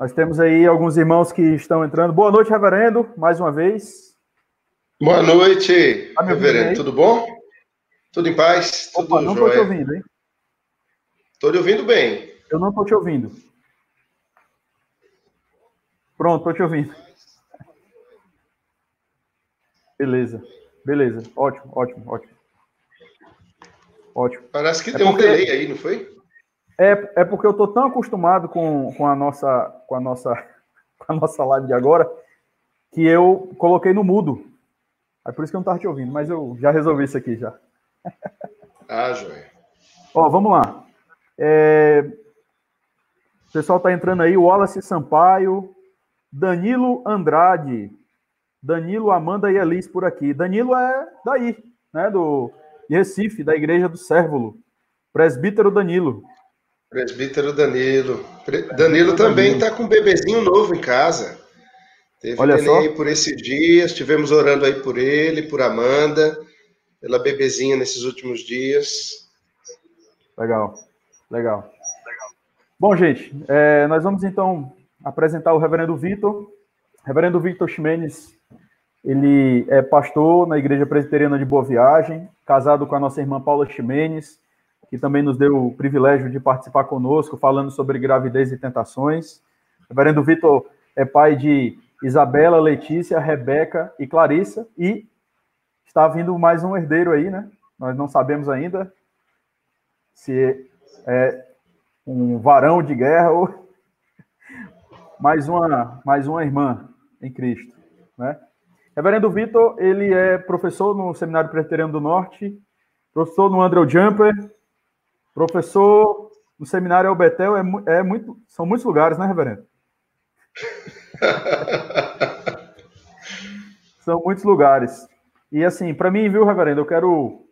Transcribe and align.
Nós 0.00 0.12
temos 0.12 0.40
aí 0.40 0.66
alguns 0.66 0.96
irmãos 0.96 1.30
que 1.30 1.40
estão 1.40 1.84
entrando. 1.84 2.12
Boa 2.12 2.32
noite, 2.32 2.50
reverendo, 2.50 3.08
mais 3.16 3.38
uma 3.38 3.52
vez. 3.52 4.16
Boa 5.00 5.22
noite, 5.22 6.12
tá 6.12 6.24
reverendo. 6.24 6.74
Tudo 6.74 6.92
bom? 6.92 7.24
Tudo 8.12 8.28
em 8.28 8.34
paz? 8.34 8.90
Opa, 8.96 9.18
Tudo 9.18 9.22
não 9.22 9.32
estou 9.34 9.50
te 9.50 9.58
ouvindo, 9.58 9.94
hein? 9.94 10.02
Estou 11.32 11.52
te 11.52 11.58
ouvindo 11.58 11.84
bem. 11.84 12.34
Eu 12.50 12.58
não 12.58 12.70
estou 12.70 12.84
te 12.84 12.94
ouvindo. 12.94 13.30
Pronto, 16.18 16.38
estou 16.40 16.52
te 16.54 16.62
ouvindo. 16.62 16.92
Beleza, 19.96 20.42
beleza. 20.84 21.22
Ótimo, 21.36 21.72
ótimo, 21.76 22.02
ótimo. 22.08 22.32
Ótimo. 24.12 24.48
Parece 24.50 24.82
que 24.82 24.90
é 24.90 24.94
tem 24.94 25.06
porque... 25.06 25.24
um 25.24 25.30
delay 25.30 25.50
aí, 25.50 25.68
não 25.68 25.76
foi? 25.76 26.15
É, 26.78 27.20
é 27.20 27.24
porque 27.24 27.46
eu 27.46 27.52
estou 27.52 27.68
tão 27.68 27.86
acostumado 27.86 28.48
com, 28.48 28.92
com, 28.94 29.06
a 29.06 29.14
nossa, 29.14 29.64
com, 29.86 29.94
a 29.94 30.00
nossa, 30.00 30.34
com 30.98 31.12
a 31.12 31.16
nossa 31.16 31.44
live 31.44 31.66
de 31.66 31.72
agora 31.72 32.10
que 32.92 33.04
eu 33.06 33.50
coloquei 33.58 33.92
no 33.92 34.04
mudo. 34.04 34.44
É 35.26 35.32
por 35.32 35.42
isso 35.42 35.52
que 35.52 35.56
eu 35.56 35.58
não 35.58 35.62
estava 35.62 35.78
te 35.78 35.86
ouvindo, 35.86 36.12
mas 36.12 36.30
eu 36.30 36.56
já 36.60 36.70
resolvi 36.70 37.04
isso 37.04 37.16
aqui 37.18 37.36
já. 37.36 37.54
Ah, 38.88 39.12
joia. 39.12 39.50
Ó, 40.14 40.28
vamos 40.28 40.52
lá. 40.52 40.84
É... 41.36 42.04
O 43.48 43.52
pessoal 43.52 43.78
está 43.78 43.92
entrando 43.92 44.22
aí, 44.22 44.36
Wallace 44.36 44.80
Sampaio, 44.82 45.74
Danilo 46.30 47.02
Andrade, 47.06 47.90
Danilo, 48.62 49.10
Amanda 49.10 49.50
e 49.50 49.56
Elis 49.56 49.88
por 49.88 50.04
aqui. 50.04 50.34
Danilo 50.34 50.74
é 50.74 51.08
daí, 51.24 51.56
né, 51.92 52.10
do 52.10 52.52
de 52.88 52.96
Recife, 52.96 53.42
da 53.42 53.54
Igreja 53.54 53.88
do 53.88 53.96
Sérvulo. 53.96 54.56
Presbítero 55.12 55.70
Danilo. 55.70 56.22
Presbítero 56.96 57.52
Danilo. 57.52 58.24
Danilo 58.74 59.14
também 59.14 59.52
está 59.52 59.70
com 59.70 59.82
um 59.82 59.86
bebezinho 59.86 60.40
novo 60.40 60.74
em 60.74 60.80
casa. 60.80 61.38
Teve 62.22 62.40
Olha 62.40 62.56
só. 62.56 62.78
aí 62.78 62.88
por 62.88 63.06
esses 63.06 63.36
dias, 63.36 63.90
estivemos 63.90 64.32
orando 64.32 64.64
aí 64.64 64.80
por 64.80 64.96
ele, 64.96 65.42
por 65.42 65.60
Amanda, 65.60 66.38
pela 66.98 67.18
bebezinha 67.18 67.76
nesses 67.76 68.02
últimos 68.04 68.40
dias. 68.40 69.28
Legal, 70.38 70.72
legal. 71.30 71.70
Bom, 72.80 72.96
gente, 72.96 73.30
é, 73.46 73.86
nós 73.88 74.02
vamos 74.02 74.24
então 74.24 74.72
apresentar 75.04 75.52
o 75.52 75.58
reverendo 75.58 75.94
Vitor. 75.98 76.50
Reverendo 77.04 77.38
Vitor 77.38 77.68
Ximenes, 77.68 78.34
ele 79.04 79.66
é 79.68 79.82
pastor 79.82 80.48
na 80.48 80.56
Igreja 80.56 80.86
Presbiteriana 80.86 81.38
de 81.38 81.44
Boa 81.44 81.62
Viagem, 81.62 82.26
casado 82.46 82.86
com 82.86 82.96
a 82.96 83.00
nossa 83.00 83.20
irmã 83.20 83.38
Paula 83.38 83.68
Ximenes, 83.68 84.40
que 84.88 84.98
também 84.98 85.22
nos 85.22 85.36
deu 85.36 85.66
o 85.66 85.74
privilégio 85.74 86.30
de 86.30 86.38
participar 86.38 86.84
conosco, 86.84 87.36
falando 87.36 87.70
sobre 87.70 87.98
gravidez 87.98 88.52
e 88.52 88.58
tentações. 88.58 89.42
Reverendo 89.88 90.22
Vitor 90.22 90.66
é 90.94 91.04
pai 91.04 91.36
de 91.36 91.78
Isabela, 92.02 92.60
Letícia, 92.60 93.18
Rebeca 93.18 93.92
e 93.98 94.06
Clarissa, 94.06 94.66
e 94.76 95.06
está 95.86 96.06
vindo 96.08 96.38
mais 96.38 96.62
um 96.62 96.76
herdeiro 96.76 97.12
aí, 97.12 97.30
né? 97.30 97.50
Nós 97.78 97.96
não 97.96 98.08
sabemos 98.08 98.48
ainda 98.48 98.92
se 100.14 100.68
é 101.06 101.46
um 102.06 102.38
varão 102.38 102.82
de 102.82 102.94
guerra 102.94 103.30
ou 103.30 103.68
mais 105.20 105.48
uma, 105.48 106.00
mais 106.04 106.26
uma 106.26 106.44
irmã 106.44 106.88
em 107.20 107.32
Cristo, 107.32 107.74
né? 108.16 108.38
Reverendo 108.96 109.30
Vitor, 109.30 109.76
ele 109.78 110.12
é 110.12 110.38
professor 110.38 110.96
no 110.96 111.14
Seminário 111.14 111.50
Presbiteriano 111.50 111.92
do 111.92 112.00
Norte, 112.00 112.58
professor 113.12 113.50
no 113.50 113.60
Andrew 113.60 113.86
Jumper, 113.86 114.32
Professor, 115.36 116.30
no 116.58 116.64
seminário 116.64 117.10
Albetel 117.10 117.58
é, 117.58 117.62
é 117.98 118.02
muito, 118.02 118.38
são 118.48 118.64
muitos 118.64 118.86
lugares, 118.86 119.18
né, 119.18 119.26
reverendo? 119.26 119.66
são 124.00 124.22
muitos 124.24 124.44
lugares. 124.44 125.06
E 125.52 125.62
assim, 125.62 125.92
para 125.92 126.10
mim, 126.10 126.26
viu, 126.30 126.42
reverendo, 126.42 126.80
eu 126.80 126.86
quero 126.86 127.44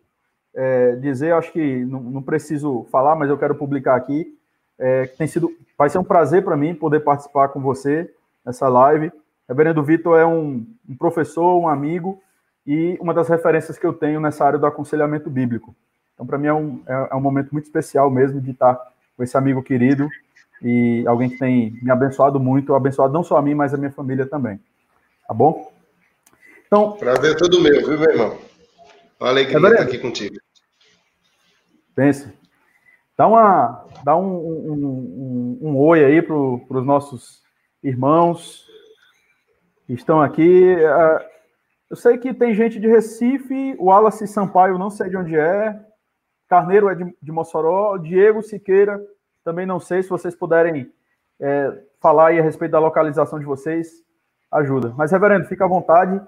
é, 0.55 0.95
dizer, 0.95 1.35
acho 1.35 1.51
que 1.51 1.85
não, 1.85 2.01
não, 2.01 2.23
preciso 2.23 2.87
falar, 2.91 3.15
mas 3.15 3.29
eu 3.29 3.37
quero 3.37 3.53
publicar 3.53 3.95
aqui, 3.95 4.35
é, 4.79 5.05
que 5.05 5.17
tem 5.17 5.27
sido, 5.27 5.51
vai 5.77 5.87
ser 5.87 5.99
um 5.99 6.03
prazer 6.03 6.43
para 6.43 6.57
mim 6.57 6.73
poder 6.73 7.01
participar 7.01 7.49
com 7.49 7.61
você 7.61 8.11
nessa 8.43 8.67
live. 8.67 9.11
Reverendo 9.47 9.83
Vitor 9.83 10.17
é 10.17 10.25
um, 10.25 10.65
um 10.89 10.97
professor, 10.97 11.59
um 11.59 11.67
amigo 11.67 12.19
e 12.65 12.97
uma 12.99 13.13
das 13.13 13.29
referências 13.29 13.77
que 13.77 13.85
eu 13.85 13.93
tenho 13.93 14.19
nessa 14.19 14.43
área 14.43 14.57
do 14.57 14.65
aconselhamento 14.65 15.29
bíblico. 15.29 15.75
Então, 16.15 16.25
para 16.25 16.37
mim, 16.37 16.47
é 16.47 16.53
um, 16.53 16.81
é, 16.87 17.09
é, 17.11 17.15
um 17.15 17.21
momento 17.21 17.51
muito 17.51 17.65
especial 17.65 18.09
mesmo 18.09 18.41
de 18.41 18.51
estar 18.51 18.75
com 19.15 19.23
esse 19.23 19.37
amigo 19.37 19.61
querido 19.61 20.09
e 20.61 21.05
alguém 21.05 21.29
que 21.29 21.37
tem 21.37 21.77
me 21.81 21.91
abençoado 21.91 22.39
muito, 22.39 22.73
abençoado 22.73 23.13
não 23.13 23.23
só 23.23 23.37
a 23.37 23.41
mim, 23.41 23.53
mas 23.53 23.73
a 23.73 23.77
minha 23.77 23.91
família 23.91 24.25
também. 24.25 24.59
Tá 25.27 25.33
bom? 25.33 25.71
Então. 26.65 26.93
Prazer 26.93 27.33
é 27.33 27.37
todo 27.37 27.61
meu, 27.61 27.85
viu, 27.85 27.99
meu 27.99 28.09
irmão? 28.09 28.37
Uma 29.19 29.29
alegria 29.29 29.57
é 29.57 29.71
estar 29.71 29.83
aqui 29.83 29.97
contigo. 29.99 30.37
Pense. 31.93 32.33
Dá, 33.17 33.27
uma, 33.27 33.85
dá 34.03 34.15
um, 34.15 34.35
um, 34.35 35.59
um, 35.61 35.69
um 35.69 35.77
oi 35.77 36.03
aí 36.03 36.21
para 36.21 36.35
os 36.35 36.85
nossos 36.85 37.41
irmãos 37.83 38.65
que 39.85 39.93
estão 39.93 40.21
aqui. 40.21 40.75
Uh, 40.75 41.25
eu 41.89 41.95
sei 41.95 42.17
que 42.17 42.33
tem 42.33 42.53
gente 42.53 42.79
de 42.79 42.87
Recife, 42.87 43.75
o 43.77 43.85
Wallace 43.85 44.27
Sampaio, 44.27 44.77
não 44.77 44.89
sei 44.89 45.09
de 45.09 45.15
onde 45.15 45.35
é, 45.35 45.79
Carneiro 46.47 46.89
é 46.89 46.95
de, 46.95 47.15
de 47.21 47.31
Mossoró, 47.31 47.97
Diego 47.97 48.41
Siqueira, 48.41 49.01
também 49.43 49.65
não 49.65 49.79
sei 49.79 50.01
se 50.01 50.09
vocês 50.09 50.35
puderem 50.35 50.91
é, 51.39 51.83
falar 52.01 52.29
aí 52.29 52.39
a 52.39 52.43
respeito 52.43 52.71
da 52.71 52.79
localização 52.79 53.39
de 53.39 53.45
vocês, 53.45 54.03
ajuda. 54.51 54.93
Mas, 54.97 55.11
reverendo, 55.11 55.47
fica 55.47 55.65
à 55.65 55.67
vontade. 55.67 56.19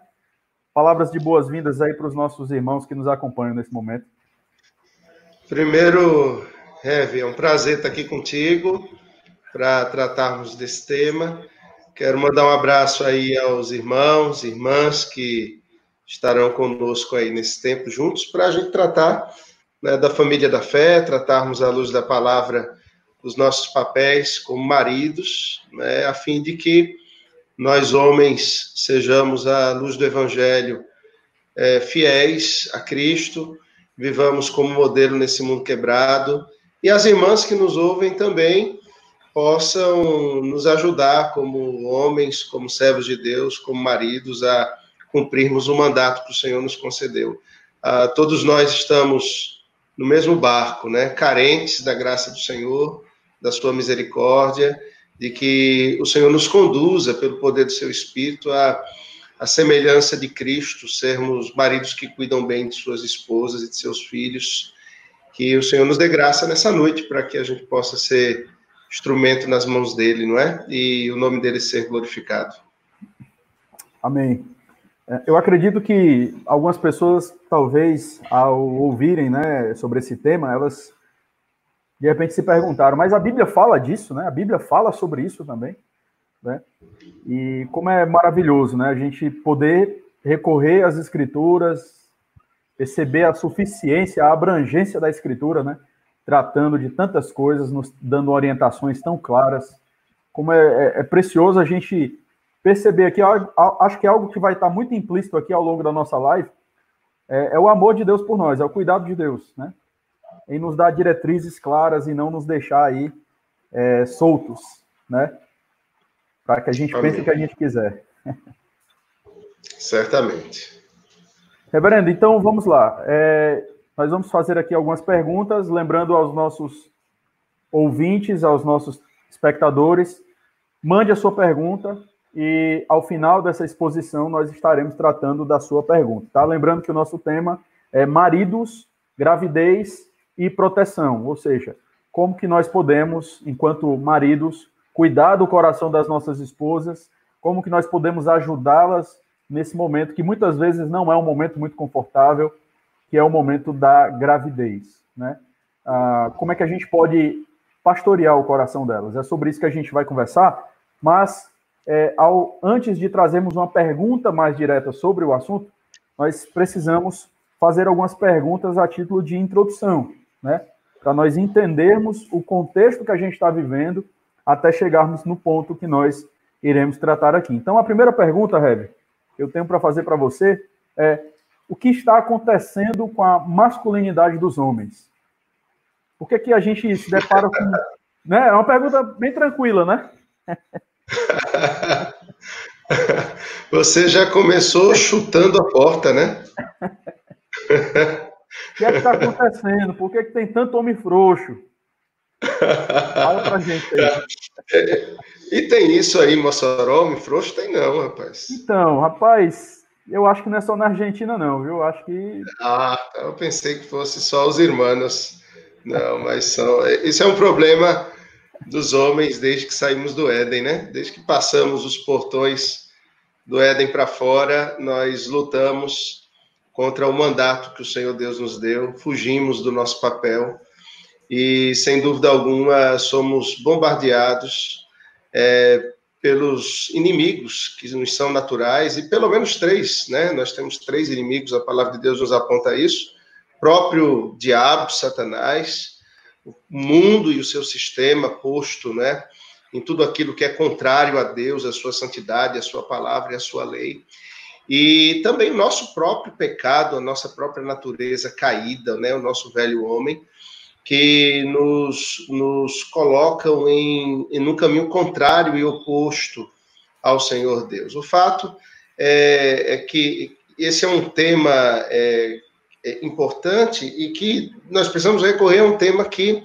Palavras 0.73 1.11
de 1.11 1.19
boas-vindas 1.19 1.81
aí 1.81 1.93
para 1.93 2.07
os 2.07 2.13
nossos 2.13 2.51
irmãos 2.51 2.85
que 2.85 2.93
nos 2.93 3.07
acompanham 3.07 3.55
nesse 3.55 3.73
momento. 3.73 4.05
Primeiro, 5.49 6.45
Heavy, 6.83 7.21
é 7.21 7.25
um 7.25 7.33
prazer 7.33 7.77
estar 7.77 7.87
aqui 7.87 8.03
contigo 8.03 8.87
para 9.51 9.85
tratarmos 9.85 10.55
desse 10.55 10.85
tema. 10.85 11.41
Quero 11.95 12.19
mandar 12.19 12.45
um 12.45 12.51
abraço 12.51 13.03
aí 13.03 13.35
aos 13.37 13.71
irmãos, 13.71 14.43
irmãs 14.43 15.05
que 15.05 15.63
estarão 16.05 16.51
conosco 16.51 17.15
aí 17.15 17.31
nesse 17.31 17.61
tempo 17.61 17.89
juntos 17.89 18.25
para 18.25 18.45
a 18.45 18.51
gente 18.51 18.71
tratar 18.71 19.33
né, 19.81 19.97
da 19.97 20.09
família 20.09 20.49
da 20.49 20.61
fé, 20.61 21.01
tratarmos 21.01 21.61
à 21.61 21.69
luz 21.69 21.91
da 21.91 22.01
palavra 22.01 22.75
os 23.23 23.35
nossos 23.35 23.67
papéis 23.67 24.39
como 24.39 24.63
maridos, 24.63 25.61
né, 25.73 26.05
a 26.05 26.13
fim 26.13 26.41
de 26.41 26.55
que 26.55 26.95
nós 27.57 27.93
homens 27.93 28.71
sejamos 28.75 29.47
à 29.47 29.73
luz 29.73 29.97
do 29.97 30.05
Evangelho 30.05 30.83
é, 31.55 31.79
fiéis 31.81 32.69
a 32.73 32.79
Cristo, 32.79 33.57
vivamos 33.97 34.49
como 34.49 34.69
modelo 34.69 35.17
nesse 35.17 35.41
mundo 35.41 35.63
quebrado 35.63 36.45
e 36.83 36.89
as 36.89 37.05
irmãs 37.05 37.43
que 37.43 37.55
nos 37.55 37.75
ouvem 37.75 38.13
também 38.13 38.79
possam 39.33 40.41
nos 40.41 40.65
ajudar 40.65 41.33
como 41.33 41.83
homens, 41.87 42.43
como 42.43 42.69
servos 42.69 43.05
de 43.05 43.17
Deus, 43.17 43.57
como 43.57 43.81
maridos 43.81 44.43
a 44.43 44.71
cumprirmos 45.11 45.67
o 45.67 45.75
mandato 45.75 46.25
que 46.25 46.31
o 46.31 46.35
Senhor 46.35 46.61
nos 46.61 46.75
concedeu. 46.75 47.41
Ah, 47.81 48.07
todos 48.07 48.43
nós 48.43 48.71
estamos 48.71 49.56
no 49.97 50.05
mesmo 50.05 50.35
barco, 50.35 50.89
né? 50.89 51.09
Carentes 51.09 51.81
da 51.81 51.93
graça 51.93 52.29
do 52.31 52.37
Senhor, 52.37 53.03
da 53.41 53.51
sua 53.51 53.73
misericórdia, 53.73 54.79
de 55.19 55.31
que 55.31 55.97
o 55.99 56.05
Senhor 56.05 56.31
nos 56.31 56.47
conduza 56.47 57.13
pelo 57.13 57.37
poder 57.37 57.65
do 57.65 57.71
seu 57.71 57.89
Espírito 57.89 58.51
a, 58.51 58.79
a 59.39 59.47
semelhança 59.47 60.15
de 60.15 60.27
Cristo, 60.27 60.87
sermos 60.87 61.53
maridos 61.55 61.93
que 61.93 62.07
cuidam 62.07 62.45
bem 62.45 62.69
de 62.69 62.75
suas 62.75 63.03
esposas 63.03 63.63
e 63.63 63.69
de 63.69 63.75
seus 63.75 64.01
filhos. 64.05 64.73
Que 65.33 65.57
o 65.57 65.63
Senhor 65.63 65.85
nos 65.85 65.97
dê 65.97 66.07
graça 66.07 66.47
nessa 66.47 66.71
noite 66.71 67.03
para 67.03 67.23
que 67.23 67.37
a 67.37 67.43
gente 67.43 67.63
possa 67.65 67.97
ser 67.97 68.49
instrumento 68.91 69.47
nas 69.47 69.65
mãos 69.65 69.95
dele, 69.95 70.25
não 70.25 70.39
é? 70.39 70.65
E 70.69 71.11
o 71.11 71.15
nome 71.15 71.41
dele 71.41 71.59
ser 71.59 71.87
glorificado. 71.87 72.55
Amém. 74.01 74.56
É, 75.09 75.23
eu 75.25 75.37
acredito 75.37 75.79
que 75.79 76.35
algumas 76.45 76.77
pessoas, 76.77 77.33
talvez, 77.49 78.21
ao 78.29 78.59
ouvirem 78.59 79.29
né, 79.29 79.73
sobre 79.75 79.99
esse 79.99 80.17
tema, 80.17 80.51
elas 80.51 80.93
de 81.99 82.07
repente 82.07 82.33
se 82.33 82.43
perguntaram, 82.43 82.95
mas 82.95 83.11
a 83.11 83.19
Bíblia 83.19 83.47
fala 83.47 83.79
disso, 83.79 84.13
né? 84.13 84.27
A 84.27 84.31
Bíblia 84.31 84.59
fala 84.59 84.91
sobre 84.91 85.23
isso 85.23 85.43
também, 85.43 85.75
né? 86.43 86.61
E 87.25 87.67
como 87.71 87.89
é 87.89 88.05
maravilhoso, 88.05 88.77
né? 88.77 88.89
A 88.89 88.95
gente 88.95 89.31
poder 89.31 90.03
recorrer 90.23 90.83
às 90.83 90.95
escrituras, 90.95 92.07
perceber 92.77 93.23
a 93.23 93.33
suficiência, 93.33 94.23
a 94.23 94.31
abrangência 94.31 94.99
da 94.99 95.09
escritura, 95.09 95.63
né? 95.63 95.79
Tratando 96.23 96.77
de 96.77 96.89
tantas 96.89 97.31
coisas, 97.31 97.71
nos 97.71 97.91
dando 97.99 98.29
orientações 98.29 99.01
tão 99.01 99.17
claras. 99.17 99.75
Como 100.31 100.51
é, 100.51 100.59
é, 100.59 100.99
é 100.99 101.03
precioso 101.03 101.59
a 101.59 101.65
gente 101.65 102.19
perceber 102.67 103.05
aqui, 103.05 103.21
acho 103.79 103.97
que 103.97 104.05
é 104.05 104.09
algo 104.09 104.27
que 104.27 104.41
vai 104.41 104.51
estar 104.51 104.69
muito 104.69 104.93
implícito 104.93 105.37
aqui 105.37 105.53
ao 105.53 105.63
longo 105.63 105.81
da 105.81 105.89
nossa 105.89 106.17
live, 106.17 106.49
é, 107.29 107.51
é 107.53 107.59
o 107.59 107.69
amor 107.69 107.95
de 107.95 108.03
Deus 108.03 108.21
por 108.21 108.37
nós, 108.37 108.59
é 108.59 108.65
o 108.65 108.69
cuidado 108.69 109.05
de 109.05 109.15
Deus, 109.15 109.53
né? 109.55 109.73
Em 110.49 110.59
nos 110.59 110.75
dar 110.75 110.91
diretrizes 110.91 111.57
claras 111.59 112.07
e 112.07 112.13
não 112.13 112.29
nos 112.29 112.45
deixar 112.45 112.83
aí 112.83 113.09
é, 113.71 114.05
soltos. 114.05 114.59
né? 115.09 115.31
Para 116.45 116.59
que 116.59 116.69
a 116.69 116.73
gente 116.73 116.93
Amém. 116.93 117.09
pense 117.09 117.21
o 117.21 117.23
que 117.23 117.29
a 117.29 117.37
gente 117.37 117.55
quiser. 117.55 118.03
Certamente. 119.79 120.83
Reverendo, 121.71 122.09
então 122.09 122.37
vamos 122.41 122.65
lá. 122.65 123.01
É, 123.05 123.65
nós 123.95 124.11
vamos 124.11 124.29
fazer 124.29 124.57
aqui 124.57 124.73
algumas 124.73 124.99
perguntas, 124.99 125.69
lembrando 125.69 126.13
aos 126.13 126.35
nossos 126.35 126.91
ouvintes, 127.71 128.43
aos 128.43 128.65
nossos 128.65 129.01
espectadores, 129.29 130.21
mande 130.83 131.13
a 131.13 131.15
sua 131.15 131.33
pergunta 131.33 131.97
e 132.39 132.85
ao 132.87 133.01
final 133.01 133.41
dessa 133.41 133.65
exposição 133.65 134.29
nós 134.29 134.51
estaremos 134.51 134.93
tratando 134.93 135.43
da 135.43 135.59
sua 135.59 135.81
pergunta, 135.81 136.27
tá? 136.31 136.45
Lembrando 136.45 136.83
que 136.83 136.91
o 136.91 136.93
nosso 136.93 137.17
tema 137.17 137.59
é 137.91 138.05
maridos, 138.05 138.87
gravidez 139.17 140.07
e 140.37 140.47
proteção, 140.47 141.25
ou 141.25 141.35
seja, 141.35 141.75
como 142.11 142.35
que 142.35 142.47
nós 142.47 142.67
podemos, 142.67 143.41
enquanto 143.43 143.97
maridos, 143.97 144.69
cuidar 144.93 145.37
do 145.37 145.47
coração 145.47 145.89
das 145.89 146.07
nossas 146.07 146.39
esposas, 146.39 147.09
como 147.41 147.63
que 147.63 147.71
nós 147.71 147.87
podemos 147.87 148.27
ajudá-las 148.27 149.19
nesse 149.49 149.75
momento 149.75 150.13
que 150.13 150.21
muitas 150.21 150.59
vezes 150.59 150.87
não 150.87 151.11
é 151.11 151.17
um 151.17 151.23
momento 151.23 151.57
muito 151.57 151.75
confortável, 151.75 152.53
que 153.09 153.17
é 153.17 153.23
o 153.23 153.31
momento 153.31 153.73
da 153.73 154.09
gravidez, 154.09 155.03
né? 155.15 155.39
Ah, 155.83 156.31
como 156.37 156.51
é 156.51 156.55
que 156.55 156.61
a 156.61 156.67
gente 156.67 156.87
pode 156.87 157.43
pastorear 157.83 158.37
o 158.37 158.43
coração 158.43 158.85
delas? 158.85 159.15
É 159.15 159.23
sobre 159.23 159.49
isso 159.49 159.59
que 159.59 159.65
a 159.65 159.71
gente 159.71 159.91
vai 159.91 160.05
conversar, 160.05 160.63
mas 161.01 161.49
é, 161.87 162.13
ao, 162.17 162.59
antes 162.61 162.99
de 162.99 163.07
trazermos 163.07 163.55
uma 163.55 163.67
pergunta 163.67 164.31
mais 164.31 164.57
direta 164.57 164.91
sobre 164.91 165.23
o 165.23 165.33
assunto, 165.33 165.71
nós 166.17 166.45
precisamos 166.45 167.29
fazer 167.59 167.87
algumas 167.87 168.13
perguntas 168.13 168.77
a 168.77 168.87
título 168.87 169.23
de 169.23 169.37
introdução, 169.37 170.11
né? 170.43 170.61
Para 171.01 171.13
nós 171.13 171.37
entendermos 171.37 172.27
o 172.31 172.43
contexto 172.43 173.05
que 173.05 173.11
a 173.11 173.15
gente 173.15 173.33
está 173.33 173.49
vivendo 173.49 174.03
até 174.45 174.71
chegarmos 174.71 175.23
no 175.23 175.35
ponto 175.35 175.75
que 175.75 175.87
nós 175.87 176.27
iremos 176.61 176.97
tratar 176.97 177.33
aqui. 177.33 177.53
Então, 177.53 177.77
a 177.77 177.83
primeira 177.83 178.11
pergunta, 178.11 178.57
Heber, 178.57 178.93
eu 179.37 179.49
tenho 179.49 179.65
para 179.65 179.79
fazer 179.79 180.03
para 180.03 180.15
você 180.15 180.61
é 180.97 181.23
o 181.69 181.75
que 181.75 181.89
está 181.89 182.17
acontecendo 182.17 183.07
com 183.09 183.21
a 183.21 183.39
masculinidade 183.39 184.37
dos 184.37 184.57
homens? 184.57 185.09
Por 186.17 186.27
que, 186.27 186.39
que 186.39 186.53
a 186.53 186.59
gente 186.59 186.95
se 186.95 187.11
depara 187.11 187.49
com. 187.49 187.71
Né? 188.25 188.47
É 188.47 188.51
uma 188.51 188.63
pergunta 188.63 189.03
bem 189.03 189.33
tranquila, 189.33 189.85
né? 189.85 190.09
Você 193.71 194.07
já 194.07 194.29
começou 194.29 194.95
chutando 194.95 195.59
a 195.59 195.69
porta, 195.69 196.13
né? 196.13 196.43
O 197.69 198.77
que 198.77 198.85
é 198.85 198.91
que 198.91 198.97
está 198.97 199.11
acontecendo? 199.11 199.93
Por 199.93 200.11
que, 200.11 200.23
que 200.23 200.31
tem 200.31 200.47
tanto 200.47 200.77
homem 200.77 200.95
frouxo? 200.95 201.57
Fala 203.13 203.43
pra 203.43 203.59
gente 203.59 203.99
aí. 203.99 204.25
É, 204.73 205.15
e 205.51 205.61
tem 205.63 205.95
isso 205.95 206.19
aí, 206.19 206.35
Mossoró, 206.35 207.05
homem 207.05 207.19
frouxo? 207.19 207.55
Tem 207.55 207.71
não, 207.71 208.01
rapaz. 208.01 208.47
Então, 208.51 208.99
rapaz, 208.99 209.77
eu 210.09 210.25
acho 210.25 210.43
que 210.43 210.49
não 210.49 210.57
é 210.57 210.61
só 210.61 210.75
na 210.75 210.85
Argentina, 210.85 211.37
não, 211.37 211.61
viu? 211.61 211.77
Eu 211.77 211.83
acho 211.83 212.05
que. 212.05 212.43
Ah, 212.61 212.97
eu 213.15 213.33
pensei 213.33 213.79
que 213.79 213.85
fosse 213.85 214.21
só 214.21 214.47
os 214.47 214.59
irmãos. 214.59 215.41
Não, 215.83 216.19
mas 216.19 216.45
são. 216.45 216.87
Isso 216.87 217.23
é 217.23 217.25
um 217.25 217.35
problema 217.35 218.05
dos 218.69 218.93
homens 218.93 219.39
desde 219.39 219.65
que 219.65 219.73
saímos 219.73 220.13
do 220.13 220.29
Éden, 220.29 220.61
né? 220.61 220.89
Desde 220.91 221.13
que 221.13 221.21
passamos 221.21 221.85
os 221.85 221.97
portões 221.97 222.87
do 223.45 223.61
Éden 223.61 223.87
para 223.87 224.05
fora, 224.05 224.75
nós 224.79 225.27
lutamos 225.27 226.27
contra 226.73 227.07
o 227.07 227.13
mandato 227.13 227.73
que 227.73 227.81
o 227.81 227.85
Senhor 227.85 228.13
Deus 228.13 228.39
nos 228.39 228.59
deu, 228.59 228.93
fugimos 228.97 229.63
do 229.63 229.71
nosso 229.71 229.99
papel 229.99 230.59
e, 231.29 231.73
sem 231.73 232.01
dúvida 232.01 232.29
alguma, 232.29 232.99
somos 232.99 233.55
bombardeados 233.61 234.85
é, 235.33 235.93
pelos 236.21 236.89
inimigos 236.89 237.75
que 237.79 237.89
nos 237.95 238.15
são 238.15 238.31
naturais 238.31 238.97
e 238.97 239.09
pelo 239.09 239.29
menos 239.29 239.55
três, 239.55 240.07
né? 240.09 240.31
Nós 240.33 240.51
temos 240.51 240.77
três 240.77 241.09
inimigos, 241.09 241.53
a 241.53 241.59
palavra 241.59 241.93
de 241.93 242.01
Deus 242.01 242.19
nos 242.19 242.31
aponta 242.33 242.75
isso: 242.75 243.11
próprio 243.59 244.35
diabo, 244.37 244.91
Satanás, 244.91 245.96
o 246.47 246.55
mundo 246.69 247.31
e 247.31 247.39
o 247.39 247.43
seu 247.43 247.63
sistema 247.63 248.29
posto, 248.29 248.93
né? 248.93 249.23
Em 249.73 249.81
tudo 249.81 250.01
aquilo 250.01 250.33
que 250.33 250.45
é 250.45 250.49
contrário 250.49 251.19
a 251.19 251.23
Deus, 251.23 251.65
a 251.65 251.73
sua 251.73 251.91
santidade, 251.91 252.57
a 252.57 252.61
sua 252.61 252.83
palavra 252.83 253.33
e 253.33 253.35
a 253.35 253.39
sua 253.39 253.65
lei. 253.65 254.05
E 254.69 255.21
também 255.23 255.51
nosso 255.51 255.93
próprio 255.93 256.33
pecado, 256.33 256.95
a 256.95 257.01
nossa 257.01 257.29
própria 257.29 257.63
natureza 257.63 258.31
caída, 258.31 258.97
né, 258.97 259.13
o 259.13 259.21
nosso 259.21 259.51
velho 259.51 259.83
homem, 259.83 260.21
que 260.85 261.43
nos, 261.43 262.25
nos 262.29 262.83
colocam 262.85 263.67
em, 263.67 264.25
em 264.31 264.47
um 264.47 264.55
caminho 264.55 264.87
contrário 264.87 265.57
e 265.57 265.65
oposto 265.65 266.49
ao 267.03 267.19
Senhor 267.19 267.67
Deus. 267.67 267.93
O 267.93 268.01
fato 268.01 268.55
é, 268.97 269.73
é 269.73 269.77
que 269.79 270.37
esse 270.57 270.85
é 270.85 270.87
um 270.87 271.09
tema 271.09 271.85
é 271.89 272.39
importante 273.01 273.85
e 273.85 274.11
que 274.11 274.51
nós 274.69 274.87
precisamos 274.87 275.23
recorrer 275.23 275.59
a 275.59 275.65
um 275.65 275.77
tema 275.77 276.05
que 276.05 276.43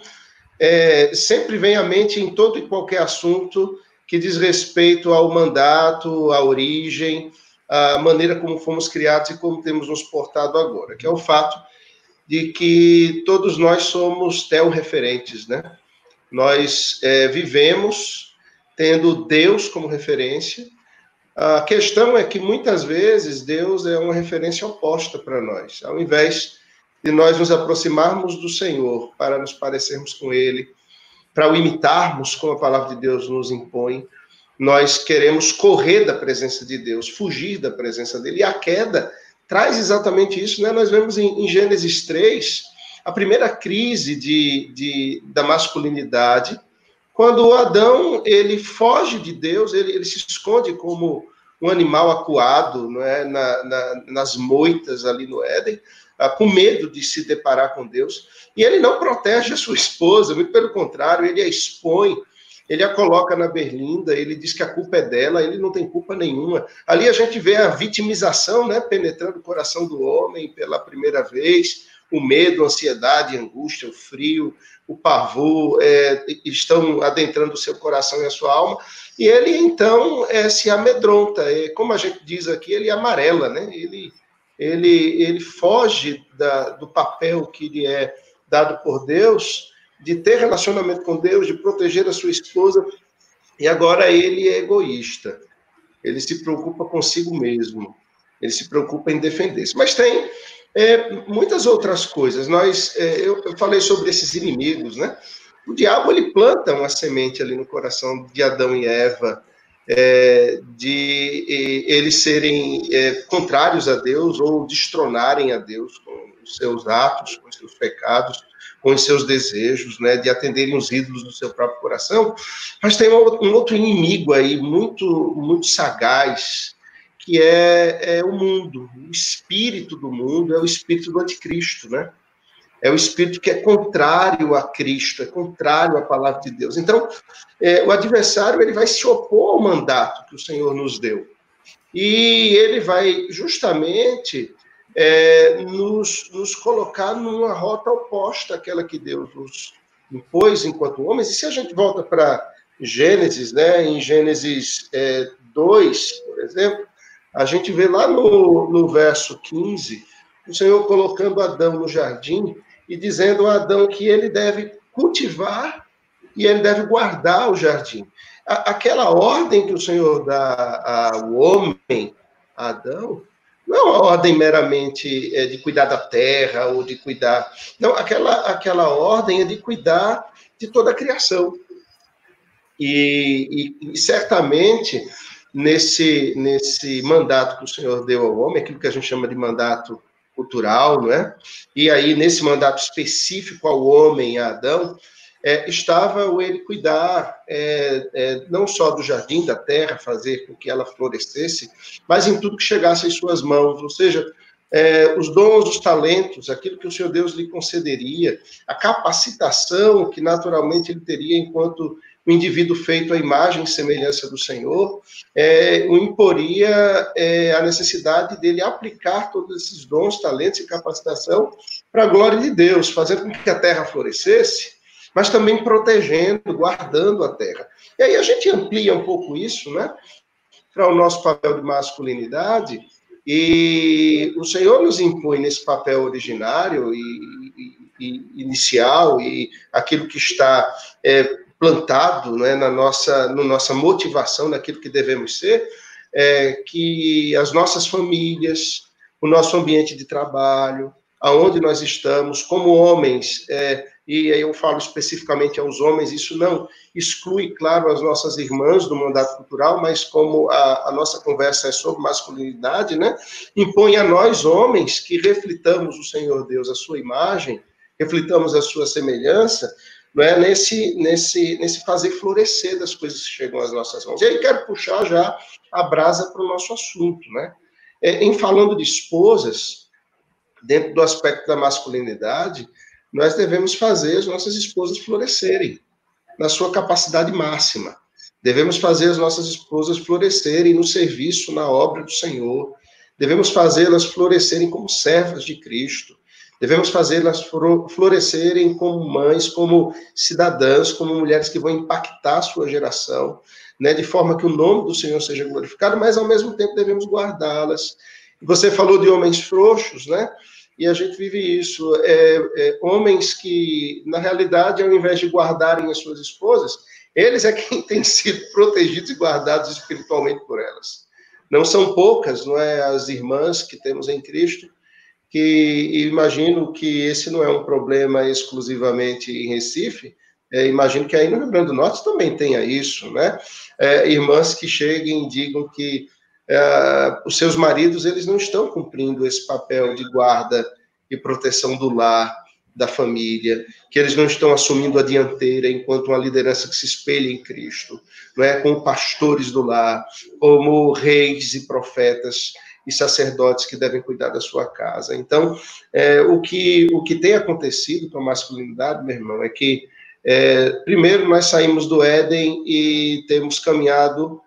é, 0.58 1.14
sempre 1.14 1.58
vem 1.58 1.76
à 1.76 1.82
mente 1.82 2.20
em 2.20 2.34
todo 2.34 2.58
e 2.58 2.68
qualquer 2.68 3.02
assunto 3.02 3.78
que 4.06 4.18
diz 4.18 4.36
respeito 4.36 5.12
ao 5.12 5.32
mandato, 5.32 6.32
à 6.32 6.44
origem, 6.44 7.32
a 7.68 7.98
maneira 7.98 8.36
como 8.36 8.58
fomos 8.58 8.88
criados 8.88 9.30
e 9.30 9.38
como 9.38 9.62
temos 9.62 9.88
nos 9.88 10.02
portado 10.02 10.58
agora, 10.58 10.96
que 10.96 11.06
é 11.06 11.10
o 11.10 11.16
fato 11.16 11.58
de 12.26 12.52
que 12.52 13.22
todos 13.24 13.56
nós 13.58 13.84
somos 13.84 14.48
tel-referentes, 14.48 15.48
né? 15.48 15.62
Nós 16.30 17.00
é, 17.02 17.28
vivemos 17.28 18.36
tendo 18.76 19.26
Deus 19.26 19.68
como 19.68 19.86
referência. 19.86 20.66
A 21.34 21.62
questão 21.62 22.16
é 22.16 22.24
que 22.24 22.38
muitas 22.38 22.84
vezes 22.84 23.42
Deus 23.42 23.86
é 23.86 23.98
uma 23.98 24.12
referência 24.12 24.66
oposta 24.66 25.18
para 25.18 25.40
nós. 25.40 25.80
Ao 25.84 25.98
invés 25.98 26.58
de 27.02 27.10
nós 27.10 27.38
nos 27.38 27.50
aproximarmos 27.50 28.40
do 28.40 28.48
Senhor 28.48 29.12
para 29.16 29.38
nos 29.38 29.52
parecermos 29.52 30.14
com 30.14 30.32
Ele, 30.32 30.68
para 31.34 31.50
o 31.50 31.56
imitarmos 31.56 32.34
como 32.34 32.52
a 32.52 32.58
palavra 32.58 32.94
de 32.94 33.00
Deus 33.00 33.28
nos 33.28 33.50
impõe, 33.50 34.06
nós 34.58 34.98
queremos 34.98 35.50
correr 35.50 36.04
da 36.04 36.14
presença 36.14 36.64
de 36.66 36.78
Deus, 36.78 37.08
fugir 37.08 37.58
da 37.58 37.70
presença 37.70 38.20
dele. 38.20 38.40
E 38.40 38.44
a 38.44 38.52
queda 38.52 39.10
traz 39.48 39.78
exatamente 39.78 40.42
isso, 40.42 40.62
né? 40.62 40.70
Nós 40.70 40.90
vemos 40.90 41.16
em, 41.18 41.44
em 41.44 41.48
Gênesis 41.48 42.06
3 42.06 42.62
a 43.04 43.10
primeira 43.10 43.48
crise 43.48 44.14
de, 44.14 44.70
de, 44.72 45.22
da 45.26 45.42
masculinidade, 45.42 46.60
quando 47.22 47.52
Adão 47.52 48.20
ele 48.26 48.58
foge 48.58 49.20
de 49.20 49.32
Deus, 49.32 49.72
ele, 49.72 49.92
ele 49.92 50.04
se 50.04 50.18
esconde 50.28 50.72
como 50.72 51.24
um 51.60 51.70
animal 51.70 52.10
acuado 52.10 52.90
não 52.90 53.00
é? 53.00 53.24
Na, 53.24 53.62
na, 53.62 54.02
nas 54.08 54.36
moitas 54.36 55.06
ali 55.06 55.24
no 55.28 55.40
Éden, 55.40 55.80
ah, 56.18 56.30
com 56.30 56.50
medo 56.50 56.90
de 56.90 57.00
se 57.00 57.24
deparar 57.24 57.76
com 57.76 57.86
Deus. 57.86 58.26
E 58.56 58.64
ele 58.64 58.80
não 58.80 58.98
protege 58.98 59.54
a 59.54 59.56
sua 59.56 59.76
esposa, 59.76 60.34
muito 60.34 60.50
pelo 60.50 60.70
contrário, 60.70 61.24
ele 61.24 61.40
a 61.40 61.46
expõe 61.46 62.16
ele 62.68 62.82
a 62.82 62.94
coloca 62.94 63.36
na 63.36 63.48
berlinda, 63.48 64.16
ele 64.16 64.34
diz 64.34 64.52
que 64.52 64.62
a 64.62 64.72
culpa 64.72 64.96
é 64.96 65.02
dela, 65.02 65.42
ele 65.42 65.58
não 65.58 65.70
tem 65.70 65.86
culpa 65.86 66.16
nenhuma. 66.16 66.66
Ali 66.86 67.08
a 67.08 67.12
gente 67.12 67.38
vê 67.38 67.54
a 67.56 67.68
vitimização, 67.68 68.66
né, 68.66 68.80
penetrando 68.80 69.38
o 69.38 69.42
coração 69.42 69.86
do 69.86 70.00
homem 70.00 70.48
pela 70.54 70.78
primeira 70.78 71.22
vez, 71.22 71.88
o 72.12 72.20
medo, 72.20 72.62
a 72.62 72.66
ansiedade, 72.66 73.36
a 73.36 73.40
angústia, 73.40 73.88
o 73.88 73.92
frio, 73.92 74.54
o 74.86 74.96
pavor 74.96 75.78
é, 75.82 76.24
estão 76.44 77.02
adentrando 77.02 77.54
o 77.54 77.56
seu 77.56 77.74
coração 77.76 78.22
e 78.22 78.26
a 78.26 78.30
sua 78.30 78.52
alma, 78.52 78.78
e 79.18 79.26
ele 79.26 79.56
então 79.56 80.26
é, 80.28 80.48
se 80.48 80.68
amedronta, 80.68 81.42
é, 81.50 81.70
como 81.70 81.92
a 81.92 81.96
gente 81.96 82.24
diz 82.24 82.46
aqui, 82.46 82.72
ele 82.72 82.90
amarela, 82.90 83.48
né? 83.48 83.70
Ele, 83.72 84.12
ele, 84.58 85.22
ele 85.22 85.40
foge 85.40 86.24
da, 86.36 86.70
do 86.70 86.86
papel 86.86 87.46
que 87.46 87.68
lhe 87.68 87.86
é 87.86 88.14
dado 88.48 88.82
por 88.82 89.06
Deus 89.06 89.72
de 90.02 90.16
ter 90.16 90.38
relacionamento 90.38 91.02
com 91.02 91.16
Deus, 91.16 91.46
de 91.46 91.54
proteger 91.54 92.08
a 92.08 92.12
sua 92.12 92.30
esposa, 92.30 92.84
e 93.58 93.68
agora 93.68 94.10
ele 94.10 94.48
é 94.48 94.58
egoísta. 94.58 95.40
Ele 96.02 96.20
se 96.20 96.42
preocupa 96.42 96.84
consigo 96.84 97.38
mesmo. 97.38 97.94
Ele 98.40 98.50
se 98.50 98.68
preocupa 98.68 99.12
em 99.12 99.20
defender-se. 99.20 99.76
Mas 99.76 99.94
tem 99.94 100.28
é, 100.74 101.10
muitas 101.26 101.66
outras 101.66 102.06
coisas. 102.06 102.48
Nós, 102.48 102.96
é, 102.96 103.20
eu, 103.20 103.40
eu, 103.44 103.56
falei 103.56 103.80
sobre 103.80 104.10
esses 104.10 104.34
inimigos, 104.34 104.96
né? 104.96 105.16
O 105.66 105.74
diabo 105.74 106.10
ele 106.10 106.32
planta 106.32 106.74
uma 106.74 106.88
semente 106.88 107.42
ali 107.42 107.56
no 107.56 107.66
coração 107.66 108.26
de 108.32 108.42
Adão 108.42 108.74
e 108.74 108.86
Eva, 108.86 109.44
é, 109.88 110.60
de 110.76 111.84
eles 111.86 112.16
serem 112.22 112.88
é, 112.92 113.22
contrários 113.22 113.88
a 113.88 113.96
Deus 113.96 114.40
ou 114.40 114.66
destronarem 114.66 115.52
a 115.52 115.58
Deus 115.58 115.98
com 115.98 116.32
os 116.42 116.56
seus 116.56 116.86
atos, 116.88 117.36
com 117.36 117.48
os 117.48 117.56
seus 117.56 117.74
pecados 117.74 118.42
com 118.82 118.92
os 118.92 119.04
seus 119.04 119.24
desejos, 119.24 119.98
né, 120.00 120.16
de 120.16 120.28
atenderem 120.28 120.76
os 120.76 120.90
ídolos 120.90 121.22
do 121.22 121.32
seu 121.32 121.50
próprio 121.50 121.80
coração, 121.80 122.34
mas 122.82 122.96
tem 122.96 123.08
um 123.08 123.54
outro 123.54 123.76
inimigo 123.76 124.32
aí 124.32 124.60
muito 124.60 125.06
muito 125.36 125.66
sagaz, 125.66 126.74
que 127.24 127.40
é, 127.40 128.18
é 128.18 128.24
o 128.24 128.32
mundo, 128.32 128.90
o 128.96 129.10
espírito 129.10 129.96
do 129.96 130.10
mundo 130.10 130.54
é 130.54 130.58
o 130.58 130.64
espírito 130.64 131.10
do 131.12 131.20
anticristo, 131.20 131.88
né? 131.88 132.10
é 132.82 132.90
o 132.90 132.96
espírito 132.96 133.40
que 133.40 133.50
é 133.50 133.62
contrário 133.62 134.56
a 134.56 134.62
Cristo, 134.64 135.22
é 135.22 135.26
contrário 135.26 135.96
à 135.96 136.02
palavra 136.02 136.40
de 136.40 136.50
Deus. 136.50 136.76
Então, 136.76 137.08
é, 137.60 137.84
o 137.84 137.92
adversário 137.92 138.60
ele 138.60 138.72
vai 138.72 138.88
se 138.88 139.06
opor 139.06 139.54
ao 139.54 139.62
mandato 139.62 140.28
que 140.28 140.34
o 140.34 140.38
Senhor 140.38 140.74
nos 140.74 140.98
deu. 140.98 141.28
E 141.94 142.56
ele 142.56 142.80
vai 142.80 143.28
justamente 143.30 144.52
é, 144.96 145.62
nos, 145.62 146.28
nos 146.32 146.56
colocar 146.56 147.14
numa 147.14 147.52
rota 147.52 147.88
oposta 147.88 148.56
àquela 148.56 148.82
que 148.82 148.98
Deus 148.98 149.32
nos 149.32 149.74
impôs 150.10 150.64
enquanto 150.64 151.04
homens. 151.04 151.30
E 151.30 151.34
se 151.34 151.46
a 151.46 151.50
gente 151.50 151.72
volta 151.72 152.02
para 152.02 152.44
Gênesis, 152.80 153.52
né, 153.52 153.84
em 153.84 154.00
Gênesis 154.00 154.88
é, 154.92 155.30
2, 155.54 156.12
por 156.26 156.40
exemplo, 156.40 156.86
a 157.34 157.44
gente 157.44 157.72
vê 157.72 157.88
lá 157.88 158.06
no, 158.06 158.70
no 158.70 158.88
verso 158.88 159.38
15, 159.38 160.04
o 160.48 160.54
Senhor 160.54 160.86
colocando 160.86 161.40
Adão 161.40 161.78
no 161.78 161.88
jardim 161.88 162.56
e 162.88 162.96
dizendo 162.96 163.46
a 163.46 163.54
Adão 163.54 163.86
que 163.86 164.06
ele 164.06 164.28
deve 164.28 164.72
cultivar 164.92 165.86
e 166.36 166.46
ele 166.46 166.60
deve 166.60 166.86
guardar 166.86 167.50
o 167.50 167.56
jardim. 167.56 168.06
Aquela 168.44 169.10
ordem 169.10 169.66
que 169.66 169.72
o 169.72 169.80
Senhor 169.80 170.24
dá 170.24 171.10
ao 171.14 171.32
homem, 171.34 172.14
a 172.56 172.68
Adão, 172.68 173.22
não 173.66 173.76
é 173.76 173.82
uma 173.82 174.02
ordem 174.02 174.36
meramente 174.36 175.34
é, 175.34 175.46
de 175.46 175.58
cuidar 175.58 175.86
da 175.86 175.96
terra 175.96 176.66
ou 176.66 176.82
de 176.82 176.96
cuidar. 176.96 177.50
Não, 177.78 177.94
aquela, 177.94 178.40
aquela 178.50 178.88
ordem 178.88 179.40
é 179.40 179.44
de 179.44 179.56
cuidar 179.56 180.30
de 180.58 180.66
toda 180.66 180.90
a 180.90 180.94
criação. 180.94 181.54
E, 182.78 183.76
e, 183.80 183.92
e 183.92 183.96
certamente, 183.96 185.00
nesse, 185.52 186.34
nesse 186.36 187.02
mandato 187.02 187.58
que 187.58 187.64
o 187.64 187.68
Senhor 187.68 188.04
deu 188.04 188.26
ao 188.26 188.38
homem, 188.38 188.62
aquilo 188.62 188.78
que 188.78 188.86
a 188.86 188.90
gente 188.90 189.06
chama 189.06 189.28
de 189.28 189.34
mandato 189.34 190.00
cultural, 190.34 191.02
não 191.02 191.12
é? 191.12 191.34
E 191.76 191.90
aí, 191.90 192.14
nesse 192.14 192.42
mandato 192.42 192.82
específico 192.82 193.68
ao 193.68 193.84
homem, 193.84 194.38
a 194.38 194.48
Adão, 194.48 194.96
é, 195.44 195.68
estava 195.68 196.30
o 196.30 196.40
ele 196.40 196.60
cuidar 196.60 197.42
é, 197.48 198.08
é, 198.14 198.46
não 198.48 198.66
só 198.66 198.92
do 198.92 199.02
jardim 199.02 199.44
da 199.44 199.56
terra, 199.56 199.98
fazer 199.98 200.46
com 200.46 200.54
que 200.54 200.70
ela 200.70 200.86
florescesse, 200.86 201.70
mas 202.08 202.26
em 202.26 202.40
tudo 202.40 202.56
que 202.56 202.62
chegasse 202.62 203.06
em 203.06 203.10
suas 203.10 203.42
mãos, 203.42 203.82
ou 203.82 203.90
seja, 203.90 204.24
é, 204.70 205.14
os 205.18 205.28
dons, 205.34 205.68
os 205.68 205.80
talentos, 205.80 206.48
aquilo 206.48 206.78
que 206.78 206.86
o 206.86 206.90
Senhor 206.90 207.10
Deus 207.10 207.32
lhe 207.32 207.48
concederia, 207.48 208.40
a 208.66 208.74
capacitação 208.74 210.08
que 210.08 210.20
naturalmente 210.20 210.90
ele 210.90 211.00
teria 211.00 211.36
enquanto 211.36 211.98
o 212.26 212.30
indivíduo 212.30 212.76
feito 212.76 213.12
à 213.12 213.16
imagem 213.16 213.64
e 213.64 213.66
semelhança 213.66 214.30
do 214.30 214.38
Senhor, 214.38 215.02
é, 215.34 215.86
o 215.88 215.96
imporia 215.96 217.10
é, 217.16 217.52
a 217.52 217.62
necessidade 217.62 218.40
dele 218.40 218.62
aplicar 218.62 219.32
todos 219.32 219.62
esses 219.62 219.84
dons, 219.84 220.20
talentos 220.20 220.60
e 220.60 220.66
capacitação 220.66 221.52
para 221.90 222.04
a 222.04 222.06
glória 222.06 222.38
de 222.38 222.50
Deus, 222.50 222.90
fazendo 222.90 223.22
com 223.22 223.30
que 223.30 223.50
a 223.50 223.58
terra 223.58 223.84
florescesse, 223.84 224.72
mas 225.14 225.30
também 225.30 225.64
protegendo, 225.64 226.56
guardando 226.56 227.24
a 227.24 227.34
terra. 227.34 227.66
E 227.98 228.02
aí 228.02 228.16
a 228.16 228.22
gente 228.22 228.48
amplia 228.48 228.94
um 228.94 229.04
pouco 229.04 229.36
isso, 229.36 229.72
né, 229.74 229.92
para 230.72 230.88
o 230.88 230.94
nosso 230.94 231.22
papel 231.22 231.56
de 231.56 231.62
masculinidade, 231.62 232.80
e 233.26 234.34
o 234.36 234.44
Senhor 234.44 234.82
nos 234.82 234.98
impõe 234.98 235.38
nesse 235.38 235.64
papel 235.64 236.02
originário 236.02 236.92
e, 236.92 236.98
e, 236.98 238.06
e 238.06 238.42
inicial 238.42 239.20
e 239.20 239.50
aquilo 239.72 240.08
que 240.08 240.18
está 240.18 240.74
é, 241.04 241.38
plantado 241.62 242.36
né, 242.36 242.56
na 242.56 242.68
nossa, 242.68 243.28
no 243.28 243.44
nossa 243.44 243.72
motivação, 243.72 244.48
naquilo 244.48 244.80
que 244.80 244.88
devemos 244.88 245.38
ser, 245.38 245.64
é, 246.12 246.54
que 246.66 247.36
as 247.36 247.52
nossas 247.52 247.86
famílias, 247.86 248.88
o 249.20 249.28
nosso 249.28 249.56
ambiente 249.56 249.94
de 249.94 250.04
trabalho, 250.04 250.92
aonde 251.20 251.60
nós 251.60 251.80
estamos, 251.80 252.42
como 252.42 252.74
homens, 252.74 253.46
é, 253.48 253.86
e 254.08 254.32
aí 254.32 254.40
eu 254.40 254.52
falo 254.52 254.78
especificamente 254.78 255.60
aos 255.60 255.80
homens, 255.80 256.10
isso 256.10 256.36
não 256.36 256.68
exclui, 256.92 257.50
claro, 257.50 257.92
as 257.92 258.02
nossas 258.02 258.38
irmãs 258.38 258.88
do 258.88 258.96
mandato 258.96 259.36
cultural, 259.36 259.80
mas 259.80 260.02
como 260.02 260.50
a, 260.50 260.88
a 260.88 260.92
nossa 260.92 261.20
conversa 261.20 261.68
é 261.68 261.72
sobre 261.72 262.02
masculinidade, 262.02 262.98
né, 262.98 263.16
impõe 263.54 263.94
a 263.94 264.02
nós, 264.02 264.44
homens, 264.44 264.98
que 264.98 265.16
reflitamos 265.20 265.96
o 265.96 266.02
Senhor 266.02 266.44
Deus, 266.48 266.68
a 266.68 266.74
sua 266.74 266.98
imagem, 266.98 267.62
reflitamos 268.00 268.52
a 268.56 268.60
sua 268.60 268.84
semelhança, 268.84 269.72
não 270.14 270.22
é 270.22 270.38
nesse, 270.38 270.94
nesse, 270.94 271.58
nesse 271.58 271.84
fazer 271.84 272.10
florescer 272.10 272.78
das 272.78 272.94
coisas 272.94 273.22
que 273.22 273.30
chegam 273.30 273.60
às 273.60 273.72
nossas 273.72 274.04
mãos. 274.04 274.20
E 274.20 274.24
aí 274.24 274.38
quero 274.38 274.66
puxar 274.66 275.06
já 275.06 275.38
a 275.72 275.82
brasa 275.84 276.30
para 276.30 276.42
o 276.42 276.48
nosso 276.48 276.72
assunto, 276.74 277.26
né? 277.30 277.54
É, 278.02 278.22
em 278.22 278.36
falando 278.38 278.76
de 278.76 278.82
esposas, 278.82 279.88
dentro 280.62 280.94
do 280.94 281.02
aspecto 281.02 281.46
da 281.46 281.56
masculinidade, 281.56 282.68
nós 283.12 283.34
devemos 283.34 283.74
fazer 283.74 284.18
as 284.18 284.26
nossas 284.26 284.54
esposas 284.54 284.98
florescerem 284.98 285.78
na 286.38 286.48
sua 286.48 286.72
capacidade 286.72 287.32
máxima. 287.32 287.96
Devemos 288.42 288.76
fazer 288.76 289.10
as 289.10 289.18
nossas 289.18 289.46
esposas 289.46 289.98
florescerem 289.98 290.74
no 290.74 290.84
serviço, 290.84 291.52
na 291.52 291.68
obra 291.70 292.02
do 292.02 292.10
Senhor. 292.10 292.74
Devemos 293.18 293.50
fazê-las 293.50 294.04
florescerem 294.04 294.68
como 294.68 294.88
servas 294.88 295.44
de 295.44 295.60
Cristo. 295.60 296.18
Devemos 296.62 296.90
fazê-las 296.90 297.44
florescerem 297.90 298.74
como 298.74 299.04
mães, 299.04 299.48
como 299.48 299.92
cidadãs, 300.14 300.92
como 300.92 301.12
mulheres 301.12 301.48
que 301.48 301.58
vão 301.58 301.72
impactar 301.72 302.38
a 302.38 302.42
sua 302.42 302.68
geração, 302.68 303.40
né, 303.80 303.92
de 303.92 304.04
forma 304.04 304.36
que 304.36 304.46
o 304.46 304.56
nome 304.56 304.86
do 304.86 304.94
Senhor 304.94 305.20
seja 305.20 305.42
glorificado, 305.42 305.96
mas 305.96 306.16
ao 306.16 306.28
mesmo 306.28 306.56
tempo 306.56 306.76
devemos 306.76 307.04
guardá-las. 307.04 307.96
Você 308.40 308.70
falou 308.70 308.98
de 308.98 309.08
homens 309.08 309.40
frouxos, 309.40 310.06
né? 310.06 310.30
E 310.78 310.86
a 310.86 310.94
gente 310.94 311.16
vive 311.16 311.36
isso. 311.36 311.96
É, 312.04 312.36
é, 312.56 312.78
homens 312.80 313.34
que, 313.34 314.04
na 314.06 314.20
realidade, 314.20 314.84
ao 314.84 314.92
invés 314.92 315.18
de 315.18 315.26
guardarem 315.26 315.90
as 315.90 315.98
suas 315.98 316.20
esposas, 316.20 316.78
eles 317.12 317.44
é 317.44 317.50
quem 317.50 317.82
têm 317.82 318.04
sido 318.04 318.40
protegidos 318.52 319.10
e 319.10 319.14
guardados 319.14 319.68
espiritualmente 319.68 320.46
por 320.46 320.60
elas. 320.60 321.08
Não 321.50 321.64
são 321.64 321.92
poucas, 321.92 322.46
não 322.46 322.56
é? 322.56 322.84
As 322.84 323.08
irmãs 323.08 323.64
que 323.64 323.76
temos 323.82 324.08
em 324.08 324.20
Cristo 324.20 324.70
que 325.32 326.06
imagino 326.06 326.74
que 326.74 327.00
esse 327.06 327.30
não 327.30 327.42
é 327.42 327.48
um 327.48 327.64
problema 327.64 328.28
exclusivamente 328.28 329.32
em 329.32 329.48
Recife, 329.48 330.14
é, 330.52 330.66
imagino 330.66 331.08
que 331.08 331.16
aí 331.16 331.26
no 331.26 331.38
Rio 331.38 331.50
Grande 331.50 331.68
do 331.68 331.72
Norte 331.72 332.04
também 332.04 332.36
tenha 332.36 332.62
isso, 332.62 333.10
né? 333.10 333.38
É, 333.80 334.06
irmãs 334.10 334.54
que 334.54 334.68
cheguem 334.68 335.24
e 335.24 335.28
digam 335.30 335.66
que 335.66 336.06
é, 336.46 337.22
os 337.24 337.38
seus 337.38 337.56
maridos 337.56 338.04
eles 338.04 338.26
não 338.26 338.36
estão 338.36 338.68
cumprindo 338.68 339.26
esse 339.26 339.46
papel 339.46 339.94
de 339.94 340.04
guarda 340.10 340.70
e 341.10 341.16
proteção 341.16 341.78
do 341.78 341.94
lar, 341.94 342.36
da 342.76 342.86
família, 342.86 343.64
que 343.90 343.98
eles 343.98 344.14
não 344.14 344.26
estão 344.26 344.52
assumindo 344.52 344.98
a 344.98 345.02
dianteira 345.02 345.66
enquanto 345.66 346.08
uma 346.08 346.18
liderança 346.18 346.68
que 346.68 346.76
se 346.76 346.84
espelha 346.84 347.30
em 347.30 347.42
Cristo, 347.42 347.98
não 348.36 348.44
é? 348.44 348.60
Como 348.60 348.84
pastores 348.84 349.50
do 349.50 349.62
lar, 349.62 350.04
como 350.38 350.92
reis 350.92 351.54
e 351.54 351.66
profetas 351.66 352.52
e 352.86 352.92
sacerdotes 352.92 353.66
que 353.66 353.76
devem 353.76 354.02
cuidar 354.02 354.30
da 354.30 354.40
sua 354.40 354.66
casa. 354.66 355.14
Então, 355.14 355.58
é, 355.92 356.20
o, 356.20 356.40
que, 356.40 356.88
o 356.92 357.02
que 357.02 357.16
tem 357.16 357.34
acontecido 357.34 358.10
com 358.10 358.18
a 358.18 358.24
masculinidade, 358.24 359.04
meu 359.04 359.16
irmão, 359.16 359.42
é 359.42 359.48
que, 359.48 359.88
é, 360.24 360.70
primeiro, 360.84 361.28
nós 361.28 361.46
saímos 361.46 361.86
do 361.86 362.02
Éden 362.02 362.64
e 362.66 363.24
temos 363.28 363.58
caminhado 363.58 364.40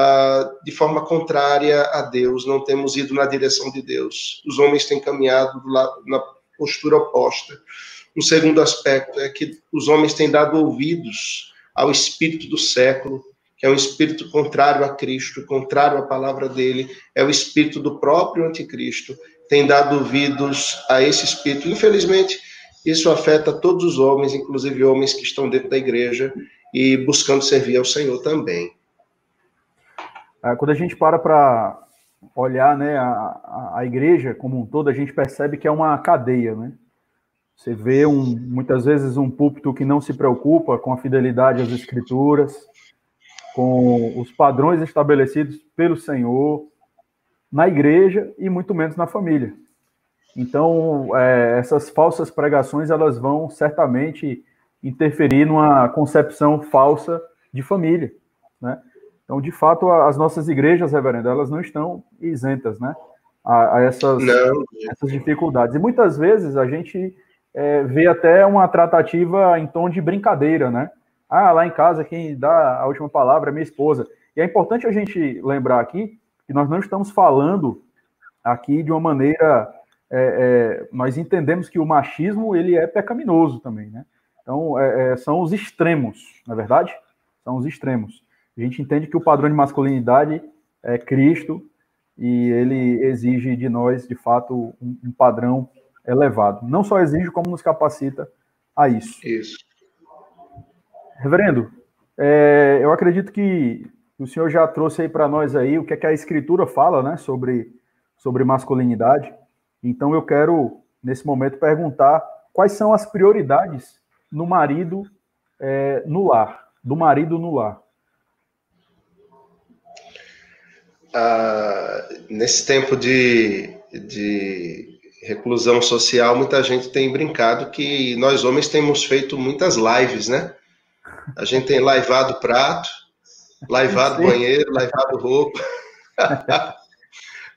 ah, 0.00 0.52
de 0.64 0.70
forma 0.70 1.04
contrária 1.04 1.82
a 1.82 2.02
Deus, 2.02 2.46
não 2.46 2.62
temos 2.62 2.96
ido 2.96 3.14
na 3.14 3.26
direção 3.26 3.70
de 3.72 3.82
Deus. 3.82 4.42
Os 4.46 4.58
homens 4.58 4.84
têm 4.84 5.00
caminhado 5.00 5.60
lado, 5.66 6.02
na 6.06 6.22
postura 6.56 6.96
oposta. 6.96 7.58
Um 8.16 8.20
segundo 8.20 8.60
aspecto 8.60 9.18
é 9.18 9.28
que 9.28 9.58
os 9.72 9.88
homens 9.88 10.14
têm 10.14 10.30
dado 10.30 10.56
ouvidos 10.56 11.52
ao 11.74 11.90
espírito 11.90 12.48
do 12.48 12.58
século, 12.58 13.24
que 13.58 13.66
é 13.66 13.70
um 13.70 13.74
espírito 13.74 14.30
contrário 14.30 14.84
a 14.84 14.94
Cristo, 14.94 15.44
contrário 15.44 15.98
à 15.98 16.02
palavra 16.02 16.48
dele, 16.48 16.88
é 17.14 17.24
o 17.24 17.30
espírito 17.30 17.80
do 17.80 17.98
próprio 17.98 18.46
anticristo, 18.46 19.16
tem 19.48 19.66
dado 19.66 19.96
ouvidos 19.96 20.78
a 20.88 21.02
esse 21.02 21.24
espírito. 21.24 21.68
Infelizmente, 21.68 22.38
isso 22.86 23.10
afeta 23.10 23.52
todos 23.52 23.84
os 23.84 23.98
homens, 23.98 24.32
inclusive 24.32 24.84
homens 24.84 25.12
que 25.12 25.24
estão 25.24 25.50
dentro 25.50 25.68
da 25.68 25.76
igreja 25.76 26.32
e 26.72 26.96
buscando 26.98 27.42
servir 27.42 27.76
ao 27.76 27.84
Senhor 27.84 28.22
também. 28.22 28.72
É, 30.44 30.54
quando 30.54 30.70
a 30.70 30.74
gente 30.74 30.94
para 30.94 31.18
para 31.18 31.82
olhar 32.34 32.76
né, 32.78 32.96
a, 32.96 33.72
a 33.76 33.84
igreja 33.84 34.34
como 34.34 34.60
um 34.60 34.66
todo, 34.66 34.88
a 34.88 34.92
gente 34.92 35.12
percebe 35.12 35.56
que 35.56 35.66
é 35.66 35.70
uma 35.70 35.96
cadeia, 35.98 36.54
né? 36.54 36.72
Você 37.56 37.74
vê 37.74 38.06
um, 38.06 38.36
muitas 38.38 38.84
vezes 38.84 39.16
um 39.16 39.28
púlpito 39.28 39.74
que 39.74 39.84
não 39.84 40.00
se 40.00 40.14
preocupa 40.14 40.78
com 40.78 40.92
a 40.92 40.98
fidelidade 40.98 41.60
às 41.60 41.70
escrituras, 41.70 42.54
com 43.58 44.16
os 44.20 44.30
padrões 44.30 44.80
estabelecidos 44.80 45.56
pelo 45.74 45.96
Senhor 45.96 46.68
na 47.50 47.66
igreja 47.66 48.32
e 48.38 48.48
muito 48.48 48.72
menos 48.72 48.94
na 48.94 49.08
família. 49.08 49.52
Então, 50.36 51.10
é, 51.16 51.58
essas 51.58 51.90
falsas 51.90 52.30
pregações 52.30 52.88
elas 52.88 53.18
vão 53.18 53.50
certamente 53.50 54.44
interferir 54.80 55.44
numa 55.44 55.88
concepção 55.88 56.62
falsa 56.62 57.20
de 57.52 57.60
família, 57.60 58.12
né? 58.62 58.80
Então, 59.24 59.40
de 59.40 59.50
fato, 59.50 59.90
as 59.90 60.16
nossas 60.16 60.48
igrejas, 60.48 60.92
reverendo, 60.92 61.28
elas 61.28 61.50
não 61.50 61.60
estão 61.60 62.04
isentas, 62.20 62.78
né, 62.78 62.94
a, 63.44 63.78
a 63.78 63.82
essas, 63.82 64.22
essas 64.88 65.10
dificuldades. 65.10 65.74
E 65.74 65.80
muitas 65.80 66.16
vezes 66.16 66.56
a 66.56 66.64
gente 66.64 67.12
é, 67.52 67.82
vê 67.82 68.06
até 68.06 68.46
uma 68.46 68.68
tratativa 68.68 69.58
em 69.58 69.66
tom 69.66 69.90
de 69.90 70.00
brincadeira, 70.00 70.70
né? 70.70 70.88
Ah, 71.28 71.52
lá 71.52 71.66
em 71.66 71.70
casa 71.70 72.04
quem 72.04 72.36
dá 72.36 72.80
a 72.80 72.86
última 72.86 73.08
palavra 73.08 73.50
é 73.50 73.52
minha 73.52 73.62
esposa. 73.62 74.06
E 74.36 74.40
é 74.40 74.44
importante 74.44 74.86
a 74.86 74.92
gente 74.92 75.40
lembrar 75.42 75.80
aqui 75.80 76.18
que 76.46 76.52
nós 76.52 76.68
não 76.68 76.78
estamos 76.78 77.10
falando 77.10 77.82
aqui 78.42 78.82
de 78.82 78.90
uma 78.90 79.00
maneira. 79.00 79.72
É, 80.10 80.84
é, 80.84 80.88
nós 80.90 81.18
entendemos 81.18 81.68
que 81.68 81.78
o 81.78 81.84
machismo 81.84 82.56
ele 82.56 82.74
é 82.74 82.86
pecaminoso 82.86 83.60
também, 83.60 83.90
né? 83.90 84.06
Então 84.40 84.78
é, 84.78 85.12
é, 85.12 85.16
são 85.18 85.40
os 85.40 85.52
extremos, 85.52 86.42
na 86.46 86.54
é 86.54 86.56
verdade, 86.56 86.96
são 87.44 87.56
os 87.56 87.66
extremos. 87.66 88.24
A 88.56 88.60
gente 88.62 88.80
entende 88.80 89.06
que 89.06 89.16
o 89.16 89.20
padrão 89.20 89.48
de 89.50 89.54
masculinidade 89.54 90.42
é 90.82 90.96
Cristo 90.96 91.62
e 92.16 92.50
ele 92.50 93.04
exige 93.04 93.54
de 93.54 93.68
nós, 93.68 94.08
de 94.08 94.14
fato, 94.14 94.74
um, 94.80 94.96
um 95.04 95.12
padrão 95.12 95.68
elevado. 96.06 96.66
Não 96.66 96.82
só 96.82 96.98
exige, 97.00 97.30
como 97.30 97.50
nos 97.50 97.60
capacita 97.60 98.28
a 98.74 98.88
isso. 98.88 99.24
Isso. 99.26 99.67
Reverendo, 101.18 101.70
é, 102.16 102.78
eu 102.80 102.92
acredito 102.92 103.32
que 103.32 103.84
o 104.18 104.26
senhor 104.26 104.48
já 104.50 104.66
trouxe 104.68 105.02
aí 105.02 105.08
para 105.08 105.28
nós 105.28 105.56
aí 105.56 105.76
o 105.76 105.84
que, 105.84 105.92
é 105.92 105.96
que 105.96 106.06
a 106.06 106.12
escritura 106.12 106.64
fala, 106.64 107.02
né, 107.02 107.16
sobre, 107.16 107.72
sobre 108.16 108.44
masculinidade. 108.44 109.34
Então 109.82 110.14
eu 110.14 110.22
quero, 110.22 110.80
nesse 111.02 111.26
momento, 111.26 111.58
perguntar 111.58 112.24
quais 112.52 112.72
são 112.72 112.92
as 112.92 113.04
prioridades 113.04 114.00
no 114.30 114.46
marido 114.46 115.04
é, 115.60 116.04
no 116.06 116.28
lar, 116.28 116.68
do 116.82 116.94
marido 116.94 117.36
no 117.36 117.54
lar. 117.54 117.80
Ah, 121.12 122.08
nesse 122.30 122.64
tempo 122.64 122.96
de, 122.96 123.74
de 123.92 125.00
reclusão 125.22 125.82
social, 125.82 126.36
muita 126.36 126.62
gente 126.62 126.90
tem 126.90 127.12
brincado 127.12 127.70
que 127.70 128.14
nós 128.16 128.44
homens 128.44 128.68
temos 128.68 129.04
feito 129.04 129.36
muitas 129.36 129.76
lives, 129.76 130.28
né? 130.28 130.54
A 131.36 131.44
gente 131.44 131.66
tem 131.66 131.80
laivado 131.80 132.34
prato, 132.40 132.88
laivado 133.68 134.22
banheiro, 134.22 134.72
laivado 134.72 135.18
roupa. 135.18 135.60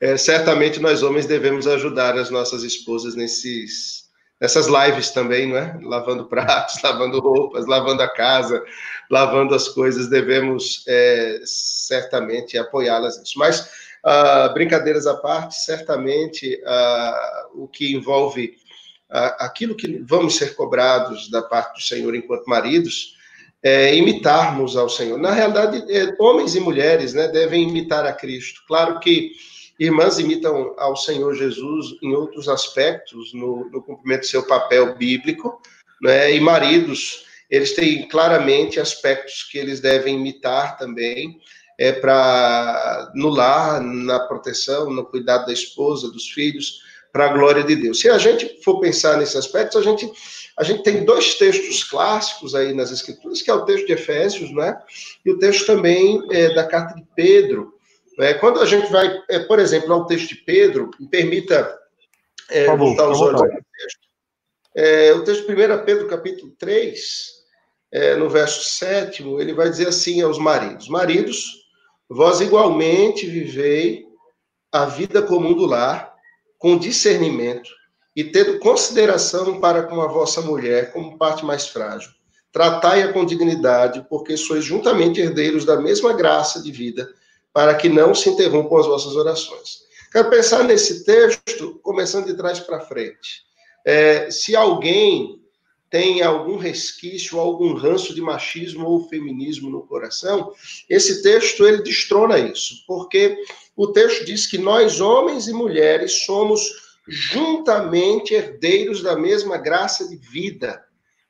é, 0.02 0.18
certamente 0.18 0.80
nós 0.80 1.04
homens 1.04 1.26
devemos 1.26 1.68
ajudar 1.68 2.18
as 2.18 2.30
nossas 2.30 2.64
esposas 2.64 3.16
nesses, 3.16 4.06
nessas 4.40 4.68
lives 4.68 5.12
também, 5.12 5.48
não 5.48 5.58
é? 5.58 5.80
Lavando 5.84 6.28
pratos, 6.28 6.82
lavando 6.84 7.20
roupas, 7.20 7.68
lavando 7.68 8.02
a 8.02 8.10
casa, 8.10 8.64
lavando 9.10 9.54
as 9.54 9.68
coisas, 9.68 10.10
devemos 10.10 10.84
é, 10.88 11.42
certamente 11.46 12.58
apoiá-las 12.58 13.20
nisso. 13.20 13.38
Mas, 13.38 13.70
uh, 14.06 14.54
brincadeiras 14.54 15.06
à 15.06 15.16
parte, 15.16 15.56
certamente 15.56 16.62
uh, 16.64 17.64
o 17.64 17.68
que 17.68 17.94
envolve 17.94 18.56
uh, 19.10 19.36
aquilo 19.40 19.76
que 19.76 20.02
vamos 20.04 20.38
ser 20.38 20.56
cobrados 20.56 21.30
da 21.30 21.42
parte 21.42 21.76
do 21.76 21.82
Senhor 21.82 22.16
enquanto 22.16 22.46
maridos, 22.46 23.16
é, 23.64 23.96
imitarmos 23.96 24.76
ao 24.76 24.90
Senhor. 24.90 25.18
Na 25.18 25.32
realidade, 25.32 25.84
é, 25.92 26.16
homens 26.20 26.56
e 26.56 26.60
mulheres 26.60 27.14
né, 27.14 27.28
devem 27.28 27.68
imitar 27.70 28.06
a 28.06 28.14
Cristo. 28.14 28.62
Claro 28.68 29.00
que 29.00 29.32
irmãs 29.80 30.20
imitam 30.20 30.74
ao 30.78 30.96
Senhor 30.96 31.34
Jesus 31.34 31.98
em 32.02 32.14
outros 32.14 32.48
aspectos, 32.48 33.34
no, 33.34 33.70
no 33.70 33.82
cumprimento 33.82 34.22
do 34.22 34.28
seu 34.28 34.44
papel 34.44 34.96
bíblico, 34.96 35.62
né, 36.02 36.36
e 36.36 36.40
maridos, 36.40 37.26
eles 37.50 37.76
têm 37.76 38.08
claramente 38.08 38.80
aspectos 38.80 39.44
que 39.44 39.58
eles 39.58 39.80
devem 39.80 40.16
imitar 40.16 40.78
também, 40.78 41.40
é, 41.78 41.92
para 41.92 43.12
no 43.16 43.30
lar, 43.30 43.82
na 43.82 44.20
proteção, 44.20 44.90
no 44.90 45.06
cuidado 45.06 45.48
da 45.48 45.54
esposa, 45.54 46.12
dos 46.12 46.30
filhos, 46.30 46.80
para 47.12 47.26
a 47.26 47.34
glória 47.34 47.64
de 47.64 47.76
Deus. 47.76 48.00
Se 48.00 48.10
a 48.10 48.18
gente 48.18 48.62
for 48.64 48.80
pensar 48.80 49.18
nesses 49.18 49.36
aspectos, 49.36 49.76
a 49.76 49.82
gente 49.82 50.10
a 50.58 50.64
gente 50.64 50.84
tem 50.84 51.06
dois 51.06 51.36
textos 51.36 51.84
clássicos 51.84 52.54
aí 52.54 52.74
nas 52.74 52.92
Escrituras, 52.92 53.42
que 53.42 53.50
é 53.50 53.54
o 53.54 53.66
texto 53.66 53.88
de 53.88 53.94
Efésios, 53.94 54.52
né? 54.54 54.78
E 55.26 55.32
o 55.32 55.40
texto 55.40 55.66
também 55.66 56.22
é, 56.32 56.54
da 56.54 56.68
carta 56.68 56.96
de 56.96 57.06
Pedro. 57.16 57.74
Né? 58.18 58.34
Quando 58.36 58.60
a 58.60 58.66
gente 58.66 58.92
vai, 58.92 59.22
é, 59.30 59.40
por 59.40 59.60
exemplo, 59.60 59.94
ao 59.94 60.06
texto 60.06 60.30
de 60.30 60.36
Pedro, 60.36 60.92
me 61.00 61.08
permita 61.08 61.80
é, 62.50 62.66
favor, 62.66 62.88
voltar 62.88 63.10
os 63.10 63.22
olhos 63.22 63.42
ao 63.42 63.48
texto. 63.48 64.02
É, 64.76 65.14
o 65.14 65.24
texto 65.24 65.48
de 65.48 65.54
1 65.54 65.86
Pedro, 65.86 66.08
capítulo 66.08 66.54
3, 66.58 67.42
é, 67.92 68.16
no 68.16 68.30
verso 68.30 68.64
7, 68.64 69.24
ele 69.40 69.54
vai 69.54 69.70
dizer 69.70 69.88
assim 69.88 70.22
aos 70.22 70.38
maridos: 70.38 70.88
Maridos, 70.88 71.66
vós 72.10 72.42
igualmente 72.42 73.26
vivei 73.26 74.06
a 74.72 74.86
vida 74.86 75.22
comum 75.22 75.54
do 75.54 75.66
lar, 75.66 76.14
com 76.58 76.78
discernimento 76.78 77.70
e 78.16 78.24
tendo 78.24 78.60
consideração 78.60 79.60
para 79.60 79.84
com 79.84 80.02
a 80.02 80.08
vossa 80.08 80.42
mulher 80.42 80.92
como 80.92 81.18
parte 81.18 81.46
mais 81.46 81.68
frágil. 81.68 82.12
Tratai-a 82.52 83.14
com 83.14 83.26
dignidade, 83.26 84.06
porque 84.10 84.36
sois 84.36 84.64
juntamente 84.64 85.22
herdeiros 85.22 85.64
da 85.64 85.80
mesma 85.80 86.12
graça 86.12 86.62
de 86.62 86.72
vida, 86.72 87.10
para 87.54 87.76
que 87.76 87.88
não 87.88 88.14
se 88.14 88.30
interrompam 88.30 88.78
as 88.78 88.86
vossas 88.86 89.16
orações. 89.16 89.82
Quero 90.12 90.30
pensar 90.30 90.64
nesse 90.64 91.06
texto, 91.06 91.80
começando 91.82 92.26
de 92.26 92.34
trás 92.34 92.60
para 92.60 92.82
frente. 92.82 93.44
É, 93.86 94.30
se 94.30 94.56
alguém 94.56 95.42
tem 95.90 96.22
algum 96.22 96.58
resquício, 96.58 97.40
algum 97.40 97.74
ranço 97.74 98.16
de 98.16 98.22
machismo 98.22 98.88
ou 98.88 99.08
feminismo 99.10 99.70
no 99.70 99.86
coração, 99.86 100.54
esse 100.90 101.22
texto 101.22 101.66
ele 101.66 101.82
destrona 101.82 102.40
isso, 102.40 102.84
porque 102.88 103.38
o 103.76 103.88
texto 103.88 104.26
diz 104.26 104.48
que 104.48 104.58
nós, 104.58 105.02
homens 105.02 105.48
e 105.48 105.54
mulheres, 105.54 106.26
somos 106.26 106.91
juntamente 107.12 108.34
herdeiros 108.34 109.04
da 109.04 109.18
mesma 109.18 109.58
graça 109.58 110.08
de 110.08 110.16
vida. 110.16 110.82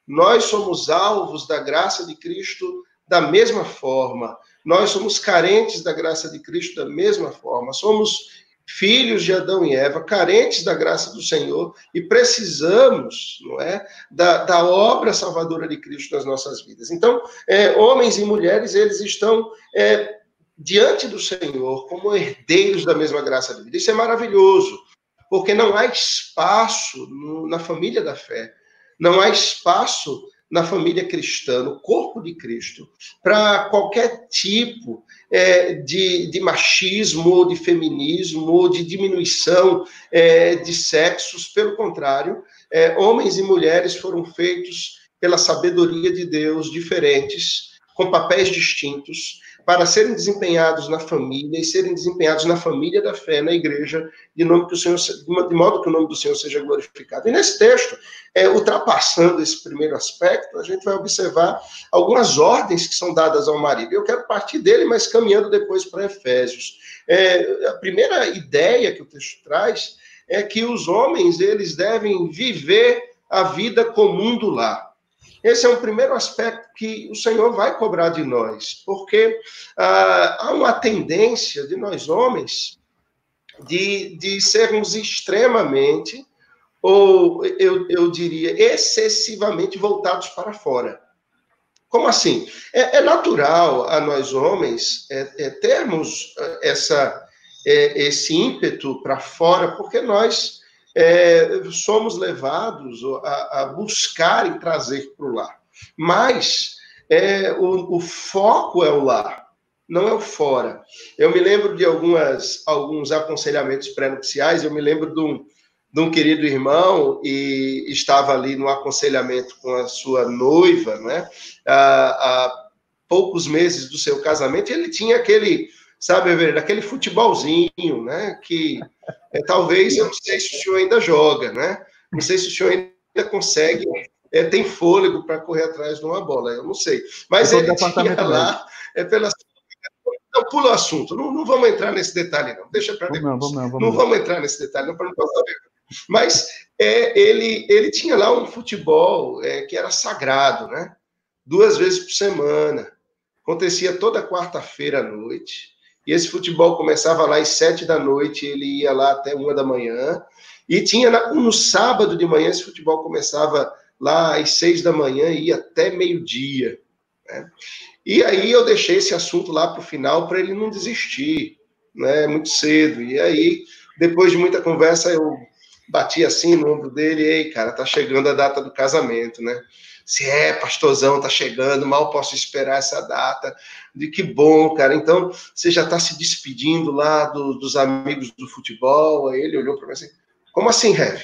Nós 0.07 0.43
somos 0.45 0.89
alvos 0.91 1.47
da 1.47 1.59
graça 1.59 2.05
de 2.05 2.15
Cristo 2.15 2.83
da 3.07 3.19
mesma 3.19 3.65
forma. 3.65 4.37
Nós 4.63 4.91
somos 4.91 5.17
carentes 5.17 5.81
da 5.81 5.91
graça 5.91 6.29
de 6.29 6.37
Cristo 6.39 6.75
da 6.75 6.85
mesma 6.85 7.31
forma. 7.31 7.73
Somos 7.73 8.43
filhos 8.67 9.23
de 9.23 9.33
Adão 9.33 9.65
e 9.65 9.75
Eva, 9.75 10.03
carentes 10.03 10.63
da 10.63 10.75
graça 10.75 11.11
do 11.13 11.21
Senhor 11.21 11.75
e 11.95 12.01
precisamos, 12.01 13.39
não 13.41 13.59
é, 13.59 13.83
da, 14.11 14.45
da 14.45 14.63
obra 14.63 15.13
salvadora 15.13 15.67
de 15.67 15.77
Cristo 15.77 16.15
nas 16.15 16.25
nossas 16.25 16.61
vidas. 16.61 16.91
Então, 16.91 17.23
é, 17.49 17.71
homens 17.71 18.19
e 18.19 18.23
mulheres, 18.23 18.75
eles 18.75 19.01
estão 19.01 19.51
é, 19.75 20.19
diante 20.55 21.07
do 21.07 21.19
Senhor 21.19 21.87
como 21.87 22.15
herdeiros 22.15 22.85
da 22.85 22.93
mesma 22.93 23.21
graça 23.21 23.55
de 23.55 23.63
vida. 23.63 23.77
Isso 23.77 23.89
é 23.89 23.95
maravilhoso 23.95 24.90
porque 25.31 25.53
não 25.53 25.77
há 25.77 25.85
espaço 25.85 27.07
no, 27.09 27.47
na 27.47 27.57
família 27.57 28.01
da 28.01 28.17
fé, 28.17 28.53
não 28.99 29.21
há 29.21 29.29
espaço 29.29 30.27
na 30.51 30.65
família 30.65 31.07
cristã, 31.07 31.63
no 31.63 31.79
corpo 31.79 32.21
de 32.21 32.35
Cristo, 32.35 32.85
para 33.23 33.69
qualquer 33.69 34.27
tipo 34.27 35.05
é, 35.31 35.75
de, 35.75 36.29
de, 36.29 36.41
machismo, 36.41 37.47
de 37.47 37.55
feminismo, 37.55 38.67
de 38.67 38.83
diminuição 38.83 39.85
é, 40.11 40.57
de 40.57 40.73
sexos. 40.73 41.47
Pelo 41.47 41.77
contrário, 41.77 42.43
é, 42.69 42.97
homens 42.97 43.37
e 43.37 43.41
mulheres 43.41 43.95
foram 43.95 44.25
feitos 44.25 44.99
pela 45.17 45.37
sabedoria 45.37 46.11
de 46.11 46.25
Deus 46.25 46.69
diferentes, 46.69 47.71
com 47.95 48.11
papéis 48.11 48.49
distintos, 48.49 49.39
para 49.65 49.85
serem 49.85 50.13
desempenhados 50.13 50.89
na 50.89 50.99
família 50.99 51.59
e 51.59 51.63
serem 51.63 51.93
desempenhados 51.93 52.45
na 52.45 52.57
família 52.57 53.01
da 53.01 53.13
fé, 53.13 53.41
na 53.41 53.51
igreja, 53.51 54.09
de, 54.35 54.43
nome 54.43 54.67
que 54.67 54.73
o 54.73 54.77
Senhor, 54.77 54.97
de 54.97 55.55
modo 55.55 55.81
que 55.81 55.89
o 55.89 55.91
nome 55.91 56.07
do 56.07 56.15
Senhor 56.15 56.35
seja 56.35 56.61
glorificado. 56.61 57.27
E 57.27 57.31
nesse 57.31 57.59
texto, 57.59 57.97
é, 58.33 58.47
ultrapassando 58.49 59.41
esse 59.41 59.63
primeiro 59.63 59.95
aspecto, 59.95 60.57
a 60.57 60.63
gente 60.63 60.83
vai 60.83 60.95
observar 60.95 61.61
algumas 61.91 62.37
ordens 62.37 62.87
que 62.87 62.95
são 62.95 63.13
dadas 63.13 63.47
ao 63.47 63.59
marido. 63.59 63.93
Eu 63.93 64.03
quero 64.03 64.25
partir 64.27 64.59
dele, 64.59 64.85
mas 64.85 65.07
caminhando 65.07 65.49
depois 65.49 65.85
para 65.85 66.05
Efésios. 66.05 66.79
É, 67.07 67.67
a 67.67 67.73
primeira 67.73 68.27
ideia 68.27 68.93
que 68.93 69.01
o 69.01 69.05
texto 69.05 69.43
traz 69.43 69.97
é 70.27 70.41
que 70.41 70.63
os 70.63 70.87
homens 70.87 71.39
eles 71.39 71.75
devem 71.75 72.29
viver 72.29 73.01
a 73.29 73.43
vida 73.43 73.85
comum 73.85 74.37
do 74.37 74.49
lar. 74.49 74.91
Esse 75.43 75.65
é 75.65 75.69
um 75.69 75.77
primeiro 75.77 76.13
aspecto 76.13 76.60
que 76.81 77.07
o 77.11 77.15
Senhor 77.15 77.53
vai 77.53 77.77
cobrar 77.77 78.09
de 78.09 78.23
nós, 78.23 78.81
porque 78.83 79.39
ah, 79.77 80.37
há 80.39 80.51
uma 80.51 80.73
tendência 80.73 81.67
de 81.67 81.75
nós 81.75 82.09
homens 82.09 82.79
de, 83.63 84.17
de 84.17 84.41
sermos 84.41 84.95
extremamente, 84.95 86.25
ou 86.81 87.45
eu, 87.45 87.87
eu 87.87 88.09
diria, 88.09 88.59
excessivamente 88.59 89.77
voltados 89.77 90.29
para 90.29 90.53
fora. 90.53 90.99
Como 91.87 92.07
assim? 92.07 92.49
É, 92.73 92.97
é 92.97 93.01
natural 93.01 93.87
a 93.87 94.01
nós 94.01 94.33
homens 94.33 95.05
é, 95.11 95.31
é 95.37 95.49
termos 95.51 96.33
é, 96.35 96.69
essa, 96.69 97.27
é, 97.63 98.07
esse 98.07 98.33
ímpeto 98.33 99.03
para 99.03 99.19
fora, 99.19 99.73
porque 99.73 100.01
nós 100.01 100.61
é, 100.95 101.47
somos 101.71 102.17
levados 102.17 103.03
a, 103.23 103.61
a, 103.61 103.65
buscar 103.67 104.47
e 104.47 104.57
trazer 104.57 105.13
para 105.15 105.25
o 105.27 105.35
lar. 105.35 105.60
Mas 105.97 106.75
é, 107.09 107.51
o, 107.51 107.95
o, 107.95 107.99
foco 107.99 108.83
é 108.83 108.91
o 108.91 109.03
lar, 109.03 109.47
não 109.87 110.07
é 110.07 110.13
o 110.13 110.19
fora. 110.19 110.81
Eu 111.17 111.31
me 111.31 111.39
lembro 111.39 111.75
de 111.75 111.85
algumas, 111.85 112.63
alguns 112.65 113.11
aconselhamentos 113.11 113.89
pré-nupciais, 113.89 114.63
eu 114.63 114.71
me 114.71 114.81
lembro 114.81 115.13
de 115.13 115.19
um, 115.19 115.45
de 115.93 115.99
um 115.99 116.09
querido 116.09 116.45
irmão 116.45 117.21
e 117.23 117.85
estava 117.89 118.33
ali 118.33 118.55
no 118.55 118.69
aconselhamento 118.69 119.57
com 119.61 119.75
a 119.75 119.87
sua 119.87 120.29
noiva, 120.29 120.97
né? 120.97 121.27
Há, 121.67 121.75
há 122.45 122.69
poucos 123.09 123.45
meses 123.45 123.89
do 123.89 123.97
seu 123.97 124.21
casamento, 124.21 124.71
ele 124.71 124.89
tinha 124.89 125.17
aquele, 125.17 125.67
sabe, 125.99 126.31
aquele 126.57 126.81
futebolzinho, 126.81 128.05
né? 128.05 128.39
Que 128.41 128.79
é, 129.33 129.43
talvez, 129.43 129.97
eu 129.97 130.05
não 130.05 130.13
sei 130.13 130.39
se 130.39 130.55
o 130.55 130.61
senhor 130.61 130.77
ainda 130.77 131.01
joga, 131.01 131.51
né? 131.51 131.85
Não 132.09 132.21
sei 132.21 132.37
se 132.37 132.47
o 132.47 132.51
senhor 132.51 132.71
ainda 132.71 133.29
consegue, 133.29 133.85
é, 134.31 134.43
tem 134.45 134.63
fôlego 134.63 135.25
para 135.25 135.39
correr 135.39 135.63
atrás 135.63 135.99
de 135.99 136.05
uma 136.05 136.23
bola, 136.23 136.51
eu 136.51 136.63
não 136.63 136.73
sei. 136.73 137.01
Mas 137.29 137.51
ele 137.51 137.73
tinha 137.75 138.21
lá, 138.23 138.65
é, 138.95 139.03
pela 139.03 139.29
não, 140.33 140.45
pula 140.45 140.69
o 140.69 140.73
assunto. 140.73 141.15
Não, 141.15 141.31
não 141.31 141.45
vamos 141.45 141.69
entrar 141.69 141.91
nesse 141.91 142.15
detalhe, 142.15 142.57
não. 142.57 142.69
Deixa 142.71 142.95
para 142.95 143.07
depois. 143.07 143.23
Não, 143.23 143.37
vamos, 143.37 143.53
não, 143.53 143.69
vamos, 143.69 143.81
não 143.81 143.91
vamos 143.91 144.17
entrar 144.17 144.39
nesse 144.39 144.59
detalhe, 144.59 144.87
não, 144.87 144.95
para 144.95 145.07
não 145.07 145.15
passar 145.15 145.43
Mas 146.07 146.47
é, 146.79 147.19
ele, 147.19 147.67
ele 147.69 147.91
tinha 147.91 148.15
lá 148.15 148.31
um 148.31 148.47
futebol 148.47 149.43
é, 149.43 149.63
que 149.63 149.77
era 149.77 149.91
sagrado, 149.91 150.67
né? 150.67 150.95
Duas 151.45 151.77
vezes 151.77 151.99
por 151.99 152.11
semana. 152.11 152.91
Acontecia 153.43 153.97
toda 153.97 154.25
quarta-feira 154.25 154.99
à 154.99 155.03
noite. 155.03 155.71
E 156.07 156.13
esse 156.13 156.29
futebol 156.29 156.77
começava 156.77 157.25
lá 157.25 157.37
às 157.37 157.49
sete 157.49 157.85
da 157.85 157.99
noite, 157.99 158.45
ele 158.45 158.81
ia 158.81 158.91
lá 158.91 159.11
até 159.11 159.35
uma 159.35 159.53
da 159.53 159.63
manhã. 159.63 160.23
E 160.67 160.81
tinha 160.81 161.11
no 161.33 161.51
sábado 161.51 162.17
de 162.17 162.25
manhã, 162.25 162.49
esse 162.49 162.63
futebol 162.63 163.03
começava 163.03 163.71
lá 164.01 164.37
às 164.37 164.55
seis 164.55 164.81
da 164.81 164.91
manhã 164.91 165.29
e 165.29 165.45
ia 165.45 165.55
até 165.55 165.91
meio-dia. 165.91 166.79
Né? 167.29 167.49
E 168.03 168.23
aí 168.23 168.51
eu 168.51 168.65
deixei 168.65 168.97
esse 168.97 169.13
assunto 169.13 169.51
lá 169.51 169.67
para 169.67 169.79
o 169.79 169.85
final 169.85 170.27
para 170.27 170.39
ele 170.39 170.55
não 170.55 170.71
desistir, 170.71 171.57
né? 171.93 172.25
Muito 172.25 172.49
cedo. 172.49 173.01
E 173.03 173.19
aí, 173.19 173.63
depois 173.99 174.31
de 174.31 174.39
muita 174.39 174.59
conversa, 174.59 175.11
eu 175.11 175.37
bati 175.87 176.25
assim 176.25 176.55
no 176.55 176.73
ombro 176.73 176.89
dele, 176.89 177.21
ei, 177.23 177.51
cara, 177.51 177.73
tá 177.73 177.85
chegando 177.85 178.27
a 178.27 178.33
data 178.33 178.61
do 178.61 178.73
casamento, 178.73 179.41
né? 179.43 179.61
Se 180.03 180.27
é, 180.27 180.53
pastorzão, 180.53 181.21
tá 181.21 181.29
chegando, 181.29 181.85
mal 181.85 182.09
posso 182.09 182.33
esperar 182.33 182.79
essa 182.79 183.01
data. 183.01 183.55
De 183.93 184.07
que 184.07 184.23
bom, 184.23 184.73
cara. 184.73 184.95
Então, 184.95 185.31
você 185.53 185.69
já 185.69 185.87
tá 185.87 185.99
se 185.99 186.17
despedindo 186.17 186.91
lá 186.91 187.25
do, 187.25 187.53
dos 187.53 187.75
amigos 187.75 188.31
do 188.31 188.47
futebol. 188.47 189.29
Aí 189.29 189.41
ele 189.41 189.57
olhou 189.57 189.77
para 189.77 189.87
mim 189.87 189.93
assim: 189.93 190.09
como 190.51 190.69
assim, 190.69 190.91
Rev? 190.91 191.21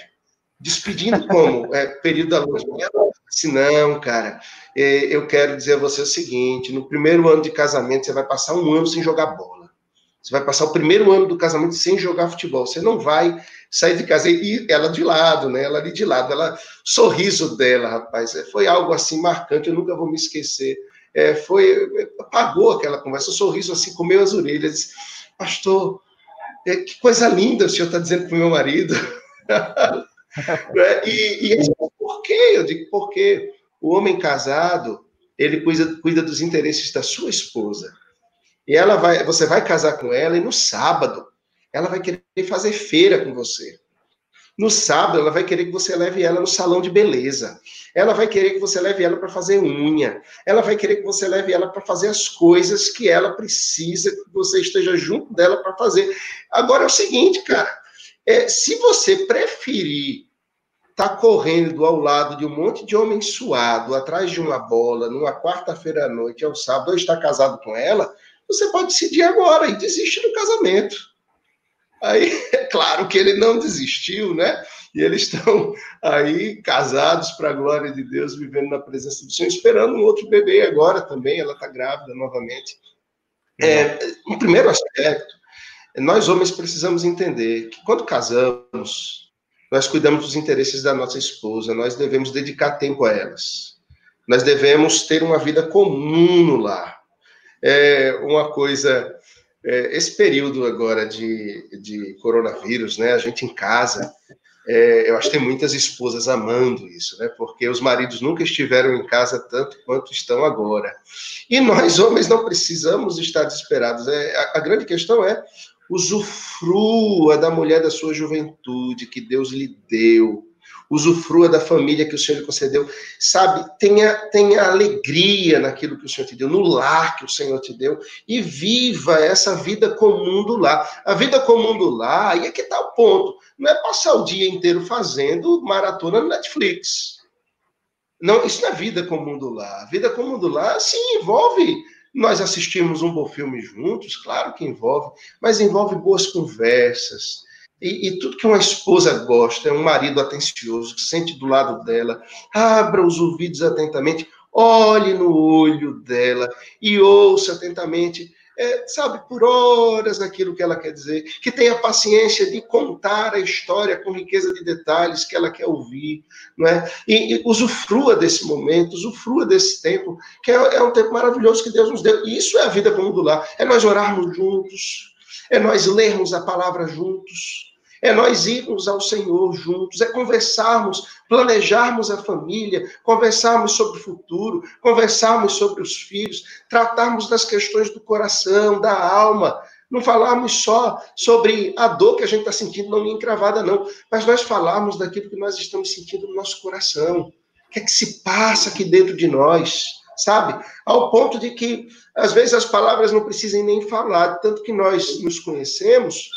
Despedindo 0.59 1.27
como? 1.27 1.73
É, 1.75 1.85
período 1.85 2.29
da 2.29 2.39
luz. 2.39 2.63
Se 3.29 3.51
não, 3.51 3.99
cara, 3.99 4.39
é, 4.75 5.05
eu 5.05 5.27
quero 5.27 5.55
dizer 5.55 5.73
a 5.73 5.77
você 5.77 6.01
o 6.01 6.05
seguinte: 6.05 6.73
no 6.73 6.87
primeiro 6.87 7.27
ano 7.29 7.41
de 7.41 7.51
casamento, 7.51 8.05
você 8.05 8.13
vai 8.13 8.25
passar 8.25 8.55
um 8.55 8.73
ano 8.73 8.87
sem 8.87 9.03
jogar 9.03 9.27
bola. 9.27 9.69
Você 10.21 10.31
vai 10.31 10.43
passar 10.43 10.65
o 10.65 10.73
primeiro 10.73 11.11
ano 11.11 11.27
do 11.27 11.37
casamento 11.37 11.75
sem 11.75 11.97
jogar 11.97 12.29
futebol. 12.29 12.65
Você 12.65 12.81
não 12.81 12.99
vai 12.99 13.37
sair 13.69 13.95
de 13.95 14.03
casa. 14.05 14.29
E 14.29 14.65
ela 14.69 14.89
de 14.89 15.03
lado, 15.03 15.49
né? 15.49 15.63
Ela 15.63 15.79
ali 15.79 15.93
de 15.93 16.03
lado. 16.03 16.33
Ela, 16.33 16.57
sorriso 16.83 17.55
dela, 17.55 17.87
rapaz, 17.87 18.35
é, 18.35 18.43
foi 18.45 18.67
algo 18.67 18.91
assim 18.93 19.21
marcante, 19.21 19.69
eu 19.69 19.75
nunca 19.75 19.95
vou 19.95 20.09
me 20.09 20.15
esquecer. 20.15 20.75
É, 21.13 21.33
foi, 21.33 21.89
apagou 22.19 22.71
aquela 22.71 22.97
conversa, 22.97 23.29
o 23.29 23.33
sorriso 23.33 23.71
assim, 23.71 23.93
comeu 23.93 24.21
as 24.21 24.33
orelhas. 24.33 24.91
Pastor, 25.37 26.01
é, 26.65 26.75
que 26.75 26.99
coisa 26.99 27.29
linda 27.29 27.65
o 27.65 27.69
senhor 27.69 27.85
está 27.85 27.99
dizendo 27.99 28.27
para 28.27 28.35
o 28.35 28.39
meu 28.39 28.49
marido. 28.49 28.95
É, 30.75 31.09
e, 31.09 31.53
e 31.53 31.73
por 31.97 32.21
quê? 32.21 32.53
Eu 32.55 32.63
digo, 32.63 32.89
porque 32.91 33.53
o 33.81 33.95
homem 33.95 34.19
casado, 34.19 35.05
ele 35.37 35.61
cuida, 35.61 35.99
cuida 36.01 36.21
dos 36.21 36.41
interesses 36.41 36.91
da 36.91 37.01
sua 37.01 37.29
esposa. 37.29 37.93
E 38.67 38.75
ela 38.75 38.95
vai, 38.95 39.23
você 39.23 39.45
vai 39.45 39.63
casar 39.63 39.97
com 39.97 40.11
ela 40.11 40.37
e 40.37 40.41
no 40.41 40.51
sábado 40.51 41.25
ela 41.71 41.87
vai 41.87 42.01
querer 42.01 42.23
fazer 42.47 42.71
feira 42.71 43.23
com 43.23 43.33
você. 43.33 43.79
No 44.57 44.71
sábado, 44.71 45.19
ela 45.19 45.29
vai 45.29 45.43
querer 45.43 45.65
que 45.65 45.71
você 45.71 45.95
leve 45.95 46.23
ela 46.23 46.41
no 46.41 46.47
salão 46.47 46.81
de 46.81 46.89
beleza. 46.89 47.61
Ela 47.93 48.13
vai 48.13 48.27
querer 48.27 48.53
que 48.53 48.59
você 48.59 48.81
leve 48.81 49.03
ela 49.03 49.17
para 49.17 49.29
fazer 49.29 49.59
unha. 49.59 50.19
Ela 50.47 50.63
vai 50.63 50.75
querer 50.75 50.95
que 50.95 51.03
você 51.03 51.27
leve 51.27 51.53
ela 51.53 51.67
para 51.67 51.83
fazer 51.83 52.07
as 52.07 52.27
coisas 52.27 52.89
que 52.89 53.07
ela 53.07 53.33
precisa, 53.33 54.09
que 54.09 54.33
você 54.33 54.59
esteja 54.59 54.97
junto 54.97 55.31
dela 55.31 55.57
para 55.61 55.77
fazer. 55.77 56.09
Agora 56.51 56.83
é 56.83 56.85
o 56.87 56.89
seguinte, 56.89 57.43
cara. 57.43 57.69
É, 58.27 58.49
se 58.49 58.75
você 58.75 59.25
preferir 59.25 60.25
estar 60.89 61.09
tá 61.09 61.15
correndo 61.15 61.85
ao 61.85 61.97
lado 61.97 62.35
de 62.35 62.45
um 62.45 62.53
monte 62.53 62.85
de 62.85 62.93
homem 62.93 63.21
suado, 63.21 63.95
atrás 63.95 64.29
de 64.29 64.41
uma 64.41 64.59
bola, 64.59 65.09
numa 65.09 65.31
quarta-feira 65.31 66.05
à 66.05 66.09
noite, 66.09 66.43
ao 66.43 66.53
sábado, 66.53 66.89
ou 66.89 66.97
está 66.97 67.15
casado 67.15 67.57
com 67.59 67.73
ela, 67.73 68.13
você 68.45 68.69
pode 68.69 68.87
decidir 68.87 69.21
agora 69.21 69.67
e 69.67 69.77
desistir 69.77 70.21
do 70.21 70.33
casamento. 70.33 70.95
Aí, 72.03 72.29
é 72.53 72.65
claro 72.65 73.07
que 73.07 73.17
ele 73.17 73.35
não 73.35 73.59
desistiu, 73.59 74.35
né? 74.35 74.61
E 74.93 75.01
eles 75.01 75.23
estão 75.23 75.73
aí 76.03 76.61
casados 76.61 77.31
para 77.31 77.51
a 77.51 77.53
glória 77.53 77.91
de 77.91 78.03
Deus, 78.03 78.35
vivendo 78.35 78.69
na 78.69 78.79
presença 78.79 79.25
do 79.25 79.31
Senhor, 79.31 79.47
esperando 79.47 79.95
um 79.95 80.03
outro 80.03 80.27
bebê 80.27 80.63
agora 80.63 81.01
também. 81.01 81.39
Ela 81.39 81.53
está 81.53 81.67
grávida 81.67 82.13
novamente. 82.13 82.77
É, 83.61 83.97
um 84.27 84.37
primeiro 84.37 84.69
aspecto, 84.69 85.36
nós 85.97 86.29
homens 86.29 86.51
precisamos 86.51 87.03
entender 87.03 87.69
que 87.69 87.83
quando 87.83 88.05
casamos, 88.05 89.31
nós 89.71 89.87
cuidamos 89.87 90.25
dos 90.25 90.35
interesses 90.35 90.83
da 90.83 90.93
nossa 90.93 91.17
esposa, 91.17 91.73
nós 91.73 91.95
devemos 91.95 92.31
dedicar 92.31 92.71
tempo 92.77 93.03
a 93.05 93.11
elas. 93.11 93.77
Nós 94.27 94.43
devemos 94.43 95.07
ter 95.07 95.23
uma 95.23 95.37
vida 95.37 95.63
comum 95.63 96.45
no 96.45 96.57
lar. 96.57 96.97
É 97.63 98.13
uma 98.21 98.51
coisa 98.51 99.17
é, 99.67 99.97
esse 99.97 100.15
período 100.15 100.65
agora 100.65 101.05
de, 101.05 101.67
de 101.81 102.13
coronavírus, 102.21 102.97
né, 102.97 103.11
a 103.11 103.17
gente 103.17 103.43
em 103.43 103.53
casa, 103.53 104.13
é, 104.65 105.09
eu 105.09 105.17
acho 105.17 105.29
que 105.29 105.37
tem 105.37 105.45
muitas 105.45 105.73
esposas 105.73 106.29
amando 106.29 106.87
isso, 106.87 107.17
né, 107.19 107.27
porque 107.37 107.67
os 107.67 107.81
maridos 107.81 108.21
nunca 108.21 108.43
estiveram 108.43 108.95
em 108.95 109.05
casa 109.05 109.39
tanto 109.39 109.77
quanto 109.85 110.13
estão 110.13 110.45
agora. 110.45 110.93
E 111.49 111.59
nós, 111.59 111.99
homens, 111.99 112.29
não 112.29 112.45
precisamos 112.45 113.17
estar 113.17 113.43
desesperados. 113.43 114.07
É, 114.07 114.35
a, 114.37 114.51
a 114.55 114.59
grande 114.59 114.85
questão 114.85 115.25
é 115.25 115.43
usufrua 115.89 117.37
da 117.37 117.49
mulher 117.49 117.81
da 117.81 117.89
sua 117.89 118.13
juventude 118.13 119.07
que 119.07 119.21
Deus 119.21 119.51
lhe 119.51 119.77
deu 119.89 120.47
usufrua 120.89 121.49
da 121.49 121.59
família 121.59 122.07
que 122.07 122.15
o 122.15 122.17
Senhor 122.17 122.39
lhe 122.39 122.45
concedeu, 122.45 122.89
sabe? 123.19 123.69
Tenha, 123.79 124.15
tenha 124.31 124.63
alegria 124.63 125.59
naquilo 125.59 125.97
que 125.97 126.05
o 126.05 126.09
Senhor 126.09 126.27
te 126.27 126.35
deu, 126.35 126.49
no 126.49 126.61
lar 126.61 127.17
que 127.17 127.25
o 127.25 127.29
Senhor 127.29 127.59
te 127.59 127.73
deu, 127.73 127.99
e 128.27 128.41
viva 128.41 129.19
essa 129.19 129.55
vida 129.55 129.89
comum 129.95 130.45
do 130.45 130.57
lar. 130.57 131.01
A 131.05 131.13
vida 131.13 131.39
comum 131.41 131.77
do 131.77 131.89
lar, 131.89 132.37
é 132.43 132.51
que 132.51 132.61
está 132.61 132.79
o 132.79 132.91
ponto. 132.93 133.37
Não 133.57 133.69
é 133.69 133.75
passar 133.81 134.13
o 134.13 134.23
dia 134.23 134.49
inteiro 134.49 134.85
fazendo 134.85 135.61
maratona 135.61 136.21
no 136.21 136.29
Netflix. 136.29 137.17
Não, 138.21 138.45
isso 138.45 138.61
não 138.61 138.69
é 138.69 138.73
vida 138.73 139.03
comum 139.03 139.37
do 139.37 139.49
lar. 139.49 139.83
A 139.83 139.85
vida 139.85 140.09
comum 140.09 140.39
do 140.39 140.47
lar, 140.47 140.79
sim, 140.79 141.17
envolve 141.19 141.83
nós 142.17 142.41
assistimos 142.41 143.03
um 143.03 143.13
bom 143.13 143.27
filme 143.27 143.61
juntos, 143.61 144.17
claro 144.17 144.55
que 144.55 144.65
envolve, 144.65 145.11
mas 145.39 145.61
envolve 145.61 145.95
boas 145.95 146.25
conversas, 146.25 147.45
e, 147.79 148.07
e, 148.07 148.17
tudo 148.17 148.37
que 148.37 148.47
uma 148.47 148.57
esposa 148.57 149.23
gosta 149.25 149.69
é 149.69 149.71
um 149.71 149.83
marido 149.83 150.19
atencioso, 150.19 150.95
que 150.95 151.01
sente 151.01 151.37
do 151.37 151.45
lado 151.45 151.83
dela, 151.83 152.19
abra 152.51 153.05
os 153.05 153.19
ouvidos 153.19 153.61
atentamente, 153.61 154.27
olhe 154.51 155.13
no 155.13 155.31
olho 155.31 156.01
dela 156.01 156.49
e 156.81 156.99
ouça 156.99 157.53
atentamente, 157.53 158.33
é, 158.57 158.87
sabe, 158.87 159.21
por 159.29 159.43
horas 159.43 160.19
aquilo 160.19 160.55
que 160.55 160.63
ela 160.63 160.75
quer 160.75 160.91
dizer, 160.91 161.23
que 161.41 161.51
tenha 161.51 161.75
paciência 161.75 162.49
de 162.49 162.61
contar 162.61 163.35
a 163.35 163.39
história 163.39 163.95
com 163.97 164.11
riqueza 164.11 164.51
de 164.53 164.63
detalhes 164.63 165.23
que 165.23 165.35
ela 165.35 165.51
quer 165.51 165.67
ouvir, 165.67 166.23
não 166.57 166.67
é? 166.67 166.91
E, 167.07 167.35
e 167.35 167.43
usufrua 167.45 168.15
desse 168.15 168.45
momento, 168.45 168.93
usufrua 168.93 169.45
desse 169.45 169.81
tempo, 169.81 170.17
que 170.43 170.51
é, 170.51 170.55
é 170.55 170.81
um 170.81 170.91
tempo 170.91 171.13
maravilhoso 171.13 171.63
que 171.63 171.71
Deus 171.71 171.91
nos 171.91 172.01
deu. 172.01 172.25
E 172.25 172.37
isso 172.37 172.57
é 172.57 172.63
a 172.63 172.69
vida 172.69 172.91
como 172.91 173.13
do 173.13 173.21
lar, 173.21 173.47
é 173.59 173.65
nós 173.65 173.85
orarmos 173.85 174.35
juntos, 174.35 175.13
é 175.51 175.59
nós 175.59 175.85
lermos 175.85 176.33
a 176.33 176.41
palavra 176.41 176.87
juntos, 176.87 177.76
é 178.01 178.13
nós 178.13 178.45
irmos 178.45 178.87
ao 178.87 179.01
Senhor 179.01 179.53
juntos, 179.53 180.01
é 180.01 180.05
conversarmos, 180.05 181.07
planejarmos 181.27 182.11
a 182.11 182.17
família, 182.17 182.89
conversarmos 183.03 183.73
sobre 183.73 183.99
o 183.99 184.03
futuro, 184.03 184.63
conversarmos 184.81 185.53
sobre 185.53 185.81
os 185.81 185.95
filhos, 185.95 186.43
tratarmos 186.69 187.29
das 187.29 187.45
questões 187.45 187.89
do 187.89 187.99
coração, 187.99 188.79
da 188.79 188.93
alma. 188.93 189.59
Não 189.89 190.01
falarmos 190.01 190.63
só 190.63 191.01
sobre 191.15 191.73
a 191.77 191.87
dor 191.87 192.17
que 192.17 192.23
a 192.23 192.27
gente 192.27 192.39
está 192.39 192.51
sentindo 192.51 192.89
na 192.89 192.97
unha 192.97 193.13
encravada, 193.13 193.63
não, 193.63 193.87
mas 194.11 194.25
nós 194.25 194.41
falarmos 194.41 194.97
daquilo 194.97 195.29
que 195.29 195.37
nós 195.37 195.57
estamos 195.57 195.93
sentindo 195.93 196.27
no 196.27 196.35
nosso 196.35 196.61
coração. 196.61 197.31
O 197.67 197.71
que 197.71 197.79
é 197.79 197.83
que 197.83 197.91
se 197.91 198.21
passa 198.21 198.69
aqui 198.69 198.83
dentro 198.83 199.15
de 199.15 199.27
nós? 199.27 199.85
Sabe? 200.17 200.63
Ao 200.85 201.11
ponto 201.11 201.37
de 201.39 201.51
que, 201.51 201.87
às 202.15 202.33
vezes, 202.33 202.53
as 202.53 202.65
palavras 202.65 203.11
não 203.11 203.23
precisem 203.23 203.63
nem 203.63 203.87
falar, 203.87 204.35
tanto 204.39 204.63
que 204.63 204.73
nós 204.73 205.21
nos 205.21 205.39
conhecemos 205.39 206.29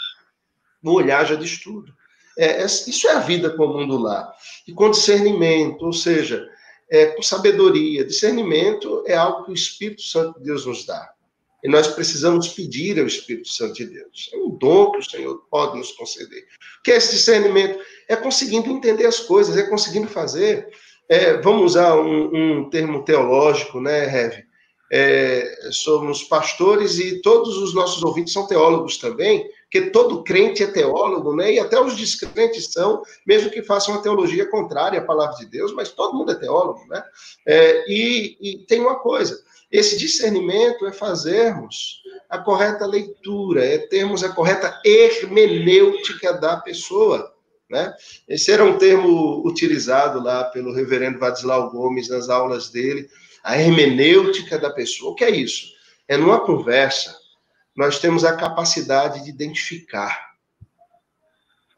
no 0.83 0.93
olhar 0.93 1.25
já 1.27 1.35
diz 1.35 1.62
tudo. 1.62 1.93
É, 2.37 2.62
é, 2.62 2.64
isso 2.64 3.09
é 3.09 3.12
a 3.12 3.21
vida 3.21 3.51
comum 3.51 3.87
do 3.87 3.99
lar. 3.99 4.33
E 4.66 4.73
com 4.73 4.90
discernimento, 4.90 5.85
ou 5.85 5.93
seja, 5.93 6.47
é, 6.90 7.07
com 7.07 7.23
sabedoria. 7.23 8.05
Discernimento 8.05 9.05
é 9.07 9.14
algo 9.14 9.45
que 9.45 9.51
o 9.51 9.55
Espírito 9.55 10.03
Santo 10.03 10.38
de 10.38 10.47
Deus 10.47 10.66
nos 10.66 10.85
dá. 10.85 11.12
E 11.62 11.69
nós 11.69 11.87
precisamos 11.88 12.49
pedir 12.49 12.99
ao 12.99 13.07
Espírito 13.07 13.49
Santo 13.49 13.75
de 13.75 13.87
Deus. 13.87 14.31
É 14.33 14.37
um 14.38 14.51
dom 14.51 14.93
que 14.93 14.99
o 14.99 15.11
Senhor 15.11 15.43
pode 15.51 15.77
nos 15.77 15.93
conceder. 15.93 16.43
O 16.79 16.83
que 16.83 16.90
é 16.90 16.97
esse 16.97 17.12
discernimento? 17.12 17.79
É 18.09 18.16
conseguindo 18.16 18.71
entender 18.71 19.07
as 19.07 19.21
coisas, 19.21 19.57
é 19.57 19.64
conseguindo 19.64 20.09
fazer. 20.09 20.69
É, 21.09 21.37
vamos 21.43 21.73
usar 21.73 21.97
um, 21.97 22.61
um, 22.61 22.71
termo 22.71 23.05
teológico, 23.05 23.81
né, 23.81 24.05
Heve? 24.05 24.45
É, 24.93 25.69
somos 25.71 26.25
pastores 26.25 26.99
e 26.99 27.21
todos 27.21 27.57
os 27.59 27.75
nossos 27.75 28.03
ouvintes 28.03 28.33
são 28.33 28.47
teólogos 28.47 28.97
também, 28.97 29.49
porque 29.70 29.90
todo 29.92 30.24
crente 30.24 30.64
é 30.64 30.66
teólogo, 30.66 31.35
né? 31.37 31.54
E 31.54 31.61
até 31.61 31.80
os 31.80 31.96
descrentes 31.96 32.72
são, 32.72 33.02
mesmo 33.24 33.50
que 33.50 33.62
façam 33.62 33.94
uma 33.94 34.02
teologia 34.02 34.50
contrária 34.50 34.98
à 34.98 35.04
palavra 35.04 35.37
de 35.37 35.46
Deus, 35.46 35.72
mas 35.72 35.90
todo 35.90 36.18
mundo 36.18 36.33
é 36.33 36.35
teólogo, 36.35 36.85
né? 36.88 37.00
É, 37.46 37.85
e, 37.88 38.37
e 38.40 38.66
tem 38.66 38.80
uma 38.80 38.96
coisa: 38.96 39.40
esse 39.70 39.96
discernimento 39.96 40.85
é 40.87 40.92
fazermos 40.92 42.02
a 42.28 42.38
correta 42.38 42.85
leitura, 42.85 43.64
é 43.64 43.78
termos 43.78 44.24
a 44.24 44.30
correta 44.30 44.76
hermenêutica 44.85 46.33
da 46.33 46.56
pessoa. 46.56 47.33
Né? 47.70 47.94
Esse 48.26 48.50
era 48.50 48.64
um 48.64 48.76
termo 48.76 49.46
utilizado 49.46 50.20
lá 50.20 50.42
pelo 50.44 50.74
reverendo 50.74 51.20
Vadislau 51.20 51.70
Gomes 51.70 52.09
nas 52.09 52.28
aulas 52.28 52.70
dele, 52.70 53.09
a 53.44 53.56
hermenêutica 53.56 54.59
da 54.59 54.70
pessoa. 54.70 55.12
O 55.12 55.14
que 55.14 55.22
é 55.22 55.30
isso? 55.30 55.68
É 56.09 56.16
numa 56.16 56.40
conversa, 56.40 57.19
nós 57.76 57.98
temos 57.98 58.24
a 58.24 58.37
capacidade 58.37 59.24
de 59.24 59.30
identificar 59.30 60.30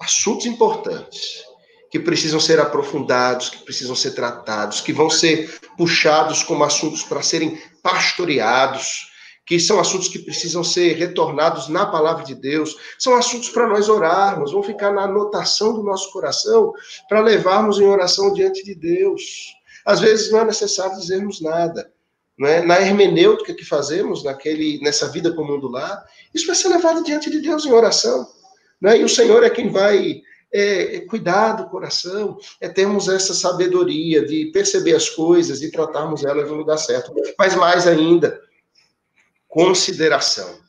assuntos 0.01 0.47
importantes 0.47 1.45
que 1.91 2.01
precisam 2.01 2.41
ser 2.41 2.59
aprofundados, 2.59 3.51
que 3.51 3.59
precisam 3.59 3.95
ser 3.95 4.13
tratados, 4.13 4.81
que 4.81 4.93
vão 4.93 5.11
ser 5.11 5.61
puxados 5.77 6.43
como 6.43 6.65
assuntos 6.65 7.03
para 7.03 7.23
serem 7.23 7.61
pastoreados, 7.83 9.13
que 9.45 9.61
são 9.61 9.79
assuntos 9.79 10.09
que 10.09 10.19
precisam 10.19 10.65
ser 10.65 10.95
retornados 10.95 11.69
na 11.69 11.85
palavra 11.85 12.25
de 12.25 12.35
Deus, 12.35 12.77
são 12.99 13.15
assuntos 13.15 13.51
para 13.51 13.69
nós 13.69 13.91
orarmos, 13.91 14.53
vão 14.53 14.63
ficar 14.63 14.91
na 14.93 15.03
anotação 15.03 15.75
do 15.75 15.83
nosso 15.83 16.11
coração 16.13 16.73
para 17.09 17.21
levarmos 17.21 17.79
em 17.79 17.87
oração 17.87 18.33
diante 18.33 18.65
de 18.65 18.75
Deus. 18.75 19.23
Às 19.85 20.01
vezes 20.01 20.33
não 20.33 20.41
é 20.41 20.45
necessário 20.47 20.99
dizermos 20.99 21.43
nada. 21.43 21.92
Não 22.39 22.49
é? 22.49 22.63
Na 22.65 22.81
hermenêutica 22.81 23.55
que 23.55 23.65
fazemos 23.65 24.25
naquele, 24.25 24.81
nessa 24.81 25.09
vida 25.09 25.33
comum 25.33 25.61
do 25.61 25.69
lar, 25.69 26.05
isso 26.35 26.47
vai 26.47 26.57
ser 26.57 26.69
levado 26.69 27.05
diante 27.05 27.31
de 27.31 27.41
Deus 27.41 27.65
em 27.65 27.73
oração. 27.73 28.27
Né? 28.81 28.99
E 28.99 29.05
o 29.05 29.09
Senhor 29.09 29.45
é 29.45 29.51
quem 29.51 29.71
vai 29.71 30.23
é, 30.53 30.97
é 30.97 31.01
cuidar 31.01 31.53
do 31.53 31.69
coração, 31.69 32.39
é 32.61 32.69
termos 32.69 33.09
essa 33.09 33.33
sabedoria 33.33 34.25
de 34.25 34.51
perceber 34.53 34.95
as 34.95 35.09
coisas 35.09 35.63
e 35.63 35.71
tratarmos 35.71 36.25
elas 36.25 36.49
no 36.49 36.57
lugar 36.57 36.79
certo. 36.79 37.15
Mas 37.39 37.55
mais 37.55 37.87
ainda, 37.87 38.41
consideração. 39.49 40.61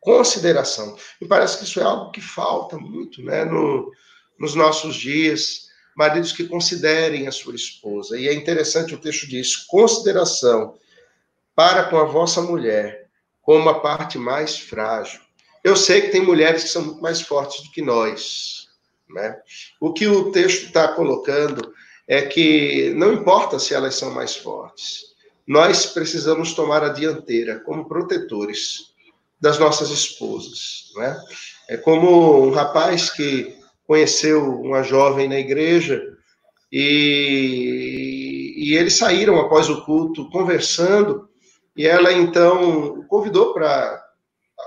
Consideração. 0.00 0.96
Me 1.20 1.26
parece 1.26 1.58
que 1.58 1.64
isso 1.64 1.80
é 1.80 1.82
algo 1.82 2.10
que 2.10 2.20
falta 2.20 2.76
muito 2.76 3.22
né, 3.22 3.44
no, 3.44 3.90
nos 4.38 4.54
nossos 4.54 4.94
dias. 4.94 5.63
Maridos 5.96 6.32
que 6.32 6.48
considerem 6.48 7.28
a 7.28 7.32
sua 7.32 7.54
esposa. 7.54 8.18
E 8.18 8.28
é 8.28 8.34
interessante 8.34 8.94
o 8.94 9.00
texto 9.00 9.28
diz: 9.28 9.56
consideração 9.56 10.74
para 11.54 11.84
com 11.84 11.96
a 11.96 12.04
vossa 12.04 12.40
mulher 12.42 13.06
como 13.42 13.68
a 13.68 13.80
parte 13.80 14.18
mais 14.18 14.58
frágil. 14.58 15.20
Eu 15.62 15.76
sei 15.76 16.02
que 16.02 16.08
tem 16.08 16.22
mulheres 16.22 16.64
que 16.64 16.70
são 16.70 16.84
muito 16.84 17.02
mais 17.02 17.20
fortes 17.20 17.62
do 17.62 17.70
que 17.70 17.80
nós, 17.80 18.68
né? 19.08 19.38
O 19.80 19.92
que 19.92 20.06
o 20.06 20.30
texto 20.30 20.66
está 20.66 20.88
colocando 20.88 21.72
é 22.06 22.22
que 22.22 22.92
não 22.96 23.12
importa 23.12 23.58
se 23.58 23.74
elas 23.74 23.94
são 23.94 24.10
mais 24.10 24.36
fortes, 24.36 25.14
nós 25.46 25.86
precisamos 25.86 26.54
tomar 26.54 26.82
a 26.82 26.88
dianteira 26.88 27.60
como 27.60 27.86
protetores 27.86 28.94
das 29.40 29.58
nossas 29.58 29.90
esposas. 29.90 30.90
Né? 30.96 31.22
É 31.68 31.76
como 31.76 32.46
um 32.46 32.50
rapaz 32.50 33.10
que 33.10 33.58
conheceu 33.86 34.60
uma 34.60 34.82
jovem 34.82 35.28
na 35.28 35.38
igreja 35.38 36.02
e, 36.72 38.54
e 38.56 38.76
eles 38.76 38.96
saíram 38.96 39.38
após 39.38 39.68
o 39.68 39.84
culto 39.84 40.28
conversando 40.30 41.28
e 41.76 41.86
ela 41.86 42.12
então 42.12 43.00
o 43.00 43.06
convidou 43.06 43.52
para 43.52 44.02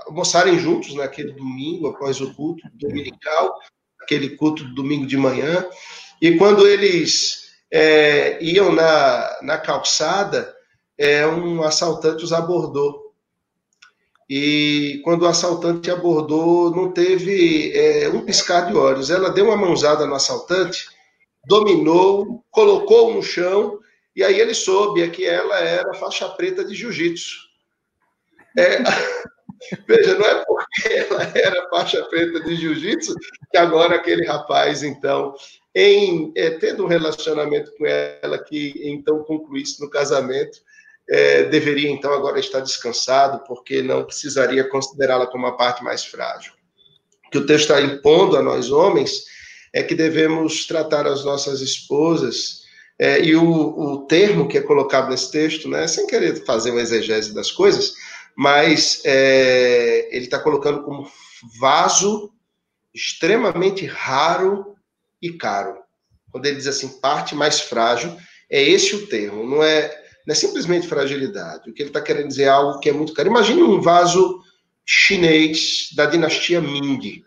almoçarem 0.06 0.58
juntos 0.58 0.94
naquele 0.94 1.32
domingo 1.32 1.88
após 1.88 2.20
o 2.20 2.32
culto 2.34 2.62
dominical 2.74 3.58
aquele 4.08 4.30
culto 4.30 4.64
do 4.64 4.74
domingo 4.74 5.06
de 5.06 5.18
manhã, 5.18 5.68
e 6.20 6.38
quando 6.38 6.66
eles 6.66 7.50
é, 7.70 8.42
iam 8.42 8.72
na, 8.72 9.38
na 9.42 9.58
calçada, 9.58 10.54
é, 10.96 11.26
um 11.26 11.62
assaltante 11.62 12.24
os 12.24 12.32
abordou. 12.32 13.07
E 14.28 15.00
quando 15.04 15.22
o 15.22 15.26
assaltante 15.26 15.90
abordou, 15.90 16.70
não 16.70 16.92
teve 16.92 17.72
é, 17.72 18.08
um 18.10 18.24
piscar 18.24 18.66
de 18.66 18.76
olhos. 18.76 19.10
Ela 19.10 19.30
deu 19.30 19.46
uma 19.46 19.56
mãozada 19.56 20.06
no 20.06 20.14
assaltante, 20.14 20.86
dominou, 21.46 22.44
colocou 22.50 23.14
no 23.14 23.22
chão, 23.22 23.78
e 24.14 24.22
aí 24.22 24.38
ele 24.38 24.52
soube 24.52 25.08
que 25.10 25.24
ela 25.24 25.58
era 25.60 25.94
faixa 25.94 26.28
preta 26.28 26.64
de 26.64 26.74
jiu-jitsu. 26.74 27.48
É, 28.58 28.82
Veja, 29.86 30.14
não 30.16 30.24
é 30.24 30.44
porque 30.44 30.88
ela 30.92 31.22
era 31.34 31.68
faixa 31.68 32.02
preta 32.04 32.40
de 32.40 32.54
jiu-jitsu 32.54 33.14
que 33.50 33.56
agora 33.56 33.96
aquele 33.96 34.24
rapaz, 34.24 34.82
então, 34.82 35.34
em 35.74 36.32
é, 36.36 36.50
tendo 36.50 36.84
um 36.84 36.88
relacionamento 36.88 37.72
com 37.76 37.86
ela 37.86 38.38
que 38.42 38.74
então 38.84 39.24
concluísse 39.24 39.80
no 39.80 39.90
casamento, 39.90 40.58
é, 41.08 41.44
deveria 41.44 41.90
então 41.90 42.12
agora 42.12 42.38
estar 42.38 42.60
descansado, 42.60 43.42
porque 43.46 43.82
não 43.82 44.04
precisaria 44.04 44.68
considerá-la 44.68 45.26
como 45.26 45.46
a 45.46 45.56
parte 45.56 45.82
mais 45.82 46.04
frágil. 46.04 46.52
O 47.26 47.30
que 47.30 47.38
o 47.38 47.46
texto 47.46 47.72
está 47.72 47.80
impondo 47.80 48.36
a 48.36 48.42
nós 48.42 48.70
homens 48.70 49.24
é 49.72 49.82
que 49.82 49.94
devemos 49.94 50.66
tratar 50.66 51.06
as 51.06 51.24
nossas 51.24 51.60
esposas, 51.60 52.62
é, 52.98 53.22
e 53.22 53.36
o, 53.36 53.44
o 53.44 54.06
termo 54.06 54.48
que 54.48 54.58
é 54.58 54.62
colocado 54.62 55.08
nesse 55.08 55.30
texto, 55.30 55.68
né, 55.68 55.86
sem 55.86 56.06
querer 56.06 56.44
fazer 56.44 56.70
uma 56.70 56.80
exegese 56.80 57.32
das 57.32 57.50
coisas, 57.50 57.94
mas 58.36 59.02
é, 59.04 60.08
ele 60.10 60.24
está 60.24 60.38
colocando 60.38 60.82
como 60.82 61.10
vaso 61.60 62.32
extremamente 62.94 63.86
raro 63.86 64.74
e 65.22 65.32
caro. 65.32 65.78
Quando 66.30 66.46
ele 66.46 66.56
diz 66.56 66.66
assim, 66.66 67.00
parte 67.00 67.34
mais 67.34 67.60
frágil, 67.60 68.16
é 68.50 68.62
esse 68.62 68.94
o 68.94 69.06
termo, 69.06 69.48
não 69.48 69.62
é, 69.62 70.07
não 70.28 70.32
é 70.32 70.34
simplesmente 70.34 70.86
fragilidade. 70.86 71.70
O 71.70 71.72
que 71.72 71.80
ele 71.80 71.88
está 71.88 72.02
querendo 72.02 72.28
dizer 72.28 72.42
é 72.42 72.48
algo 72.48 72.80
que 72.80 72.90
é 72.90 72.92
muito 72.92 73.14
caro. 73.14 73.30
Imagine 73.30 73.62
um 73.62 73.80
vaso 73.80 74.42
chinês 74.84 75.88
da 75.96 76.04
dinastia 76.04 76.60
Ming. 76.60 77.24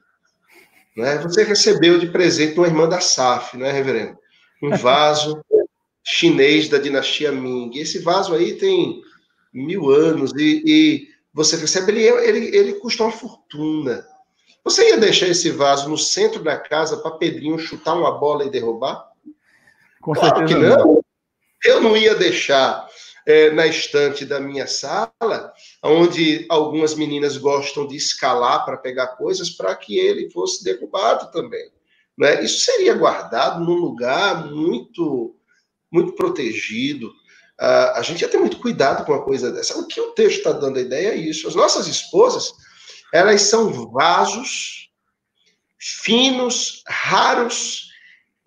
Né? 0.96 1.18
Você 1.18 1.44
recebeu 1.44 1.98
de 1.98 2.12
presente 2.12 2.60
uma 2.60 2.68
irmã 2.68 2.88
da 2.88 3.02
SAF, 3.02 3.58
não 3.58 3.66
é, 3.66 3.72
reverendo? 3.72 4.20
Um 4.62 4.78
vaso 4.78 5.44
chinês 6.06 6.70
da 6.70 6.78
dinastia 6.78 7.32
Ming. 7.32 7.72
Esse 7.76 7.98
vaso 7.98 8.36
aí 8.36 8.54
tem 8.54 9.02
mil 9.52 9.90
anos, 9.90 10.32
e, 10.36 10.62
e 10.64 11.08
você 11.34 11.56
recebe, 11.56 11.94
ele, 11.94 12.04
ele, 12.04 12.56
ele 12.56 12.74
custa 12.74 13.02
uma 13.02 13.12
fortuna. 13.12 14.06
Você 14.64 14.90
ia 14.90 14.98
deixar 14.98 15.28
esse 15.28 15.50
vaso 15.50 15.90
no 15.90 15.98
centro 15.98 16.44
da 16.44 16.56
casa 16.56 16.98
para 16.98 17.18
Pedrinho 17.18 17.58
chutar 17.58 17.96
uma 17.96 18.20
bola 18.20 18.46
e 18.46 18.52
derrubar? 18.52 19.10
Com 20.02 20.14
claro 20.14 20.38
certeza 20.38 20.60
que 20.60 20.68
não. 20.68 20.86
não. 20.86 21.01
Eu 21.64 21.82
não 21.82 21.96
ia 21.96 22.16
deixar 22.16 22.88
é, 23.26 23.52
na 23.52 23.68
estante 23.68 24.26
da 24.26 24.40
minha 24.40 24.68
sala, 24.68 25.54
onde 25.84 26.46
algumas 26.50 26.96
meninas 26.96 27.38
gostam 27.38 27.88
de 27.88 27.96
escalar 27.96 28.66
para 28.66 28.78
pegar 28.78 29.08
coisas, 29.16 29.50
para 29.50 29.76
que 29.76 29.98
ele 29.98 30.30
fosse 30.32 30.64
derrubado 30.64 31.32
também. 31.32 31.72
Né? 32.18 32.44
Isso 32.44 32.66
seria 32.66 32.94
guardado 32.94 33.64
num 33.64 33.76
lugar 33.76 34.46
muito, 34.48 35.36
muito 35.92 36.14
protegido, 36.14 37.12
Uh, 37.62 37.94
a 37.94 38.02
gente 38.02 38.22
ia 38.22 38.28
ter 38.28 38.40
muito 38.40 38.58
cuidado 38.58 39.06
com 39.06 39.12
uma 39.12 39.24
coisa 39.24 39.52
dessa. 39.52 39.78
O 39.78 39.86
que 39.86 40.02
o 40.02 40.14
texto 40.14 40.38
está 40.38 40.52
dando 40.52 40.80
a 40.80 40.82
ideia 40.82 41.10
é 41.10 41.16
isso. 41.16 41.48
As 41.48 41.54
nossas 41.54 41.86
esposas, 41.86 42.52
elas 43.14 43.44
são 43.44 43.92
vasos 43.92 44.90
finos, 45.80 46.82
raros 46.88 47.92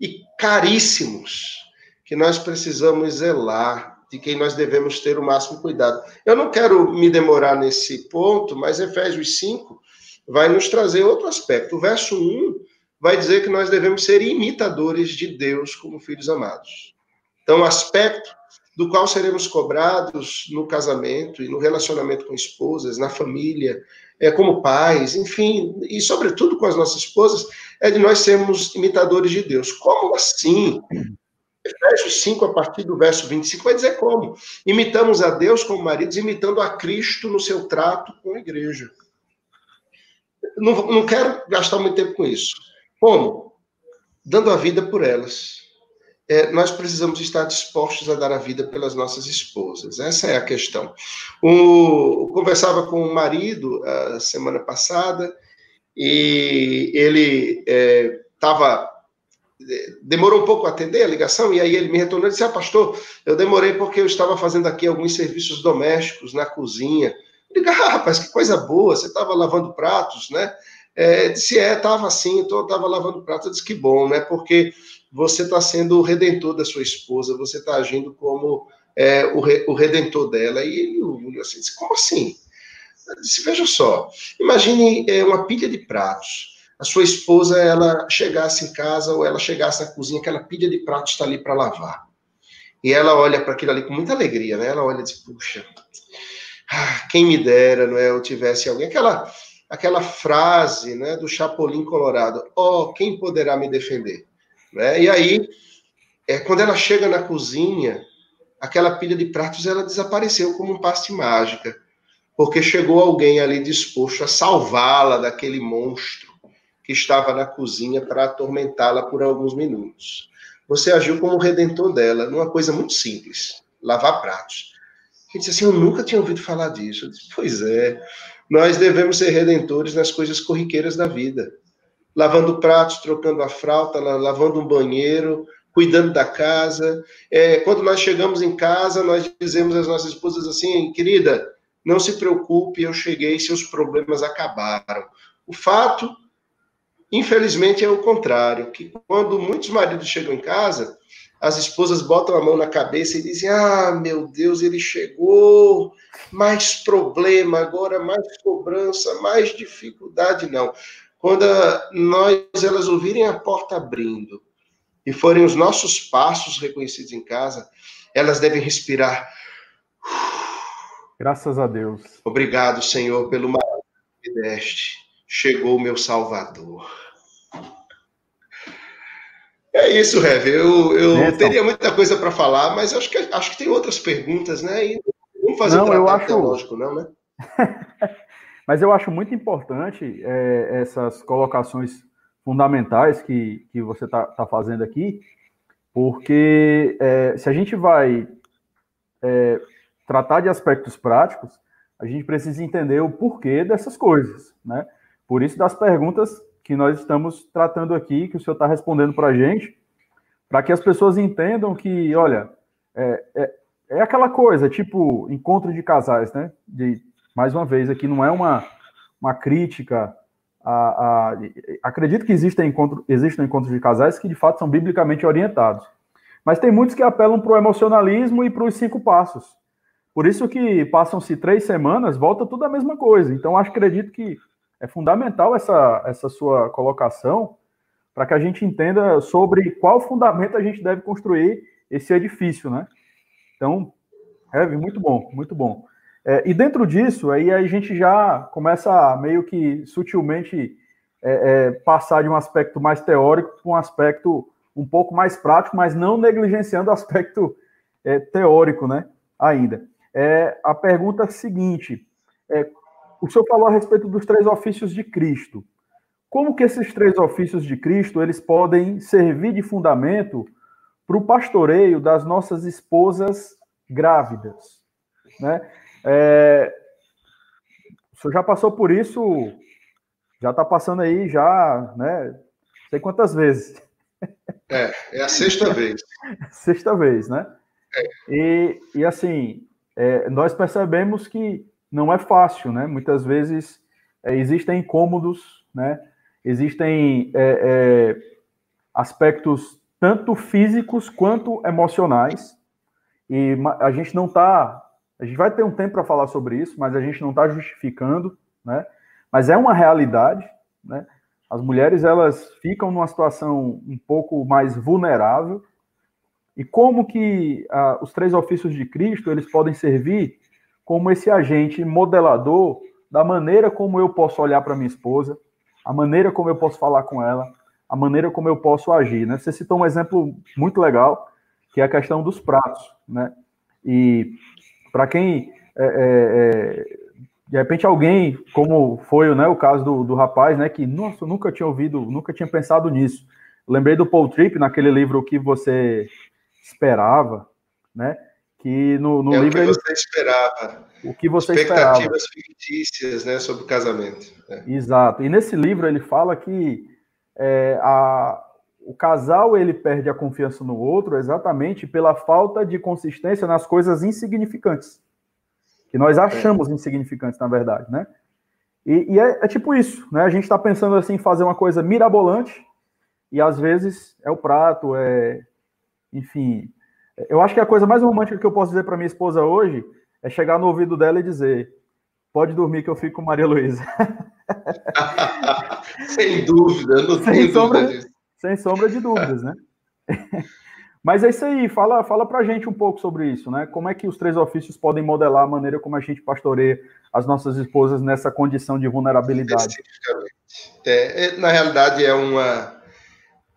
e 0.01 0.19
caríssimos, 0.37 1.64
que 2.05 2.15
nós 2.15 2.37
precisamos 2.37 3.15
zelar, 3.15 3.95
de 4.11 4.19
quem 4.19 4.37
nós 4.37 4.53
devemos 4.53 4.99
ter 4.99 5.17
o 5.17 5.23
máximo 5.23 5.61
cuidado. 5.61 6.01
Eu 6.25 6.35
não 6.35 6.51
quero 6.51 6.93
me 6.93 7.09
demorar 7.09 7.55
nesse 7.55 8.07
ponto, 8.07 8.55
mas 8.55 8.79
Efésios 8.79 9.39
5 9.39 9.81
vai 10.27 10.47
nos 10.47 10.69
trazer 10.69 11.03
outro 11.03 11.27
aspecto. 11.27 11.75
O 11.75 11.79
verso 11.79 12.15
1 12.15 12.55
vai 13.01 13.17
dizer 13.17 13.43
que 13.43 13.49
nós 13.49 13.69
devemos 13.69 14.03
ser 14.03 14.21
imitadores 14.21 15.09
de 15.09 15.27
Deus 15.27 15.75
como 15.75 15.99
filhos 15.99 16.29
amados. 16.29 16.95
Então, 17.43 17.63
aspecto 17.63 18.29
do 18.77 18.89
qual 18.89 19.07
seremos 19.07 19.47
cobrados 19.47 20.47
no 20.51 20.67
casamento 20.67 21.41
e 21.41 21.47
no 21.47 21.59
relacionamento 21.59 22.25
com 22.25 22.33
esposas, 22.33 22.97
na 22.97 23.09
família, 23.09 23.81
é, 24.19 24.31
como 24.31 24.61
pais, 24.61 25.15
enfim, 25.15 25.75
e 25.83 26.01
sobretudo 26.01 26.57
com 26.57 26.65
as 26.65 26.75
nossas 26.75 27.03
esposas, 27.03 27.47
é 27.81 27.89
de 27.89 27.99
nós 27.99 28.19
sermos 28.19 28.73
imitadores 28.75 29.31
de 29.31 29.43
Deus. 29.43 29.71
Como 29.71 30.15
assim? 30.15 30.81
Efésios 31.65 32.21
5, 32.21 32.45
a 32.45 32.53
partir 32.53 32.83
do 32.83 32.95
verso 32.95 33.27
25, 33.27 33.63
vai 33.63 33.73
dizer 33.73 33.97
como. 33.97 34.37
Imitamos 34.65 35.21
a 35.21 35.31
Deus 35.31 35.63
como 35.63 35.83
maridos, 35.83 36.15
imitando 36.15 36.61
a 36.61 36.77
Cristo 36.77 37.27
no 37.27 37.39
seu 37.39 37.67
trato 37.67 38.13
com 38.21 38.35
a 38.35 38.39
igreja. 38.39 38.89
Não, 40.57 40.87
não 40.87 41.05
quero 41.05 41.41
gastar 41.49 41.79
muito 41.79 41.95
tempo 41.95 42.13
com 42.13 42.25
isso. 42.25 42.55
Como? 42.99 43.53
Dando 44.23 44.51
a 44.51 44.55
vida 44.55 44.83
por 44.83 45.03
elas. 45.03 45.65
É, 46.27 46.51
nós 46.51 46.71
precisamos 46.71 47.19
estar 47.19 47.43
dispostos 47.45 48.09
a 48.09 48.15
dar 48.15 48.31
a 48.31 48.37
vida 48.37 48.67
pelas 48.67 48.93
nossas 48.93 49.25
esposas. 49.25 49.99
Essa 49.99 50.27
é 50.27 50.37
a 50.37 50.45
questão. 50.45 50.93
O, 51.41 52.29
conversava 52.33 52.87
com 52.87 53.01
o 53.01 53.13
marido 53.13 53.83
a 53.83 54.19
semana 54.19 54.59
passada 54.59 55.35
e 55.95 56.91
ele 56.93 57.63
estava 58.35 58.83
é, 58.91 58.94
demorou 60.01 60.43
um 60.43 60.45
pouco 60.45 60.65
a 60.65 60.69
atender 60.69 61.03
a 61.03 61.07
ligação, 61.07 61.53
e 61.53 61.61
aí 61.61 61.75
ele 61.75 61.89
me 61.89 61.97
retornou 61.97 62.27
e 62.27 62.31
disse: 62.31 62.43
Ah, 62.43 62.49
pastor, 62.49 62.99
eu 63.25 63.35
demorei 63.35 63.73
porque 63.73 64.01
eu 64.01 64.05
estava 64.05 64.37
fazendo 64.37 64.67
aqui 64.67 64.85
alguns 64.85 65.15
serviços 65.15 65.61
domésticos 65.61 66.33
na 66.33 66.45
cozinha. 66.45 67.15
Eu 67.53 67.63
ah, 67.69 67.89
rapaz, 67.89 68.19
que 68.19 68.31
coisa 68.31 68.57
boa, 68.57 68.95
você 68.95 69.07
estava 69.07 69.33
lavando 69.33 69.73
pratos, 69.73 70.29
né? 70.29 70.53
É, 70.93 71.29
disse, 71.29 71.57
é, 71.57 71.73
estava 71.73 72.07
assim, 72.07 72.41
estava 72.41 72.87
lavando 72.87 73.23
pratos. 73.23 73.47
Eu 73.47 73.51
disse, 73.51 73.63
que 73.63 73.73
bom, 73.73 74.09
né? 74.09 74.19
Porque 74.19 74.73
você 75.11 75.43
está 75.43 75.61
sendo 75.61 75.99
o 75.99 76.01
redentor 76.01 76.53
da 76.53 76.65
sua 76.65 76.81
esposa, 76.81 77.37
você 77.37 77.57
está 77.57 77.75
agindo 77.75 78.13
como 78.13 78.67
é, 78.95 79.25
o, 79.25 79.39
re, 79.39 79.65
o, 79.67 79.73
redentor 79.73 80.29
dela. 80.29 80.63
E 80.63 80.79
ele 80.79 81.01
olhou 81.01 81.41
assim, 81.41 81.59
disse, 81.59 81.75
como 81.75 81.93
assim? 81.93 82.35
Eu 83.07 83.21
disse, 83.21 83.43
veja 83.43 83.65
só, 83.65 84.09
imagine 84.39 85.05
é, 85.09 85.23
uma 85.23 85.45
pilha 85.45 85.69
de 85.69 85.77
pratos 85.77 86.54
a 86.79 86.83
sua 86.83 87.03
esposa 87.03 87.61
ela 87.61 88.07
chegasse 88.09 88.65
em 88.65 88.73
casa 88.73 89.13
ou 89.13 89.25
ela 89.25 89.39
chegasse 89.39 89.83
na 89.83 89.91
cozinha, 89.91 90.19
aquela 90.19 90.43
pilha 90.43 90.69
de 90.69 90.79
pratos 90.79 91.13
está 91.13 91.23
ali 91.23 91.37
para 91.37 91.53
lavar. 91.53 92.03
E 92.83 92.93
ela 92.93 93.15
olha 93.15 93.41
para 93.43 93.53
aquilo 93.53 93.71
ali 93.71 93.83
com 93.83 93.93
muita 93.93 94.13
alegria, 94.13 94.57
né? 94.57 94.67
Ela 94.67 94.83
olha 94.83 94.99
e 94.99 95.03
diz: 95.03 95.13
Puxa, 95.13 95.65
ah, 96.69 97.07
quem 97.09 97.25
me 97.25 97.37
dera, 97.37 97.87
não 97.87 97.97
é? 97.97 98.09
Eu 98.09 98.21
tivesse 98.21 98.69
alguém. 98.69 98.87
Aquela, 98.87 99.31
aquela 99.69 100.01
frase 100.01 100.95
né, 100.95 101.15
do 101.17 101.27
Chapolin 101.27 101.85
Colorado: 101.85 102.43
Oh, 102.55 102.93
quem 102.93 103.17
poderá 103.17 103.55
me 103.55 103.69
defender? 103.69 104.27
Né? 104.73 105.01
E 105.01 105.09
aí, 105.09 105.49
é, 106.27 106.39
quando 106.39 106.59
ela 106.59 106.75
chega 106.75 107.07
na 107.07 107.23
cozinha, 107.23 108.03
aquela 108.59 108.97
pilha 108.97 109.15
de 109.15 109.25
pratos 109.27 109.65
ela 109.65 109.83
desapareceu 109.83 110.55
como 110.57 110.73
um 110.73 110.81
passe 110.81 111.11
mágica, 111.13 111.75
porque 112.35 112.61
chegou 112.61 112.99
alguém 112.99 113.39
ali 113.39 113.63
disposto 113.63 114.23
a 114.23 114.27
salvá-la 114.27 115.17
daquele 115.17 115.59
monstro 115.59 116.34
que 116.85 116.93
estava 116.93 117.33
na 117.33 117.45
cozinha 117.45 118.01
para 118.05 118.25
atormentá-la 118.25 119.03
por 119.03 119.23
alguns 119.23 119.55
minutos. 119.55 120.29
Você 120.67 120.91
agiu 120.91 121.19
como 121.19 121.37
redentor 121.37 121.93
dela, 121.93 122.29
numa 122.29 122.49
coisa 122.49 122.71
muito 122.71 122.93
simples, 122.93 123.63
lavar 123.81 124.21
pratos. 124.21 124.73
Ele 125.33 125.43
disse 125.43 125.51
assim, 125.51 125.65
eu 125.65 125.73
nunca 125.73 126.03
tinha 126.03 126.21
ouvido 126.21 126.41
falar 126.41 126.69
disso. 126.69 127.05
Eu 127.05 127.09
disse, 127.11 127.29
pois 127.35 127.61
é, 127.61 127.99
nós 128.49 128.77
devemos 128.77 129.17
ser 129.17 129.31
redentores 129.31 129.93
nas 129.93 130.11
coisas 130.11 130.39
corriqueiras 130.39 130.95
da 130.95 131.07
vida. 131.07 131.51
Lavando 132.15 132.59
pratos, 132.59 132.97
trocando 132.97 133.41
a 133.41 133.49
fralda, 133.49 133.99
lavando 133.99 134.59
um 134.59 134.67
banheiro, 134.67 135.45
cuidando 135.73 136.13
da 136.13 136.23
casa. 136.23 137.03
É, 137.29 137.57
quando 137.57 137.83
nós 137.83 137.99
chegamos 137.99 138.41
em 138.41 138.55
casa, 138.55 139.03
nós 139.03 139.29
dizemos 139.39 139.75
às 139.75 139.87
nossas 139.87 140.13
esposas 140.13 140.47
assim, 140.47 140.93
querida, 140.93 141.51
não 141.85 141.99
se 141.99 142.13
preocupe, 142.13 142.83
eu 142.83 142.93
cheguei, 142.93 143.37
seus 143.39 143.63
problemas 143.63 144.23
acabaram. 144.23 145.05
O 145.45 145.53
fato 145.53 146.09
Infelizmente 147.11 147.83
é 147.83 147.89
o 147.89 148.01
contrário, 148.01 148.71
que 148.71 148.91
quando 149.07 149.39
muitos 149.39 149.69
maridos 149.69 150.07
chegam 150.07 150.33
em 150.33 150.39
casa, 150.39 150.97
as 151.39 151.57
esposas 151.57 152.01
botam 152.01 152.35
a 152.35 152.43
mão 152.43 152.57
na 152.57 152.67
cabeça 152.67 153.17
e 153.17 153.21
dizem: 153.21 153.49
Ah, 153.49 153.91
meu 153.91 154.27
Deus, 154.27 154.61
ele 154.61 154.79
chegou, 154.79 155.93
mais 156.31 156.75
problema 156.83 157.59
agora, 157.59 157.99
mais 157.99 158.37
cobrança, 158.41 159.21
mais 159.21 159.55
dificuldade. 159.55 160.49
Não. 160.49 160.73
Quando 161.19 161.45
nós 161.91 162.63
elas 162.63 162.87
ouvirem 162.87 163.25
a 163.27 163.37
porta 163.37 163.77
abrindo 163.77 164.41
e 165.05 165.13
forem 165.13 165.45
os 165.45 165.55
nossos 165.55 165.99
passos 165.99 166.59
reconhecidos 166.59 167.11
em 167.11 167.23
casa, 167.23 167.69
elas 168.13 168.39
devem 168.39 168.61
respirar. 168.61 169.27
Graças 171.19 171.57
a 171.59 171.67
Deus. 171.67 172.01
Obrigado, 172.23 172.81
Senhor, 172.81 173.29
pelo 173.29 173.49
maravilha 173.49 173.83
que 174.21 174.31
me 174.31 174.41
deste. 174.41 175.04
Chegou 175.27 175.77
o 175.77 175.81
meu 175.81 175.97
Salvador. 175.97 176.89
É 179.75 179.89
isso, 179.89 180.21
Rev. 180.21 180.47
Eu, 180.47 180.97
eu 180.97 181.17
então. 181.17 181.37
teria 181.37 181.61
muita 181.61 181.93
coisa 181.93 182.15
para 182.15 182.31
falar, 182.31 182.75
mas 182.75 182.93
acho 182.93 183.09
que, 183.09 183.17
acho 183.17 183.51
que 183.51 183.57
tem 183.57 183.67
outras 183.67 183.99
perguntas, 183.99 184.63
né? 184.63 184.85
E 184.85 185.01
vamos 185.43 185.57
fazer 185.57 185.77
não, 185.77 185.89
um 185.89 185.93
eu 185.93 186.07
acho... 186.07 186.27
teológico, 186.27 186.77
não, 186.77 186.95
né? 186.95 187.07
mas 188.65 188.81
eu 188.81 188.93
acho 188.93 189.11
muito 189.11 189.35
importante 189.35 190.21
é, 190.23 190.81
essas 190.81 191.21
colocações 191.23 192.05
fundamentais 192.45 193.21
que, 193.21 193.67
que 193.71 193.81
você 193.81 194.05
está 194.05 194.25
tá 194.25 194.45
fazendo 194.45 194.81
aqui, 194.81 195.19
porque 195.93 196.97
é, 197.01 197.35
se 197.37 197.49
a 197.49 197.53
gente 197.53 197.75
vai 197.75 198.25
é, 199.21 199.59
tratar 200.07 200.39
de 200.39 200.47
aspectos 200.47 200.95
práticos, 200.95 201.59
a 201.99 202.05
gente 202.05 202.23
precisa 202.23 202.63
entender 202.63 203.01
o 203.01 203.11
porquê 203.11 203.65
dessas 203.65 203.97
coisas, 203.97 204.53
né? 204.63 204.85
Por 205.27 205.41
isso 205.43 205.57
das 205.57 205.73
perguntas 205.73 206.41
que 206.63 206.75
nós 206.75 206.99
estamos 206.99 207.45
tratando 207.53 207.93
aqui, 207.93 208.27
que 208.27 208.37
o 208.37 208.39
senhor 208.39 208.53
está 208.53 208.65
respondendo 208.65 209.13
para 209.13 209.27
a 209.27 209.33
gente, 209.33 209.77
para 210.49 210.63
que 210.63 210.71
as 210.71 210.79
pessoas 210.79 211.17
entendam 211.17 211.75
que, 211.75 212.15
olha, 212.15 212.49
é, 212.95 213.23
é, 213.35 213.53
é, 213.89 214.01
aquela 214.01 214.29
coisa, 214.29 214.69
tipo 214.69 215.27
encontro 215.29 215.73
de 215.73 215.83
casais, 215.83 216.33
né? 216.33 216.51
De, 216.67 217.01
mais 217.35 217.53
uma 217.53 217.65
vez, 217.65 217.89
aqui 217.89 218.07
não 218.07 218.23
é 218.23 218.31
uma, 218.31 218.63
uma 219.21 219.33
crítica. 219.33 220.15
A, 220.63 220.71
a, 220.71 221.37
acredito 221.83 222.25
que 222.25 222.31
existem, 222.31 222.69
encontro, 222.69 223.03
existem 223.07 223.45
encontros 223.45 223.71
de 223.71 223.79
casais 223.79 224.17
que 224.17 224.27
de 224.27 224.35
fato 224.35 224.59
são 224.59 224.69
biblicamente 224.69 225.25
orientados. 225.25 225.85
Mas 226.43 226.59
tem 226.59 226.71
muitos 226.71 226.95
que 226.95 227.03
apelam 227.03 227.39
para 227.39 227.53
o 227.53 227.57
emocionalismo 227.57 228.43
e 228.43 228.49
para 228.49 228.63
os 228.63 228.75
cinco 228.75 228.99
passos. 228.99 229.55
Por 230.13 230.25
isso 230.25 230.47
que 230.47 230.85
passam-se 230.85 231.35
três 231.35 231.65
semanas, 231.65 232.15
volta 232.15 232.45
tudo 232.45 232.63
a 232.63 232.69
mesma 232.69 232.95
coisa. 232.95 233.33
Então, 233.33 233.57
acredito 233.57 234.11
que 234.11 234.37
é 234.85 234.87
fundamental 234.87 235.55
essa, 235.55 236.03
essa 236.05 236.29
sua 236.29 236.69
colocação 236.69 237.57
para 238.13 238.25
que 238.25 238.33
a 238.35 238.39
gente 238.39 238.63
entenda 238.63 239.19
sobre 239.19 239.71
qual 239.71 239.99
fundamento 239.99 240.55
a 240.55 240.61
gente 240.61 240.81
deve 240.81 241.01
construir 241.01 241.63
esse 241.89 242.13
edifício, 242.13 242.69
né? 242.69 242.87
Então, 243.55 243.91
Heavy, 244.53 244.77
muito 244.77 244.99
bom, 244.99 245.29
muito 245.33 245.55
bom. 245.55 245.85
É, 246.23 246.43
e 246.45 246.53
dentro 246.53 246.85
disso, 246.85 247.31
aí 247.31 247.51
a 247.51 247.65
gente 247.67 247.95
já 247.95 248.47
começa 248.53 249.17
meio 249.17 249.43
que 249.43 249.85
sutilmente 249.87 250.77
é, 251.21 251.31
é, 251.33 251.71
passar 251.71 252.21
de 252.21 252.29
um 252.29 252.35
aspecto 252.35 252.79
mais 252.79 253.01
teórico 253.01 253.59
para 253.61 253.71
um 253.71 253.75
aspecto 253.75 254.47
um 254.75 254.85
pouco 254.85 255.15
mais 255.15 255.35
prático, 255.35 255.75
mas 255.75 255.95
não 255.95 256.15
negligenciando 256.15 256.91
o 256.91 256.93
aspecto 256.93 257.55
é, 258.03 258.19
teórico, 258.19 258.87
né? 258.87 259.05
Ainda. 259.39 259.83
É, 260.13 260.57
a 260.63 260.75
pergunta 260.75 261.27
seguinte: 261.27 262.07
é, 262.49 262.69
o 263.21 263.29
senhor 263.29 263.45
falou 263.47 263.67
a 263.67 263.71
respeito 263.71 264.07
dos 264.07 264.25
três 264.25 264.45
ofícios 264.45 264.93
de 264.93 265.03
Cristo. 265.03 265.63
Como 266.29 266.55
que 266.55 266.63
esses 266.63 266.93
três 266.93 267.17
ofícios 267.17 267.63
de 267.63 267.77
Cristo 267.77 268.21
eles 268.21 268.39
podem 268.39 268.99
servir 268.99 269.53
de 269.53 269.61
fundamento 269.61 270.45
para 271.07 271.17
o 271.17 271.25
pastoreio 271.25 271.99
das 271.99 272.25
nossas 272.25 272.65
esposas 272.65 273.55
grávidas, 273.89 274.81
né? 275.39 275.61
É, 276.03 276.73
o 278.13 278.21
senhor 278.21 278.33
já 278.33 278.43
passou 278.43 278.71
por 278.71 278.91
isso, 278.91 279.51
já 280.41 280.49
está 280.51 280.65
passando 280.65 281.01
aí 281.01 281.29
já, 281.29 281.93
né? 281.95 282.39
Sei 282.89 282.99
quantas 282.99 283.33
vezes. 283.33 283.81
É, 284.69 284.91
é 285.13 285.21
a 285.21 285.29
sexta 285.29 285.73
vez. 285.73 286.01
sexta 286.51 286.95
vez, 286.95 287.29
né? 287.29 287.45
É. 287.95 288.09
E, 288.29 288.81
e 288.95 289.05
assim, 289.05 289.67
é, 289.95 290.29
nós 290.29 290.53
percebemos 290.53 291.27
que 291.27 291.65
não 291.91 292.11
é 292.11 292.17
fácil, 292.17 292.71
né? 292.71 292.87
Muitas 292.87 293.23
vezes 293.23 293.79
é, 294.23 294.35
existem 294.35 294.79
incômodos, 294.79 295.65
né? 295.73 295.99
Existem 296.43 297.31
é, 297.33 297.59
é, 297.61 298.15
aspectos 298.93 299.81
tanto 299.99 300.35
físicos 300.35 301.09
quanto 301.09 301.65
emocionais 301.65 302.55
e 303.29 303.57
a 303.79 303.91
gente 303.91 304.13
não 304.13 304.25
está, 304.25 304.83
a 305.19 305.25
gente 305.25 305.37
vai 305.37 305.49
ter 305.49 305.63
um 305.63 305.71
tempo 305.71 305.93
para 305.93 306.03
falar 306.03 306.27
sobre 306.27 306.57
isso, 306.57 306.75
mas 306.77 306.95
a 306.95 307.01
gente 307.01 307.21
não 307.21 307.31
está 307.31 307.47
justificando, 307.47 308.37
né? 308.63 308.85
Mas 309.31 309.49
é 309.49 309.57
uma 309.57 309.73
realidade, 309.73 310.47
né? 310.83 311.05
As 311.49 311.61
mulheres 311.61 312.03
elas 312.03 312.53
ficam 312.61 312.91
numa 312.91 313.07
situação 313.07 313.81
um 313.87 313.97
pouco 313.97 314.43
mais 314.45 314.75
vulnerável 314.75 315.63
e 316.57 316.63
como 316.63 317.05
que 317.05 317.65
ah, 317.69 317.99
os 318.01 318.11
três 318.13 318.33
ofícios 318.33 318.73
de 318.73 318.85
Cristo 318.85 319.29
eles 319.29 319.49
podem 319.49 319.73
servir 319.73 320.39
como 320.85 321.11
esse 321.11 321.29
agente 321.29 321.83
modelador 321.83 322.79
da 323.09 323.23
maneira 323.23 323.71
como 323.71 323.99
eu 323.99 324.09
posso 324.09 324.41
olhar 324.41 324.61
para 324.61 324.75
minha 324.75 324.87
esposa, 324.87 325.37
a 325.83 325.91
maneira 325.91 326.31
como 326.31 326.49
eu 326.49 326.55
posso 326.55 326.77
falar 326.77 327.03
com 327.03 327.21
ela, 327.21 327.51
a 327.89 327.95
maneira 327.95 328.29
como 328.29 328.47
eu 328.47 328.57
posso 328.57 328.91
agir. 328.91 329.25
Né? 329.25 329.37
Você 329.37 329.51
citou 329.51 329.79
um 329.79 329.85
exemplo 329.85 330.33
muito 330.55 330.79
legal, 330.79 331.27
que 331.73 331.81
é 331.81 331.83
a 331.83 331.89
questão 331.89 332.23
dos 332.23 332.39
pratos, 332.39 332.81
né? 333.07 333.33
E 333.83 334.31
para 334.91 335.05
quem 335.05 335.51
é, 335.77 335.85
é, 335.85 335.87
é, 335.87 336.85
de 337.47 337.57
repente 337.57 337.85
alguém, 337.85 338.37
como 338.53 338.97
foi 339.09 339.33
né, 339.35 339.45
o 339.47 339.55
caso 339.55 339.83
do, 339.83 340.03
do 340.03 340.15
rapaz, 340.15 340.57
né, 340.57 340.69
que 340.69 340.87
nossa, 340.87 341.25
nunca 341.25 341.51
tinha 341.51 341.67
ouvido, 341.67 341.99
nunca 342.01 342.33
tinha 342.33 342.47
pensado 342.47 342.89
nisso. 342.89 343.27
Lembrei 343.67 343.95
do 343.95 344.05
Paul 344.05 344.29
Tripp 344.29 344.57
naquele 344.57 344.89
livro 344.89 345.23
que 345.23 345.37
você 345.37 346.07
esperava, 346.63 347.47
né? 347.95 348.17
Que 348.59 348.97
no, 348.97 349.21
no 349.21 349.35
é 349.35 349.39
livro 349.39 349.61
o 349.61 349.67
que 349.67 349.73
você 349.73 349.93
esperava. 349.93 350.85
O 351.03 351.13
que 351.13 351.29
você 351.29 351.53
Expectativas 351.53 352.23
esperava. 352.23 352.47
fictícias, 352.47 353.25
né, 353.25 353.39
sobre 353.39 353.63
o 353.63 353.67
casamento. 353.67 354.33
É. 354.49 354.63
Exato. 354.67 355.23
E 355.23 355.29
nesse 355.29 355.55
livro 355.55 355.87
ele 355.87 355.99
fala 355.99 356.35
que 356.35 356.89
é, 357.37 357.77
a, 357.81 358.43
o 358.81 358.93
casal 358.95 359.55
ele 359.55 359.73
perde 359.73 360.09
a 360.09 360.13
confiança 360.13 360.63
no 360.63 360.75
outro 360.75 361.17
exatamente 361.17 361.85
pela 361.85 362.15
falta 362.15 362.65
de 362.65 362.79
consistência 362.79 363.47
nas 363.47 363.67
coisas 363.67 364.03
insignificantes 364.03 365.03
que 365.95 365.97
nós 365.97 366.17
achamos 366.17 366.67
é. 366.67 366.73
insignificantes 366.73 367.39
na 367.39 367.47
verdade, 367.47 367.89
né? 367.89 368.05
E, 368.85 369.13
e 369.13 369.17
é, 369.17 369.45
é, 369.45 369.47
tipo 369.47 369.73
isso, 369.73 370.05
né? 370.11 370.23
A 370.23 370.29
gente 370.29 370.43
está 370.43 370.59
pensando 370.59 370.93
assim 370.97 371.17
fazer 371.17 371.45
uma 371.45 371.55
coisa 371.55 371.81
mirabolante 371.81 372.65
e 373.31 373.39
às 373.39 373.57
vezes 373.57 374.13
é 374.21 374.29
o 374.29 374.35
prato, 374.35 374.93
é, 374.93 375.41
enfim. 376.11 376.69
Eu 377.29 377.41
acho 377.41 377.53
que 377.53 377.59
a 377.59 377.65
coisa 377.65 377.87
mais 377.87 378.01
romântica 378.01 378.37
que 378.37 378.45
eu 378.45 378.51
posso 378.51 378.71
dizer 378.71 378.83
para 378.83 378.97
minha 378.97 379.07
esposa 379.07 379.43
hoje 379.43 379.83
é 380.21 380.29
chegar 380.29 380.59
no 380.59 380.67
ouvido 380.67 380.97
dela 380.97 381.19
e 381.19 381.23
dizer: 381.23 381.69
pode 382.33 382.53
dormir 382.53 382.83
que 382.83 382.89
eu 382.89 382.95
fico 382.95 383.15
com 383.15 383.21
Maria 383.21 383.47
Luísa. 383.47 383.83
sem 386.09 386.43
dúvida, 386.45 387.03
não 387.03 387.23
sem 387.23 387.51
sombra, 387.51 387.87
disso. 387.87 388.07
Sem 388.37 388.57
sombra 388.57 388.89
de 388.89 388.99
dúvidas, 388.99 389.41
né? 389.41 389.53
Mas 391.01 391.23
é 391.23 391.29
isso 391.29 391.45
aí, 391.45 391.69
fala, 391.69 392.03
fala 392.03 392.27
pra 392.27 392.43
gente 392.43 392.67
um 392.67 392.73
pouco 392.73 392.99
sobre 392.99 393.31
isso, 393.31 393.51
né? 393.51 393.67
Como 393.67 393.87
é 393.87 393.93
que 393.93 394.07
os 394.07 394.17
três 394.17 394.35
ofícios 394.35 394.75
podem 394.75 395.03
modelar 395.03 395.43
a 395.43 395.47
maneira 395.47 395.79
como 395.79 395.95
a 395.95 395.99
gente 395.99 396.19
pastoreia 396.19 396.81
as 397.13 397.27
nossas 397.27 397.57
esposas 397.57 398.01
nessa 398.01 398.31
condição 398.31 398.79
de 398.79 398.87
vulnerabilidade? 398.87 399.75
É, 400.83 401.25
é, 401.25 401.37
na 401.37 401.51
realidade, 401.51 402.03
é 402.03 402.11
uma. 402.11 402.81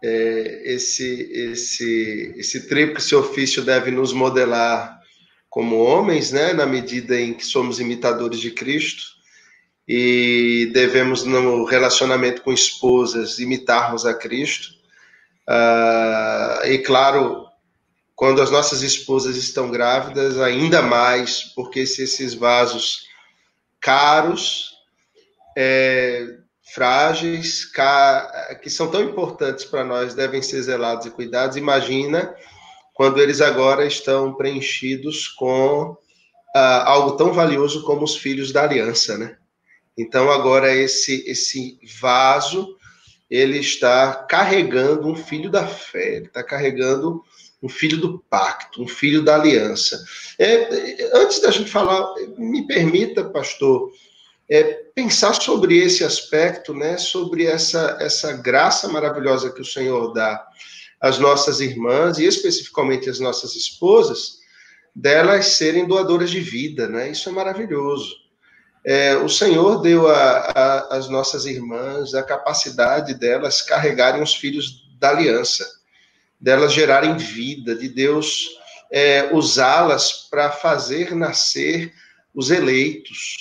É, 0.03 0.63
esse, 0.65 1.31
esse, 1.33 2.35
esse 2.37 2.69
tríplice 2.69 3.15
ofício 3.15 3.63
deve 3.65 3.91
nos 3.91 4.13
modelar 4.13 4.99
como 5.51 5.77
homens, 5.77 6.31
né? 6.31 6.53
Na 6.53 6.67
medida 6.67 7.21
em 7.21 7.35
que 7.35 7.45
somos 7.45 7.81
imitadores 7.81 8.41
de 8.41 8.51
Cristo 8.51 9.05
e 9.87 10.71
devemos, 10.73 11.25
no 11.25 11.65
relacionamento 11.65 12.43
com 12.43 12.53
esposas, 12.53 13.39
imitarmos 13.39 14.07
a 14.07 14.15
Cristo 14.15 14.79
Uh, 15.49 16.67
e 16.67 16.79
claro, 16.81 17.47
quando 18.15 18.43
as 18.43 18.51
nossas 18.51 18.83
esposas 18.83 19.35
estão 19.37 19.71
grávidas, 19.71 20.39
ainda 20.39 20.83
mais, 20.83 21.43
porque 21.43 21.87
se 21.87 22.03
esses 22.03 22.35
vasos 22.35 23.07
caros, 23.81 24.75
é, 25.57 26.27
frágeis, 26.75 27.64
que 28.62 28.71
são 28.71 28.91
tão 28.91 29.03
importantes 29.03 29.64
para 29.64 29.85
nós, 29.85 30.14
devem 30.14 30.43
ser 30.43 30.62
zelados 30.62 31.07
e 31.07 31.11
cuidados, 31.11 31.57
imagina 31.57 32.35
quando 32.95 33.21
eles 33.21 33.41
agora 33.41 33.87
estão 33.87 34.35
preenchidos 34.35 35.29
com 35.29 35.97
uh, 36.55 36.83
algo 36.85 37.16
tão 37.16 37.33
valioso 37.33 37.85
como 37.85 38.03
os 38.05 38.16
filhos 38.16 38.53
da 38.53 38.64
aliança, 38.64 39.16
né? 39.16 39.37
Então 39.97 40.31
agora 40.31 40.75
esse 40.75 41.25
esse 41.29 41.79
vaso 42.01 42.77
ele 43.31 43.59
está 43.59 44.14
carregando 44.14 45.07
um 45.07 45.14
filho 45.14 45.51
da 45.51 45.66
fé, 45.66 46.16
ele 46.16 46.27
está 46.27 46.43
carregando 46.43 47.23
um 47.62 47.69
filho 47.69 47.99
do 47.99 48.19
pacto, 48.31 48.83
um 48.83 48.89
filho 48.89 49.23
da 49.23 49.35
aliança. 49.35 50.03
É, 50.39 51.11
antes 51.14 51.41
da 51.41 51.51
gente 51.51 51.71
falar, 51.71 52.14
me 52.37 52.66
permita, 52.66 53.25
pastor, 53.25 53.93
é, 54.51 54.63
pensar 54.95 55.35
sobre 55.35 55.79
esse 55.79 56.05
aspecto, 56.05 56.75
né, 56.75 56.97
sobre 56.97 57.47
essa, 57.47 57.99
essa 58.01 58.33
graça 58.33 58.89
maravilhosa 58.89 59.53
que 59.53 59.61
o 59.61 59.65
Senhor 59.65 60.13
dá 60.13 60.45
às 61.01 61.19
nossas 61.19 61.61
irmãs 61.61 62.19
e 62.19 62.25
especificamente 62.25 63.09
às 63.09 63.21
nossas 63.21 63.55
esposas, 63.55 64.39
delas 64.95 65.47
serem 65.47 65.87
doadoras 65.87 66.31
de 66.31 66.41
vida, 66.41 66.89
né? 66.89 67.11
Isso 67.11 67.29
é 67.29 67.33
maravilhoso. 67.33 68.17
É, 68.85 69.17
o 69.17 69.29
Senhor 69.29 69.81
deu 69.81 70.07
às 70.09 71.09
nossas 71.09 71.47
irmãs 71.47 72.15
a 72.15 72.23
capacidade 72.23 73.15
delas 73.15 73.63
carregarem 73.63 74.23
os 74.23 74.35
filhos 74.35 74.89
da 74.99 75.11
aliança, 75.11 75.65
delas 76.41 76.73
gerarem 76.73 77.17
vida, 77.17 77.77
de 77.77 77.89
Deus 77.89 78.49
é, 78.91 79.33
usá-las 79.33 80.27
para 80.31 80.51
fazer 80.51 81.15
nascer 81.15 81.93
os 82.35 82.51
eleitos, 82.51 83.37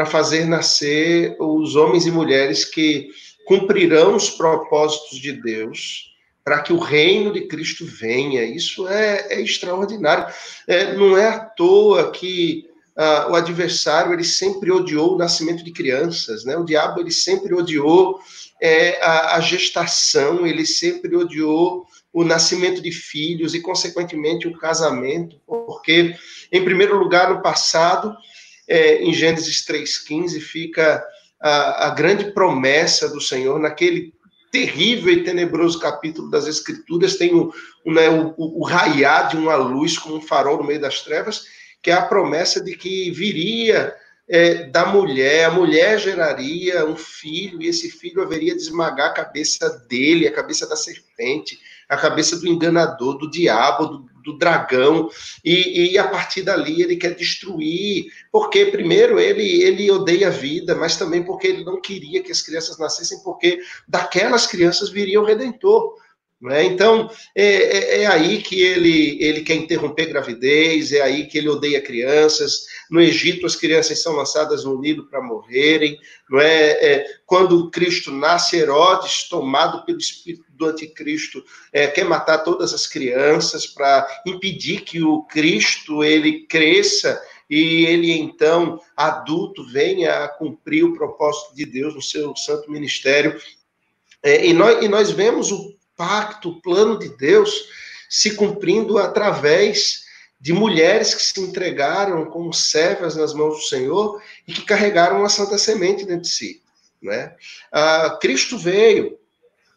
para 0.00 0.06
fazer 0.06 0.46
nascer 0.46 1.36
os 1.38 1.76
homens 1.76 2.06
e 2.06 2.10
mulheres 2.10 2.64
que 2.64 3.10
cumprirão 3.44 4.16
os 4.16 4.30
propósitos 4.30 5.18
de 5.18 5.30
Deus 5.30 6.14
para 6.42 6.62
que 6.62 6.72
o 6.72 6.78
reino 6.78 7.30
de 7.30 7.42
Cristo 7.42 7.84
venha. 7.84 8.42
Isso 8.42 8.88
é, 8.88 9.26
é 9.28 9.42
extraordinário. 9.42 10.32
É, 10.66 10.94
não 10.94 11.18
é 11.18 11.28
à 11.28 11.38
toa 11.38 12.10
que 12.12 12.66
uh, 12.96 13.32
o 13.32 13.34
adversário 13.34 14.14
ele 14.14 14.24
sempre 14.24 14.72
odiou 14.72 15.16
o 15.16 15.18
nascimento 15.18 15.62
de 15.62 15.70
crianças, 15.70 16.46
né? 16.46 16.56
O 16.56 16.64
diabo 16.64 17.00
ele 17.00 17.12
sempre 17.12 17.52
odiou 17.52 18.18
é, 18.58 18.98
a, 19.02 19.36
a 19.36 19.40
gestação, 19.40 20.46
ele 20.46 20.64
sempre 20.64 21.14
odiou 21.14 21.84
o 22.10 22.24
nascimento 22.24 22.80
de 22.80 22.90
filhos 22.90 23.54
e, 23.54 23.60
consequentemente, 23.60 24.48
o 24.48 24.56
casamento, 24.56 25.38
porque, 25.46 26.16
em 26.50 26.64
primeiro 26.64 26.96
lugar, 26.96 27.28
no 27.28 27.42
passado, 27.42 28.16
é, 28.70 29.02
em 29.02 29.12
Gênesis 29.12 29.66
3,15, 29.66 30.40
fica 30.40 31.04
a, 31.40 31.88
a, 31.88 31.90
grande 31.90 32.30
promessa 32.32 33.08
do 33.08 33.20
Senhor, 33.20 33.58
naquele 33.58 34.14
terrível 34.52 35.12
e 35.12 35.24
tenebroso 35.24 35.80
capítulo 35.80 36.30
das 36.30 36.46
Escrituras, 36.46 37.16
tem 37.16 37.34
o, 37.34 37.52
o, 37.84 37.92
né, 37.92 38.08
o, 38.08 38.32
o 38.36 38.64
raiar 38.64 39.28
de 39.28 39.36
uma 39.36 39.56
luz 39.56 39.98
como 39.98 40.16
um 40.16 40.22
farol 40.22 40.58
no 40.58 40.64
meio 40.64 40.80
das 40.80 41.02
trevas, 41.02 41.46
que 41.82 41.90
é 41.90 41.94
a 41.94 42.02
promessa 42.02 42.62
de 42.62 42.76
que 42.76 43.10
viria 43.10 43.92
é, 44.28 44.66
da 44.68 44.86
mulher, 44.86 45.46
a 45.46 45.50
mulher 45.50 45.98
geraria 45.98 46.86
um 46.86 46.94
filho, 46.94 47.60
e 47.60 47.66
esse 47.66 47.90
filho 47.90 48.22
haveria 48.22 48.54
de 48.54 48.62
esmagar 48.62 49.10
a 49.10 49.14
cabeça 49.14 49.68
dele, 49.88 50.28
a 50.28 50.32
cabeça 50.32 50.68
da 50.68 50.76
serpente, 50.76 51.58
a 51.88 51.96
cabeça 51.96 52.38
do 52.38 52.46
enganador, 52.46 53.18
do 53.18 53.28
diabo, 53.28 53.86
do, 53.86 54.09
do 54.22 54.36
dragão, 54.36 55.08
e, 55.44 55.92
e, 55.92 55.98
a 55.98 56.06
partir 56.08 56.42
dali 56.42 56.82
ele 56.82 56.96
quer 56.96 57.14
destruir, 57.14 58.06
porque 58.30 58.66
primeiro 58.66 59.18
ele, 59.18 59.62
ele 59.62 59.90
odeia 59.90 60.28
a 60.28 60.30
vida, 60.30 60.74
mas 60.74 60.96
também 60.96 61.22
porque 61.22 61.46
ele 61.46 61.64
não 61.64 61.80
queria 61.80 62.22
que 62.22 62.32
as 62.32 62.42
crianças 62.42 62.78
nascessem, 62.78 63.22
porque 63.22 63.60
daquelas 63.86 64.46
crianças 64.46 64.90
viria 64.90 65.20
o 65.20 65.24
Redentor. 65.24 65.94
Né? 66.40 66.64
Então, 66.64 67.10
é, 67.34 67.44
é, 67.44 68.02
é, 68.02 68.06
aí 68.06 68.40
que 68.40 68.62
ele, 68.62 69.22
ele 69.22 69.42
quer 69.42 69.56
interromper 69.56 70.06
gravidez, 70.06 70.90
é 70.90 71.02
aí 71.02 71.26
que 71.26 71.36
ele 71.36 71.50
odeia 71.50 71.82
crianças. 71.82 72.64
No 72.90 72.98
Egito, 72.98 73.44
as 73.44 73.54
crianças 73.54 74.02
são 74.02 74.14
lançadas 74.16 74.64
no 74.64 74.80
Nilo 74.80 75.06
para 75.06 75.20
morrerem. 75.20 75.98
Não 76.30 76.40
é? 76.40 76.70
é? 76.70 77.06
Quando 77.26 77.70
Cristo 77.70 78.10
nasce, 78.10 78.56
Herodes, 78.56 79.28
tomado 79.28 79.84
pelo 79.84 79.98
espírito 79.98 80.44
do 80.50 80.64
anticristo, 80.64 81.44
é, 81.72 81.86
quer 81.86 82.04
matar 82.04 82.38
todas 82.38 82.72
as 82.72 82.86
crianças 82.86 83.66
para 83.66 84.06
impedir 84.26 84.80
que 84.80 85.02
o 85.02 85.22
Cristo 85.24 86.02
ele 86.02 86.46
cresça 86.46 87.20
e 87.50 87.84
ele 87.84 88.12
então, 88.12 88.80
adulto, 88.96 89.66
venha 89.66 90.24
a 90.24 90.28
cumprir 90.28 90.84
o 90.84 90.94
propósito 90.94 91.54
de 91.54 91.66
Deus 91.66 91.94
no 91.94 92.00
seu 92.00 92.34
santo 92.36 92.70
ministério. 92.70 93.38
É, 94.22 94.46
e, 94.46 94.52
nós, 94.52 94.82
e 94.82 94.88
nós 94.88 95.10
vemos 95.10 95.50
o 95.50 95.79
pacto, 96.00 96.48
o 96.48 96.60
plano 96.62 96.98
de 96.98 97.10
Deus 97.10 97.68
se 98.08 98.34
cumprindo 98.34 98.96
através 98.96 100.06
de 100.40 100.50
mulheres 100.50 101.14
que 101.14 101.20
se 101.20 101.38
entregaram 101.38 102.24
como 102.24 102.54
servas 102.54 103.16
nas 103.16 103.34
mãos 103.34 103.56
do 103.56 103.64
Senhor 103.64 104.18
e 104.48 104.54
que 104.54 104.62
carregaram 104.62 105.22
a 105.22 105.28
santa 105.28 105.58
semente 105.58 106.06
dentro 106.06 106.22
de 106.22 106.28
si. 106.28 106.62
Né? 107.02 107.36
Ah, 107.70 108.16
Cristo 108.18 108.56
veio, 108.56 109.18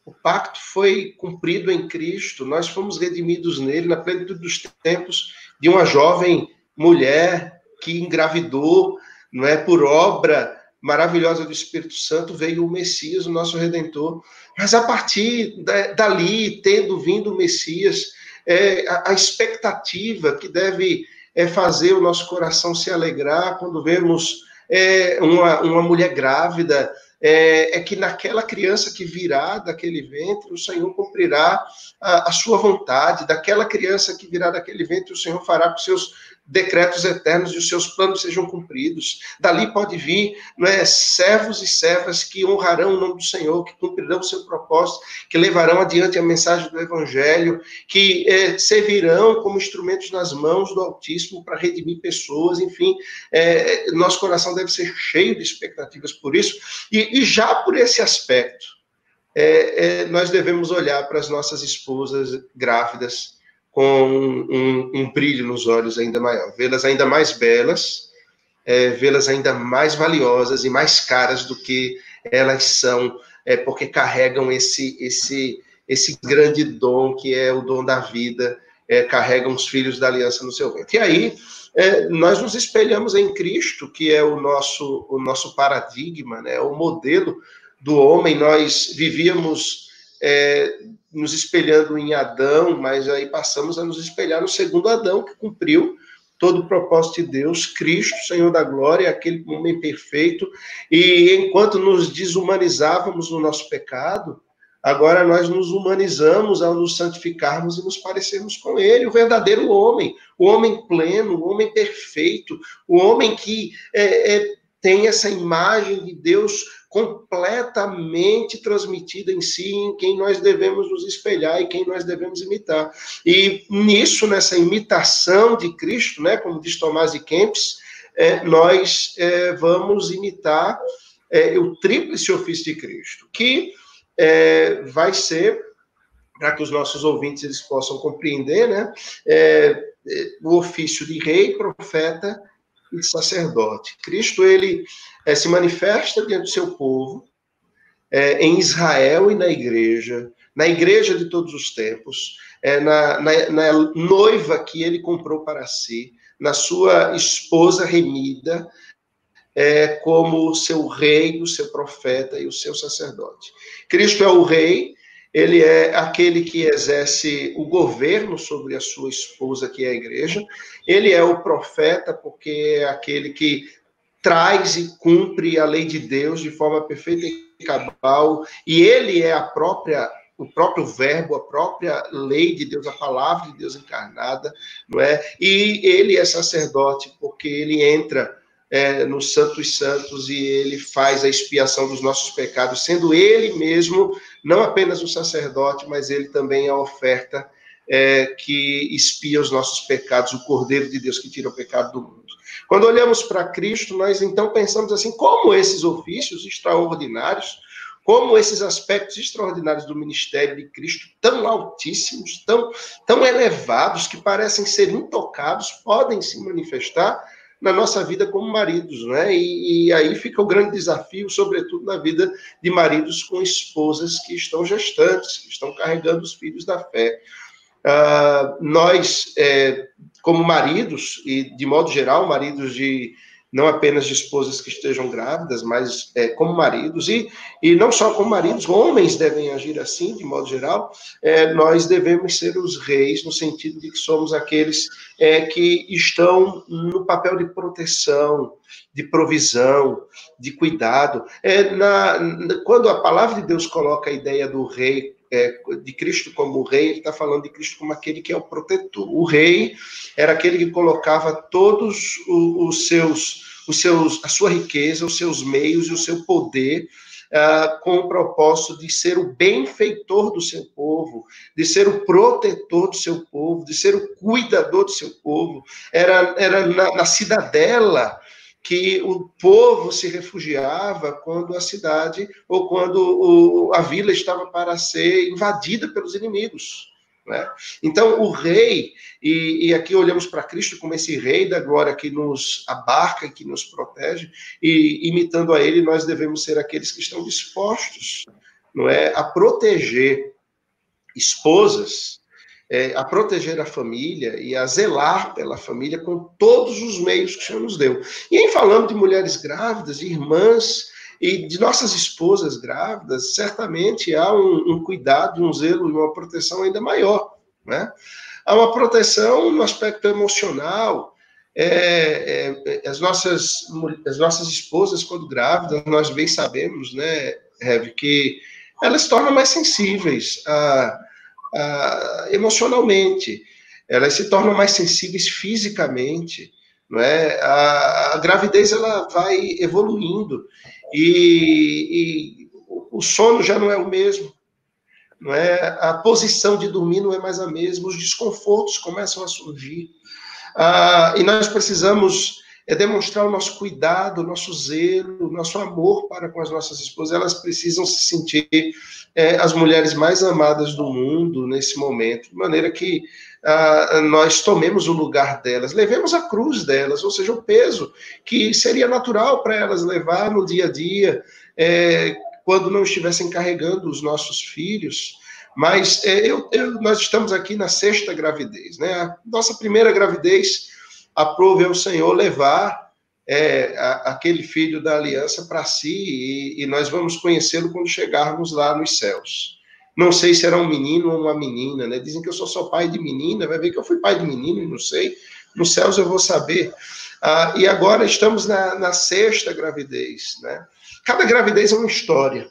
o 0.06 0.14
pacto 0.14 0.62
foi 0.62 1.12
cumprido 1.18 1.70
em 1.70 1.90
Cristo, 1.90 2.46
nós 2.46 2.70
fomos 2.70 2.98
redimidos 2.98 3.60
nele 3.60 3.90
na 3.90 3.98
plenitude 3.98 4.40
dos 4.40 4.64
tempos 4.82 5.34
de 5.60 5.68
uma 5.68 5.84
jovem 5.84 6.50
mulher 6.74 7.62
que 7.82 8.00
engravidou, 8.00 8.98
não 9.30 9.46
é 9.46 9.58
por 9.58 9.84
obra 9.84 10.58
maravilhosa 10.84 11.46
do 11.46 11.52
Espírito 11.52 11.94
Santo, 11.94 12.34
veio 12.34 12.66
o 12.66 12.70
Messias, 12.70 13.26
o 13.26 13.32
nosso 13.32 13.58
Redentor. 13.58 14.22
Mas 14.58 14.74
a 14.74 14.84
partir 14.84 15.56
dali, 15.96 16.62
tendo 16.62 17.00
vindo 17.00 17.32
o 17.32 17.38
Messias, 17.38 18.08
é, 18.46 18.86
a, 19.06 19.14
expectativa 19.14 20.36
que 20.36 20.50
deve 20.50 21.06
é, 21.34 21.48
fazer 21.48 21.94
o 21.94 22.02
nosso 22.02 22.28
coração 22.28 22.76
se 22.76 22.92
alegrar 22.92 23.58
quando 23.60 23.82
vemos 23.82 24.42
é, 24.70 25.20
uma, 25.22 25.62
uma 25.62 25.82
mulher 25.82 26.14
grávida, 26.14 26.92
é, 27.22 27.78
é, 27.78 27.80
que 27.80 27.96
naquela 27.96 28.44
criança 28.44 28.94
que 28.94 29.06
virá 29.06 29.60
daquele 29.60 30.02
ventre, 30.02 30.52
o 30.52 30.58
Senhor 30.58 30.94
cumprirá 30.94 31.66
a, 32.02 32.28
a, 32.28 32.32
sua 32.34 32.58
vontade. 32.58 33.26
Daquela 33.26 33.64
criança 33.64 34.18
que 34.18 34.28
virá 34.28 34.52
daquele 34.52 34.84
ventre, 34.84 35.14
o 35.14 35.18
Senhor 35.18 35.42
fará 35.46 35.70
com 35.70 35.78
seus 35.78 36.12
decretos 36.46 37.06
eternos 37.06 37.54
e 37.54 37.58
os 37.58 37.70
seus 37.70 37.88
planos 37.88 38.22
sejam 38.22 38.46
cumpridos. 38.46 39.20
Dali 39.40 39.72
pode 39.72 39.98
vir 39.98 40.36
não 40.58 40.68
é, 40.68 40.84
servos 40.86 41.62
e 41.62 41.68
servas 41.68 42.24
que 42.24 42.46
honrarão 42.46 42.94
o 42.94 43.00
nome 43.00 43.16
do 43.16 43.24
Senhor, 43.24 43.64
que 43.64 43.78
cumprirão 43.80 44.20
o 44.20 44.24
seu 44.24 44.46
propósito, 44.46 45.00
que 45.30 45.38
levarão 45.38 45.80
adiante 45.80 46.20
a 46.20 46.22
mensagem 46.22 46.70
do 46.70 46.80
Evangelho, 46.80 47.62
que 47.88 48.28
é, 48.28 48.58
servirão 48.58 49.42
como 49.42 49.58
instrumentos 49.58 50.12
nas 50.12 50.34
mãos 50.34 50.74
do 50.74 50.82
Altíssimo 50.82 51.44
para 51.44 51.58
redimir 51.58 52.02
pessoas, 52.02 52.60
enfim, 52.60 52.96
é, 53.32 53.90
nosso 53.92 54.20
coração 54.20 54.54
deve 54.54 54.72
ser 54.72 54.94
cheio 54.96 55.36
de 55.36 55.44
expectativas 55.44 56.12
por 56.12 56.36
isso, 56.36 56.58
e, 56.92 57.20
e 57.20 57.24
já 57.24 57.56
por 57.56 57.78
esse 57.78 58.02
aspecto, 58.02 58.66
é, 59.36 60.02
é, 60.02 60.06
nós 60.06 60.30
devemos 60.30 60.70
olhar 60.70 61.08
para 61.08 61.20
as 61.20 61.30
nossas 61.30 61.64
esposas 61.64 62.44
grávidas 62.56 63.42
com 63.74 64.04
um, 64.04 64.92
um 64.94 65.12
brilho 65.12 65.48
nos 65.48 65.66
olhos 65.66 65.98
ainda 65.98 66.20
maior, 66.20 66.54
vê-las 66.56 66.86
ainda 66.86 67.08
mais 67.08 67.34
belas, 67.34 68.12
é, 68.64 68.92
vê-las 68.92 69.28
ainda 69.28 69.52
mais 69.52 69.96
valiosas 69.96 70.64
e 70.64 70.70
mais 70.70 71.02
caras 71.02 71.46
do 71.46 71.56
que 71.56 71.98
elas 72.24 72.64
são, 72.64 73.20
é, 73.44 73.58
porque 73.58 73.88
carregam 73.88 74.52
esse, 74.52 74.96
esse, 75.04 75.60
esse 75.90 76.18
grande 76.24 76.64
dom 76.64 77.16
que 77.16 77.34
é 77.34 77.52
o 77.52 77.62
dom 77.62 77.84
da 77.84 78.00
vida, 78.00 78.58
é, 78.88 79.02
carregam 79.02 79.54
os 79.54 79.68
filhos 79.68 79.98
da 79.98 80.08
aliança 80.08 80.46
no 80.46 80.52
seu 80.52 80.72
ventre. 80.72 80.98
E 80.98 81.00
aí, 81.02 81.38
é, 81.76 82.08
nós 82.10 82.40
nos 82.40 82.54
espelhamos 82.54 83.16
em 83.16 83.34
Cristo, 83.34 83.92
que 83.92 84.14
é 84.14 84.24
o 84.24 84.40
nosso, 84.40 85.08
o 85.10 85.20
nosso 85.20 85.56
paradigma, 85.56 86.44
né, 86.44 86.60
o 86.60 86.76
modelo 86.76 87.38
do 87.82 87.98
homem. 87.98 88.38
Nós 88.38 88.94
vivíamos 88.96 89.90
é, 90.22 90.72
nos 91.14 91.34
espelhando 91.34 91.98
em 91.98 92.14
Adão, 92.14 92.78
mas 92.78 93.08
aí 93.08 93.28
passamos 93.28 93.78
a 93.78 93.86
nos 93.86 93.98
espelhar 93.98 94.42
no 94.42 94.48
segundo 94.48 94.90
Adão, 94.90 95.24
que 95.24 95.36
cumpriu 95.36 95.96
todo 96.40 96.60
o 96.60 96.68
propósito 96.68 97.22
de 97.22 97.32
Deus, 97.32 97.68
Cristo, 97.68 98.18
Senhor 98.28 98.52
da 98.52 98.64
glória, 98.64 99.10
aquele 99.10 99.46
homem 99.48 99.80
perfeito, 99.80 100.46
e 100.92 101.36
enquanto 101.36 101.80
nos 101.80 102.10
desumanizávamos 102.10 103.32
no 103.32 103.40
nosso 103.40 103.70
pecado, 103.70 104.42
agora 104.82 105.24
nós 105.24 105.48
nos 105.48 105.72
humanizamos 105.72 106.62
ao 106.62 106.74
nos 106.74 106.98
santificarmos 106.98 107.78
e 107.78 107.86
nos 107.86 107.98
parecermos 107.98 108.58
com 108.58 108.78
Ele, 108.78 109.06
o 109.06 109.12
verdadeiro 109.12 109.70
homem, 109.70 110.16
o 110.38 110.48
homem 110.48 110.86
pleno, 110.88 111.36
o 111.36 111.50
homem 111.50 111.72
perfeito, 111.72 112.60
o 112.88 112.98
homem 112.98 113.36
que 113.38 113.72
é, 113.96 114.36
é, 114.36 114.54
tem 114.82 115.08
essa 115.08 115.30
imagem 115.30 116.04
de 116.04 116.14
Deus 116.14 116.66
completamente 116.94 118.62
transmitida 118.62 119.32
em 119.32 119.42
si, 119.42 119.74
em 119.74 119.98
quem 119.98 120.16
nós 120.16 120.40
devemos 120.40 120.92
nos 120.92 121.04
espelhar 121.08 121.60
e 121.60 121.66
quem 121.66 121.88
nós 121.88 122.04
devemos 122.04 122.40
imitar. 122.44 122.92
E 123.26 123.66
nisso, 123.68 124.28
nessa 124.28 124.56
imitação 124.56 125.58
de 125.58 125.76
Cristo, 125.76 126.22
né, 126.22 126.38
como 126.38 126.62
diz 126.62 126.78
Tomás 126.78 127.14
de 127.14 127.20
Kempis, 127.20 127.78
é, 128.16 128.44
nós 128.44 129.16
é, 129.18 129.54
vamos 129.54 130.12
imitar 130.12 130.80
é, 131.32 131.58
o 131.58 131.76
tríplice 131.78 132.32
ofício 132.32 132.66
de 132.66 132.76
Cristo, 132.80 133.28
que 133.34 133.74
é, 134.16 134.84
vai 134.84 135.16
ser, 135.16 135.60
para 136.38 136.52
que 136.52 136.62
os 136.62 136.70
nossos 136.70 137.04
ouvintes 137.04 137.44
eles 137.44 137.62
possam 137.62 137.98
compreender, 137.98 138.70
né, 138.70 138.94
é, 139.26 139.84
é, 140.08 140.28
o 140.44 140.58
ofício 140.58 141.08
de 141.08 141.18
rei, 141.18 141.58
profeta 141.58 142.40
e 143.00 143.04
sacerdote. 143.04 143.98
Cristo, 144.04 144.44
ele 144.44 144.86
é, 145.26 145.36
se 145.36 145.48
manifesta 145.48 146.26
diante 146.26 146.44
do 146.44 146.50
seu 146.50 146.72
povo, 146.76 147.26
é, 148.12 148.40
em 148.44 148.60
Israel 148.60 149.32
e 149.32 149.36
na 149.36 149.48
igreja, 149.48 150.32
na 150.56 150.68
igreja 150.68 151.18
de 151.18 151.26
todos 151.26 151.54
os 151.54 151.74
tempos, 151.74 152.38
é, 152.62 152.80
na, 152.80 153.20
na, 153.20 153.50
na, 153.50 153.74
noiva 153.96 154.64
que 154.64 154.84
ele 154.84 155.00
comprou 155.00 155.44
para 155.44 155.66
si, 155.66 156.14
na 156.40 156.54
sua 156.54 157.16
esposa 157.16 157.86
remida, 157.86 158.68
é, 159.56 159.88
como 159.88 160.54
seu 160.56 160.88
rei, 160.88 161.42
o 161.42 161.48
seu 161.48 161.72
profeta 161.72 162.40
e 162.40 162.48
o 162.48 162.52
seu 162.52 162.76
sacerdote. 162.76 163.52
Cristo 163.90 164.24
é 164.24 164.28
o 164.28 164.44
rei, 164.44 164.94
ele 165.34 165.62
é 165.64 165.96
aquele 165.96 166.44
que 166.44 166.62
exerce 166.64 167.54
o 167.58 167.66
governo 167.66 168.38
sobre 168.38 168.76
a 168.76 168.80
sua 168.80 169.10
esposa, 169.10 169.68
que 169.68 169.84
é 169.84 169.90
a 169.90 169.94
igreja. 169.94 170.46
Ele 170.88 171.12
é 171.12 171.24
o 171.24 171.42
profeta, 171.42 172.14
porque 172.14 172.78
é 172.80 172.86
aquele 172.86 173.32
que 173.32 173.66
traz 174.22 174.78
e 174.78 174.96
cumpre 175.00 175.58
a 175.58 175.66
lei 175.66 175.86
de 175.86 176.00
Deus 176.00 176.40
de 176.40 176.52
forma 176.52 176.86
perfeita 176.88 177.26
e 177.26 177.66
cabal, 177.66 178.46
e 178.66 178.82
ele 178.82 179.22
é 179.22 179.34
a 179.34 179.42
própria 179.42 180.10
o 180.36 180.52
próprio 180.52 180.86
verbo, 180.86 181.36
a 181.36 181.46
própria 181.46 182.04
lei 182.12 182.56
de 182.56 182.66
Deus, 182.66 182.88
a 182.88 182.92
palavra 182.92 183.52
de 183.52 183.58
Deus 183.60 183.76
encarnada, 183.76 184.52
não 184.90 185.00
é? 185.00 185.24
E 185.40 185.80
ele 185.84 186.18
é 186.18 186.26
sacerdote 186.26 187.14
porque 187.20 187.48
ele 187.48 187.84
entra 187.84 188.36
é, 188.74 189.06
no 189.06 189.22
Santos 189.22 189.78
Santos 189.78 190.30
e 190.30 190.36
ele 190.36 190.80
faz 190.80 191.24
a 191.24 191.30
expiação 191.30 191.88
dos 191.88 192.02
nossos 192.02 192.32
pecados, 192.32 192.84
sendo 192.84 193.14
ele 193.14 193.54
mesmo 193.54 194.20
não 194.44 194.64
apenas 194.64 195.04
o 195.04 195.08
sacerdote, 195.08 195.88
mas 195.88 196.10
ele 196.10 196.30
também 196.30 196.66
é 196.66 196.70
a 196.72 196.76
oferta 196.76 197.48
é, 197.88 198.26
que 198.26 198.90
expia 198.92 199.40
os 199.40 199.52
nossos 199.52 199.82
pecados, 199.82 200.34
o 200.34 200.44
Cordeiro 200.46 200.90
de 200.90 201.00
Deus 201.00 201.20
que 201.20 201.30
tira 201.30 201.50
o 201.50 201.56
pecado 201.56 201.92
do 201.92 202.02
mundo. 202.02 202.26
Quando 202.68 202.88
olhamos 202.88 203.22
para 203.22 203.48
Cristo, 203.48 203.96
nós 203.96 204.24
então 204.24 204.50
pensamos 204.52 204.92
assim: 204.92 205.12
como 205.12 205.54
esses 205.54 205.84
ofícios 205.84 206.44
extraordinários, 206.44 207.60
como 208.04 208.36
esses 208.40 208.64
aspectos 208.64 209.18
extraordinários 209.18 209.86
do 209.86 209.96
ministério 209.96 210.56
de 210.56 210.68
Cristo, 210.70 211.06
tão 211.22 211.48
altíssimos, 211.48 212.44
tão, 212.44 212.72
tão 213.06 213.24
elevados, 213.24 214.08
que 214.08 214.18
parecem 214.18 214.66
ser 214.66 214.90
intocados, 214.90 215.70
podem 215.84 216.24
se 216.24 216.44
manifestar 216.44 217.24
na 217.64 217.72
nossa 217.72 218.04
vida 218.04 218.28
como 218.28 218.52
maridos, 218.52 219.08
né? 219.08 219.34
E, 219.34 219.86
e, 219.86 219.94
aí 219.94 220.16
fica 220.16 220.42
o 220.42 220.46
grande 220.46 220.72
desafio, 220.72 221.30
sobretudo 221.30 221.86
na 221.86 221.96
vida 221.96 222.30
de 222.62 222.70
maridos 222.70 223.24
com 223.24 223.42
esposas 223.42 224.20
que 224.20 224.36
estão 224.36 224.66
gestantes, 224.66 225.38
que 225.38 225.48
estão 225.48 225.74
carregando 225.74 226.24
os 226.24 226.34
filhos 226.34 226.66
da 226.66 226.78
fé. 226.78 227.22
Uh, 227.86 228.62
nós, 228.62 229.34
é, 229.38 229.88
como 230.22 230.44
maridos, 230.44 231.24
e 231.26 231.56
de 231.56 231.66
modo 231.66 231.90
geral, 231.90 232.28
maridos 232.28 232.74
de 232.76 233.16
não 233.54 233.68
apenas 233.68 234.06
de 234.06 234.14
esposas 234.14 234.60
que 234.60 234.70
estejam 234.70 235.12
grávidas, 235.12 235.62
mas 235.62 236.12
é, 236.16 236.30
como 236.30 236.54
maridos, 236.54 237.08
e, 237.08 237.30
e 237.62 237.76
não 237.76 237.92
só 237.92 238.14
como 238.16 238.32
maridos, 238.32 238.68
homens 238.68 239.16
devem 239.16 239.52
agir 239.52 239.80
assim, 239.80 240.18
de 240.18 240.24
modo 240.24 240.48
geral, 240.48 240.92
é, 241.22 241.54
nós 241.54 241.86
devemos 241.86 242.40
ser 242.40 242.58
os 242.58 242.78
reis, 242.78 243.24
no 243.24 243.32
sentido 243.32 243.80
de 243.80 243.92
que 243.92 243.98
somos 243.98 244.34
aqueles 244.34 244.88
é, 245.20 245.42
que 245.42 245.86
estão 245.88 246.64
no 246.68 247.06
papel 247.06 247.38
de 247.38 247.46
proteção, 247.54 248.54
de 248.92 249.04
provisão, 249.04 250.02
de 250.40 250.52
cuidado. 250.54 251.24
É, 251.44 251.70
na, 251.76 252.20
quando 252.66 252.90
a 252.90 253.02
palavra 253.02 253.40
de 253.40 253.48
Deus 253.48 253.68
coloca 253.68 254.10
a 254.10 254.14
ideia 254.14 254.48
do 254.48 254.66
rei 254.66 255.13
é, 255.34 255.60
de 255.78 255.94
Cristo 255.94 256.32
como 256.32 256.62
rei, 256.62 256.90
ele 256.90 257.00
está 257.00 257.12
falando 257.12 257.42
de 257.42 257.50
Cristo 257.50 257.80
como 257.80 257.92
aquele 257.92 258.22
que 258.22 258.32
é 258.32 258.38
o 258.38 258.42
protetor. 258.42 259.12
O 259.12 259.26
rei 259.26 259.76
era 260.16 260.32
aquele 260.32 260.60
que 260.60 260.70
colocava 260.70 261.34
todos 261.34 262.20
os 262.28 262.88
seus, 262.88 263.64
os 263.68 263.82
seus, 263.82 264.24
a 264.24 264.30
sua 264.30 264.52
riqueza, 264.52 265.04
os 265.04 265.18
seus 265.18 265.44
meios 265.44 265.88
e 265.88 265.94
o 265.94 265.98
seu 265.98 266.24
poder 266.24 266.88
Uh, 267.34 267.82
com 267.82 267.96
o 267.96 268.08
propósito 268.08 268.78
de 268.78 268.88
ser 268.94 269.18
o 269.18 269.34
benfeitor 269.34 270.32
do 270.32 270.40
seu 270.40 270.66
povo, 270.76 271.26
de 271.58 271.66
ser 271.66 271.88
o 271.88 272.06
protetor 272.06 272.92
do 272.92 272.96
seu 272.96 273.26
povo, 273.26 273.66
de 273.66 273.74
ser 273.74 273.96
o 273.96 274.16
cuidador 274.18 274.86
do 274.86 274.92
seu 274.92 275.10
povo. 275.24 275.64
Era, 275.92 276.36
era 276.38 276.68
na, 276.68 276.94
na 276.94 277.06
cidadela 277.06 278.20
que 278.64 279.02
o 279.02 279.28
povo 279.42 279.92
se 279.92 280.08
refugiava 280.08 281.12
quando 281.12 281.56
a 281.56 281.62
cidade 281.62 282.30
ou 282.48 282.70
quando 282.70 282.96
o, 282.98 283.74
a 283.74 283.82
vila 283.82 284.12
estava 284.12 284.48
para 284.48 284.78
ser 284.78 285.30
invadida 285.30 285.90
pelos 285.90 286.16
inimigos. 286.16 286.94
Né? 287.28 287.50
Então, 287.82 288.22
o 288.22 288.32
rei, 288.32 288.94
e, 289.22 289.68
e 289.68 289.74
aqui 289.74 289.94
olhamos 289.96 290.26
para 290.26 290.44
Cristo 290.44 290.78
como 290.78 290.94
esse 290.94 291.18
rei 291.18 291.48
da 291.48 291.60
glória 291.60 291.96
que 291.96 292.10
nos 292.10 292.64
abarca, 292.68 293.30
que 293.30 293.46
nos 293.46 293.66
protege, 293.66 294.32
e 294.62 295.10
imitando 295.10 295.54
a 295.54 295.62
ele, 295.62 295.82
nós 295.82 296.06
devemos 296.06 296.44
ser 296.44 296.58
aqueles 296.58 296.92
que 296.92 297.02
estão 297.02 297.24
dispostos 297.24 298.26
não 298.74 298.90
é, 298.90 299.14
a 299.16 299.24
proteger 299.24 300.34
esposas 301.16 302.23
é, 302.74 302.92
a 302.96 303.04
proteger 303.04 303.62
a 303.62 303.68
família 303.68 304.42
e 304.42 304.56
a 304.56 304.66
zelar 304.66 305.36
pela 305.36 305.58
família 305.58 306.00
com 306.00 306.24
todos 306.40 306.82
os 306.82 307.00
meios 307.00 307.36
que 307.36 307.44
o 307.44 307.46
Senhor 307.46 307.60
nos 307.60 307.78
deu. 307.78 308.02
E 308.32 308.36
em 308.36 308.52
falando 308.52 308.88
de 308.88 308.96
mulheres 308.96 309.38
grávidas, 309.38 310.00
de 310.00 310.08
irmãs 310.08 310.88
e 311.22 311.48
de 311.48 311.60
nossas 311.60 311.94
esposas 311.94 312.58
grávidas, 312.58 313.36
certamente 313.36 314.16
há 314.16 314.34
um, 314.34 314.72
um 314.72 314.84
cuidado, 314.84 315.46
um 315.46 315.54
zelo 315.54 315.88
e 315.88 315.92
uma 315.92 316.12
proteção 316.14 316.64
ainda 316.64 316.82
maior. 316.82 317.36
Né? 317.64 317.92
Há 318.44 318.56
uma 318.56 318.74
proteção 318.74 319.52
no 319.52 319.62
aspecto 319.62 320.08
emocional, 320.08 321.16
é, 321.56 322.56
é, 322.66 322.90
as, 322.90 323.00
nossas, 323.00 323.68
as 324.08 324.18
nossas 324.18 324.48
esposas, 324.48 325.04
quando 325.04 325.28
grávidas, 325.28 325.84
nós 325.86 326.10
bem 326.10 326.26
sabemos, 326.26 326.92
né, 326.92 327.36
Rev, 327.62 327.90
que 327.90 328.42
elas 328.82 329.04
se 329.04 329.10
tornam 329.10 329.32
mais 329.32 329.50
sensíveis 329.50 330.42
a, 330.48 331.00
a, 331.56 332.28
emocionalmente, 332.32 333.44
elas 333.88 334.14
se 334.14 334.30
tornam 334.30 334.54
mais 334.54 334.72
sensíveis 334.72 335.28
fisicamente, 335.28 336.52
não 336.90 337.00
é? 337.00 337.40
A, 337.42 338.14
a 338.14 338.18
gravidez 338.18 338.72
ela 338.72 339.08
vai 339.10 339.58
evoluindo 339.60 340.46
e, 340.94 341.90
e 341.92 342.52
o 342.92 343.02
sono 343.02 343.42
já 343.42 343.58
não 343.58 343.72
é 343.72 343.78
o 343.78 343.90
mesmo, 343.90 344.32
não 345.20 345.34
é? 345.34 345.78
A 345.80 345.94
posição 345.96 346.58
de 346.58 346.68
dormir 346.68 347.02
não 347.02 347.14
é 347.14 347.20
mais 347.20 347.40
a 347.40 347.48
mesma, 347.48 347.88
os 347.88 347.98
desconfortos 347.98 348.78
começam 348.78 349.24
a 349.24 349.28
surgir. 349.28 349.90
Ah, 350.56 351.16
e 351.18 351.24
nós 351.24 351.48
precisamos 351.48 352.43
é, 352.68 352.76
demonstrar 352.76 353.26
o 353.26 353.32
nosso 353.32 353.58
cuidado, 353.58 354.22
o 354.22 354.28
nosso 354.28 354.54
zelo, 354.54 355.28
o 355.28 355.32
nosso 355.32 355.60
amor 355.60 356.08
para 356.08 356.30
com 356.30 356.42
as 356.42 356.50
nossas 356.50 356.80
esposas. 356.80 357.14
Elas 357.16 357.34
precisam 357.36 357.86
se 357.86 358.06
sentir 358.06 358.48
é, 359.16 359.36
as 359.36 359.54
mulheres 359.54 359.94
mais 359.94 360.24
amadas 360.24 360.76
do 360.76 360.92
mundo 360.92 361.48
nesse 361.48 361.78
momento, 361.78 362.30
de 362.30 362.36
maneira 362.36 362.72
que 362.72 363.04
ah, 363.46 364.00
nós 364.02 364.42
tomemos 364.42 364.88
o 364.88 364.94
lugar 364.94 365.42
delas, 365.42 365.74
levemos 365.74 366.14
a 366.14 366.22
cruz 366.30 366.66
delas, 366.66 367.04
ou 367.04 367.12
seja, 367.12 367.34
o 367.34 367.44
peso 367.44 367.94
que 368.24 368.54
seria 368.54 368.88
natural 368.88 369.44
para 369.44 369.56
elas 369.56 369.84
levar 369.84 370.32
no 370.32 370.46
dia 370.46 370.66
a 370.66 370.72
dia, 370.72 371.22
é, 371.58 372.16
quando 372.46 372.72
não 372.72 372.84
estivessem 372.84 373.30
carregando 373.30 373.90
os 373.90 374.02
nossos 374.02 374.42
filhos. 374.42 375.18
Mas 375.56 376.04
é, 376.06 376.26
eu, 376.26 376.50
eu, 376.52 376.82
nós 376.82 377.00
estamos 377.00 377.32
aqui 377.34 377.56
na 377.56 377.68
sexta 377.68 378.14
gravidez, 378.14 378.78
né? 378.78 378.94
A 378.94 379.18
nossa 379.26 379.54
primeira 379.56 379.92
gravidez, 379.92 380.70
aprove 381.16 381.66
ao 381.66 381.76
Senhor 381.76 382.14
levar 382.14 382.92
é, 383.28 383.78
a, 383.78 384.12
aquele 384.12 384.44
filho 384.44 384.82
da 384.82 384.98
aliança 384.98 385.46
para 385.46 385.64
si 385.64 385.94
e, 386.58 386.64
e, 386.64 386.66
nós 386.66 386.90
vamos 386.90 387.18
conhecê-lo 387.18 387.72
quando 387.72 387.88
chegarmos 387.88 388.52
lá 388.52 388.78
nos 388.78 388.98
céus. 388.98 389.60
Não 389.96 390.12
sei 390.12 390.34
se 390.34 390.46
era 390.46 390.58
um 390.58 390.68
menino 390.68 391.12
ou 391.12 391.22
uma 391.22 391.38
menina, 391.38 391.88
né? 391.88 392.00
Dizem 392.00 392.22
que 392.22 392.30
eu 392.30 392.34
sou 392.34 392.48
só 392.48 392.64
pai 392.64 392.90
de 392.90 393.00
menina, 393.00 393.48
vai 393.48 393.60
ver 393.60 393.72
que 393.72 393.78
eu 393.78 393.84
fui 393.84 393.98
pai 393.98 394.20
de 394.20 394.26
menino, 394.26 394.68
não 394.68 394.80
sei. 394.80 395.16
Nos 395.56 395.74
céus 395.74 395.98
eu 395.98 396.10
vou 396.10 396.20
saber. 396.20 396.74
Ah, 397.22 397.54
e 397.56 397.68
agora 397.68 398.04
estamos 398.04 398.48
na, 398.48 398.76
na 398.76 398.92
sexta 398.92 399.54
gravidez, 399.54 400.40
né? 400.42 400.66
Cada 401.06 401.26
gravidez 401.26 401.72
é 401.72 401.76
uma 401.76 401.88
história, 401.88 402.50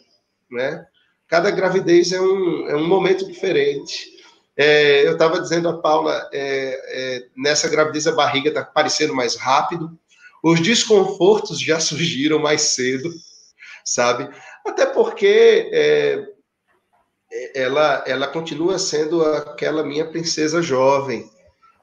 né? 0.51 0.87
Cada 1.27 1.51
gravidez 1.51 2.13
é 2.13 2.21
um, 2.21 2.69
é 2.69 2.77
um 2.77 2.87
momento 2.87 3.27
diferente. 3.27 4.12
É, 4.57 5.07
eu 5.07 5.13
estava 5.13 5.41
dizendo 5.41 5.69
a 5.69 5.79
Paula, 5.79 6.29
é, 6.33 6.81
é, 6.87 7.27
nessa 7.37 7.69
gravidez 7.69 8.07
a 8.07 8.13
barriga 8.13 8.49
está 8.49 8.63
parecendo 8.63 9.15
mais 9.15 9.35
rápido, 9.37 9.99
os 10.43 10.61
desconfortos 10.61 11.61
já 11.61 11.79
surgiram 11.81 12.39
mais 12.39 12.63
cedo, 12.63 13.11
sabe? 13.85 14.29
Até 14.67 14.87
porque 14.87 15.71
é, 15.73 16.27
ela, 17.55 18.05
ela 18.07 18.27
continua 18.27 18.79
sendo 18.79 19.25
aquela 19.25 19.83
minha 19.83 20.07
princesa 20.07 20.61
jovem, 20.61 21.31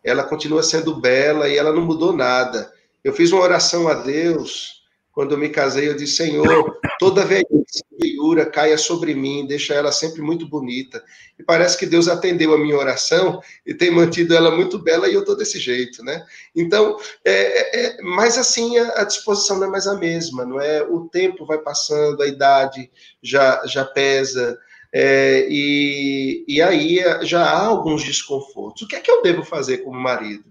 ela 0.04 0.24
continua 0.24 0.64
sendo 0.64 1.00
bela 1.00 1.50
e 1.50 1.58
ela 1.58 1.74
não 1.74 1.82
mudou 1.82 2.14
nada. 2.14 2.72
Eu 3.04 3.14
fiz 3.14 3.32
uma 3.32 3.42
oração 3.42 3.88
a 3.88 3.96
Deus 3.96 4.79
quando 5.20 5.34
eu 5.34 5.38
me 5.38 5.50
casei, 5.50 5.90
eu 5.90 5.98
disse, 5.98 6.16
Senhor, 6.16 6.80
toda 6.98 7.26
velhice, 7.26 7.84
feiura 8.02 8.46
caia 8.46 8.78
sobre 8.78 9.14
mim, 9.14 9.46
deixa 9.46 9.74
ela 9.74 9.92
sempre 9.92 10.22
muito 10.22 10.48
bonita. 10.48 11.04
E 11.38 11.44
parece 11.44 11.78
que 11.78 11.86
Deus 11.86 12.08
atendeu 12.08 12.54
a 12.54 12.58
minha 12.58 12.78
oração 12.78 13.42
e 13.66 13.74
tem 13.74 13.92
mantido 13.92 14.34
ela 14.34 14.50
muito 14.50 14.80
bela 14.80 15.10
e 15.10 15.14
eu 15.14 15.20
estou 15.20 15.36
desse 15.36 15.60
jeito, 15.60 16.02
né? 16.06 16.26
Então, 16.56 16.98
é, 17.26 17.34
é, 17.34 17.86
é, 17.86 18.02
mas 18.02 18.38
assim, 18.38 18.78
a, 18.78 19.02
a, 19.02 19.04
disposição 19.04 19.60
não 19.60 19.68
é 19.68 19.70
mais 19.70 19.88
a 19.88 19.98
mesma, 19.98 20.46
não 20.46 20.62
é? 20.62 20.84
O 20.84 21.10
tempo 21.10 21.46
vai 21.46 21.58
passando, 21.58 22.24
a 22.24 22.26
idade 22.26 22.90
já, 23.22 23.62
já 23.66 23.84
pesa, 23.84 24.58
é, 24.94 25.46
e, 25.50 26.46
e 26.48 26.62
aí 26.62 27.04
já 27.24 27.44
há 27.44 27.66
alguns 27.66 28.06
desconfortos. 28.06 28.84
O 28.84 28.88
que 28.88 28.96
é 28.96 29.02
que 29.02 29.12
eu 29.12 29.22
devo 29.22 29.44
fazer 29.44 29.80
como 29.80 30.00
marido? 30.00 30.46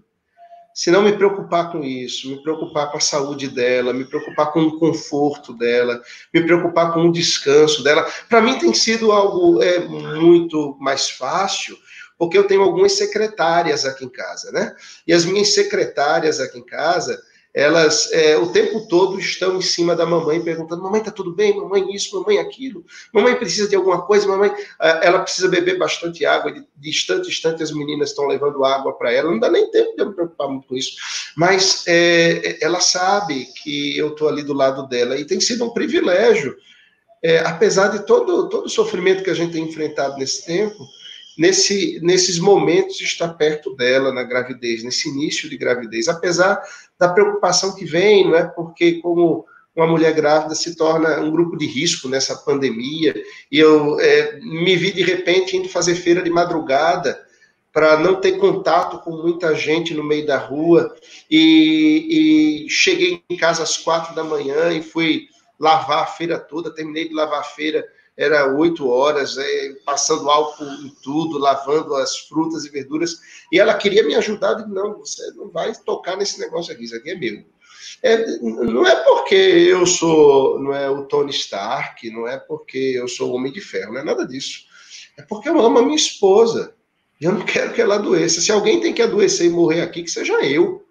Se 0.79 0.89
não 0.91 1.01
me 1.01 1.11
preocupar 1.11 1.73
com 1.73 1.83
isso, 1.83 2.29
me 2.29 2.41
preocupar 2.41 2.89
com 2.89 2.95
a 2.95 3.01
saúde 3.01 3.49
dela, 3.49 3.91
me 3.91 4.05
preocupar 4.05 4.53
com 4.53 4.61
o 4.61 4.79
conforto 4.79 5.51
dela, 5.51 6.01
me 6.33 6.41
preocupar 6.41 6.93
com 6.93 7.01
o 7.01 7.11
descanso 7.11 7.83
dela, 7.83 8.09
para 8.29 8.39
mim 8.39 8.57
tem 8.57 8.73
sido 8.73 9.11
algo 9.11 9.61
é, 9.61 9.79
muito 9.79 10.77
mais 10.79 11.09
fácil, 11.09 11.77
porque 12.17 12.37
eu 12.37 12.47
tenho 12.47 12.61
algumas 12.61 12.93
secretárias 12.93 13.83
aqui 13.83 14.05
em 14.05 14.09
casa, 14.09 14.53
né? 14.53 14.73
E 15.05 15.11
as 15.11 15.25
minhas 15.25 15.53
secretárias 15.53 16.39
aqui 16.39 16.57
em 16.57 16.65
casa, 16.65 17.21
elas 17.53 18.11
é, 18.11 18.37
o 18.37 18.51
tempo 18.51 18.87
todo 18.87 19.19
estão 19.19 19.57
em 19.57 19.61
cima 19.61 19.95
da 19.95 20.05
mamãe 20.05 20.41
perguntando: 20.41 20.83
mamãe, 20.83 21.01
tá 21.01 21.11
tudo 21.11 21.33
bem? 21.33 21.55
Mamãe, 21.55 21.93
isso, 21.93 22.17
mamãe, 22.19 22.37
aquilo. 22.37 22.85
Mamãe 23.11 23.35
precisa 23.35 23.67
de 23.67 23.75
alguma 23.75 24.03
coisa? 24.03 24.27
Mamãe, 24.27 24.51
ela 24.79 25.19
precisa 25.19 25.47
beber 25.47 25.77
bastante 25.77 26.25
água. 26.25 26.51
De, 26.51 26.89
instante 26.89 27.27
em 27.27 27.29
instante 27.29 27.63
as 27.63 27.71
meninas 27.71 28.09
estão 28.09 28.27
levando 28.27 28.63
água 28.63 28.93
para 28.93 29.11
ela. 29.11 29.31
Não 29.31 29.39
dá 29.39 29.49
nem 29.49 29.69
tempo 29.71 29.95
de 29.95 30.01
eu 30.01 30.09
me 30.09 30.15
preocupar 30.15 30.47
muito 30.47 30.67
com 30.67 30.75
isso. 30.75 30.91
Mas 31.35 31.83
é, 31.87 32.63
ela 32.63 32.79
sabe 32.79 33.45
que 33.63 33.97
eu 33.97 34.09
estou 34.09 34.27
ali 34.27 34.43
do 34.43 34.53
lado 34.53 34.87
dela 34.87 35.17
e 35.17 35.25
tem 35.25 35.39
sido 35.39 35.65
um 35.65 35.73
privilégio. 35.73 36.55
É, 37.21 37.39
apesar 37.39 37.87
de 37.89 38.05
todo, 38.05 38.47
todo 38.47 38.65
o 38.65 38.69
sofrimento 38.69 39.23
que 39.23 39.29
a 39.29 39.33
gente 39.33 39.51
tem 39.53 39.63
enfrentado 39.63 40.17
nesse 40.17 40.45
tempo, 40.45 40.77
nesse, 41.37 41.99
nesses 42.01 42.37
momentos 42.37 43.01
estar 43.01 43.29
perto 43.29 43.75
dela 43.75 44.13
na 44.13 44.23
gravidez, 44.23 44.83
nesse 44.83 45.09
início 45.09 45.49
de 45.49 45.57
gravidez, 45.57 46.07
apesar 46.07 46.61
da 46.99 47.07
preocupação 47.07 47.73
que 47.73 47.85
vem, 47.85 48.27
não 48.27 48.35
é? 48.35 48.43
Porque 48.43 48.95
como 49.01 49.45
uma 49.75 49.87
mulher 49.87 50.13
grávida 50.13 50.53
se 50.53 50.75
torna 50.75 51.21
um 51.21 51.31
grupo 51.31 51.57
de 51.57 51.65
risco 51.65 52.09
nessa 52.09 52.35
pandemia, 52.35 53.15
e 53.49 53.57
eu 53.57 53.97
é, 53.99 54.39
me 54.41 54.75
vi 54.75 54.91
de 54.91 55.03
repente 55.03 55.55
indo 55.55 55.69
fazer 55.69 55.95
feira 55.95 56.21
de 56.21 56.29
madrugada 56.29 57.23
para 57.71 57.97
não 57.97 58.19
ter 58.19 58.33
contato 58.33 58.99
com 58.99 59.11
muita 59.11 59.55
gente 59.55 59.93
no 59.93 60.03
meio 60.03 60.25
da 60.25 60.37
rua, 60.37 60.93
e, 61.31 62.65
e 62.65 62.69
cheguei 62.69 63.23
em 63.29 63.37
casa 63.37 63.63
às 63.63 63.77
quatro 63.77 64.13
da 64.13 64.23
manhã 64.23 64.73
e 64.73 64.81
fui 64.81 65.27
lavar 65.57 66.03
a 66.03 66.07
feira 66.07 66.37
toda, 66.37 66.73
terminei 66.73 67.07
de 67.07 67.13
lavar 67.13 67.39
a 67.39 67.43
feira 67.43 67.85
era 68.19 68.53
oito 68.53 68.89
horas, 68.89 69.37
é, 69.37 69.75
passando 69.85 70.29
álcool 70.29 70.65
em 70.65 70.93
tudo, 71.01 71.37
lavando 71.37 71.95
as 71.95 72.17
frutas 72.17 72.65
e 72.65 72.69
verduras, 72.69 73.17
e 73.49 73.57
ela 73.57 73.73
queria 73.73 74.03
me 74.05 74.13
ajudar, 74.15 74.55
disse, 74.55 74.69
não, 74.69 74.99
você 74.99 75.31
não 75.37 75.49
vai 75.49 75.73
tocar 75.73 76.17
nesse 76.17 76.37
negócio 76.37 76.73
aqui, 76.73 76.83
isso 76.83 76.97
aqui 76.97 77.11
é 77.11 77.15
meu. 77.15 77.45
É, 78.03 78.37
não 78.41 78.85
é 78.85 78.95
porque 79.03 79.35
eu 79.35 79.85
sou 79.85 80.59
não 80.59 80.73
é 80.73 80.89
o 80.89 81.05
Tony 81.05 81.31
Stark, 81.31 82.09
não 82.11 82.27
é 82.27 82.37
porque 82.37 82.77
eu 82.77 83.07
sou 83.07 83.31
o 83.31 83.35
Homem 83.35 83.53
de 83.53 83.61
Ferro, 83.61 83.93
não 83.93 84.01
é 84.01 84.03
nada 84.03 84.27
disso. 84.27 84.65
É 85.17 85.21
porque 85.21 85.47
eu 85.47 85.59
amo 85.59 85.79
a 85.79 85.81
minha 85.81 85.95
esposa. 85.95 86.73
E 87.19 87.25
eu 87.25 87.33
não 87.33 87.45
quero 87.45 87.73
que 87.73 87.81
ela 87.81 87.95
adoeça. 87.95 88.39
Se 88.39 88.51
alguém 88.51 88.79
tem 88.79 88.93
que 88.93 89.01
adoecer 89.01 89.47
e 89.47 89.49
morrer 89.49 89.81
aqui, 89.81 90.03
que 90.03 90.11
seja 90.11 90.33
eu. 90.45 90.85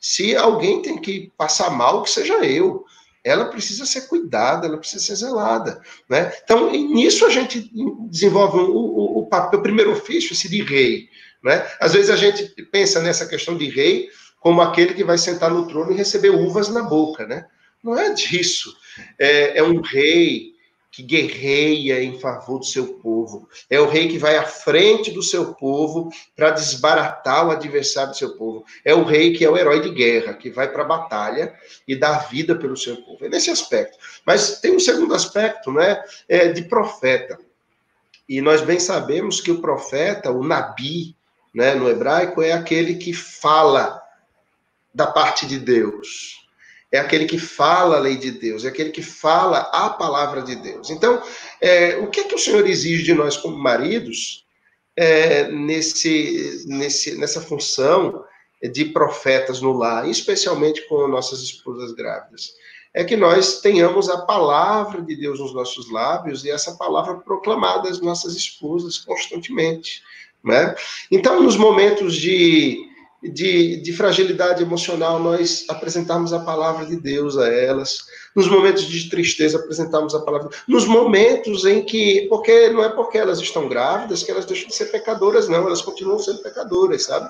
Se 0.00 0.34
alguém 0.34 0.82
tem 0.82 0.98
que 0.98 1.32
passar 1.36 1.70
mal, 1.70 2.02
que 2.02 2.10
seja 2.10 2.44
eu 2.44 2.84
ela 3.24 3.46
precisa 3.46 3.84
ser 3.84 4.02
cuidada, 4.02 4.66
ela 4.66 4.78
precisa 4.78 5.04
ser 5.04 5.16
zelada. 5.16 5.80
Né? 6.08 6.32
Então, 6.42 6.70
nisso 6.72 7.26
a 7.26 7.30
gente 7.30 7.70
desenvolve 8.08 8.58
o, 8.58 8.70
o, 8.70 9.18
o 9.18 9.26
papel, 9.26 9.60
o 9.60 9.62
primeiro 9.62 9.92
ofício, 9.92 10.32
esse 10.32 10.48
de 10.48 10.62
rei. 10.62 11.08
Né? 11.42 11.66
Às 11.80 11.92
vezes 11.92 12.10
a 12.10 12.16
gente 12.16 12.44
pensa 12.64 13.00
nessa 13.00 13.26
questão 13.26 13.56
de 13.56 13.68
rei 13.68 14.08
como 14.40 14.62
aquele 14.62 14.94
que 14.94 15.04
vai 15.04 15.18
sentar 15.18 15.50
no 15.50 15.66
trono 15.66 15.92
e 15.92 15.96
receber 15.96 16.30
uvas 16.30 16.68
na 16.68 16.82
boca. 16.82 17.26
Né? 17.26 17.46
Não 17.82 17.98
é 17.98 18.10
disso. 18.12 18.74
É, 19.18 19.58
é 19.58 19.62
um 19.62 19.80
rei 19.80 20.54
que 20.90 21.02
guerreia 21.02 22.02
em 22.02 22.18
favor 22.18 22.58
do 22.58 22.64
seu 22.64 22.94
povo. 22.94 23.48
É 23.68 23.80
o 23.80 23.88
rei 23.88 24.08
que 24.08 24.18
vai 24.18 24.36
à 24.36 24.42
frente 24.44 25.10
do 25.12 25.22
seu 25.22 25.54
povo 25.54 26.10
para 26.34 26.50
desbaratar 26.50 27.46
o 27.46 27.50
adversário 27.50 28.10
do 28.10 28.16
seu 28.16 28.36
povo. 28.36 28.64
É 28.84 28.92
o 28.92 29.04
rei 29.04 29.32
que 29.32 29.44
é 29.44 29.50
o 29.50 29.56
herói 29.56 29.80
de 29.80 29.90
guerra, 29.90 30.34
que 30.34 30.50
vai 30.50 30.70
para 30.70 30.82
a 30.82 30.86
batalha 30.86 31.54
e 31.86 31.94
dá 31.94 32.18
vida 32.18 32.56
pelo 32.56 32.76
seu 32.76 32.96
povo. 32.96 33.24
É 33.24 33.28
nesse 33.28 33.50
aspecto. 33.50 33.98
Mas 34.26 34.60
tem 34.60 34.74
um 34.74 34.80
segundo 34.80 35.14
aspecto, 35.14 35.72
né? 35.72 36.02
É 36.28 36.48
de 36.48 36.62
profeta. 36.62 37.38
E 38.28 38.40
nós 38.40 38.60
bem 38.60 38.80
sabemos 38.80 39.40
que 39.40 39.50
o 39.50 39.60
profeta, 39.60 40.30
o 40.30 40.42
nabi, 40.42 41.16
né, 41.54 41.74
no 41.74 41.88
hebraico, 41.88 42.42
é 42.42 42.52
aquele 42.52 42.94
que 42.94 43.12
fala 43.12 44.00
da 44.92 45.06
parte 45.06 45.46
de 45.46 45.58
Deus 45.58 46.39
é 46.92 46.98
aquele 46.98 47.26
que 47.26 47.38
fala 47.38 47.96
a 47.96 48.00
lei 48.00 48.16
de 48.16 48.32
Deus, 48.32 48.64
é 48.64 48.68
aquele 48.68 48.90
que 48.90 49.02
fala 49.02 49.58
a 49.72 49.90
palavra 49.90 50.42
de 50.42 50.56
Deus. 50.56 50.90
Então, 50.90 51.22
é, 51.60 51.96
o 51.98 52.08
que 52.08 52.20
é 52.20 52.24
que 52.24 52.34
o 52.34 52.38
Senhor 52.38 52.66
exige 52.66 53.04
de 53.04 53.14
nós 53.14 53.36
como 53.36 53.56
maridos 53.56 54.44
é, 54.96 55.48
nesse, 55.48 56.64
nesse, 56.66 57.16
nessa 57.16 57.40
função 57.40 58.24
de 58.72 58.84
profetas 58.86 59.60
no 59.60 59.72
lar, 59.72 60.08
especialmente 60.08 60.86
com 60.88 61.06
nossas 61.06 61.40
esposas 61.40 61.92
grávidas? 61.92 62.52
É 62.92 63.04
que 63.04 63.16
nós 63.16 63.60
tenhamos 63.60 64.10
a 64.10 64.22
palavra 64.22 65.00
de 65.00 65.14
Deus 65.14 65.38
nos 65.38 65.54
nossos 65.54 65.88
lábios 65.92 66.44
e 66.44 66.50
essa 66.50 66.74
palavra 66.74 67.14
proclamada 67.18 67.88
às 67.88 68.00
nossas 68.00 68.34
esposas 68.34 68.98
constantemente. 68.98 70.02
Né? 70.42 70.74
Então, 71.08 71.40
nos 71.40 71.56
momentos 71.56 72.16
de 72.16 72.89
de, 73.22 73.76
de 73.76 73.92
fragilidade 73.92 74.62
emocional, 74.62 75.18
nós 75.18 75.66
apresentarmos 75.68 76.32
a 76.32 76.40
palavra 76.40 76.86
de 76.86 76.96
Deus 76.96 77.36
a 77.36 77.48
elas. 77.48 78.04
Nos 78.34 78.48
momentos 78.48 78.84
de 78.84 79.10
tristeza, 79.10 79.58
apresentarmos 79.58 80.14
a 80.14 80.20
palavra. 80.20 80.48
Nos 80.66 80.86
momentos 80.86 81.64
em 81.64 81.84
que. 81.84 82.26
Porque 82.28 82.70
não 82.70 82.82
é 82.82 82.88
porque 82.88 83.18
elas 83.18 83.38
estão 83.40 83.68
grávidas 83.68 84.22
que 84.22 84.30
elas 84.30 84.46
deixam 84.46 84.68
de 84.68 84.74
ser 84.74 84.86
pecadoras, 84.86 85.48
não. 85.48 85.66
Elas 85.66 85.82
continuam 85.82 86.18
sendo 86.18 86.38
pecadoras, 86.38 87.04
sabe? 87.04 87.28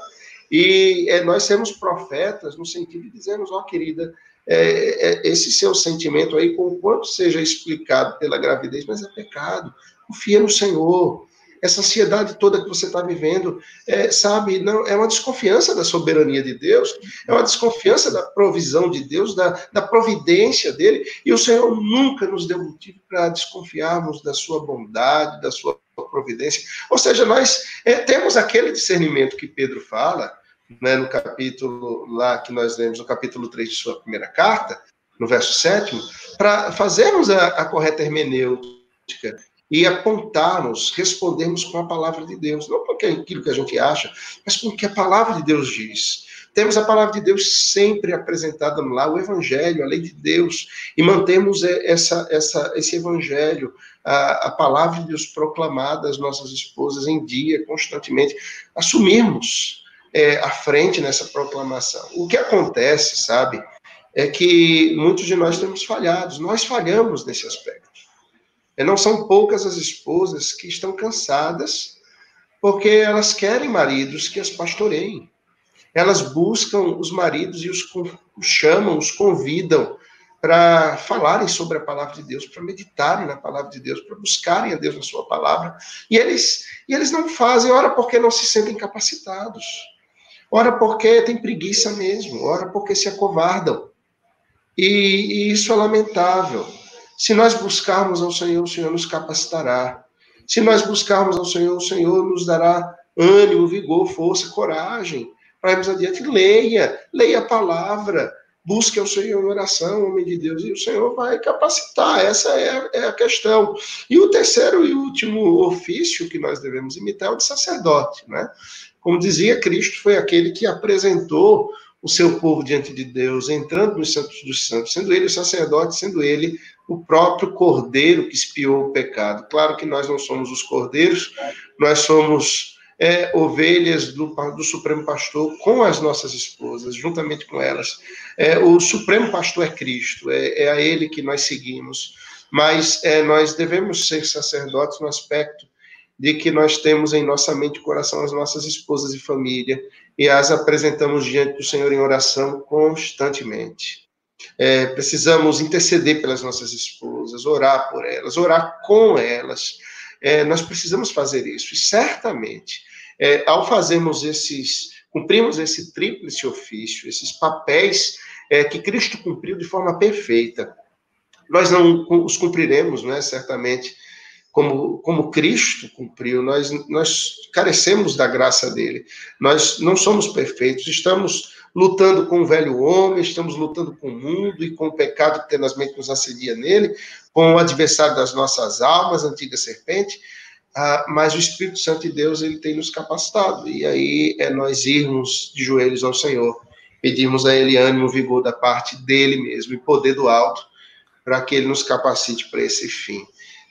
E 0.50 1.06
é, 1.08 1.22
nós 1.24 1.44
sermos 1.44 1.72
profetas 1.72 2.56
no 2.56 2.66
sentido 2.66 3.04
de 3.04 3.10
dizermos, 3.10 3.50
ó, 3.50 3.60
oh, 3.60 3.64
querida, 3.64 4.12
é, 4.46 5.26
é, 5.26 5.28
esse 5.28 5.50
seu 5.52 5.74
sentimento 5.74 6.36
aí, 6.36 6.54
com 6.56 6.66
o 6.66 6.78
quanto 6.78 7.06
seja 7.06 7.40
explicado 7.40 8.18
pela 8.18 8.38
gravidez, 8.38 8.84
mas 8.84 9.02
é 9.02 9.08
pecado. 9.08 9.72
Confia 10.06 10.40
no 10.40 10.50
Senhor 10.50 11.26
essa 11.62 11.80
ansiedade 11.80 12.38
toda 12.38 12.62
que 12.62 12.68
você 12.68 12.86
está 12.86 13.02
vivendo, 13.02 13.60
é, 13.86 14.10
sabe, 14.10 14.58
não 14.60 14.86
é 14.86 14.96
uma 14.96 15.08
desconfiança 15.08 15.74
da 15.74 15.84
soberania 15.84 16.42
de 16.42 16.54
Deus, 16.54 16.90
é 17.28 17.32
uma 17.32 17.42
desconfiança 17.42 18.10
da 18.10 18.22
provisão 18.22 18.90
de 18.90 19.04
Deus, 19.04 19.34
da, 19.34 19.50
da 19.72 19.82
providência 19.82 20.72
dele, 20.72 21.04
e 21.24 21.32
o 21.32 21.38
Senhor 21.38 21.76
nunca 21.76 22.26
nos 22.26 22.46
deu 22.46 22.58
motivo 22.58 22.98
para 23.08 23.28
desconfiarmos 23.28 24.22
da 24.22 24.32
sua 24.32 24.64
bondade, 24.64 25.40
da 25.40 25.50
sua 25.50 25.78
providência. 26.10 26.62
Ou 26.90 26.98
seja, 26.98 27.24
nós 27.24 27.64
é, 27.84 27.94
temos 27.94 28.36
aquele 28.36 28.72
discernimento 28.72 29.36
que 29.36 29.46
Pedro 29.46 29.80
fala, 29.80 30.32
né, 30.80 30.96
no 30.96 31.08
capítulo 31.08 32.06
lá 32.14 32.38
que 32.38 32.52
nós 32.52 32.78
lemos, 32.78 32.98
no 32.98 33.04
capítulo 33.04 33.48
3 33.48 33.68
de 33.68 33.74
sua 33.74 34.00
primeira 34.00 34.28
carta, 34.28 34.80
no 35.18 35.26
verso 35.26 35.52
7, 35.60 36.00
para 36.38 36.72
fazermos 36.72 37.28
a, 37.28 37.48
a 37.48 37.64
correta 37.66 38.02
hermenêutica 38.02 39.36
e 39.70 39.86
apontarmos, 39.86 40.92
respondermos 40.96 41.64
com 41.64 41.78
a 41.78 41.86
palavra 41.86 42.26
de 42.26 42.36
Deus, 42.36 42.68
não 42.68 42.84
com 42.84 42.92
aquilo 42.92 43.42
que 43.42 43.50
a 43.50 43.54
gente 43.54 43.78
acha, 43.78 44.12
mas 44.44 44.56
com 44.56 44.68
o 44.68 44.76
que 44.76 44.86
a 44.86 44.90
palavra 44.90 45.34
de 45.34 45.44
Deus 45.44 45.68
diz. 45.68 46.28
Temos 46.52 46.76
a 46.76 46.84
palavra 46.84 47.14
de 47.14 47.20
Deus 47.20 47.70
sempre 47.70 48.12
apresentada 48.12 48.82
lá, 48.82 49.08
o 49.08 49.18
Evangelho, 49.18 49.84
a 49.84 49.86
lei 49.86 50.00
de 50.00 50.12
Deus, 50.12 50.92
e 50.96 51.02
mantemos 51.02 51.62
essa, 51.62 52.26
essa, 52.30 52.72
esse 52.74 52.96
Evangelho, 52.96 53.72
a, 54.04 54.48
a 54.48 54.50
palavra 54.50 55.00
de 55.00 55.06
Deus 55.06 55.26
proclamada 55.26 56.08
às 56.08 56.18
nossas 56.18 56.50
esposas 56.50 57.06
em 57.06 57.24
dia, 57.24 57.64
constantemente. 57.66 58.34
Assumirmos 58.74 59.84
é, 60.12 60.38
a 60.38 60.50
frente 60.50 61.00
nessa 61.00 61.26
proclamação. 61.26 62.08
O 62.14 62.26
que 62.26 62.36
acontece, 62.36 63.22
sabe, 63.22 63.62
é 64.14 64.26
que 64.26 64.94
muitos 64.96 65.26
de 65.26 65.36
nós 65.36 65.60
temos 65.60 65.84
falhado, 65.84 66.40
nós 66.40 66.64
falhamos 66.64 67.24
nesse 67.24 67.46
aspecto. 67.46 67.89
E 68.80 68.82
não 68.82 68.96
são 68.96 69.28
poucas 69.28 69.66
as 69.66 69.76
esposas 69.76 70.54
que 70.54 70.66
estão 70.66 70.96
cansadas 70.96 71.98
porque 72.62 72.88
elas 72.88 73.34
querem 73.34 73.68
maridos 73.68 74.26
que 74.26 74.40
as 74.40 74.48
pastoreiem. 74.48 75.30
Elas 75.94 76.22
buscam 76.22 76.96
os 76.96 77.12
maridos 77.12 77.62
e 77.62 77.68
os, 77.68 77.84
os 77.94 78.46
chamam, 78.46 78.96
os 78.96 79.10
convidam 79.10 79.98
para 80.40 80.96
falarem 80.96 81.46
sobre 81.46 81.76
a 81.76 81.82
palavra 81.82 82.14
de 82.14 82.22
Deus, 82.22 82.46
para 82.46 82.62
meditarem 82.62 83.26
na 83.26 83.36
palavra 83.36 83.70
de 83.70 83.80
Deus, 83.80 84.00
para 84.00 84.16
buscarem 84.16 84.72
a 84.72 84.76
Deus 84.76 84.96
na 84.96 85.02
sua 85.02 85.26
palavra. 85.26 85.76
E 86.10 86.16
eles, 86.16 86.64
e 86.88 86.94
eles 86.94 87.10
não 87.10 87.28
fazem, 87.28 87.70
ora 87.70 87.90
porque 87.90 88.18
não 88.18 88.30
se 88.30 88.46
sentem 88.46 88.78
capacitados, 88.78 89.62
ora 90.50 90.72
porque 90.72 91.20
têm 91.20 91.36
preguiça 91.36 91.92
mesmo, 91.92 92.42
ora 92.44 92.70
porque 92.70 92.94
se 92.94 93.10
acovardam. 93.10 93.90
E, 94.74 94.86
e 94.86 95.52
isso 95.52 95.70
é 95.70 95.76
lamentável. 95.76 96.79
Se 97.20 97.34
nós 97.34 97.52
buscarmos 97.52 98.22
ao 98.22 98.32
Senhor, 98.32 98.64
o 98.64 98.66
Senhor 98.66 98.90
nos 98.90 99.04
capacitará. 99.04 100.02
Se 100.46 100.58
nós 100.58 100.80
buscarmos 100.80 101.36
ao 101.36 101.44
Senhor, 101.44 101.76
o 101.76 101.80
Senhor 101.80 102.26
nos 102.26 102.46
dará 102.46 102.96
ânimo, 103.14 103.68
vigor, 103.68 104.06
força, 104.06 104.48
coragem 104.48 105.30
para 105.60 105.72
irmos 105.72 105.90
adiante. 105.90 106.22
Leia, 106.22 106.98
leia 107.12 107.40
a 107.40 107.44
palavra, 107.44 108.32
busque 108.64 108.98
ao 108.98 109.06
Senhor 109.06 109.42
em 109.42 109.44
oração, 109.44 110.06
homem 110.06 110.24
de 110.24 110.38
Deus, 110.38 110.64
e 110.64 110.72
o 110.72 110.78
Senhor 110.78 111.14
vai 111.14 111.38
capacitar. 111.38 112.24
Essa 112.24 112.58
é 112.58 112.88
é 112.94 113.04
a 113.04 113.12
questão. 113.12 113.74
E 114.08 114.18
o 114.18 114.30
terceiro 114.30 114.86
e 114.86 114.94
último 114.94 115.66
ofício 115.66 116.26
que 116.26 116.38
nós 116.38 116.58
devemos 116.60 116.96
imitar 116.96 117.28
é 117.28 117.32
o 117.32 117.36
de 117.36 117.44
sacerdote, 117.44 118.24
né? 118.28 118.48
Como 118.98 119.18
dizia 119.18 119.60
Cristo, 119.60 120.02
foi 120.02 120.16
aquele 120.16 120.52
que 120.52 120.66
apresentou 120.66 121.70
o 122.02 122.08
seu 122.08 122.38
povo 122.40 122.64
diante 122.64 122.92
de 122.92 123.04
Deus, 123.04 123.48
entrando 123.48 123.98
nos 123.98 124.12
santos 124.12 124.42
dos 124.44 124.66
santos, 124.66 124.92
sendo 124.92 125.12
ele 125.12 125.26
o 125.26 125.30
sacerdote, 125.30 125.96
sendo 125.96 126.22
ele 126.22 126.58
o 126.88 127.04
próprio 127.04 127.52
cordeiro 127.52 128.28
que 128.28 128.34
espiou 128.34 128.86
o 128.86 128.92
pecado. 128.92 129.46
Claro 129.50 129.76
que 129.76 129.84
nós 129.84 130.08
não 130.08 130.18
somos 130.18 130.50
os 130.50 130.62
cordeiros, 130.62 131.34
nós 131.78 132.00
somos 132.00 132.78
é, 132.98 133.30
ovelhas 133.34 134.12
do, 134.12 134.26
do, 134.56 134.62
Supremo 134.64 135.04
Pastor 135.04 135.56
com 135.58 135.82
as 135.82 136.00
nossas 136.00 136.34
esposas, 136.34 136.94
juntamente 136.94 137.46
com 137.46 137.60
elas. 137.60 137.98
É, 138.36 138.58
o 138.58 138.78
Supremo 138.78 139.30
Pastor 139.30 139.64
é 139.66 139.70
Cristo, 139.70 140.30
é, 140.30 140.64
é, 140.64 140.70
a 140.70 140.80
Ele 140.80 141.08
que 141.08 141.22
nós 141.22 141.42
seguimos, 141.42 142.14
mas 142.50 143.02
é, 143.04 143.22
nós 143.22 143.54
devemos 143.54 144.08
ser 144.08 144.26
sacerdotes 144.26 145.00
no 145.00 145.06
aspecto 145.06 145.66
de 146.18 146.34
que 146.34 146.50
nós 146.50 146.76
temos 146.78 147.14
em 147.14 147.24
nossa 147.24 147.54
mente 147.54 147.78
e 147.78 147.82
coração 147.82 148.22
as 148.22 148.32
nossas 148.32 148.66
esposas 148.66 149.14
e 149.14 149.18
família 149.18 149.82
e 150.20 150.28
as 150.28 150.50
apresentamos 150.50 151.24
diante 151.24 151.56
do 151.56 151.64
Senhor 151.64 151.90
em 151.90 151.98
oração 151.98 152.60
constantemente. 152.60 154.06
É, 154.58 154.84
precisamos 154.88 155.62
interceder 155.62 156.20
pelas 156.20 156.42
nossas 156.42 156.74
esposas, 156.74 157.46
orar 157.46 157.88
por 157.88 158.04
elas, 158.04 158.36
orar 158.36 158.82
com 158.84 159.16
elas. 159.16 159.78
É, 160.20 160.44
nós 160.44 160.60
precisamos 160.60 161.10
fazer 161.10 161.46
isso. 161.46 161.72
E 161.72 161.78
certamente, 161.78 162.82
é, 163.18 163.48
ao 163.48 163.66
fazermos 163.66 164.22
esses, 164.22 164.90
cumprirmos 165.08 165.58
esse 165.58 165.94
tríplice 165.94 166.46
ofício, 166.46 167.08
esses 167.08 167.32
papéis 167.32 168.18
é, 168.50 168.62
que 168.64 168.78
Cristo 168.78 169.16
cumpriu 169.22 169.56
de 169.56 169.64
forma 169.64 169.98
perfeita, 169.98 170.70
nós 171.48 171.70
não 171.70 172.06
os 172.26 172.36
cumpriremos, 172.36 173.02
né, 173.02 173.22
certamente, 173.22 173.96
como, 174.52 174.98
como 174.98 175.30
Cristo 175.30 175.88
cumpriu, 175.94 176.42
nós, 176.42 176.70
nós 176.88 177.34
carecemos 177.52 178.16
da 178.16 178.26
graça 178.26 178.72
dele, 178.72 179.04
nós 179.40 179.78
não 179.78 179.96
somos 179.96 180.28
perfeitos, 180.28 180.86
estamos 180.86 181.54
lutando 181.74 182.26
com 182.26 182.40
o 182.40 182.46
velho 182.46 182.80
homem, 182.80 183.20
estamos 183.20 183.56
lutando 183.56 183.96
com 183.96 184.08
o 184.08 184.20
mundo 184.20 184.64
e 184.64 184.74
com 184.74 184.88
o 184.88 184.92
pecado 184.92 185.42
que 185.42 185.50
tenazmente 185.50 185.96
nos 185.96 186.10
assedia 186.10 186.56
nele, 186.56 186.94
com 187.32 187.54
o 187.54 187.58
adversário 187.58 188.16
das 188.16 188.34
nossas 188.34 188.80
almas, 188.82 189.24
antiga 189.24 189.56
serpente, 189.56 190.20
ah, 190.74 191.06
mas 191.08 191.34
o 191.34 191.38
Espírito 191.38 191.78
Santo 191.78 192.02
de 192.02 192.12
Deus 192.12 192.42
ele 192.42 192.58
tem 192.58 192.74
nos 192.74 192.90
capacitado, 192.90 193.68
e 193.68 193.86
aí 193.86 194.36
é 194.38 194.50
nós 194.50 194.84
irmos 194.84 195.52
de 195.54 195.62
joelhos 195.62 196.02
ao 196.02 196.14
Senhor, 196.14 196.60
pedimos 197.00 197.46
a 197.46 197.54
Ele 197.54 197.76
ânimo, 197.76 198.08
vigor 198.08 198.42
da 198.42 198.52
parte 198.52 198.96
dele 198.96 199.40
mesmo 199.40 199.74
e 199.74 199.78
poder 199.78 200.14
do 200.14 200.28
alto, 200.28 200.70
para 201.24 201.40
que 201.42 201.54
ele 201.54 201.66
nos 201.66 201.82
capacite 201.82 202.50
para 202.50 202.62
esse 202.62 202.88
fim. 202.88 203.24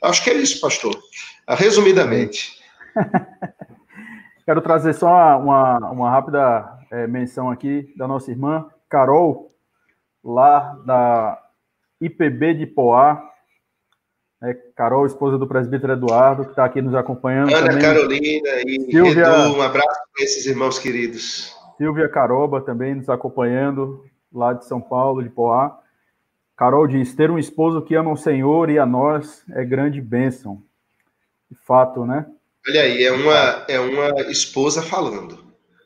Acho 0.04 0.24
que 0.24 0.30
é 0.30 0.34
isso, 0.34 0.60
pastor. 0.62 0.98
Ah, 1.46 1.56
resumidamente. 1.56 2.60
Quero 4.46 4.62
trazer 4.62 4.94
só 4.94 5.08
uma, 5.08 5.38
uma, 5.38 5.92
uma 5.92 6.10
rápida 6.10 6.80
é, 6.92 7.06
menção 7.08 7.50
aqui 7.50 7.94
da 7.96 8.08
nossa 8.08 8.32
irmã 8.32 8.68
Carol, 8.90 9.54
lá 10.24 10.78
da 10.86 11.40
IPB 12.02 12.56
de 12.56 12.66
Poá. 12.66 13.22
É, 14.42 14.54
Carol, 14.76 15.06
esposa 15.06 15.38
do 15.38 15.48
presbítero 15.48 15.94
Eduardo, 15.94 16.46
que 16.46 16.52
está 16.52 16.64
aqui 16.64 16.82
nos 16.82 16.96
acompanhando. 16.96 17.54
Ana 17.54 17.68
também. 17.68 17.82
Carolina 17.82 18.50
e 18.66 18.92
Silvia, 18.92 19.26
Edu, 19.26 19.58
um 19.58 19.62
abraço 19.62 20.00
para 20.16 20.24
esses 20.24 20.46
irmãos 20.46 20.80
queridos. 20.80 21.54
Silvia 21.78 22.10
Caroba 22.10 22.62
também 22.62 22.96
nos 22.96 23.10
acompanhando, 23.10 24.06
lá 24.34 24.54
de 24.54 24.66
São 24.66 24.80
Paulo, 24.80 25.22
de 25.22 25.30
Poá. 25.30 25.79
Carol 26.60 26.86
diz: 26.88 27.16
ter 27.16 27.32
um 27.32 27.40
esposo 27.40 27.82
que 27.82 27.96
ama 27.96 28.12
o 28.12 28.18
Senhor 28.18 28.70
e 28.70 28.78
a 28.78 28.86
nós 28.86 29.46
é 29.52 29.64
grande 29.64 30.02
bênção. 30.02 30.62
De 31.50 31.58
fato, 31.66 32.06
né? 32.06 32.26
Olha 32.68 32.82
aí, 32.82 33.02
é 33.02 33.14
uma, 33.14 33.66
é 33.70 33.80
uma 33.80 34.22
esposa 34.30 34.82
falando. 34.82 35.40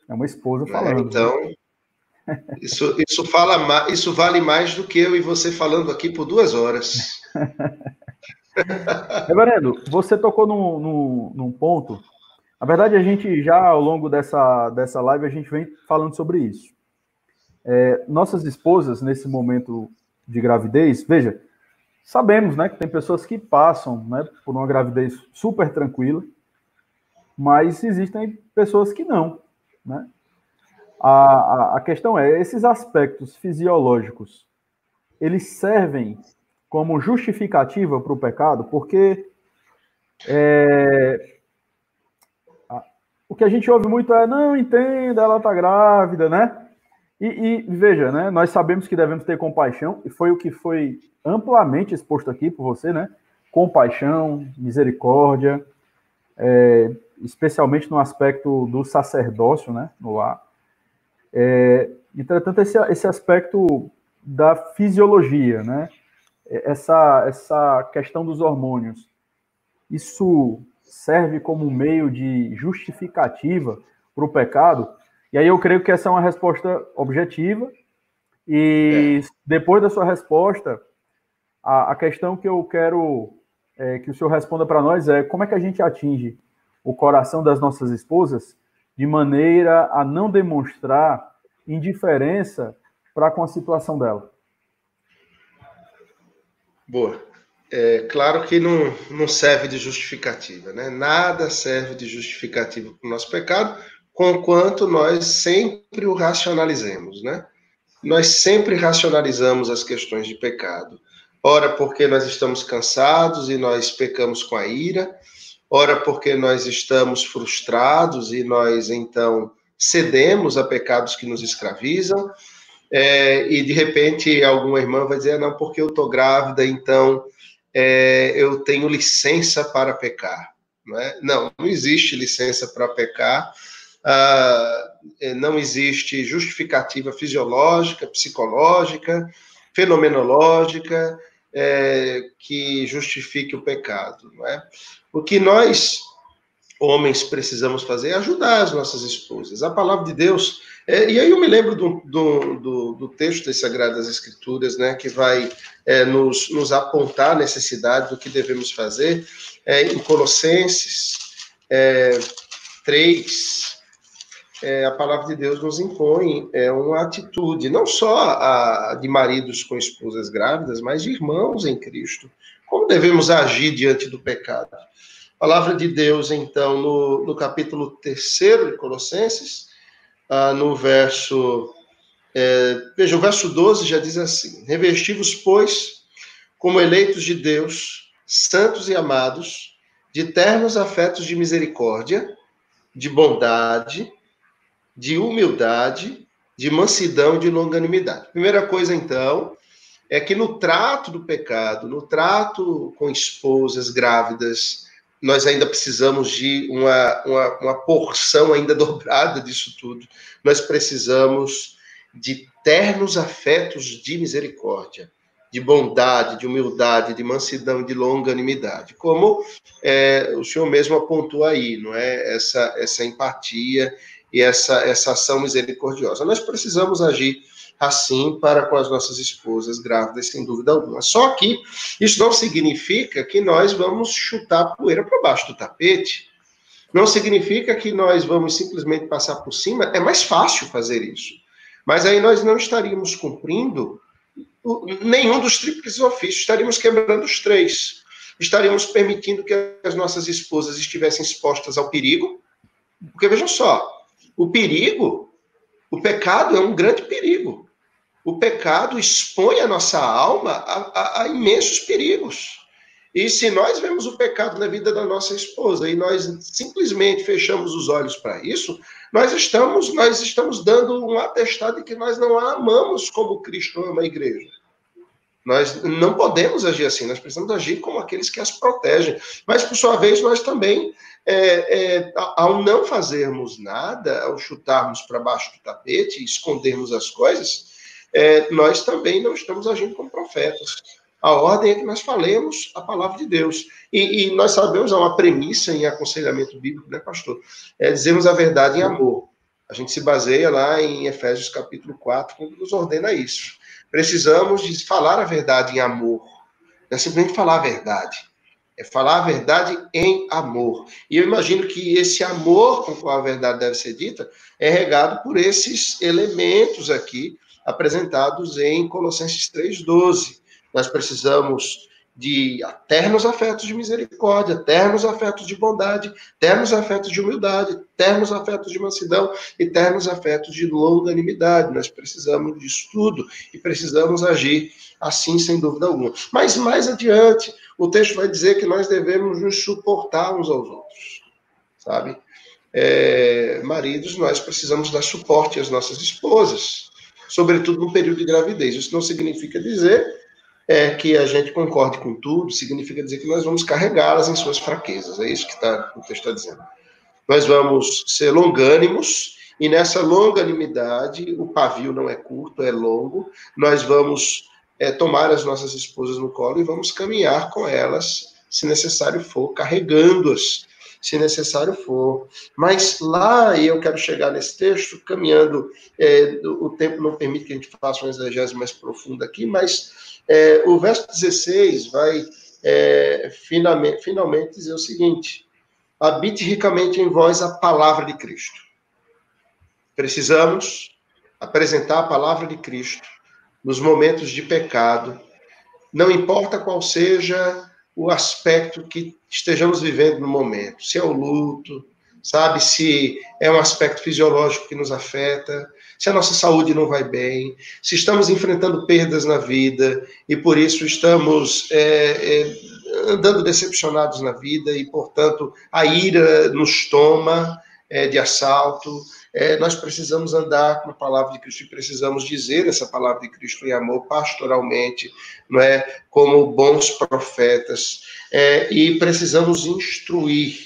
É 0.08 0.12
uma 0.12 0.26
esposa 0.26 0.64
né? 0.64 0.72
falando. 0.72 1.00
Então, 1.02 1.32
isso, 2.60 2.96
isso, 3.08 3.24
fala, 3.24 3.88
isso 3.88 4.12
vale 4.12 4.40
mais 4.40 4.74
do 4.74 4.82
que 4.82 4.98
eu 4.98 5.14
e 5.14 5.20
você 5.20 5.52
falando 5.52 5.92
aqui 5.92 6.10
por 6.10 6.24
duas 6.24 6.54
horas. 6.54 7.20
Reverendo, 9.28 9.80
você 9.88 10.18
tocou 10.18 10.44
num, 10.44 10.80
num, 10.80 11.32
num, 11.36 11.52
ponto. 11.52 12.02
Na 12.60 12.66
verdade, 12.66 12.96
a 12.96 13.02
gente 13.02 13.44
já 13.44 13.64
ao 13.64 13.80
longo 13.80 14.08
dessa, 14.08 14.70
dessa 14.70 15.00
live, 15.00 15.24
a 15.24 15.30
gente 15.30 15.48
vem 15.48 15.68
falando 15.86 16.16
sobre 16.16 16.40
isso. 16.40 16.74
É, 17.64 18.04
nossas 18.08 18.44
esposas, 18.44 19.00
nesse 19.00 19.28
momento 19.28 19.88
de 20.26 20.40
gravidez, 20.40 21.04
veja, 21.04 21.40
sabemos 22.02 22.56
né, 22.56 22.68
que 22.68 22.76
tem 22.76 22.88
pessoas 22.88 23.24
que 23.26 23.38
passam 23.38 24.04
né, 24.04 24.26
por 24.44 24.54
uma 24.54 24.66
gravidez 24.66 25.14
super 25.32 25.72
tranquila, 25.72 26.22
mas 27.36 27.82
existem 27.82 28.38
pessoas 28.54 28.92
que 28.92 29.04
não. 29.04 29.40
Né? 29.84 30.06
A, 31.00 31.10
a, 31.10 31.76
a 31.76 31.80
questão 31.80 32.18
é, 32.18 32.40
esses 32.40 32.64
aspectos 32.64 33.36
fisiológicos, 33.36 34.46
eles 35.20 35.48
servem 35.48 36.18
como 36.68 37.00
justificativa 37.00 38.00
para 38.00 38.12
o 38.12 38.16
pecado, 38.16 38.64
porque 38.64 39.30
é, 40.26 41.38
o 43.28 43.34
que 43.34 43.44
a 43.44 43.48
gente 43.48 43.70
ouve 43.70 43.88
muito 43.88 44.12
é, 44.14 44.26
não, 44.26 44.56
entenda, 44.56 45.22
ela 45.22 45.38
está 45.38 45.52
grávida, 45.52 46.28
né? 46.28 46.63
E, 47.20 47.26
e, 47.26 47.62
veja, 47.62 48.10
né? 48.10 48.30
Nós 48.30 48.50
sabemos 48.50 48.88
que 48.88 48.96
devemos 48.96 49.24
ter 49.24 49.38
compaixão, 49.38 50.02
e 50.04 50.10
foi 50.10 50.30
o 50.30 50.36
que 50.36 50.50
foi 50.50 51.00
amplamente 51.24 51.94
exposto 51.94 52.30
aqui 52.30 52.50
por 52.50 52.64
você, 52.64 52.92
né? 52.92 53.08
Compaixão, 53.50 54.46
misericórdia, 54.56 55.64
é, 56.36 56.90
especialmente 57.22 57.90
no 57.90 57.98
aspecto 57.98 58.66
do 58.66 58.84
sacerdócio, 58.84 59.72
né? 59.72 59.90
No 60.00 60.16
lar. 60.16 60.42
É, 61.32 61.90
entretanto, 62.16 62.60
esse, 62.60 62.78
esse 62.90 63.06
aspecto 63.06 63.90
da 64.22 64.56
fisiologia, 64.56 65.62
né? 65.62 65.88
Essa, 66.46 67.24
essa 67.26 67.84
questão 67.92 68.24
dos 68.24 68.40
hormônios, 68.40 69.08
isso 69.90 70.60
serve 70.82 71.40
como 71.40 71.70
meio 71.70 72.10
de 72.10 72.54
justificativa 72.54 73.78
para 74.14 74.24
o 74.24 74.28
pecado? 74.28 74.88
E 75.34 75.38
aí 75.38 75.48
eu 75.48 75.58
creio 75.58 75.82
que 75.82 75.90
essa 75.90 76.08
é 76.08 76.12
uma 76.12 76.20
resposta 76.20 76.86
objetiva. 76.94 77.68
E 78.46 79.20
é. 79.20 79.28
depois 79.44 79.82
da 79.82 79.90
sua 79.90 80.04
resposta, 80.04 80.80
a, 81.60 81.90
a 81.90 81.96
questão 81.96 82.36
que 82.36 82.46
eu 82.46 82.62
quero 82.62 83.36
é, 83.76 83.98
que 83.98 84.12
o 84.12 84.14
senhor 84.14 84.30
responda 84.30 84.64
para 84.64 84.80
nós 84.80 85.08
é 85.08 85.24
como 85.24 85.42
é 85.42 85.48
que 85.48 85.54
a 85.54 85.58
gente 85.58 85.82
atinge 85.82 86.38
o 86.84 86.94
coração 86.94 87.42
das 87.42 87.58
nossas 87.58 87.90
esposas 87.90 88.56
de 88.96 89.08
maneira 89.08 89.90
a 89.92 90.04
não 90.04 90.30
demonstrar 90.30 91.34
indiferença 91.66 92.76
para 93.12 93.28
com 93.28 93.42
a 93.42 93.48
situação 93.48 93.98
dela. 93.98 94.30
Boa. 96.86 97.20
É, 97.72 98.06
claro 98.08 98.46
que 98.46 98.60
não, 98.60 98.94
não 99.10 99.26
serve 99.26 99.66
de 99.66 99.78
justificativa, 99.78 100.72
né? 100.72 100.90
Nada 100.90 101.50
serve 101.50 101.96
de 101.96 102.06
justificativa 102.06 102.92
para 102.92 103.08
o 103.08 103.10
nosso 103.10 103.28
pecado, 103.28 103.82
conquanto 104.14 104.86
nós 104.86 105.26
sempre 105.26 106.06
o 106.06 106.14
racionalizemos, 106.14 107.22
né? 107.22 107.44
Nós 108.02 108.28
sempre 108.28 108.76
racionalizamos 108.76 109.68
as 109.68 109.82
questões 109.82 110.26
de 110.26 110.34
pecado. 110.36 111.00
Ora, 111.42 111.70
porque 111.70 112.06
nós 112.06 112.24
estamos 112.24 112.62
cansados 112.62 113.50
e 113.50 113.58
nós 113.58 113.90
pecamos 113.90 114.42
com 114.42 114.56
a 114.56 114.66
ira, 114.66 115.14
ora, 115.68 115.96
porque 115.96 116.34
nós 116.34 116.64
estamos 116.66 117.24
frustrados 117.24 118.32
e 118.32 118.44
nós 118.44 118.88
então 118.88 119.50
cedemos 119.76 120.56
a 120.56 120.64
pecados 120.64 121.16
que 121.16 121.26
nos 121.26 121.42
escravizam, 121.42 122.30
é, 122.90 123.46
e 123.48 123.62
de 123.62 123.72
repente 123.72 124.42
alguma 124.44 124.78
irmã 124.78 125.06
vai 125.06 125.18
dizer: 125.18 125.38
não, 125.38 125.56
porque 125.56 125.80
eu 125.80 125.88
estou 125.88 126.08
grávida, 126.08 126.64
então 126.64 127.24
é, 127.74 128.32
eu 128.36 128.60
tenho 128.60 128.88
licença 128.88 129.64
para 129.64 129.92
pecar. 129.92 130.54
Não, 130.86 131.00
é? 131.00 131.18
não, 131.22 131.52
não 131.58 131.66
existe 131.66 132.14
licença 132.14 132.68
para 132.68 132.88
pecar, 132.88 133.50
ah, 133.50 133.52
não 135.36 135.58
existe 135.58 136.24
justificativa 136.24 137.12
fisiológica, 137.12 138.06
psicológica, 138.06 139.30
fenomenológica 139.72 141.18
é, 141.52 142.22
que 142.38 142.86
justifique 142.86 143.56
o 143.56 143.62
pecado. 143.62 144.30
Não 144.34 144.46
é? 144.46 144.62
O 145.12 145.22
que 145.22 145.38
nós, 145.38 146.00
homens, 146.80 147.22
precisamos 147.22 147.82
fazer 147.82 148.10
é 148.10 148.14
ajudar 148.14 148.62
as 148.62 148.72
nossas 148.72 149.02
esposas. 149.02 149.62
A 149.62 149.70
palavra 149.70 150.04
de 150.04 150.14
Deus 150.14 150.60
é, 150.86 151.10
e 151.10 151.18
aí 151.18 151.30
eu 151.30 151.40
me 151.40 151.46
lembro 151.46 151.74
do, 151.74 152.02
do, 152.04 152.60
do, 152.60 152.92
do, 152.92 153.08
texto 153.08 153.46
das 153.46 153.58
Sagradas 153.58 154.06
Escrituras, 154.06 154.76
né, 154.76 154.94
que 154.94 155.08
vai 155.08 155.50
é, 155.86 156.04
nos, 156.04 156.50
nos 156.50 156.72
apontar 156.72 157.30
a 157.30 157.38
necessidade 157.38 158.10
do 158.10 158.18
que 158.18 158.28
devemos 158.28 158.70
fazer, 158.70 159.26
é, 159.64 159.84
em 159.84 159.98
Colossenses 159.98 161.16
é, 161.70 162.18
3, 162.84 163.73
é, 164.64 164.86
a 164.86 164.90
palavra 164.90 165.26
de 165.26 165.36
Deus 165.36 165.62
nos 165.62 165.78
impõe 165.78 166.48
é, 166.54 166.72
uma 166.72 167.02
atitude, 167.02 167.68
não 167.68 167.84
só 167.84 168.30
a, 168.30 168.98
de 169.00 169.06
maridos 169.06 169.62
com 169.62 169.76
esposas 169.76 170.30
grávidas, 170.30 170.80
mas 170.80 171.02
de 171.02 171.10
irmãos 171.10 171.66
em 171.66 171.78
Cristo. 171.78 172.30
Como 172.66 172.86
devemos 172.86 173.30
agir 173.30 173.74
diante 173.74 174.08
do 174.08 174.18
pecado? 174.18 174.74
A 174.74 175.38
palavra 175.38 175.74
de 175.74 175.88
Deus, 175.88 176.30
então, 176.30 176.80
no, 176.80 177.26
no 177.26 177.36
capítulo 177.36 177.98
3 178.02 178.38
de 178.70 178.76
Colossenses, 178.78 179.68
ah, 180.30 180.54
no 180.54 180.74
verso. 180.74 181.74
É, 182.34 182.80
veja, 182.96 183.16
o 183.16 183.20
verso 183.20 183.50
12 183.50 183.86
já 183.86 183.98
diz 183.98 184.16
assim: 184.16 184.64
Revestivos, 184.64 185.34
pois, 185.34 186.04
como 186.58 186.80
eleitos 186.80 187.22
de 187.22 187.34
Deus, 187.34 188.10
santos 188.26 188.88
e 188.88 188.96
amados, 188.96 189.76
de 190.12 190.24
ternos 190.32 190.78
afetos 190.78 191.26
de 191.26 191.36
misericórdia, 191.36 192.34
de 192.96 193.10
bondade, 193.10 194.10
de 194.96 195.18
humildade, 195.18 196.26
de 196.56 196.70
mansidão 196.70 197.38
de 197.38 197.50
longanimidade. 197.50 198.28
Primeira 198.32 198.66
coisa, 198.66 198.94
então, 198.94 199.56
é 200.08 200.20
que 200.20 200.34
no 200.34 200.58
trato 200.58 201.10
do 201.10 201.24
pecado, 201.24 201.88
no 201.88 202.02
trato 202.02 202.94
com 202.96 203.10
esposas 203.10 203.90
grávidas, 203.90 204.84
nós 205.20 205.46
ainda 205.46 205.66
precisamos 205.66 206.30
de 206.30 206.68
uma, 206.70 207.22
uma, 207.24 207.58
uma, 207.60 207.74
porção 207.74 208.52
ainda 208.52 208.74
dobrada 208.76 209.40
disso 209.40 209.74
tudo. 209.80 210.06
Nós 210.44 210.60
precisamos 210.60 211.78
de 212.14 212.46
ternos 212.62 213.16
afetos 213.16 213.84
de 213.84 214.18
misericórdia, 214.18 215.10
de 215.50 215.60
bondade, 215.60 216.38
de 216.38 216.46
humildade, 216.46 217.14
de 217.14 217.24
mansidão, 217.24 217.82
de 217.82 217.94
longanimidade. 217.94 218.94
Como 218.94 219.44
é, 219.82 220.34
o 220.36 220.44
senhor 220.44 220.68
mesmo 220.68 220.96
apontou 220.96 221.44
aí, 221.44 221.76
não 221.76 221.94
é? 221.94 222.34
Essa, 222.36 222.74
essa 222.76 223.04
empatia 223.04 223.94
e 224.34 224.42
essa, 224.42 224.80
essa 224.80 225.12
ação 225.12 225.38
misericordiosa. 225.38 226.24
Nós 226.24 226.40
precisamos 226.40 227.00
agir 227.00 227.44
assim 227.78 228.36
para 228.40 228.66
com 228.66 228.74
as 228.74 228.90
nossas 228.90 229.18
esposas 229.18 229.78
grávidas, 229.78 230.30
sem 230.30 230.44
dúvida 230.44 230.72
alguma. 230.72 231.00
Só 231.00 231.30
que 231.36 231.56
isso 232.00 232.18
não 232.18 232.32
significa 232.32 233.22
que 233.22 233.40
nós 233.40 233.72
vamos 233.72 234.12
chutar 234.12 234.74
poeira 234.74 235.04
para 235.04 235.22
baixo 235.22 235.46
do 235.46 235.56
tapete. 235.56 236.28
Não 236.92 237.06
significa 237.06 237.76
que 237.76 237.92
nós 237.92 238.24
vamos 238.24 238.56
simplesmente 238.56 239.06
passar 239.06 239.36
por 239.36 239.52
cima. 239.52 239.84
É 239.94 240.00
mais 240.00 240.24
fácil 240.24 240.66
fazer 240.66 241.00
isso. 241.02 241.34
Mas 241.86 242.04
aí 242.04 242.20
nós 242.20 242.42
não 242.42 242.56
estaríamos 242.56 243.14
cumprindo 243.14 244.00
nenhum 245.00 245.38
dos 245.38 245.58
tríplices 245.58 246.00
ofícios, 246.00 246.40
estaríamos 246.40 246.76
quebrando 246.76 247.22
os 247.22 247.38
três. 247.40 248.02
Estaríamos 248.40 248.86
permitindo 248.86 249.44
que 249.44 249.54
as 249.84 249.94
nossas 249.94 250.26
esposas 250.26 250.76
estivessem 250.76 251.24
expostas 251.24 251.78
ao 251.78 251.88
perigo. 251.88 252.42
Porque 253.12 253.28
vejam 253.28 253.46
só, 253.46 253.93
o 254.36 254.50
perigo, 254.50 255.32
o 255.90 256.00
pecado 256.00 256.56
é 256.56 256.60
um 256.60 256.74
grande 256.74 257.02
perigo 257.02 257.64
o 258.24 258.38
pecado 258.38 258.98
expõe 258.98 259.60
a 259.60 259.68
nossa 259.68 259.98
alma 259.98 260.52
a, 260.52 260.78
a, 260.98 261.22
a, 261.22 261.28
imensos 261.28 261.80
perigos. 261.80 262.58
E 263.14 263.28
se 263.28 263.50
nós 263.50 263.78
vemos 263.78 264.06
o 264.06 264.16
pecado 264.16 264.58
na 264.58 264.66
vida 264.66 264.92
da 264.92 265.04
nossa 265.04 265.34
esposa 265.34 265.88
e 265.88 265.94
nós 265.94 266.38
simplesmente 266.40 267.22
fechamos 267.22 267.72
os 267.74 267.88
olhos 267.88 268.16
para 268.16 268.42
isso, 268.42 268.80
nós 269.12 269.32
estamos 269.32 269.92
nós 269.94 270.20
estamos 270.20 270.64
dando 270.64 271.06
um 271.06 271.18
atestado 271.18 271.76
de 271.76 271.84
que 271.84 271.94
nós 271.94 272.18
não 272.18 272.38
a 272.38 272.54
amamos 272.54 273.10
como 273.10 273.42
Cristo 273.42 273.84
ama 273.84 274.02
a 274.02 274.06
igreja. 274.06 274.50
Nós 275.44 275.82
não 275.82 276.14
podemos 276.14 276.64
agir 276.64 276.86
assim, 276.86 277.06
nós 277.06 277.18
precisamos 277.18 277.50
agir 277.50 277.76
como 277.76 277.98
aqueles 277.98 278.30
que 278.30 278.40
as 278.40 278.50
protegem. 278.50 279.20
Mas, 279.46 279.62
por 279.62 279.76
sua 279.76 279.96
vez, 279.96 280.22
nós 280.22 280.40
também, 280.40 280.94
é, 281.26 281.36
é, 281.36 282.12
ao 282.16 282.62
não 282.62 282.84
fazermos 282.84 283.62
nada, 283.62 284.22
ao 284.22 284.38
chutarmos 284.38 285.02
para 285.02 285.20
baixo 285.20 285.52
do 285.52 285.62
tapete, 285.62 286.24
escondermos 286.24 286.92
as 286.92 287.10
coisas, 287.10 287.74
é, 288.14 288.50
nós 288.50 288.84
também 288.84 289.22
não 289.22 289.34
estamos 289.34 289.66
agindo 289.66 289.94
como 289.94 290.08
profetas. 290.08 290.82
A 291.20 291.32
ordem 291.32 291.72
é 291.72 291.74
que 291.74 291.84
nós 291.84 292.00
falemos 292.00 292.70
a 292.74 292.80
palavra 292.80 293.18
de 293.18 293.26
Deus. 293.26 293.66
E, 293.92 294.26
e 294.26 294.36
nós 294.36 294.52
sabemos, 294.52 294.92
é 294.92 294.94
uma 294.94 295.16
premissa 295.16 295.72
em 295.72 295.84
aconselhamento 295.84 296.60
bíblico, 296.60 296.90
né, 296.90 296.98
pastor? 296.98 297.40
É 297.78 297.90
dizermos 297.90 298.26
a 298.26 298.32
verdade 298.32 298.78
em 298.78 298.82
amor. 298.82 299.28
A 299.68 299.74
gente 299.74 299.90
se 299.90 300.02
baseia 300.02 300.50
lá 300.50 300.80
em 300.80 301.06
Efésios 301.06 301.48
capítulo 301.48 301.96
4, 301.98 302.36
quando 302.36 302.56
nos 302.56 302.72
ordena 302.72 303.12
isso. 303.12 303.58
Precisamos 303.94 304.62
de 304.62 304.84
falar 304.84 305.20
a 305.20 305.24
verdade 305.24 305.76
em 305.76 305.80
amor. 305.80 306.24
Não 306.90 306.96
é 306.96 306.98
simplesmente 306.98 307.36
falar 307.36 307.58
a 307.58 307.62
verdade. 307.62 308.18
É 308.76 308.82
falar 308.82 309.18
a 309.18 309.24
verdade 309.24 309.78
em 309.94 310.26
amor. 310.32 310.86
E 311.08 311.16
eu 311.16 311.22
imagino 311.22 311.68
que 311.68 311.96
esse 311.96 312.24
amor 312.24 312.84
com 312.84 312.96
qual 312.96 313.20
a 313.20 313.22
verdade 313.22 313.60
deve 313.60 313.76
ser 313.76 313.92
dita 313.92 314.28
é 314.58 314.68
regado 314.68 315.22
por 315.22 315.36
esses 315.36 316.02
elementos 316.02 316.90
aqui 316.90 317.38
apresentados 317.64 318.58
em 318.58 318.88
Colossenses 318.88 319.48
3,12. 319.48 320.40
Nós 320.74 320.88
precisamos 320.88 321.88
de 322.16 322.60
ternos 322.86 323.26
afetos 323.26 323.66
de 323.66 323.74
misericórdia, 323.74 324.56
ternos 324.56 325.04
afetos 325.04 325.46
de 325.46 325.56
bondade, 325.56 326.12
ternos 326.38 326.72
afetos 326.72 327.10
de 327.10 327.20
humildade, 327.20 327.78
ternos 327.96 328.30
afetos 328.32 328.70
de 328.70 328.78
mansidão 328.78 329.32
e 329.58 329.66
ternos 329.66 330.06
afetos 330.06 330.54
de 330.54 330.66
longanimidade. 330.66 331.74
Nós 331.74 331.88
precisamos 331.88 332.58
disso 332.58 332.88
tudo 332.92 333.26
e 333.52 333.58
precisamos 333.58 334.22
agir 334.22 334.72
assim, 335.00 335.38
sem 335.38 335.58
dúvida 335.58 335.86
alguma. 335.86 336.12
Mas 336.32 336.56
mais 336.56 336.88
adiante, 336.88 337.52
o 337.76 337.90
texto 337.90 338.14
vai 338.14 338.28
dizer 338.28 338.54
que 338.54 338.66
nós 338.66 338.86
devemos 338.86 339.40
nos 339.40 339.64
suportar 339.64 340.34
uns 340.34 340.48
aos 340.48 340.68
outros, 340.68 341.22
sabe? 341.78 342.16
é, 342.74 343.62
maridos, 343.62 344.18
nós 344.18 344.40
precisamos 344.40 344.90
dar 344.90 345.00
suporte 345.00 345.60
às 345.60 345.70
nossas 345.70 345.98
esposas, 345.98 346.90
sobretudo 347.28 347.78
no 347.78 347.92
período 347.92 348.18
de 348.18 348.24
gravidez. 348.24 348.74
Isso 348.74 348.92
não 348.92 349.00
significa 349.00 349.60
dizer 349.60 350.04
é, 350.66 350.90
que 350.90 351.16
a 351.16 351.26
gente 351.26 351.52
concorde 351.52 351.98
com 351.98 352.14
tudo, 352.14 352.50
significa 352.50 353.02
dizer 353.02 353.18
que 353.18 353.26
nós 353.26 353.44
vamos 353.44 353.62
carregá-las 353.62 354.28
em 354.28 354.36
suas 354.36 354.58
fraquezas. 354.58 355.20
É 355.20 355.28
isso 355.28 355.46
que 355.46 355.60
tá, 355.60 355.92
o 355.96 356.00
texto 356.00 356.28
está 356.28 356.32
dizendo. 356.32 356.62
Nós 357.28 357.46
vamos 357.46 358.04
ser 358.06 358.30
longânimos, 358.30 359.34
e 359.58 359.68
nessa 359.68 360.00
longanimidade, 360.00 361.34
o 361.38 361.46
pavio 361.46 361.92
não 361.92 362.08
é 362.08 362.16
curto, 362.16 362.62
é 362.62 362.72
longo. 362.72 363.30
Nós 363.56 363.82
vamos 363.82 364.50
é, 364.78 364.90
tomar 364.90 365.30
as 365.30 365.44
nossas 365.44 365.74
esposas 365.74 366.18
no 366.18 366.30
colo 366.30 366.60
e 366.60 366.64
vamos 366.64 366.90
caminhar 366.90 367.50
com 367.50 367.66
elas, 367.68 368.34
se 368.50 368.66
necessário 368.66 369.20
for, 369.20 369.48
carregando-as 369.50 370.66
se 371.04 371.18
necessário 371.18 371.74
for. 371.74 372.28
Mas 372.56 372.98
lá, 372.98 373.58
e 373.58 373.66
eu 373.66 373.78
quero 373.78 373.98
chegar 373.98 374.30
nesse 374.30 374.56
texto, 374.56 374.98
caminhando, 375.00 375.70
é, 375.98 376.40
o 376.46 376.70
tempo 376.70 377.02
não 377.02 377.14
permite 377.14 377.44
que 377.44 377.52
a 377.52 377.56
gente 377.56 377.70
faça 377.78 378.04
uma 378.04 378.10
exegese 378.10 378.54
mais 378.54 378.72
profunda 378.72 379.26
aqui, 379.26 379.44
mas 379.44 380.22
é, 380.26 380.62
o 380.64 380.78
verso 380.78 381.06
16 381.06 381.88
vai 381.88 382.24
é, 382.62 383.30
finalmente, 383.30 384.02
finalmente 384.02 384.54
dizer 384.54 384.72
o 384.72 384.78
seguinte: 384.78 385.46
habite 386.00 386.42
ricamente 386.42 386.98
em 386.98 387.10
vós 387.10 387.42
a 387.42 387.58
palavra 387.58 388.06
de 388.06 388.14
Cristo. 388.14 388.58
Precisamos 389.94 390.90
apresentar 391.38 391.98
a 391.98 392.04
palavra 392.04 392.46
de 392.46 392.56
Cristo 392.56 393.06
nos 393.62 393.78
momentos 393.78 394.30
de 394.30 394.40
pecado, 394.40 395.20
não 395.92 396.10
importa 396.10 396.58
qual 396.58 396.80
seja 396.80 397.70
o 397.96 398.10
aspecto 398.10 398.82
que 398.84 399.16
estejamos 399.30 399.80
vivendo 399.80 400.20
no 400.20 400.28
momento, 400.28 400.84
se 400.84 400.98
é 400.98 401.02
o 401.02 401.12
luto, 401.12 401.84
sabe, 402.22 402.62
se 402.62 403.20
é 403.40 403.50
um 403.50 403.58
aspecto 403.58 404.02
fisiológico 404.02 404.68
que 404.68 404.74
nos 404.74 404.90
afeta, 404.90 405.68
se 405.98 406.08
a 406.08 406.12
nossa 406.12 406.34
saúde 406.34 406.74
não 406.74 406.88
vai 406.88 407.04
bem, 407.04 407.54
se 407.82 407.94
estamos 407.94 408.28
enfrentando 408.28 408.86
perdas 408.86 409.24
na 409.24 409.38
vida 409.38 410.06
e 410.28 410.36
por 410.36 410.58
isso 410.58 410.84
estamos 410.86 411.68
é, 411.70 412.42
é, 412.42 412.56
andando 413.12 413.42
decepcionados 413.42 414.20
na 414.22 414.32
vida 414.32 414.72
e, 414.72 414.86
portanto, 414.86 415.52
a 415.70 415.84
ira 415.84 416.48
nos 416.48 416.88
toma 416.88 417.60
é, 417.90 418.08
de 418.08 418.18
assalto, 418.18 419.02
é, 419.34 419.58
nós 419.58 419.74
precisamos 419.74 420.32
andar 420.32 420.82
com 420.82 420.90
a 420.90 420.94
palavra 420.94 421.32
de 421.32 421.40
Cristo 421.40 421.64
e 421.64 421.68
precisamos 421.68 422.24
dizer 422.24 422.68
essa 422.68 422.86
palavra 422.86 423.20
de 423.20 423.28
Cristo 423.28 423.66
em 423.66 423.72
amor 423.72 424.06
pastoralmente, 424.06 425.10
não 425.50 425.60
é? 425.60 426.02
Como 426.08 426.52
bons 426.52 426.90
profetas, 426.90 428.02
é, 428.32 428.72
e 428.72 428.96
precisamos 428.96 429.66
instruir 429.66 430.56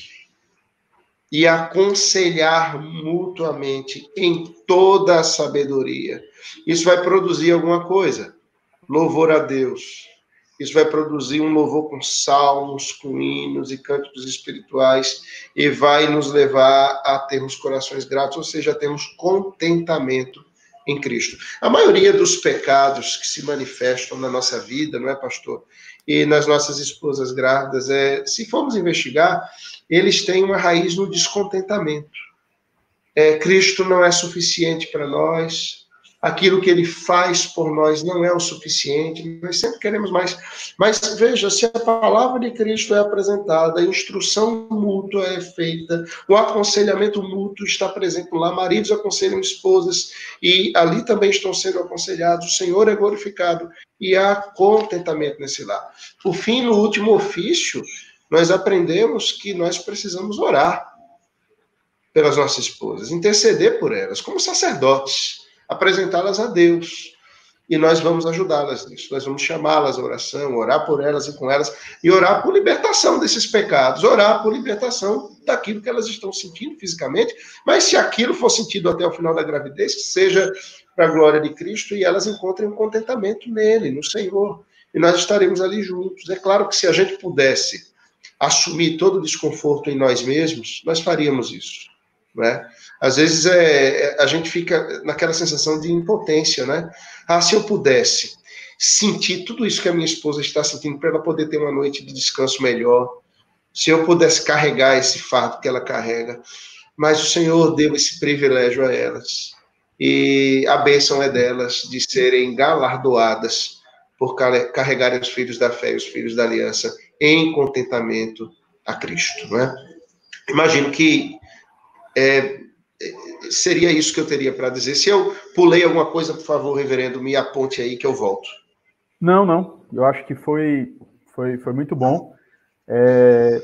e 1.32 1.46
aconselhar 1.46 2.80
mutuamente 2.80 4.06
em 4.14 4.44
toda 4.66 5.18
a 5.18 5.24
sabedoria. 5.24 6.22
Isso 6.66 6.84
vai 6.84 7.02
produzir 7.02 7.52
alguma 7.52 7.86
coisa. 7.86 8.36
Louvor 8.88 9.30
a 9.30 9.38
Deus, 9.38 10.06
isso 10.58 10.74
vai 10.74 10.84
produzir 10.84 11.40
um 11.40 11.52
louvor 11.52 11.88
com 11.88 12.02
salmos, 12.02 12.92
com 12.92 13.20
hinos 13.20 13.70
e 13.70 13.78
cânticos 13.78 14.24
espirituais 14.24 15.22
e 15.54 15.68
vai 15.68 16.08
nos 16.08 16.32
levar 16.32 17.00
a 17.04 17.18
termos 17.20 17.54
corações 17.54 18.04
gratos, 18.04 18.36
ou 18.36 18.44
seja, 18.44 18.72
a 18.72 18.74
termos 18.74 19.06
contentamento 19.16 20.44
em 20.86 21.00
Cristo. 21.00 21.36
A 21.60 21.68
maioria 21.68 22.12
dos 22.12 22.36
pecados 22.36 23.16
que 23.18 23.26
se 23.26 23.44
manifestam 23.44 24.18
na 24.18 24.30
nossa 24.30 24.58
vida, 24.58 24.98
não 24.98 25.10
é, 25.10 25.14
pastor? 25.14 25.64
E 26.06 26.24
nas 26.24 26.46
nossas 26.46 26.78
esposas 26.78 27.30
grávidas, 27.30 27.90
é, 27.90 28.24
se 28.24 28.48
formos 28.48 28.74
investigar, 28.74 29.46
eles 29.88 30.24
têm 30.24 30.42
uma 30.42 30.56
raiz 30.56 30.96
no 30.96 31.08
descontentamento. 31.08 32.08
É, 33.14 33.36
Cristo 33.36 33.84
não 33.84 34.02
é 34.02 34.10
suficiente 34.10 34.86
para 34.86 35.06
nós, 35.06 35.87
aquilo 36.20 36.60
que 36.60 36.68
ele 36.68 36.84
faz 36.84 37.46
por 37.46 37.72
nós 37.72 38.02
não 38.02 38.24
é 38.24 38.32
o 38.32 38.40
suficiente, 38.40 39.38
nós 39.40 39.60
sempre 39.60 39.78
queremos 39.78 40.10
mais. 40.10 40.36
Mas 40.76 41.16
veja, 41.18 41.48
se 41.48 41.64
a 41.66 41.70
palavra 41.70 42.40
de 42.40 42.50
Cristo 42.50 42.94
é 42.94 42.98
apresentada, 42.98 43.80
a 43.80 43.84
instrução 43.84 44.66
mútua 44.70 45.24
é 45.26 45.40
feita, 45.40 46.04
o 46.28 46.36
aconselhamento 46.36 47.22
mútuo 47.22 47.64
está 47.64 47.88
presente 47.88 48.30
lá, 48.32 48.52
maridos 48.52 48.90
aconselham 48.90 49.40
esposas, 49.40 50.12
e 50.42 50.72
ali 50.74 51.04
também 51.04 51.30
estão 51.30 51.54
sendo 51.54 51.78
aconselhados, 51.80 52.46
o 52.46 52.56
Senhor 52.56 52.88
é 52.88 52.96
glorificado, 52.96 53.70
e 54.00 54.16
há 54.16 54.34
contentamento 54.34 55.40
nesse 55.40 55.64
lar. 55.64 55.92
Por 56.22 56.34
fim, 56.34 56.62
no 56.62 56.74
último 56.74 57.14
ofício, 57.14 57.82
nós 58.30 58.50
aprendemos 58.50 59.32
que 59.32 59.54
nós 59.54 59.78
precisamos 59.78 60.38
orar 60.38 60.86
pelas 62.12 62.36
nossas 62.36 62.64
esposas, 62.64 63.10
interceder 63.10 63.78
por 63.78 63.94
elas, 63.94 64.20
como 64.20 64.40
sacerdotes 64.40 65.47
apresentá-las 65.68 66.40
a 66.40 66.46
Deus. 66.46 67.16
E 67.68 67.76
nós 67.76 68.00
vamos 68.00 68.24
ajudá-las 68.24 68.88
nisso. 68.88 69.12
Nós 69.12 69.26
vamos 69.26 69.42
chamá-las 69.42 69.98
à 69.98 70.02
oração, 70.02 70.56
orar 70.56 70.86
por 70.86 71.04
elas 71.04 71.26
e 71.26 71.36
com 71.36 71.50
elas, 71.50 71.76
e 72.02 72.10
orar 72.10 72.42
por 72.42 72.54
libertação 72.54 73.20
desses 73.20 73.46
pecados, 73.46 74.02
orar 74.04 74.42
por 74.42 74.52
libertação 74.54 75.36
daquilo 75.44 75.82
que 75.82 75.88
elas 75.88 76.06
estão 76.06 76.32
sentindo 76.32 76.78
fisicamente. 76.78 77.34
Mas 77.66 77.84
se 77.84 77.96
aquilo 77.96 78.32
for 78.32 78.48
sentido 78.48 78.88
até 78.88 79.06
o 79.06 79.12
final 79.12 79.34
da 79.34 79.42
gravidez, 79.42 79.94
que 79.94 80.00
seja 80.00 80.50
para 80.96 81.06
a 81.06 81.10
glória 81.10 81.40
de 81.40 81.50
Cristo 81.50 81.94
e 81.94 82.04
elas 82.04 82.26
encontrem 82.26 82.68
um 82.68 82.74
contentamento 82.74 83.50
nele, 83.50 83.90
no 83.90 84.02
Senhor. 84.02 84.64
E 84.94 84.98
nós 84.98 85.16
estaremos 85.16 85.60
ali 85.60 85.82
juntos. 85.82 86.28
É 86.30 86.36
claro 86.36 86.68
que 86.68 86.74
se 86.74 86.86
a 86.86 86.92
gente 86.92 87.18
pudesse 87.18 87.92
assumir 88.40 88.96
todo 88.96 89.18
o 89.18 89.22
desconforto 89.22 89.90
em 89.90 89.96
nós 89.96 90.22
mesmos, 90.22 90.82
nós 90.86 91.00
faríamos 91.00 91.52
isso. 91.52 91.88
Né? 92.34 92.66
Às 93.00 93.16
vezes 93.16 93.46
é, 93.46 94.02
é, 94.16 94.22
a 94.22 94.26
gente 94.26 94.50
fica 94.50 95.02
naquela 95.04 95.32
sensação 95.32 95.80
de 95.80 95.92
impotência, 95.92 96.66
né? 96.66 96.90
Ah, 97.26 97.40
se 97.40 97.54
eu 97.54 97.62
pudesse 97.64 98.36
sentir 98.78 99.44
tudo 99.44 99.66
isso 99.66 99.82
que 99.82 99.88
a 99.88 99.92
minha 99.92 100.06
esposa 100.06 100.40
está 100.40 100.62
sentindo 100.62 100.98
para 100.98 101.10
ela 101.10 101.22
poder 101.22 101.48
ter 101.48 101.58
uma 101.58 101.72
noite 101.72 102.04
de 102.04 102.12
descanso 102.12 102.62
melhor, 102.62 103.20
se 103.72 103.90
eu 103.90 104.04
pudesse 104.04 104.44
carregar 104.44 104.96
esse 104.96 105.18
fardo 105.18 105.60
que 105.60 105.68
ela 105.68 105.80
carrega, 105.80 106.40
mas 106.96 107.22
o 107.22 107.26
Senhor 107.26 107.74
deu 107.76 107.94
esse 107.94 108.18
privilégio 108.18 108.84
a 108.84 108.92
elas. 108.92 109.52
E 110.00 110.64
a 110.68 110.78
bênção 110.78 111.22
é 111.22 111.28
delas 111.28 111.82
de 111.82 112.00
serem 112.00 112.54
galardoadas 112.54 113.78
por 114.18 114.34
carregarem 114.34 115.20
os 115.20 115.28
filhos 115.28 115.58
da 115.58 115.70
fé 115.70 115.92
e 115.92 115.96
os 115.96 116.04
filhos 116.04 116.34
da 116.34 116.44
aliança 116.44 116.96
em 117.20 117.52
contentamento 117.52 118.50
a 118.84 118.94
Cristo, 118.94 119.46
né? 119.52 119.72
Imagino 120.48 120.90
que 120.90 121.36
é, 122.16 122.60
seria 123.50 123.90
isso 123.90 124.12
que 124.14 124.20
eu 124.20 124.26
teria 124.26 124.52
para 124.52 124.70
dizer. 124.70 124.94
Se 124.94 125.08
eu 125.08 125.34
pulei 125.54 125.84
alguma 125.84 126.06
coisa, 126.06 126.34
por 126.34 126.44
favor, 126.44 126.74
reverendo, 126.74 127.22
me 127.22 127.36
aponte 127.36 127.80
aí 127.80 127.96
que 127.96 128.06
eu 128.06 128.14
volto. 128.14 128.48
Não, 129.20 129.44
não. 129.44 129.80
Eu 129.92 130.04
acho 130.04 130.24
que 130.26 130.34
foi, 130.34 130.92
foi, 131.34 131.58
foi 131.58 131.72
muito 131.72 131.96
bom. 131.96 132.34
É, 132.86 133.62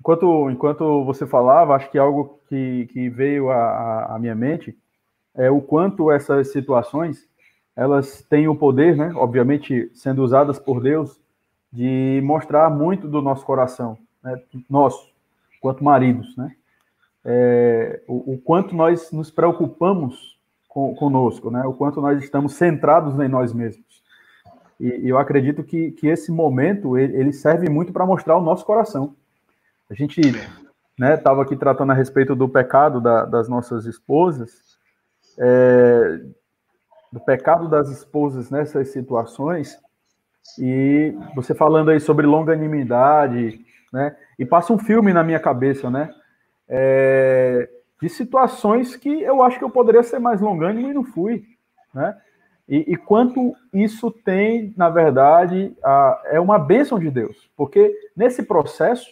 enquanto, 0.00 0.50
enquanto 0.50 1.04
você 1.04 1.26
falava, 1.26 1.74
acho 1.74 1.90
que 1.90 1.98
algo 1.98 2.40
que, 2.48 2.86
que 2.92 3.08
veio 3.08 3.50
à, 3.50 4.16
minha 4.20 4.34
mente 4.34 4.76
é 5.34 5.50
o 5.50 5.60
quanto 5.60 6.10
essas 6.10 6.52
situações 6.52 7.26
elas 7.74 8.22
têm 8.28 8.48
o 8.48 8.54
poder, 8.54 8.96
né? 8.96 9.12
Obviamente, 9.14 9.90
sendo 9.94 10.22
usadas 10.22 10.58
por 10.58 10.82
Deus, 10.82 11.18
de 11.72 12.20
mostrar 12.22 12.68
muito 12.68 13.08
do 13.08 13.22
nosso 13.22 13.46
coração, 13.46 13.96
né? 14.22 14.38
Nosso, 14.68 15.10
quanto 15.58 15.82
maridos, 15.82 16.36
né? 16.36 16.54
É, 17.24 18.02
o, 18.08 18.34
o, 18.34 18.38
quanto 18.38 18.74
nós 18.74 19.12
nos 19.12 19.30
preocupamos 19.30 20.38
com, 20.68 20.94
conosco, 20.94 21.50
né? 21.50 21.62
o 21.64 21.72
quanto 21.72 22.00
nós 22.00 22.22
estamos 22.22 22.54
centrados 22.54 23.18
em 23.20 23.28
nós 23.28 23.52
mesmos. 23.52 24.02
E, 24.80 25.06
e 25.06 25.08
eu 25.08 25.18
acredito 25.18 25.62
que, 25.62 25.92
que 25.92 26.08
esse 26.08 26.32
momento 26.32 26.98
ele, 26.98 27.16
ele 27.16 27.32
serve 27.32 27.68
muito 27.68 27.92
para 27.92 28.06
mostrar 28.06 28.36
o 28.36 28.42
nosso 28.42 28.64
coração. 28.64 29.14
A 29.88 29.94
gente 29.94 30.20
estava 30.98 31.36
né, 31.38 31.42
aqui 31.42 31.56
tratando 31.56 31.92
a 31.92 31.94
respeito 31.94 32.34
do 32.34 32.48
pecado 32.48 33.00
da, 33.00 33.24
das 33.24 33.48
nossas 33.48 33.86
esposas, 33.86 34.78
é, 35.38 36.20
do 37.12 37.20
pecado 37.20 37.68
das 37.68 37.88
esposas 37.90 38.50
nessas 38.50 38.88
situações, 38.88 39.78
e 40.58 41.14
você 41.34 41.54
falando 41.54 41.90
aí 41.90 42.00
sobre 42.00 42.26
longanimidade, 42.26 43.64
né? 43.92 44.16
E 44.38 44.44
passa 44.44 44.72
um 44.72 44.78
filme 44.78 45.12
na 45.12 45.22
minha 45.22 45.38
cabeça, 45.38 45.90
né? 45.90 46.12
É, 46.68 47.68
de 48.00 48.08
situações 48.08 48.96
que 48.96 49.08
eu 49.08 49.42
acho 49.42 49.58
que 49.58 49.64
eu 49.64 49.70
poderia 49.70 50.02
ser 50.02 50.18
mais 50.18 50.40
longânimo 50.40 50.90
e 50.90 50.94
não 50.94 51.04
fui, 51.04 51.44
né? 51.94 52.16
E, 52.68 52.92
e 52.92 52.96
quanto 52.96 53.54
isso 53.72 54.10
tem, 54.10 54.72
na 54.76 54.88
verdade, 54.88 55.76
a, 55.84 56.22
é 56.26 56.40
uma 56.40 56.58
bênção 56.58 56.98
de 56.98 57.10
Deus, 57.10 57.50
porque 57.56 57.94
nesse 58.16 58.42
processo, 58.42 59.10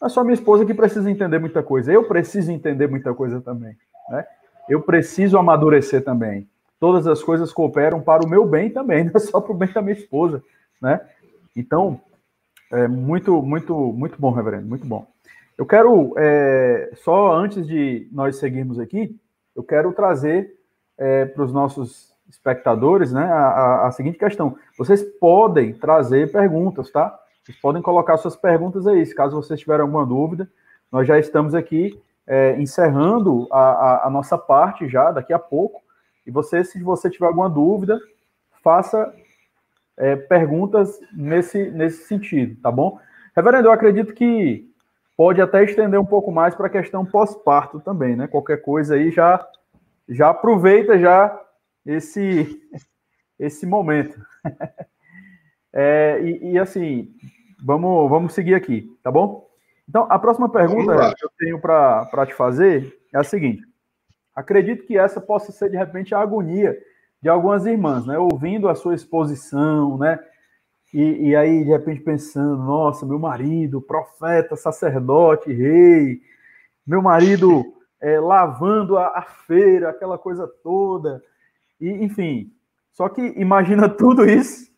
não 0.00 0.06
é 0.06 0.08
só 0.08 0.24
minha 0.24 0.34
esposa 0.34 0.64
que 0.64 0.74
precisa 0.74 1.10
entender 1.10 1.38
muita 1.38 1.62
coisa, 1.62 1.92
eu 1.92 2.04
preciso 2.04 2.50
entender 2.50 2.88
muita 2.88 3.14
coisa 3.14 3.40
também, 3.40 3.76
né? 4.10 4.26
Eu 4.68 4.82
preciso 4.82 5.38
amadurecer 5.38 6.02
também. 6.02 6.48
Todas 6.80 7.06
as 7.06 7.22
coisas 7.22 7.52
cooperam 7.52 8.00
para 8.00 8.24
o 8.24 8.28
meu 8.28 8.44
bem 8.44 8.70
também, 8.70 9.04
não 9.04 9.12
é 9.14 9.18
só 9.18 9.40
para 9.40 9.52
o 9.52 9.56
bem 9.56 9.72
da 9.72 9.80
minha 9.80 9.96
esposa, 9.96 10.42
né? 10.80 11.00
Então, 11.54 12.00
é 12.70 12.88
muito, 12.88 13.40
muito, 13.40 13.74
muito 13.92 14.20
bom, 14.20 14.30
reverendo, 14.30 14.66
muito 14.66 14.86
bom. 14.86 15.06
Eu 15.56 15.64
quero, 15.64 16.14
é, 16.18 16.90
só 16.96 17.32
antes 17.32 17.66
de 17.66 18.08
nós 18.12 18.36
seguirmos 18.36 18.78
aqui, 18.78 19.18
eu 19.54 19.62
quero 19.62 19.92
trazer 19.92 20.54
é, 20.98 21.24
para 21.24 21.42
os 21.42 21.52
nossos 21.52 22.14
espectadores 22.28 23.12
né, 23.12 23.24
a, 23.24 23.46
a, 23.46 23.86
a, 23.86 23.90
seguinte 23.90 24.18
questão. 24.18 24.56
Vocês 24.76 25.02
podem 25.02 25.72
trazer 25.72 26.30
perguntas, 26.30 26.90
tá? 26.90 27.18
Vocês 27.42 27.58
podem 27.58 27.80
colocar 27.80 28.16
suas 28.18 28.36
perguntas 28.36 28.86
aí, 28.86 29.06
se 29.06 29.14
caso 29.14 29.36
vocês 29.36 29.60
tiverem 29.60 29.82
alguma 29.82 30.04
dúvida. 30.04 30.50
Nós 30.92 31.06
já 31.06 31.18
estamos 31.18 31.54
aqui 31.54 31.98
é, 32.26 32.60
encerrando 32.60 33.46
a, 33.50 34.06
a, 34.06 34.10
nossa 34.10 34.36
parte 34.36 34.88
já, 34.88 35.10
daqui 35.10 35.32
a 35.32 35.38
pouco. 35.38 35.80
E 36.26 36.30
você, 36.30 36.64
se 36.64 36.82
você 36.82 37.08
tiver 37.08 37.26
alguma 37.26 37.48
dúvida, 37.48 37.98
faça 38.62 39.14
é, 39.96 40.16
perguntas 40.16 40.98
nesse, 41.12 41.70
nesse 41.70 42.06
sentido, 42.06 42.60
tá 42.60 42.70
bom? 42.70 42.98
Reverendo, 43.34 43.68
eu 43.68 43.72
acredito 43.72 44.12
que 44.12 44.65
pode 45.16 45.40
até 45.40 45.64
estender 45.64 45.98
um 45.98 46.04
pouco 46.04 46.30
mais 46.30 46.54
para 46.54 46.66
a 46.66 46.70
questão 46.70 47.04
pós-parto 47.04 47.80
também, 47.80 48.14
né? 48.14 48.26
Qualquer 48.26 48.58
coisa 48.58 48.94
aí 48.94 49.10
já 49.10 49.46
já 50.08 50.30
aproveita 50.30 50.98
já 50.98 51.40
esse 51.84 52.60
esse 53.38 53.66
momento. 53.66 54.20
é, 55.72 56.20
e, 56.22 56.52
e, 56.52 56.58
assim, 56.58 57.14
vamos 57.62 58.10
vamos 58.10 58.34
seguir 58.34 58.54
aqui, 58.54 58.94
tá 59.02 59.10
bom? 59.10 59.46
Então, 59.88 60.06
a 60.10 60.18
próxima 60.18 60.48
pergunta 60.48 61.14
que 61.14 61.24
eu 61.24 61.30
tenho 61.38 61.60
para 61.60 62.26
te 62.26 62.34
fazer 62.34 62.98
é 63.14 63.18
a 63.18 63.24
seguinte: 63.24 63.62
acredito 64.34 64.86
que 64.86 64.98
essa 64.98 65.20
possa 65.20 65.52
ser 65.52 65.70
de 65.70 65.76
repente 65.76 66.14
a 66.14 66.20
agonia 66.20 66.76
de 67.22 67.28
algumas 67.28 67.64
irmãs, 67.66 68.06
né? 68.06 68.18
Ouvindo 68.18 68.68
a 68.68 68.74
sua 68.74 68.94
exposição, 68.94 69.96
né? 69.96 70.18
E, 70.96 71.28
e, 71.28 71.36
aí, 71.36 71.62
de 71.62 71.68
repente, 71.68 72.00
pensando, 72.00 72.56
nossa, 72.56 73.04
meu 73.04 73.18
marido, 73.18 73.82
profeta, 73.82 74.56
sacerdote, 74.56 75.52
rei, 75.52 76.22
meu 76.86 77.02
marido 77.02 77.66
é, 78.00 78.18
lavando 78.18 78.96
a, 78.96 79.08
a, 79.08 79.20
feira, 79.20 79.90
aquela 79.90 80.16
coisa 80.16 80.48
toda, 80.62 81.22
e 81.78 81.90
enfim. 82.02 82.50
Só 82.92 83.10
que 83.10 83.20
imagina 83.36 83.90
tudo 83.92 84.24
isso, 84.24 84.72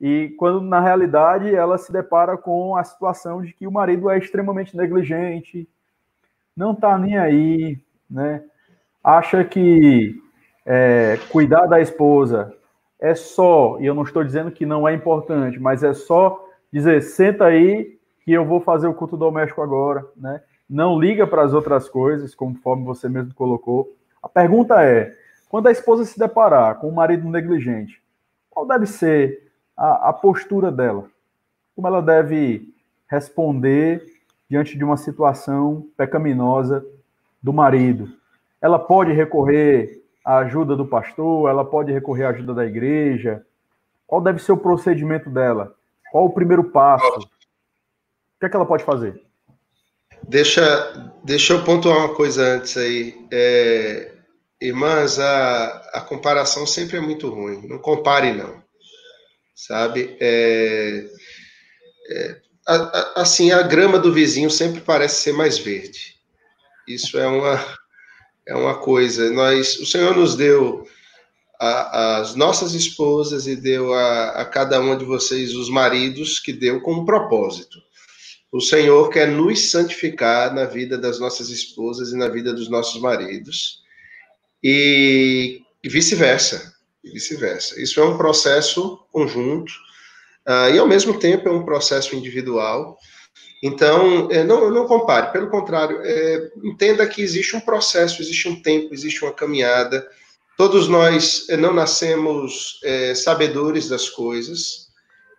e 0.00 0.32
quando 0.38 0.60
na 0.60 0.78
realidade 0.78 1.52
ela 1.52 1.78
se 1.78 1.92
depara 1.92 2.38
com 2.38 2.76
a 2.76 2.84
situação 2.84 3.42
de 3.42 3.52
que 3.54 3.66
o 3.66 3.72
marido 3.72 4.08
é 4.08 4.18
extremamente 4.18 4.76
negligente, 4.76 5.68
não 6.56 6.76
tá 6.76 6.96
nem 6.96 7.18
aí, 7.18 7.76
né? 8.08 8.40
Acha 9.02 9.42
que 9.42 10.14
é, 10.64 11.18
cuidar 11.32 11.66
da 11.66 11.80
esposa 11.80 12.56
é 13.04 13.14
só, 13.14 13.78
e 13.80 13.84
eu 13.84 13.94
não 13.94 14.02
estou 14.02 14.24
dizendo 14.24 14.50
que 14.50 14.64
não 14.64 14.88
é 14.88 14.94
importante, 14.94 15.60
mas 15.60 15.84
é 15.84 15.92
só 15.92 16.42
dizer, 16.72 17.02
senta 17.02 17.44
aí 17.44 17.98
que 18.24 18.32
eu 18.32 18.46
vou 18.46 18.62
fazer 18.62 18.88
o 18.88 18.94
culto 18.94 19.14
doméstico 19.14 19.60
agora, 19.60 20.06
né? 20.16 20.40
Não 20.66 20.98
liga 20.98 21.26
para 21.26 21.42
as 21.42 21.52
outras 21.52 21.86
coisas, 21.86 22.34
conforme 22.34 22.82
você 22.82 23.06
mesmo 23.06 23.34
colocou. 23.34 23.94
A 24.22 24.28
pergunta 24.28 24.82
é, 24.82 25.14
quando 25.50 25.66
a 25.66 25.70
esposa 25.70 26.06
se 26.06 26.18
deparar 26.18 26.76
com 26.76 26.88
um 26.88 26.94
marido 26.94 27.28
negligente, 27.28 28.02
qual 28.48 28.66
deve 28.66 28.86
ser 28.86 29.52
a, 29.76 30.08
a 30.08 30.12
postura 30.14 30.72
dela? 30.72 31.04
Como 31.76 31.86
ela 31.86 32.00
deve 32.00 32.72
responder 33.06 34.02
diante 34.48 34.78
de 34.78 34.82
uma 34.82 34.96
situação 34.96 35.86
pecaminosa 35.94 36.82
do 37.42 37.52
marido? 37.52 38.08
Ela 38.62 38.78
pode 38.78 39.12
recorrer 39.12 40.02
a 40.24 40.38
ajuda 40.38 40.74
do 40.74 40.86
pastor? 40.86 41.50
Ela 41.50 41.64
pode 41.64 41.92
recorrer 41.92 42.24
à 42.24 42.30
ajuda 42.30 42.54
da 42.54 42.64
igreja? 42.64 43.44
Qual 44.06 44.20
deve 44.20 44.40
ser 44.40 44.52
o 44.52 44.56
procedimento 44.56 45.28
dela? 45.28 45.74
Qual 46.10 46.24
o 46.26 46.32
primeiro 46.32 46.64
passo? 46.64 47.18
O 47.18 48.40
que 48.40 48.46
é 48.46 48.48
que 48.48 48.56
ela 48.56 48.66
pode 48.66 48.84
fazer? 48.84 49.20
Deixa, 50.28 51.12
deixa 51.22 51.52
eu 51.52 51.64
pontuar 51.64 51.98
uma 51.98 52.14
coisa 52.14 52.42
antes 52.56 52.76
aí. 52.76 53.26
É, 53.32 54.12
irmãs, 54.60 55.18
a, 55.18 55.66
a 55.94 56.00
comparação 56.00 56.66
sempre 56.66 56.96
é 56.96 57.00
muito 57.00 57.28
ruim. 57.28 57.66
Não 57.66 57.78
compare, 57.78 58.32
não. 58.32 58.62
Sabe? 59.54 60.16
É, 60.20 61.04
é, 62.10 62.40
a, 62.66 62.74
a, 62.74 63.22
assim, 63.22 63.52
a 63.52 63.62
grama 63.62 63.98
do 63.98 64.12
vizinho 64.12 64.50
sempre 64.50 64.80
parece 64.80 65.22
ser 65.22 65.32
mais 65.32 65.58
verde. 65.58 66.14
Isso 66.88 67.18
é 67.18 67.26
uma 67.26 67.58
é 68.46 68.54
uma 68.54 68.74
coisa. 68.74 69.30
Nós, 69.30 69.78
o 69.78 69.86
Senhor 69.86 70.16
nos 70.16 70.36
deu 70.36 70.86
as 71.58 72.34
nossas 72.34 72.74
esposas 72.74 73.46
e 73.46 73.56
deu 73.56 73.94
a, 73.94 74.30
a 74.30 74.44
cada 74.44 74.80
uma 74.80 74.96
de 74.96 75.04
vocês 75.04 75.54
os 75.54 75.70
maridos 75.70 76.38
que 76.38 76.52
deu 76.52 76.80
como 76.80 77.06
propósito. 77.06 77.78
O 78.52 78.60
Senhor 78.60 79.08
quer 79.08 79.28
nos 79.28 79.70
santificar 79.70 80.54
na 80.54 80.64
vida 80.64 80.96
das 80.98 81.18
nossas 81.18 81.48
esposas 81.48 82.12
e 82.12 82.16
na 82.16 82.28
vida 82.28 82.52
dos 82.52 82.68
nossos 82.68 83.00
maridos. 83.00 83.82
E, 84.62 85.60
vice-versa. 85.84 86.74
Vice-versa. 87.02 87.80
Isso 87.80 88.00
é 88.00 88.04
um 88.04 88.16
processo 88.16 88.98
conjunto. 89.10 89.72
Uh, 90.46 90.74
e 90.74 90.78
ao 90.78 90.86
mesmo 90.86 91.18
tempo 91.18 91.48
é 91.48 91.52
um 91.52 91.64
processo 91.64 92.14
individual. 92.14 92.96
Então, 93.66 94.28
é, 94.30 94.44
não, 94.44 94.70
não 94.70 94.86
compare, 94.86 95.32
pelo 95.32 95.48
contrário, 95.48 95.98
é, 96.02 96.50
entenda 96.62 97.06
que 97.06 97.22
existe 97.22 97.56
um 97.56 97.60
processo, 97.60 98.20
existe 98.20 98.46
um 98.46 98.60
tempo, 98.60 98.92
existe 98.92 99.24
uma 99.24 99.32
caminhada. 99.32 100.06
Todos 100.54 100.86
nós 100.86 101.48
é, 101.48 101.56
não 101.56 101.72
nascemos 101.72 102.78
é, 102.84 103.14
sabedores 103.14 103.88
das 103.88 104.10
coisas, 104.10 104.90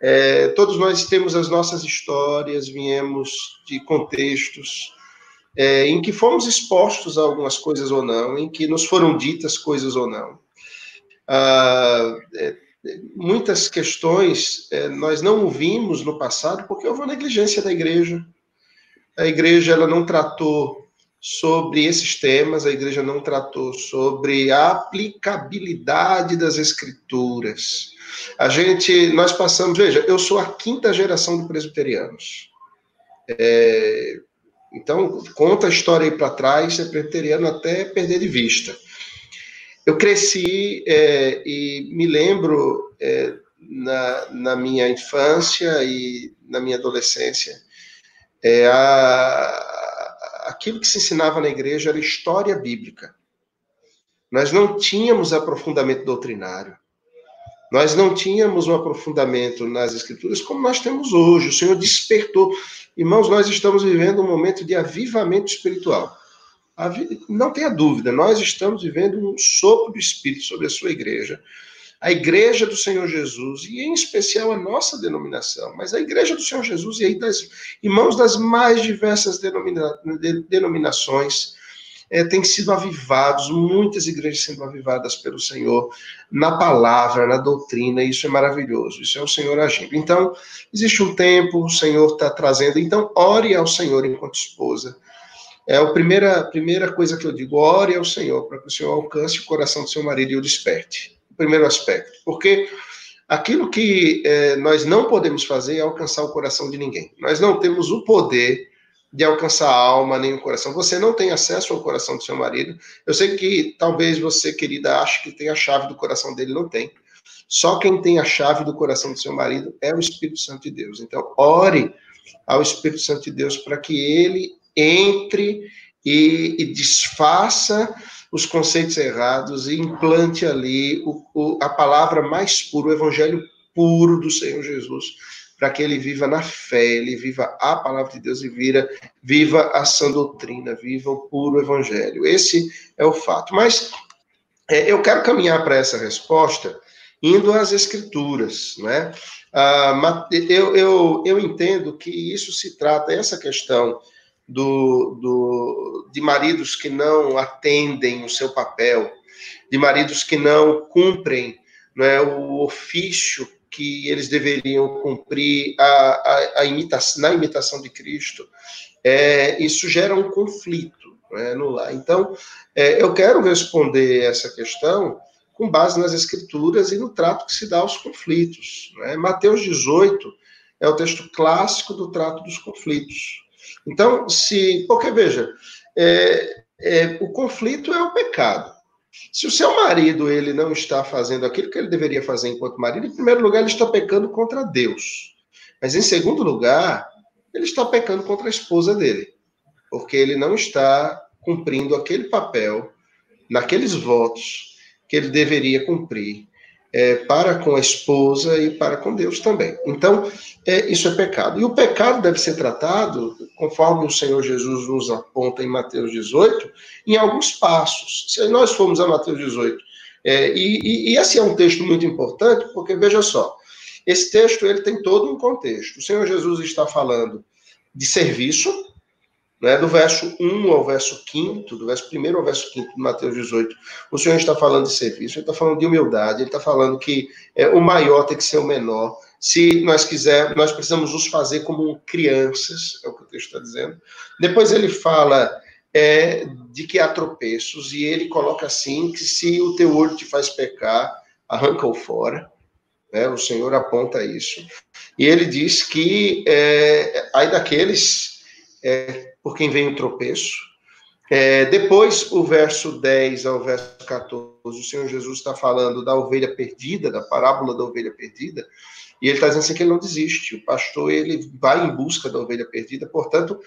é, 0.02 0.48
todos 0.48 0.76
nós 0.76 1.06
temos 1.06 1.36
as 1.36 1.48
nossas 1.48 1.84
histórias, 1.84 2.66
viemos 2.66 3.62
de 3.64 3.78
contextos 3.84 4.92
é, 5.56 5.86
em 5.86 6.02
que 6.02 6.10
fomos 6.10 6.48
expostos 6.48 7.16
a 7.16 7.22
algumas 7.22 7.56
coisas 7.56 7.92
ou 7.92 8.02
não, 8.02 8.36
em 8.36 8.50
que 8.50 8.66
nos 8.66 8.84
foram 8.84 9.16
ditas 9.16 9.56
coisas 9.56 9.94
ou 9.94 10.10
não. 10.10 10.36
Ah, 11.28 12.16
muitas 13.14 13.68
questões 13.68 14.68
é, 14.70 14.88
nós 14.88 15.22
não 15.22 15.44
ouvimos 15.44 16.04
no 16.04 16.18
passado 16.18 16.66
porque 16.66 16.86
houve 16.86 17.00
uma 17.00 17.06
negligência 17.06 17.62
da 17.62 17.72
igreja. 17.72 18.24
A 19.16 19.26
igreja 19.26 19.72
ela 19.72 19.86
não 19.86 20.04
tratou 20.04 20.86
sobre 21.20 21.84
esses 21.84 22.20
temas, 22.20 22.66
a 22.66 22.70
igreja 22.70 23.02
não 23.02 23.20
tratou 23.20 23.74
sobre 23.74 24.52
a 24.52 24.70
aplicabilidade 24.70 26.36
das 26.36 26.56
escrituras. 26.56 27.90
A 28.38 28.48
gente, 28.48 29.08
nós 29.08 29.32
passamos, 29.32 29.76
veja, 29.76 30.04
eu 30.06 30.18
sou 30.18 30.38
a 30.38 30.52
quinta 30.52 30.92
geração 30.92 31.40
de 31.40 31.48
presbiterianos. 31.48 32.50
É, 33.28 34.20
então, 34.72 35.22
conta 35.34 35.66
a 35.66 35.70
história 35.70 36.04
aí 36.04 36.16
para 36.16 36.30
trás, 36.30 36.78
é 36.78 36.84
presbiteriano 36.84 37.46
até 37.46 37.84
perder 37.84 38.18
de 38.18 38.28
vista. 38.28 38.76
Eu 39.86 39.96
cresci 39.96 40.82
é, 40.84 41.42
e 41.46 41.88
me 41.94 42.08
lembro 42.08 42.92
é, 43.00 43.34
na, 43.60 44.26
na, 44.32 44.56
minha 44.56 44.88
infância 44.88 45.84
e 45.84 46.34
na 46.48 46.58
minha 46.58 46.76
adolescência, 46.76 47.56
é, 48.42 48.66
a, 48.66 50.46
aquilo 50.46 50.80
que 50.80 50.88
se 50.88 50.98
ensinava 50.98 51.40
na 51.40 51.48
igreja 51.48 51.90
era 51.90 52.00
história 52.00 52.56
bíblica. 52.56 53.14
Nós 54.30 54.50
não 54.50 54.76
tínhamos 54.76 55.32
aprofundamento 55.32 56.04
doutrinário. 56.04 56.76
Nós 57.70 57.94
não 57.94 58.12
tínhamos 58.12 58.66
um 58.66 58.74
aprofundamento 58.74 59.66
nas 59.68 59.94
escrituras 59.94 60.40
como 60.40 60.60
nós 60.60 60.80
temos 60.80 61.12
hoje. 61.12 61.48
O 61.48 61.52
Senhor 61.52 61.76
despertou. 61.76 62.52
Irmãos, 62.96 63.28
nós 63.28 63.48
estamos 63.48 63.84
vivendo 63.84 64.20
um 64.20 64.26
momento 64.26 64.64
de 64.64 64.74
avivamento 64.74 65.52
espiritual. 65.52 66.16
Não 67.28 67.52
tenha 67.52 67.70
dúvida, 67.70 68.12
nós 68.12 68.38
estamos 68.38 68.82
vivendo 68.82 69.18
um 69.18 69.38
sopro 69.38 69.92
do 69.92 69.98
Espírito 69.98 70.44
sobre 70.44 70.66
a 70.66 70.70
sua 70.70 70.90
igreja, 70.90 71.40
a 72.00 72.12
igreja 72.12 72.66
do 72.66 72.76
Senhor 72.76 73.08
Jesus, 73.08 73.64
e 73.64 73.80
em 73.80 73.94
especial 73.94 74.52
a 74.52 74.58
nossa 74.58 75.00
denominação, 75.00 75.74
mas 75.74 75.94
a 75.94 76.00
igreja 76.00 76.36
do 76.36 76.42
Senhor 76.42 76.62
Jesus, 76.62 77.00
e 77.00 77.06
aí 77.06 77.18
das 77.18 77.48
irmãos 77.82 78.16
das 78.16 78.36
mais 78.36 78.82
diversas 78.82 79.38
denomina, 79.38 79.98
denominações, 80.48 81.56
é, 82.10 82.24
têm 82.24 82.44
sido 82.44 82.72
avivados, 82.72 83.50
muitas 83.50 84.06
igrejas 84.06 84.44
sendo 84.44 84.62
avivadas 84.62 85.16
pelo 85.16 85.40
Senhor 85.40 85.90
na 86.30 86.56
palavra, 86.56 87.26
na 87.26 87.38
doutrina, 87.38 88.02
e 88.02 88.10
isso 88.10 88.26
é 88.26 88.30
maravilhoso, 88.30 89.02
isso 89.02 89.18
é 89.18 89.22
o 89.22 89.28
Senhor 89.28 89.58
agindo. 89.58 89.96
Então, 89.96 90.34
existe 90.72 91.02
um 91.02 91.14
tempo, 91.14 91.64
o 91.64 91.70
Senhor 91.70 92.12
está 92.12 92.30
trazendo, 92.30 92.78
então, 92.78 93.10
ore 93.16 93.54
ao 93.54 93.66
Senhor 93.66 94.04
enquanto 94.04 94.34
esposa, 94.34 94.96
é 95.66 95.76
a 95.76 95.86
primeira, 95.86 96.44
primeira 96.44 96.92
coisa 96.92 97.16
que 97.16 97.26
eu 97.26 97.32
digo: 97.32 97.56
ore 97.56 97.96
ao 97.96 98.04
Senhor, 98.04 98.42
para 98.48 98.58
que 98.58 98.68
o 98.68 98.70
Senhor 98.70 98.92
alcance 98.92 99.40
o 99.40 99.44
coração 99.44 99.82
do 99.82 99.90
seu 99.90 100.02
marido 100.02 100.32
e 100.32 100.36
o 100.36 100.40
desperte. 100.40 101.18
O 101.30 101.34
primeiro 101.34 101.66
aspecto. 101.66 102.12
Porque 102.24 102.68
aquilo 103.28 103.70
que 103.70 104.22
é, 104.24 104.56
nós 104.56 104.84
não 104.84 105.08
podemos 105.08 105.44
fazer 105.44 105.78
é 105.78 105.80
alcançar 105.80 106.22
o 106.22 106.32
coração 106.32 106.70
de 106.70 106.78
ninguém. 106.78 107.12
Nós 107.18 107.40
não 107.40 107.58
temos 107.58 107.90
o 107.90 108.02
poder 108.04 108.68
de 109.12 109.24
alcançar 109.24 109.68
a 109.68 109.74
alma 109.74 110.18
nem 110.18 110.34
o 110.34 110.40
coração. 110.40 110.72
Você 110.74 110.98
não 110.98 111.12
tem 111.12 111.30
acesso 111.30 111.72
ao 111.72 111.82
coração 111.82 112.16
do 112.16 112.22
seu 112.22 112.36
marido. 112.36 112.78
Eu 113.06 113.14
sei 113.14 113.36
que 113.36 113.74
talvez 113.78 114.18
você, 114.18 114.52
querida, 114.52 115.00
ache 115.00 115.22
que 115.22 115.32
tem 115.32 115.48
a 115.48 115.54
chave 115.54 115.88
do 115.88 115.94
coração 115.94 116.34
dele, 116.34 116.52
não 116.52 116.68
tem. 116.68 116.92
Só 117.48 117.78
quem 117.78 118.02
tem 118.02 118.18
a 118.18 118.24
chave 118.24 118.64
do 118.64 118.74
coração 118.74 119.12
do 119.12 119.18
seu 119.18 119.32
marido 119.32 119.74
é 119.80 119.94
o 119.94 119.98
Espírito 120.00 120.38
Santo 120.38 120.62
de 120.62 120.70
Deus. 120.70 121.00
Então, 121.00 121.32
ore 121.36 121.94
ao 122.46 122.60
Espírito 122.60 123.00
Santo 123.00 123.22
de 123.22 123.30
Deus 123.30 123.56
para 123.56 123.78
que 123.78 123.98
ele 123.98 124.52
entre 124.76 125.62
e, 126.04 126.56
e 126.58 126.64
desfaça 126.66 127.94
os 128.30 128.44
conceitos 128.44 128.96
errados 128.96 129.68
e 129.68 129.76
implante 129.76 130.44
ali 130.44 131.02
o, 131.04 131.24
o, 131.34 131.58
a 131.62 131.68
palavra 131.68 132.22
mais 132.22 132.62
pura, 132.62 132.88
o 132.88 132.92
evangelho 132.92 133.42
puro 133.74 134.20
do 134.20 134.30
Senhor 134.30 134.62
Jesus, 134.62 135.04
para 135.58 135.70
que 135.70 135.82
ele 135.82 135.98
viva 135.98 136.26
na 136.26 136.42
fé, 136.42 136.84
ele 136.84 137.16
viva 137.16 137.44
a 137.60 137.76
palavra 137.76 138.12
de 138.12 138.20
Deus 138.20 138.42
e 138.42 138.48
vira, 138.48 138.88
viva 139.22 139.70
a 139.72 139.84
sã 139.84 140.10
doutrina, 140.10 140.74
viva 140.74 141.10
o 141.10 141.28
puro 141.28 141.60
evangelho. 141.60 142.26
Esse 142.26 142.68
é 142.98 143.04
o 143.04 143.12
fato. 143.12 143.54
Mas 143.54 143.90
é, 144.70 144.90
eu 144.90 145.00
quero 145.00 145.22
caminhar 145.22 145.64
para 145.64 145.76
essa 145.76 145.96
resposta 145.96 146.78
indo 147.22 147.52
às 147.52 147.72
escrituras, 147.72 148.74
né? 148.78 149.12
Ah, 149.52 150.28
eu, 150.30 150.76
eu, 150.76 151.22
eu 151.24 151.38
entendo 151.38 151.96
que 151.96 152.10
isso 152.10 152.52
se 152.52 152.76
trata, 152.76 153.12
essa 153.12 153.38
questão 153.38 153.98
do, 154.48 155.18
do, 155.20 156.10
de 156.12 156.20
maridos 156.20 156.76
que 156.76 156.88
não 156.88 157.36
atendem 157.36 158.24
o 158.24 158.28
seu 158.28 158.50
papel, 158.50 159.10
de 159.70 159.78
maridos 159.78 160.22
que 160.22 160.36
não 160.36 160.86
cumprem 160.86 161.58
né, 161.96 162.20
o 162.20 162.62
ofício 162.62 163.48
que 163.70 164.08
eles 164.08 164.28
deveriam 164.28 165.00
cumprir 165.00 165.74
a, 165.78 165.84
a, 165.84 166.62
a 166.62 167.18
na 167.18 167.32
imitação 167.32 167.82
de 167.82 167.90
Cristo, 167.90 168.48
é, 169.02 169.62
isso 169.62 169.88
gera 169.88 170.14
um 170.14 170.30
conflito 170.30 171.16
né, 171.30 171.54
no 171.54 171.70
lar. 171.70 171.94
Então, 171.94 172.36
é, 172.74 173.00
eu 173.02 173.12
quero 173.12 173.42
responder 173.42 174.22
essa 174.22 174.54
questão 174.54 175.20
com 175.52 175.70
base 175.70 175.98
nas 175.98 176.12
Escrituras 176.12 176.92
e 176.92 176.98
no 176.98 177.08
trato 177.08 177.46
que 177.46 177.54
se 177.54 177.68
dá 177.68 177.78
aos 177.78 177.96
conflitos. 177.96 178.92
Né? 178.98 179.16
Mateus 179.16 179.62
18 179.62 180.32
é 180.80 180.88
o 180.88 180.96
texto 180.96 181.30
clássico 181.30 181.94
do 181.94 182.10
trato 182.10 182.42
dos 182.42 182.58
conflitos. 182.58 183.45
Então, 183.86 184.28
se. 184.28 184.84
Porque, 184.86 185.10
veja, 185.10 185.48
é, 185.96 186.64
é, 186.80 187.18
o 187.20 187.32
conflito 187.32 187.92
é 187.92 188.02
o 188.02 188.12
pecado. 188.12 188.74
Se 189.32 189.46
o 189.46 189.50
seu 189.50 189.74
marido 189.76 190.30
ele 190.30 190.52
não 190.52 190.72
está 190.72 191.02
fazendo 191.02 191.46
aquilo 191.46 191.70
que 191.70 191.78
ele 191.78 191.88
deveria 191.88 192.22
fazer 192.22 192.48
enquanto 192.48 192.80
marido, 192.80 193.06
em 193.06 193.14
primeiro 193.14 193.40
lugar, 193.40 193.60
ele 193.60 193.70
está 193.70 193.86
pecando 193.86 194.28
contra 194.28 194.62
Deus. 194.64 195.34
Mas, 195.80 195.94
em 195.94 196.02
segundo 196.02 196.42
lugar, 196.42 197.08
ele 197.54 197.64
está 197.64 197.84
pecando 197.84 198.22
contra 198.22 198.46
a 198.46 198.50
esposa 198.50 198.94
dele. 198.94 199.28
Porque 199.90 200.16
ele 200.16 200.36
não 200.36 200.54
está 200.54 201.22
cumprindo 201.40 201.94
aquele 201.94 202.24
papel, 202.24 202.92
naqueles 203.48 203.94
votos 203.94 204.76
que 205.08 205.16
ele 205.16 205.28
deveria 205.28 205.86
cumprir 205.86 206.48
é, 206.96 207.16
para 207.26 207.56
com 207.56 207.76
a 207.76 207.80
esposa 207.80 208.56
e 208.56 208.70
para 208.70 208.96
com 208.96 209.14
Deus 209.14 209.40
também. 209.40 209.76
Então, 209.84 210.32
é, 210.64 210.90
isso 210.90 211.06
é 211.08 211.14
pecado. 211.14 211.60
E 211.60 211.64
o 211.64 211.74
pecado 211.74 212.22
deve 212.22 212.38
ser 212.38 212.56
tratado, 212.56 213.36
conforme 213.54 214.06
o 214.06 214.10
Senhor 214.10 214.42
Jesus 214.42 214.88
nos 214.88 215.10
aponta 215.10 215.62
em 215.62 215.66
Mateus 215.66 216.10
18, 216.10 216.70
em 217.06 217.18
alguns 217.18 217.52
passos. 217.52 218.24
Se 218.28 218.48
nós 218.48 218.72
formos 218.72 218.98
a 218.98 219.06
Mateus 219.06 219.36
18, 219.36 219.76
é, 220.24 220.56
e, 220.56 220.78
e, 220.82 221.10
e 221.10 221.18
esse 221.18 221.38
é 221.38 221.42
um 221.42 221.54
texto 221.54 221.84
muito 221.84 222.06
importante, 222.06 222.64
porque 222.72 222.96
veja 222.96 223.20
só, 223.20 223.54
esse 224.06 224.30
texto 224.30 224.64
ele 224.64 224.80
tem 224.80 225.02
todo 225.02 225.30
um 225.30 225.36
contexto. 225.36 225.98
O 225.98 226.02
Senhor 226.02 226.26
Jesus 226.26 226.60
está 226.60 226.86
falando 226.86 227.44
de 227.94 228.06
serviço, 228.06 228.72
né, 229.66 229.76
do 229.78 229.88
verso 229.88 230.32
1 230.38 230.70
ao 230.70 230.84
verso 230.84 231.24
5, 231.28 231.74
do 231.74 231.86
verso 231.86 232.08
1 232.12 232.36
ao 232.36 232.44
verso 232.44 232.72
5 232.72 232.94
de 232.94 233.02
Mateus 233.02 233.34
18, 233.34 233.74
o 234.12 234.16
Senhor 234.16 234.36
está 234.36 234.54
falando 234.54 234.86
de 234.86 234.92
serviço, 234.92 235.40
ele 235.40 235.42
está 235.42 235.52
falando 235.52 235.80
de 235.80 235.86
humildade, 235.86 236.42
ele 236.42 236.48
está 236.48 236.60
falando 236.60 237.00
que 237.00 237.28
é, 237.52 237.66
o 237.66 237.80
maior 237.80 238.22
tem 238.22 238.36
que 238.36 238.44
ser 238.44 238.58
o 238.58 238.64
menor. 238.64 239.18
Se 239.40 239.80
nós 239.80 240.04
quisermos, 240.04 240.56
nós 240.56 240.70
precisamos 240.70 241.12
nos 241.12 241.26
fazer 241.26 241.64
como 241.64 242.00
crianças, 242.06 243.00
é 243.04 243.08
o 243.08 243.14
que 243.14 243.24
o 243.24 243.26
texto 243.26 243.46
está 243.46 243.58
dizendo. 243.58 244.00
Depois 244.38 244.70
ele 244.70 244.88
fala 244.88 245.50
é, 245.92 246.46
de 246.70 246.86
que 246.86 247.00
há 247.00 247.08
tropeços, 247.08 247.92
e 247.92 248.04
ele 248.04 248.28
coloca 248.28 248.66
assim: 248.66 249.10
que 249.10 249.24
se 249.24 249.60
o 249.60 249.74
teu 249.74 249.96
olho 249.96 250.14
te 250.14 250.24
faz 250.24 250.48
pecar, 250.48 251.12
arranca-o 251.48 251.92
fora. 251.92 252.48
Né, 253.12 253.28
o 253.28 253.36
Senhor 253.36 253.74
aponta 253.74 254.24
isso. 254.24 254.64
E 255.18 255.26
ele 255.26 255.44
diz 255.44 255.82
que 255.82 256.44
é, 256.46 257.30
aí 257.34 257.50
daqueles 257.50 258.35
é, 258.86 259.34
por 259.42 259.56
quem 259.56 259.68
vem 259.68 259.88
o 259.88 259.96
tropeço. 259.96 260.54
É, 261.28 261.64
depois, 261.64 262.30
o 262.30 262.44
verso 262.44 263.00
10 263.00 263.46
ao 263.46 263.64
verso 263.64 263.98
14, 264.06 264.60
o 264.64 264.84
Senhor 264.84 265.08
Jesus 265.08 265.38
está 265.38 265.54
falando 265.54 266.04
da 266.04 266.14
ovelha 266.14 266.54
perdida, 266.54 267.10
da 267.10 267.20
parábola 267.20 267.76
da 267.76 267.82
ovelha 267.82 268.12
perdida, 268.12 268.64
e 269.20 269.26
ele 269.26 269.34
está 269.34 269.48
dizendo 269.48 269.64
assim 269.64 269.74
que 269.74 269.82
ele 269.82 269.90
não 269.90 269.98
desiste. 269.98 270.54
O 270.54 270.64
pastor 270.64 271.10
ele 271.10 271.50
vai 271.60 271.84
em 271.84 271.96
busca 271.96 272.30
da 272.30 272.38
ovelha 272.38 272.64
perdida, 272.64 273.08
portanto, 273.08 273.58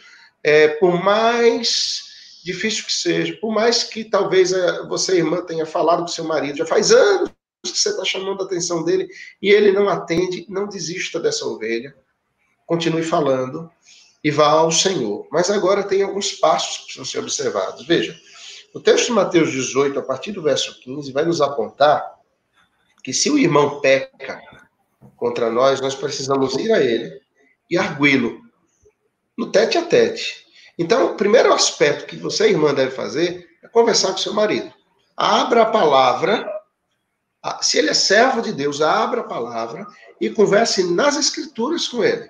é, 0.42 0.70
por 0.70 1.04
mais 1.04 2.04
difícil 2.46 2.86
que 2.86 2.94
seja, 2.94 3.38
por 3.42 3.52
mais 3.54 3.84
que 3.84 4.06
talvez 4.06 4.54
é, 4.54 4.88
você, 4.88 5.18
irmã, 5.18 5.42
tenha 5.42 5.66
falado 5.66 6.04
com 6.04 6.08
seu 6.08 6.24
marido, 6.24 6.60
já 6.60 6.66
faz 6.66 6.94
anos 6.94 7.30
que 7.62 7.78
você 7.78 7.90
está 7.90 8.06
chamando 8.06 8.42
a 8.42 8.46
atenção 8.46 8.86
dele 8.86 9.10
e 9.42 9.50
ele 9.50 9.74
não 9.74 9.90
atende, 9.90 10.46
não 10.48 10.66
desista 10.66 11.20
dessa 11.20 11.46
ovelha, 11.46 11.94
continue 12.66 13.04
falando, 13.04 13.70
e 14.24 14.32
vá 14.32 14.48
ao 14.48 14.72
Senhor. 14.72 15.28
Mas 15.32 15.50
agora 15.50 15.84
tem 15.84 16.04
alguns 16.04 16.34
passos 16.34 16.78
que 16.78 16.84
precisam 16.84 17.06
ser 17.06 17.20
observados. 17.20 17.86
Veja, 17.86 18.18
o 18.74 18.80
texto 18.80 19.08
de 19.08 19.12
Mateus 19.14 19.52
18, 19.52 20.00
a 20.00 20.04
partir 20.04 20.32
do 20.32 20.42
verso 20.42 20.80
15, 20.82 21.12
vai 21.12 21.26
nos 21.26 21.42
apontar 21.42 22.20
que 23.04 23.14
se 23.14 23.30
o 23.30 23.38
irmão 23.38 23.80
peca 23.80 24.42
contra 25.16 25.50
nós, 25.50 25.82
nós 25.82 25.96
precisamos 25.96 26.56
ir 26.56 26.72
a 26.72 26.82
ele 26.82 27.20
e 27.70 27.78
arguí-lo 27.78 28.42
no 29.38 29.52
tete 29.52 29.78
a 29.78 29.86
tete. 29.86 30.46
Então, 30.78 31.14
o 31.14 31.16
primeiro 31.16 31.54
aspecto 31.54 32.06
que 32.06 32.18
você, 32.18 32.50
irmã, 32.50 32.74
deve 32.74 32.92
fazer 32.92 33.48
é 33.64 33.68
conversar 33.68 34.12
com 34.12 34.18
seu 34.18 34.34
marido. 34.34 34.74
Abra 35.16 35.64
a 35.64 35.72
palavra, 35.72 36.48
se 37.62 37.78
ele 37.78 37.90
é 37.90 37.94
servo 37.94 38.42
de 38.42 38.54
Deus, 38.54 38.82
abra 38.82 39.22
a 39.22 39.28
palavra 39.28 39.86
e 40.20 40.30
converse 40.30 40.84
nas 40.84 41.18
escrituras 41.18 41.88
com 41.88 42.04
ele. 42.04 42.30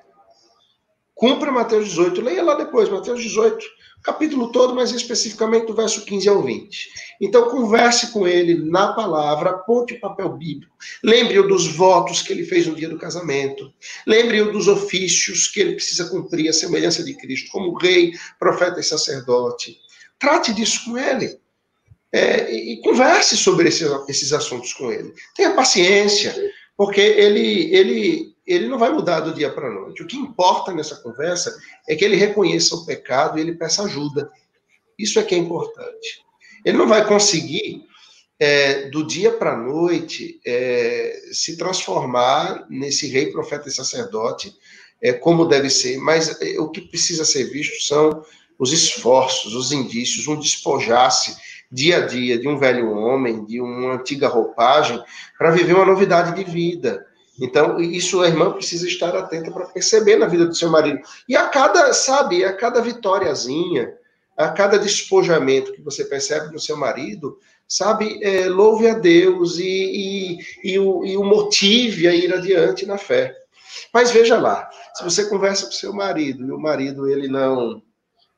Cumpra 1.19 1.51
Mateus 1.51 1.89
18, 1.89 2.21
leia 2.21 2.41
lá 2.41 2.55
depois, 2.55 2.87
Mateus 2.87 3.21
18, 3.21 3.65
capítulo 4.01 4.53
todo, 4.53 4.73
mas 4.73 4.93
especificamente 4.93 5.67
do 5.67 5.75
verso 5.75 6.05
15 6.05 6.29
ao 6.29 6.41
20. 6.41 6.89
Então, 7.19 7.49
converse 7.49 8.13
com 8.13 8.25
ele 8.25 8.55
na 8.55 8.93
palavra, 8.93 9.49
aponte 9.49 9.95
o 9.95 9.99
papel 9.99 10.29
bíblico. 10.29 10.73
Lembre-o 11.03 11.45
dos 11.45 11.67
votos 11.67 12.21
que 12.21 12.31
ele 12.31 12.45
fez 12.45 12.67
no 12.67 12.73
dia 12.73 12.87
do 12.87 12.97
casamento. 12.97 13.69
Lembre-o 14.07 14.53
dos 14.53 14.69
ofícios 14.69 15.47
que 15.47 15.59
ele 15.59 15.75
precisa 15.75 16.09
cumprir, 16.09 16.47
a 16.47 16.53
semelhança 16.53 17.03
de 17.03 17.13
Cristo, 17.15 17.51
como 17.51 17.77
rei, 17.77 18.13
profeta 18.39 18.79
e 18.79 18.83
sacerdote. 18.83 19.77
Trate 20.17 20.53
disso 20.53 20.85
com 20.85 20.97
ele. 20.97 21.37
É, 22.13 22.49
e, 22.49 22.75
e 22.75 22.81
converse 22.81 23.35
sobre 23.35 23.67
esse, 23.67 23.83
esses 24.07 24.31
assuntos 24.31 24.71
com 24.71 24.89
ele. 24.89 25.13
Tenha 25.35 25.53
paciência, 25.53 26.33
porque 26.77 27.01
ele, 27.01 27.75
ele 27.75 28.28
ele 28.49 28.67
não 28.67 28.79
vai 28.79 28.91
mudar 28.91 29.19
do 29.19 29.31
dia 29.31 29.51
para 29.51 29.67
a 29.67 29.71
noite. 29.71 30.01
O 30.01 30.07
que 30.07 30.17
importa 30.17 30.73
nessa 30.73 30.95
conversa 30.95 31.55
é 31.87 31.95
que 31.95 32.03
ele 32.03 32.15
reconheça 32.15 32.75
o 32.75 32.83
pecado 32.83 33.37
e 33.37 33.41
ele 33.41 33.53
peça 33.53 33.83
ajuda. 33.83 34.27
Isso 34.97 35.19
é 35.19 35.23
que 35.23 35.35
é 35.35 35.37
importante. 35.37 36.25
Ele 36.65 36.75
não 36.75 36.87
vai 36.87 37.05
conseguir, 37.05 37.83
é, 38.39 38.89
do 38.89 39.05
dia 39.05 39.31
para 39.31 39.53
a 39.53 39.57
noite, 39.57 40.41
é, 40.43 41.21
se 41.31 41.57
transformar 41.57 42.65
nesse 42.67 43.07
rei, 43.07 43.27
profeta 43.27 43.69
e 43.69 43.71
sacerdote, 43.71 44.51
é, 44.99 45.13
como 45.13 45.45
deve 45.45 45.69
ser, 45.69 45.99
mas 45.99 46.41
é, 46.41 46.59
o 46.59 46.69
que 46.69 46.81
precisa 46.81 47.23
ser 47.23 47.45
visto 47.45 47.81
são 47.83 48.23
os 48.57 48.73
esforços, 48.73 49.53
os 49.53 49.71
indícios, 49.71 50.27
um 50.27 50.37
despojar-se 50.37 51.37
dia 51.71 51.97
a 51.97 52.05
dia 52.07 52.37
de 52.37 52.47
um 52.47 52.57
velho 52.57 52.91
homem, 52.91 53.45
de 53.45 53.61
uma 53.61 53.93
antiga 53.93 54.27
roupagem, 54.27 55.01
para 55.37 55.51
viver 55.51 55.75
uma 55.75 55.85
novidade 55.85 56.35
de 56.35 56.49
vida 56.49 57.05
então, 57.39 57.79
isso 57.79 58.21
a 58.21 58.27
irmã 58.27 58.51
precisa 58.51 58.87
estar 58.87 59.15
atenta 59.15 59.51
para 59.51 59.67
perceber 59.67 60.17
na 60.17 60.27
vida 60.27 60.45
do 60.45 60.55
seu 60.55 60.69
marido. 60.69 60.99
E 61.27 61.35
a 61.35 61.47
cada, 61.47 61.93
sabe, 61.93 62.43
a 62.43 62.53
cada 62.53 62.81
vitóriazinha, 62.81 63.93
a 64.35 64.49
cada 64.49 64.77
despojamento 64.77 65.71
que 65.73 65.81
você 65.81 66.03
percebe 66.03 66.51
no 66.51 66.59
seu 66.59 66.77
marido, 66.77 67.37
sabe, 67.67 68.19
é, 68.23 68.47
louve 68.47 68.87
a 68.87 68.93
Deus 68.93 69.57
e, 69.57 69.63
e, 69.63 70.71
e, 70.73 70.79
o, 70.79 71.05
e 71.05 71.15
o 71.17 71.23
motive 71.23 72.07
a 72.07 72.13
ir 72.13 72.33
adiante 72.33 72.85
na 72.85 72.97
fé. 72.97 73.33
Mas 73.93 74.11
veja 74.11 74.37
lá, 74.37 74.69
se 74.95 75.03
você 75.03 75.25
conversa 75.29 75.65
com 75.65 75.71
seu 75.71 75.93
marido 75.93 76.45
e 76.45 76.51
o 76.51 76.59
marido 76.59 77.07
ele 77.07 77.27
não 77.27 77.81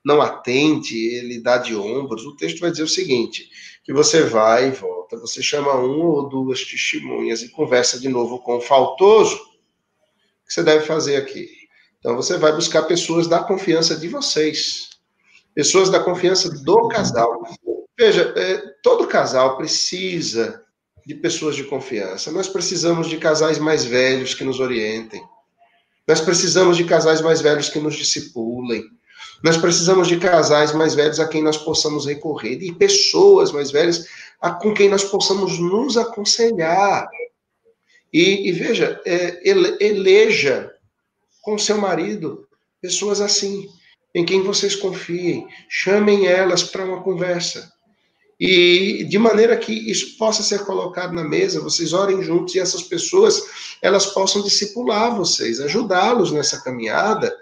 não 0.04 0.20
atende, 0.20 0.98
ele 1.14 1.40
dá 1.40 1.58
de 1.58 1.76
ombros, 1.76 2.24
o 2.24 2.34
texto 2.34 2.58
vai 2.58 2.72
dizer 2.72 2.82
o 2.82 2.88
seguinte: 2.88 3.48
que 3.84 3.92
você 3.92 4.22
vai 4.22 4.68
e 4.68 4.70
volta, 4.70 5.18
você 5.18 5.42
chama 5.42 5.74
uma 5.74 6.04
ou 6.04 6.28
duas 6.28 6.64
testemunhas 6.64 7.42
e 7.42 7.48
conversa 7.48 7.98
de 7.98 8.08
novo 8.08 8.38
com 8.38 8.56
o 8.56 8.60
faltoso, 8.60 9.36
o 9.36 10.46
que 10.46 10.52
você 10.54 10.62
deve 10.62 10.84
fazer 10.84 11.16
aqui? 11.16 11.48
Então 11.98 12.16
você 12.16 12.36
vai 12.36 12.52
buscar 12.52 12.82
pessoas 12.82 13.26
da 13.26 13.42
confiança 13.42 13.96
de 13.96 14.08
vocês, 14.08 14.90
pessoas 15.54 15.90
da 15.90 16.00
confiança 16.00 16.50
do 16.62 16.88
casal. 16.88 17.42
Veja, 17.98 18.32
é, 18.36 18.58
todo 18.82 19.06
casal 19.06 19.56
precisa 19.56 20.64
de 21.06 21.14
pessoas 21.14 21.56
de 21.56 21.64
confiança. 21.64 22.30
Nós 22.30 22.48
precisamos 22.48 23.08
de 23.08 23.18
casais 23.18 23.58
mais 23.58 23.84
velhos 23.84 24.34
que 24.34 24.44
nos 24.44 24.60
orientem. 24.60 25.22
Nós 26.06 26.20
precisamos 26.20 26.76
de 26.76 26.84
casais 26.84 27.20
mais 27.20 27.40
velhos 27.40 27.68
que 27.68 27.78
nos 27.78 27.94
discipulem. 27.94 28.84
Nós 29.42 29.56
precisamos 29.56 30.06
de 30.06 30.18
casais 30.18 30.72
mais 30.72 30.94
velhos 30.94 31.18
a 31.18 31.26
quem 31.26 31.42
nós 31.42 31.56
possamos 31.56 32.06
recorrer, 32.06 32.62
e 32.62 32.72
pessoas 32.72 33.50
mais 33.50 33.70
velhas 33.70 34.06
a, 34.40 34.50
com 34.50 34.72
quem 34.72 34.88
nós 34.88 35.02
possamos 35.02 35.58
nos 35.58 35.96
aconselhar. 35.96 37.08
E, 38.12 38.48
e 38.48 38.52
veja, 38.52 39.00
é, 39.04 39.40
ele, 39.48 39.76
eleja 39.80 40.70
com 41.40 41.58
seu 41.58 41.78
marido 41.78 42.46
pessoas 42.80 43.20
assim, 43.20 43.68
em 44.14 44.24
quem 44.24 44.42
vocês 44.42 44.76
confiem. 44.76 45.46
Chamem 45.68 46.26
elas 46.26 46.62
para 46.62 46.84
uma 46.84 47.02
conversa. 47.02 47.72
E 48.38 49.04
de 49.04 49.18
maneira 49.18 49.56
que 49.56 49.72
isso 49.72 50.16
possa 50.18 50.42
ser 50.42 50.64
colocado 50.64 51.14
na 51.14 51.22
mesa, 51.22 51.60
vocês 51.60 51.92
orem 51.92 52.22
juntos 52.22 52.54
e 52.54 52.60
essas 52.60 52.82
pessoas, 52.82 53.40
elas 53.80 54.06
possam 54.06 54.42
discipular 54.42 55.16
vocês, 55.16 55.60
ajudá-los 55.60 56.32
nessa 56.32 56.60
caminhada 56.60 57.32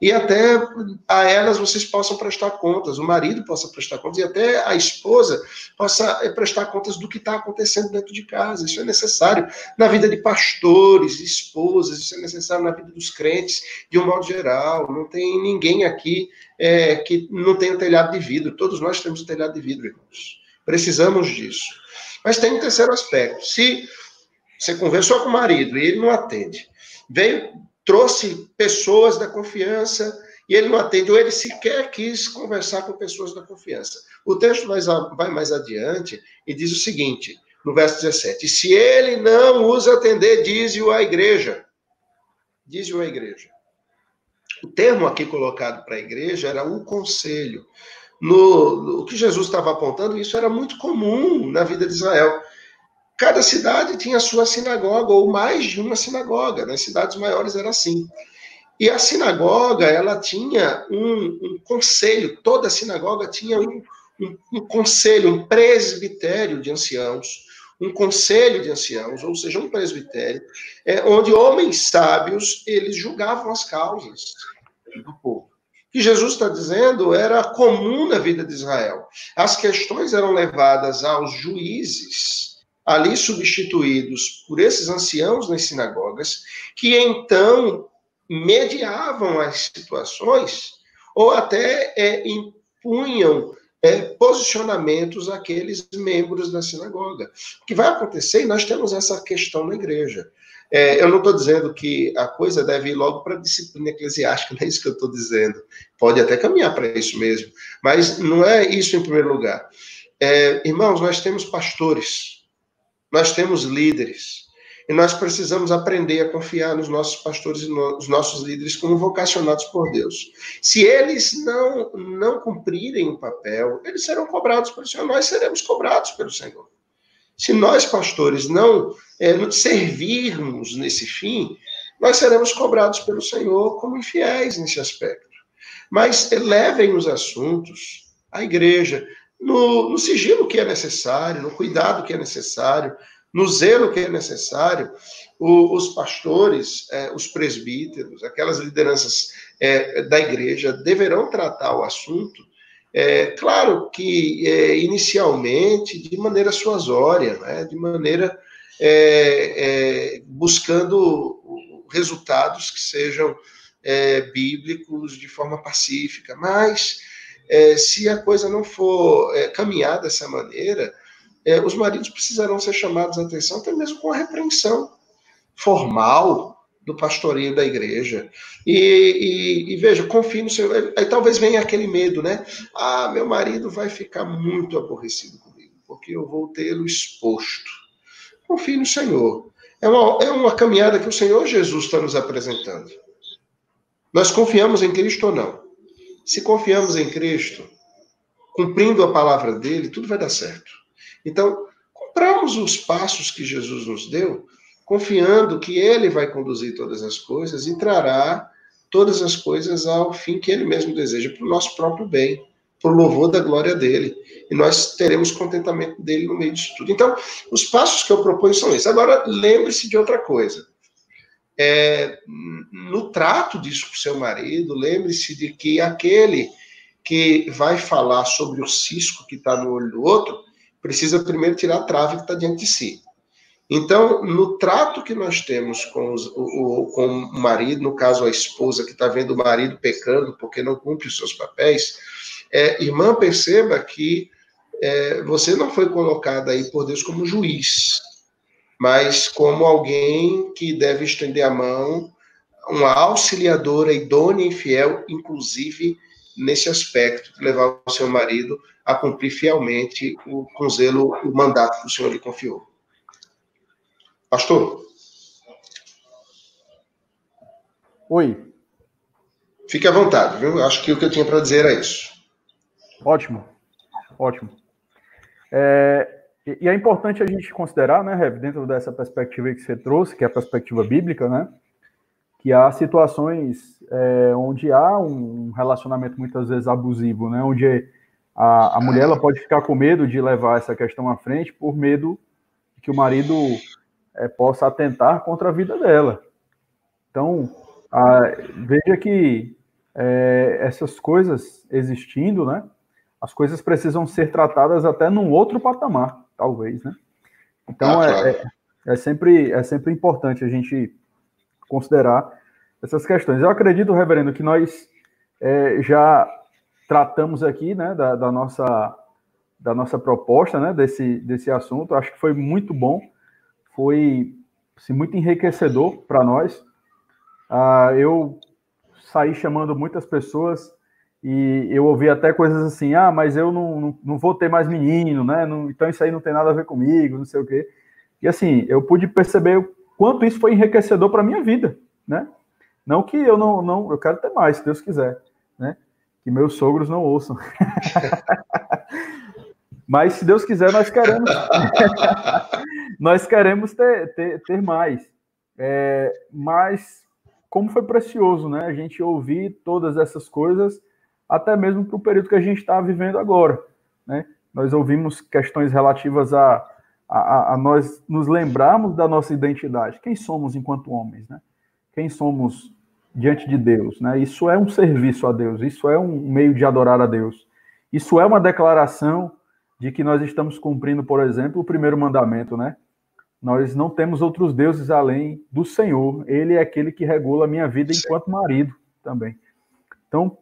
e 0.00 0.10
até 0.10 0.56
a 1.06 1.24
elas 1.24 1.58
vocês 1.58 1.84
possam 1.84 2.16
prestar 2.16 2.52
contas, 2.52 2.98
o 2.98 3.04
marido 3.04 3.44
possa 3.44 3.68
prestar 3.68 3.98
contas 3.98 4.18
e 4.18 4.22
até 4.22 4.66
a 4.66 4.74
esposa 4.74 5.44
possa 5.76 6.20
eh, 6.22 6.30
prestar 6.30 6.66
contas 6.66 6.96
do 6.96 7.06
que 7.06 7.18
está 7.18 7.34
acontecendo 7.34 7.90
dentro 7.90 8.12
de 8.12 8.24
casa. 8.24 8.64
Isso 8.64 8.80
é 8.80 8.84
necessário 8.84 9.46
na 9.76 9.88
vida 9.88 10.08
de 10.08 10.16
pastores, 10.16 11.20
esposas, 11.20 11.98
isso 11.98 12.14
é 12.14 12.18
necessário 12.18 12.64
na 12.64 12.70
vida 12.70 12.90
dos 12.90 13.10
crentes, 13.10 13.62
de 13.90 13.98
um 13.98 14.06
modo 14.06 14.24
geral. 14.24 14.90
Não 14.90 15.06
tem 15.06 15.42
ninguém 15.42 15.84
aqui 15.84 16.30
é, 16.58 16.96
que 16.96 17.28
não 17.30 17.54
tenha 17.56 17.74
um 17.74 17.78
telhado 17.78 18.18
de 18.18 18.24
vidro. 18.24 18.56
Todos 18.56 18.80
nós 18.80 19.02
temos 19.02 19.20
um 19.20 19.26
telhado 19.26 19.52
de 19.52 19.60
vidro, 19.60 19.86
irmãos. 19.86 20.40
Precisamos 20.64 21.28
disso. 21.28 21.74
Mas 22.24 22.38
tem 22.38 22.52
um 22.52 22.60
terceiro 22.60 22.92
aspecto. 22.92 23.44
Se 23.44 23.86
você 24.58 24.74
conversou 24.76 25.20
com 25.20 25.28
o 25.28 25.32
marido 25.32 25.76
e 25.76 25.84
ele 25.84 26.00
não 26.00 26.10
atende, 26.10 26.68
veio 27.08 27.50
trouxe 27.84 28.50
pessoas 28.56 29.18
da 29.18 29.26
confiança 29.26 30.18
e 30.48 30.54
ele 30.54 30.68
não 30.68 30.78
atende, 30.78 31.10
ou 31.10 31.18
ele 31.18 31.30
sequer 31.30 31.90
quis 31.90 32.26
conversar 32.26 32.82
com 32.82 32.94
pessoas 32.94 33.32
da 33.34 33.42
confiança. 33.42 34.00
O 34.24 34.36
texto 34.36 34.66
vai, 34.66 34.80
vai 35.16 35.30
mais 35.30 35.52
adiante 35.52 36.20
e 36.46 36.52
diz 36.52 36.72
o 36.72 36.80
seguinte, 36.80 37.38
no 37.64 37.74
verso 37.74 38.02
17: 38.02 38.48
Se 38.48 38.72
ele 38.72 39.16
não 39.16 39.70
os 39.70 39.86
atender, 39.86 40.42
diz-o 40.42 40.90
à 40.90 41.02
igreja. 41.02 41.64
Diz-o 42.66 43.00
à 43.00 43.06
igreja. 43.06 43.48
O 44.62 44.68
termo 44.68 45.06
aqui 45.06 45.24
colocado 45.24 45.84
para 45.84 45.96
a 45.96 46.00
igreja 46.00 46.48
era 46.48 46.64
o 46.64 46.84
conselho. 46.84 47.64
No, 48.20 48.82
no, 48.82 49.00
o 49.00 49.04
que 49.04 49.16
Jesus 49.16 49.46
estava 49.46 49.70
apontando, 49.70 50.18
isso 50.18 50.36
era 50.36 50.48
muito 50.48 50.76
comum 50.78 51.50
na 51.50 51.64
vida 51.64 51.86
de 51.86 51.92
Israel. 51.92 52.42
Cada 53.20 53.42
cidade 53.42 53.98
tinha 53.98 54.18
sua 54.18 54.46
sinagoga, 54.46 55.12
ou 55.12 55.30
mais 55.30 55.66
de 55.66 55.78
uma 55.78 55.94
sinagoga. 55.94 56.64
Nas 56.64 56.80
cidades 56.80 57.18
maiores 57.18 57.54
era 57.54 57.68
assim. 57.68 58.08
E 58.80 58.88
a 58.88 58.98
sinagoga, 58.98 59.84
ela 59.84 60.18
tinha 60.18 60.86
um, 60.90 61.38
um 61.42 61.58
conselho, 61.62 62.38
toda 62.42 62.70
sinagoga 62.70 63.28
tinha 63.28 63.60
um, 63.60 63.82
um, 64.18 64.38
um, 64.54 64.66
conselho, 64.66 65.34
um 65.34 65.46
presbitério 65.46 66.62
de 66.62 66.70
anciãos, 66.70 67.44
um 67.78 67.92
conselho 67.92 68.62
de 68.62 68.70
anciãos, 68.70 69.22
ou 69.22 69.34
seja, 69.34 69.58
um 69.58 69.68
presbitério, 69.68 70.40
é, 70.86 71.04
onde 71.04 71.30
homens 71.30 71.90
sábios, 71.90 72.64
eles 72.66 72.96
julgavam 72.96 73.52
as 73.52 73.64
causas 73.64 74.32
do 75.04 75.12
povo. 75.22 75.50
O 75.88 75.92
que 75.92 76.00
Jesus 76.00 76.32
está 76.32 76.48
dizendo 76.48 77.14
era 77.14 77.44
comum 77.44 78.08
na 78.08 78.18
vida 78.18 78.46
de 78.46 78.54
Israel. 78.54 79.06
As 79.36 79.56
questões 79.56 80.14
eram 80.14 80.32
levadas 80.32 81.04
aos 81.04 81.32
juízes, 81.32 82.49
ali 82.90 83.16
substituídos 83.16 84.44
por 84.48 84.58
esses 84.58 84.88
anciãos 84.88 85.48
nas 85.48 85.62
sinagogas, 85.62 86.42
que 86.74 86.96
então 86.96 87.88
mediavam 88.28 89.38
as 89.38 89.70
situações 89.72 90.72
ou 91.14 91.30
até 91.30 91.94
é, 91.96 92.28
impunham 92.28 93.54
é, 93.80 94.00
posicionamentos 94.00 95.28
àqueles 95.28 95.88
membros 95.94 96.50
da 96.50 96.60
sinagoga. 96.60 97.30
O 97.62 97.66
que 97.66 97.76
vai 97.76 97.86
acontecer, 97.86 98.42
e 98.42 98.46
nós 98.46 98.64
temos 98.64 98.92
essa 98.92 99.22
questão 99.22 99.64
na 99.64 99.76
igreja. 99.76 100.28
É, 100.72 101.00
eu 101.00 101.08
não 101.08 101.18
estou 101.18 101.32
dizendo 101.32 101.72
que 101.72 102.12
a 102.16 102.26
coisa 102.26 102.64
deve 102.64 102.90
ir 102.90 102.94
logo 102.94 103.22
para 103.22 103.36
a 103.36 103.40
disciplina 103.40 103.90
eclesiástica, 103.90 104.54
não 104.58 104.66
é 104.66 104.68
isso 104.68 104.82
que 104.82 104.88
eu 104.88 104.94
estou 104.94 105.12
dizendo. 105.12 105.62
Pode 105.96 106.20
até 106.20 106.36
caminhar 106.36 106.74
para 106.74 106.88
isso 106.88 107.16
mesmo, 107.20 107.52
mas 107.84 108.18
não 108.18 108.44
é 108.44 108.68
isso 108.68 108.96
em 108.96 109.02
primeiro 109.02 109.32
lugar. 109.32 109.68
É, 110.20 110.60
irmãos, 110.66 111.00
nós 111.00 111.20
temos 111.20 111.44
pastores, 111.44 112.39
nós 113.10 113.32
temos 113.32 113.64
líderes. 113.64 114.48
E 114.88 114.92
nós 114.92 115.14
precisamos 115.14 115.70
aprender 115.70 116.20
a 116.20 116.28
confiar 116.30 116.76
nos 116.76 116.88
nossos 116.88 117.22
pastores 117.22 117.62
e 117.62 117.68
nos 117.68 118.08
nossos 118.08 118.42
líderes 118.42 118.74
como 118.74 118.98
vocacionados 118.98 119.64
por 119.66 119.92
Deus. 119.92 120.32
Se 120.60 120.82
eles 120.82 121.44
não, 121.44 121.92
não 121.92 122.40
cumprirem 122.40 123.08
o 123.08 123.18
papel, 123.18 123.80
eles 123.84 124.04
serão 124.04 124.26
cobrados 124.26 124.72
pelo 124.72 124.86
Senhor, 124.86 125.06
nós 125.06 125.26
seremos 125.26 125.62
cobrados 125.62 126.10
pelo 126.12 126.30
Senhor. 126.30 126.68
Se 127.38 127.52
nós, 127.52 127.86
pastores, 127.86 128.48
não 128.48 128.94
é, 129.20 129.50
servirmos 129.50 130.76
nesse 130.76 131.06
fim, 131.06 131.56
nós 132.00 132.16
seremos 132.16 132.52
cobrados 132.52 133.00
pelo 133.00 133.22
Senhor 133.22 133.80
como 133.80 133.96
infiéis 133.96 134.58
nesse 134.58 134.80
aspecto. 134.80 135.30
Mas 135.90 136.30
levem 136.32 136.96
os 136.96 137.06
assuntos 137.06 138.10
à 138.32 138.42
igreja, 138.42 139.06
no, 139.40 139.90
no 139.90 139.98
sigilo 139.98 140.46
que 140.46 140.60
é 140.60 140.64
necessário, 140.64 141.42
no 141.42 141.50
cuidado 141.50 142.04
que 142.04 142.12
é 142.12 142.18
necessário, 142.18 142.94
no 143.32 143.48
zelo 143.48 143.92
que 143.92 144.00
é 144.00 144.08
necessário, 144.08 144.90
o, 145.38 145.74
os 145.74 145.94
pastores, 145.94 146.86
é, 146.90 147.10
os 147.12 147.26
presbíteros, 147.26 148.22
aquelas 148.22 148.58
lideranças 148.58 149.28
é, 149.60 150.02
da 150.02 150.18
igreja 150.18 150.72
deverão 150.72 151.30
tratar 151.30 151.76
o 151.76 151.82
assunto. 151.82 152.44
É, 152.92 153.26
claro 153.26 153.88
que 153.90 154.44
inicialmente 154.82 155.96
de 155.96 156.16
maneira 156.18 156.50
suasória, 156.50 157.38
né, 157.38 157.64
de 157.64 157.76
maneira 157.76 158.36
buscando 160.26 161.40
resultados 161.88 162.70
que 162.72 162.80
sejam 162.80 163.36
bíblicos 164.32 165.16
de 165.16 165.28
forma 165.28 165.62
pacífica, 165.62 166.34
mas 166.34 166.98
é, 167.50 167.76
se 167.76 168.08
a 168.08 168.16
coisa 168.16 168.48
não 168.48 168.62
for 168.62 169.36
é, 169.36 169.48
caminhar 169.48 170.00
dessa 170.00 170.28
maneira, 170.28 170.94
é, 171.44 171.60
os 171.60 171.74
maridos 171.74 172.08
precisarão 172.08 172.60
ser 172.60 172.72
chamados 172.72 173.18
a 173.18 173.22
atenção, 173.22 173.58
até 173.58 173.72
mesmo 173.72 173.98
com 173.98 174.12
a 174.12 174.16
repreensão 174.16 174.92
formal 175.56 176.56
do 176.82 176.96
pastoreio 176.96 177.54
da 177.54 177.64
igreja. 177.64 178.30
E, 178.64 178.72
e, 178.72 179.74
e, 179.74 179.76
veja, 179.76 180.06
confie 180.06 180.42
no 180.42 180.48
Senhor. 180.48 180.94
Aí 180.96 181.04
talvez 181.06 181.38
venha 181.38 181.60
aquele 181.60 181.88
medo, 181.88 182.22
né? 182.22 182.46
Ah, 182.74 183.10
meu 183.12 183.26
marido 183.26 183.68
vai 183.68 183.88
ficar 183.88 184.24
muito 184.24 184.78
aborrecido 184.78 185.38
comigo, 185.40 185.74
porque 185.86 186.12
eu 186.12 186.26
vou 186.26 186.48
tê-lo 186.48 186.86
exposto. 186.86 187.70
Confie 188.46 188.76
no 188.76 188.86
Senhor. 188.86 189.50
É 189.82 189.88
uma, 189.88 190.22
é 190.22 190.30
uma 190.30 190.54
caminhada 190.54 191.00
que 191.00 191.08
o 191.08 191.12
Senhor 191.12 191.46
Jesus 191.46 191.86
está 191.86 192.00
nos 192.00 192.14
apresentando. 192.14 192.90
Nós 194.12 194.30
confiamos 194.30 194.82
em 194.82 194.92
Cristo 194.92 195.26
ou 195.26 195.34
não? 195.34 195.69
Se 196.30 196.42
confiamos 196.42 196.94
em 196.94 197.10
Cristo, 197.10 197.68
cumprindo 198.54 199.02
a 199.02 199.12
palavra 199.12 199.58
dele, 199.58 199.88
tudo 199.88 200.06
vai 200.06 200.16
dar 200.16 200.28
certo. 200.28 200.70
Então, 201.26 201.66
compramos 201.92 202.56
os 202.56 202.76
passos 202.76 203.32
que 203.32 203.44
Jesus 203.44 203.84
nos 203.84 204.08
deu, 204.08 204.46
confiando 204.84 205.58
que 205.58 205.76
ele 205.76 206.08
vai 206.08 206.30
conduzir 206.30 206.76
todas 206.76 207.02
as 207.02 207.18
coisas 207.18 207.66
e 207.66 207.76
trará 207.76 208.48
todas 208.92 209.22
as 209.22 209.34
coisas 209.34 209.88
ao 209.88 210.12
fim 210.12 210.38
que 210.38 210.52
ele 210.52 210.64
mesmo 210.64 210.94
deseja, 210.94 211.30
para 211.30 211.44
o 211.44 211.48
nosso 211.48 211.74
próprio 211.74 212.06
bem, 212.06 212.40
para 212.80 212.92
o 212.92 212.94
louvor 212.94 213.26
da 213.26 213.40
glória 213.40 213.74
dele. 213.74 214.14
E 214.48 214.54
nós 214.54 214.94
teremos 214.94 215.32
contentamento 215.32 216.00
dele 216.00 216.28
no 216.28 216.38
meio 216.38 216.52
disso 216.52 216.74
tudo. 216.78 216.92
Então, 216.92 217.12
os 217.50 217.64
passos 217.64 218.04
que 218.04 218.12
eu 218.12 218.22
proponho 218.22 218.54
são 218.54 218.68
esses. 218.68 218.86
Agora, 218.86 219.24
lembre-se 219.26 219.88
de 219.88 219.98
outra 219.98 220.18
coisa 220.18 220.69
é, 221.62 222.18
no 222.72 223.10
trato 223.10 223.60
disso 223.60 223.86
com 223.90 223.94
seu 223.94 224.18
marido, 224.18 224.72
lembre-se 224.72 225.36
de 225.36 225.52
que 225.52 225.78
aquele 225.78 226.48
que 227.04 227.50
vai 227.50 227.76
falar 227.76 228.24
sobre 228.24 228.62
o 228.62 228.66
cisco 228.66 229.26
que 229.26 229.36
está 229.36 229.62
no 229.62 229.72
olho 229.72 229.90
do 229.90 230.02
outro, 230.02 230.42
precisa 230.80 231.22
primeiro 231.22 231.54
tirar 231.54 231.76
a 231.76 231.82
trave 231.82 232.16
que 232.16 232.22
está 232.22 232.32
diante 232.34 232.60
de 232.60 232.66
si. 232.66 233.02
Então, 233.68 234.24
no 234.24 234.56
trato 234.56 235.04
que 235.04 235.14
nós 235.14 235.42
temos 235.42 235.84
com, 235.84 236.14
os, 236.14 236.28
o, 236.28 236.90
com 236.94 237.06
o 237.06 237.38
marido, 237.38 237.82
no 237.82 237.94
caso 237.94 238.24
a 238.24 238.30
esposa 238.30 238.86
que 238.86 238.92
está 238.92 239.08
vendo 239.08 239.34
o 239.34 239.36
marido 239.36 239.76
pecando 239.76 240.34
porque 240.40 240.62
não 240.62 240.76
cumpre 240.76 241.08
os 241.08 241.16
seus 241.18 241.34
papéis, 241.34 241.98
é, 242.50 242.82
irmã, 242.82 243.14
perceba 243.14 243.78
que 243.80 244.30
é, 244.82 245.22
você 245.24 245.54
não 245.54 245.70
foi 245.70 245.90
colocada 245.90 246.52
aí 246.52 246.70
por 246.70 246.86
Deus 246.86 247.02
como 247.02 247.26
juiz 247.26 248.00
mas 248.80 249.28
como 249.28 249.66
alguém 249.66 250.54
que 250.54 250.72
deve 250.72 251.04
estender 251.04 251.44
a 251.44 251.50
mão, 251.50 252.10
uma 252.66 252.90
auxiliadora 252.90 253.92
idônea 253.92 254.48
e 254.48 254.52
fiel, 254.52 255.04
inclusive 255.06 255.98
nesse 256.34 256.70
aspecto, 256.70 257.34
de 257.34 257.44
levar 257.44 257.78
o 257.84 257.90
seu 257.90 258.08
marido 258.08 258.58
a 258.82 258.94
cumprir 258.94 259.30
fielmente 259.30 260.16
o, 260.26 260.46
com 260.54 260.70
zelo 260.70 261.10
o 261.22 261.30
mandato 261.30 261.82
que 261.82 261.88
o 261.88 261.90
Senhor 261.90 262.10
lhe 262.10 262.18
confiou. 262.18 262.66
Pastor? 264.30 264.82
Oi. 268.08 268.50
Fique 269.68 269.86
à 269.86 269.90
vontade, 269.90 270.38
viu? 270.38 270.64
Acho 270.64 270.82
que 270.82 270.90
o 270.90 270.98
que 270.98 271.04
eu 271.04 271.10
tinha 271.10 271.26
para 271.26 271.40
dizer 271.40 271.66
é 271.66 271.74
isso. 271.74 272.10
Ótimo, 273.04 273.46
ótimo. 274.18 274.48
É, 275.52 276.19
e 276.60 276.68
é 276.68 276.74
importante 276.74 277.22
a 277.22 277.26
gente 277.26 277.52
considerar, 277.52 278.02
né, 278.02 278.14
Rev, 278.14 278.38
dentro 278.38 278.66
dessa 278.66 278.90
perspectiva 278.90 279.52
que 279.52 279.60
você 279.60 279.76
trouxe, 279.76 280.16
que 280.16 280.24
é 280.24 280.26
a 280.26 280.30
perspectiva 280.30 280.82
bíblica, 280.84 281.28
né, 281.28 281.48
que 282.38 282.52
há 282.52 282.70
situações 282.72 283.82
é, 283.90 284.34
onde 284.34 284.72
há 284.72 284.98
um 284.98 285.50
relacionamento 285.50 286.18
muitas 286.18 286.48
vezes 286.48 286.66
abusivo, 286.66 287.28
né, 287.28 287.42
onde 287.42 287.88
a, 288.34 288.78
a 288.78 288.80
mulher 288.80 289.02
ela 289.02 289.20
pode 289.20 289.40
ficar 289.40 289.62
com 289.62 289.74
medo 289.74 290.06
de 290.06 290.20
levar 290.20 290.58
essa 290.58 290.74
questão 290.74 291.08
à 291.08 291.16
frente 291.16 291.52
por 291.52 291.76
medo 291.76 292.18
que 292.82 292.90
o 292.90 292.96
marido 292.96 293.34
é, 294.16 294.28
possa 294.28 294.66
atentar 294.66 295.20
contra 295.20 295.50
a 295.50 295.52
vida 295.52 295.78
dela. 295.78 296.22
Então, 297.10 297.50
a, 297.92 298.20
veja 298.56 298.96
que 298.96 299.56
é, 299.94 300.58
essas 300.62 300.98
coisas 300.98 301.66
existindo, 301.70 302.46
né, 302.46 302.62
as 303.20 303.34
coisas 303.34 303.60
precisam 303.60 304.06
ser 304.06 304.32
tratadas 304.32 304.84
até 304.84 305.10
num 305.10 305.30
outro 305.30 305.60
patamar 305.60 306.24
talvez, 306.36 306.82
né? 306.82 306.94
Então 307.68 308.00
ah, 308.00 308.06
é, 308.06 308.12
claro. 308.12 308.28
é, 308.28 308.92
é, 308.92 308.96
sempre, 308.96 309.52
é 309.52 309.62
sempre 309.62 309.92
importante 309.92 310.42
a 310.42 310.48
gente 310.48 310.94
considerar 311.68 312.32
essas 312.82 313.04
questões. 313.04 313.40
Eu 313.40 313.50
acredito, 313.50 313.92
reverendo, 313.92 314.32
que 314.32 314.42
nós 314.42 314.88
é, 315.40 315.82
já 315.82 316.28
tratamos 316.88 317.42
aqui, 317.42 317.74
né, 317.74 317.94
da, 317.94 318.16
da, 318.16 318.32
nossa 318.32 318.96
da 319.58 319.74
nossa 319.74 319.98
proposta, 319.98 320.58
né, 320.58 320.72
desse, 320.72 321.20
desse 321.20 321.50
assunto. 321.50 321.94
Acho 321.94 322.12
que 322.12 322.18
foi 322.18 322.32
muito 322.32 322.72
bom, 322.72 323.00
foi 323.76 324.34
assim, 324.76 324.94
muito 324.94 325.16
enriquecedor 325.16 325.98
para 326.08 326.24
nós. 326.24 326.64
Ah, 327.48 327.92
eu 327.94 328.40
saí 329.12 329.34
chamando 329.34 329.76
muitas 329.76 330.06
pessoas 330.06 330.72
e 331.22 331.68
eu 331.70 331.84
ouvi 331.84 332.08
até 332.08 332.32
coisas 332.32 332.62
assim, 332.62 332.94
ah, 332.94 333.12
mas 333.12 333.36
eu 333.36 333.52
não, 333.52 333.80
não, 333.80 333.98
não 334.02 334.18
vou 334.18 334.34
ter 334.34 334.48
mais 334.48 334.66
menino, 334.66 335.22
né? 335.22 335.44
Não, 335.44 335.68
então 335.68 335.88
isso 335.88 336.02
aí 336.02 336.10
não 336.10 336.20
tem 336.20 336.32
nada 336.32 336.50
a 336.50 336.54
ver 336.54 336.64
comigo, 336.64 337.18
não 337.18 337.26
sei 337.26 337.40
o 337.40 337.46
quê. 337.46 337.68
E 338.22 338.28
assim, 338.28 338.64
eu 338.68 338.82
pude 338.82 339.06
perceber 339.06 339.58
o 339.58 339.74
quanto 339.98 340.24
isso 340.24 340.40
foi 340.40 340.52
enriquecedor 340.52 341.10
para 341.10 341.22
minha 341.22 341.42
vida, 341.42 341.78
né? 342.08 342.26
Não 342.86 343.02
que 343.02 343.18
eu 343.18 343.36
não, 343.36 343.60
não, 343.60 343.90
eu 343.90 343.98
quero 343.98 344.16
ter 344.16 344.30
mais, 344.30 344.56
se 344.56 344.64
Deus 344.64 344.80
quiser, 344.80 345.20
né? 345.58 345.76
Que 346.24 346.30
meus 346.30 346.54
sogros 346.54 346.88
não 346.88 347.02
ouçam. 347.02 347.36
mas 349.86 350.14
se 350.14 350.24
Deus 350.24 350.44
quiser, 350.44 350.72
nós 350.72 350.88
queremos, 350.88 351.30
nós 352.98 353.26
queremos 353.26 353.74
ter, 353.74 354.14
ter, 354.14 354.42
ter 354.42 354.62
mais. 354.62 355.06
É, 355.58 356.10
mas 356.32 357.04
como 357.50 357.68
foi 357.68 357.82
precioso, 357.82 358.48
né? 358.48 358.64
A 358.64 358.72
gente 358.72 359.02
ouvir 359.02 359.60
todas 359.62 359.98
essas 359.98 360.30
coisas 360.30 360.80
até 361.30 361.56
mesmo 361.56 361.84
para 361.84 361.96
o 361.96 362.00
período 362.00 362.28
que 362.28 362.34
a 362.34 362.40
gente 362.40 362.58
está 362.58 362.80
vivendo 362.80 363.16
agora. 363.16 363.56
Né? 364.04 364.26
Nós 364.52 364.72
ouvimos 364.72 365.20
questões 365.20 365.72
relativas 365.72 366.34
a, 366.34 366.68
a, 367.08 367.54
a, 367.54 367.56
nós 367.56 368.02
nos 368.08 368.26
lembrarmos 368.26 368.96
da 368.96 369.06
nossa 369.06 369.32
identidade. 369.32 370.00
Quem 370.00 370.16
somos 370.16 370.56
enquanto 370.56 370.90
homens? 370.90 371.28
Né? 371.28 371.40
Quem 371.94 372.08
somos 372.08 372.74
diante 373.14 373.48
de 373.48 373.56
Deus? 373.56 374.00
Né? 374.00 374.18
Isso 374.18 374.50
é 374.50 374.58
um 374.58 374.68
serviço 374.68 375.28
a 375.28 375.32
Deus, 375.32 375.62
isso 375.62 375.88
é 375.88 375.96
um 375.96 376.18
meio 376.20 376.52
de 376.52 376.64
adorar 376.64 377.00
a 377.00 377.06
Deus. 377.06 377.46
Isso 377.92 378.20
é 378.20 378.26
uma 378.26 378.40
declaração 378.40 379.30
de 379.78 379.92
que 379.92 380.02
nós 380.02 380.20
estamos 380.22 380.58
cumprindo, 380.58 381.04
por 381.04 381.20
exemplo, 381.22 381.60
o 381.60 381.64
primeiro 381.64 381.96
mandamento, 381.96 382.56
né? 382.56 382.76
Nós 383.42 383.74
não 383.74 383.88
temos 383.88 384.20
outros 384.20 384.52
deuses 384.52 384.90
além 384.90 385.42
do 385.50 385.64
Senhor. 385.64 386.22
Ele 386.28 386.54
é 386.54 386.60
aquele 386.60 386.92
que 386.92 387.06
regula 387.06 387.46
a 387.46 387.48
minha 387.48 387.66
vida 387.66 387.90
enquanto 387.90 388.30
marido 388.30 388.74
também. 389.02 389.38
Então, 390.06 390.36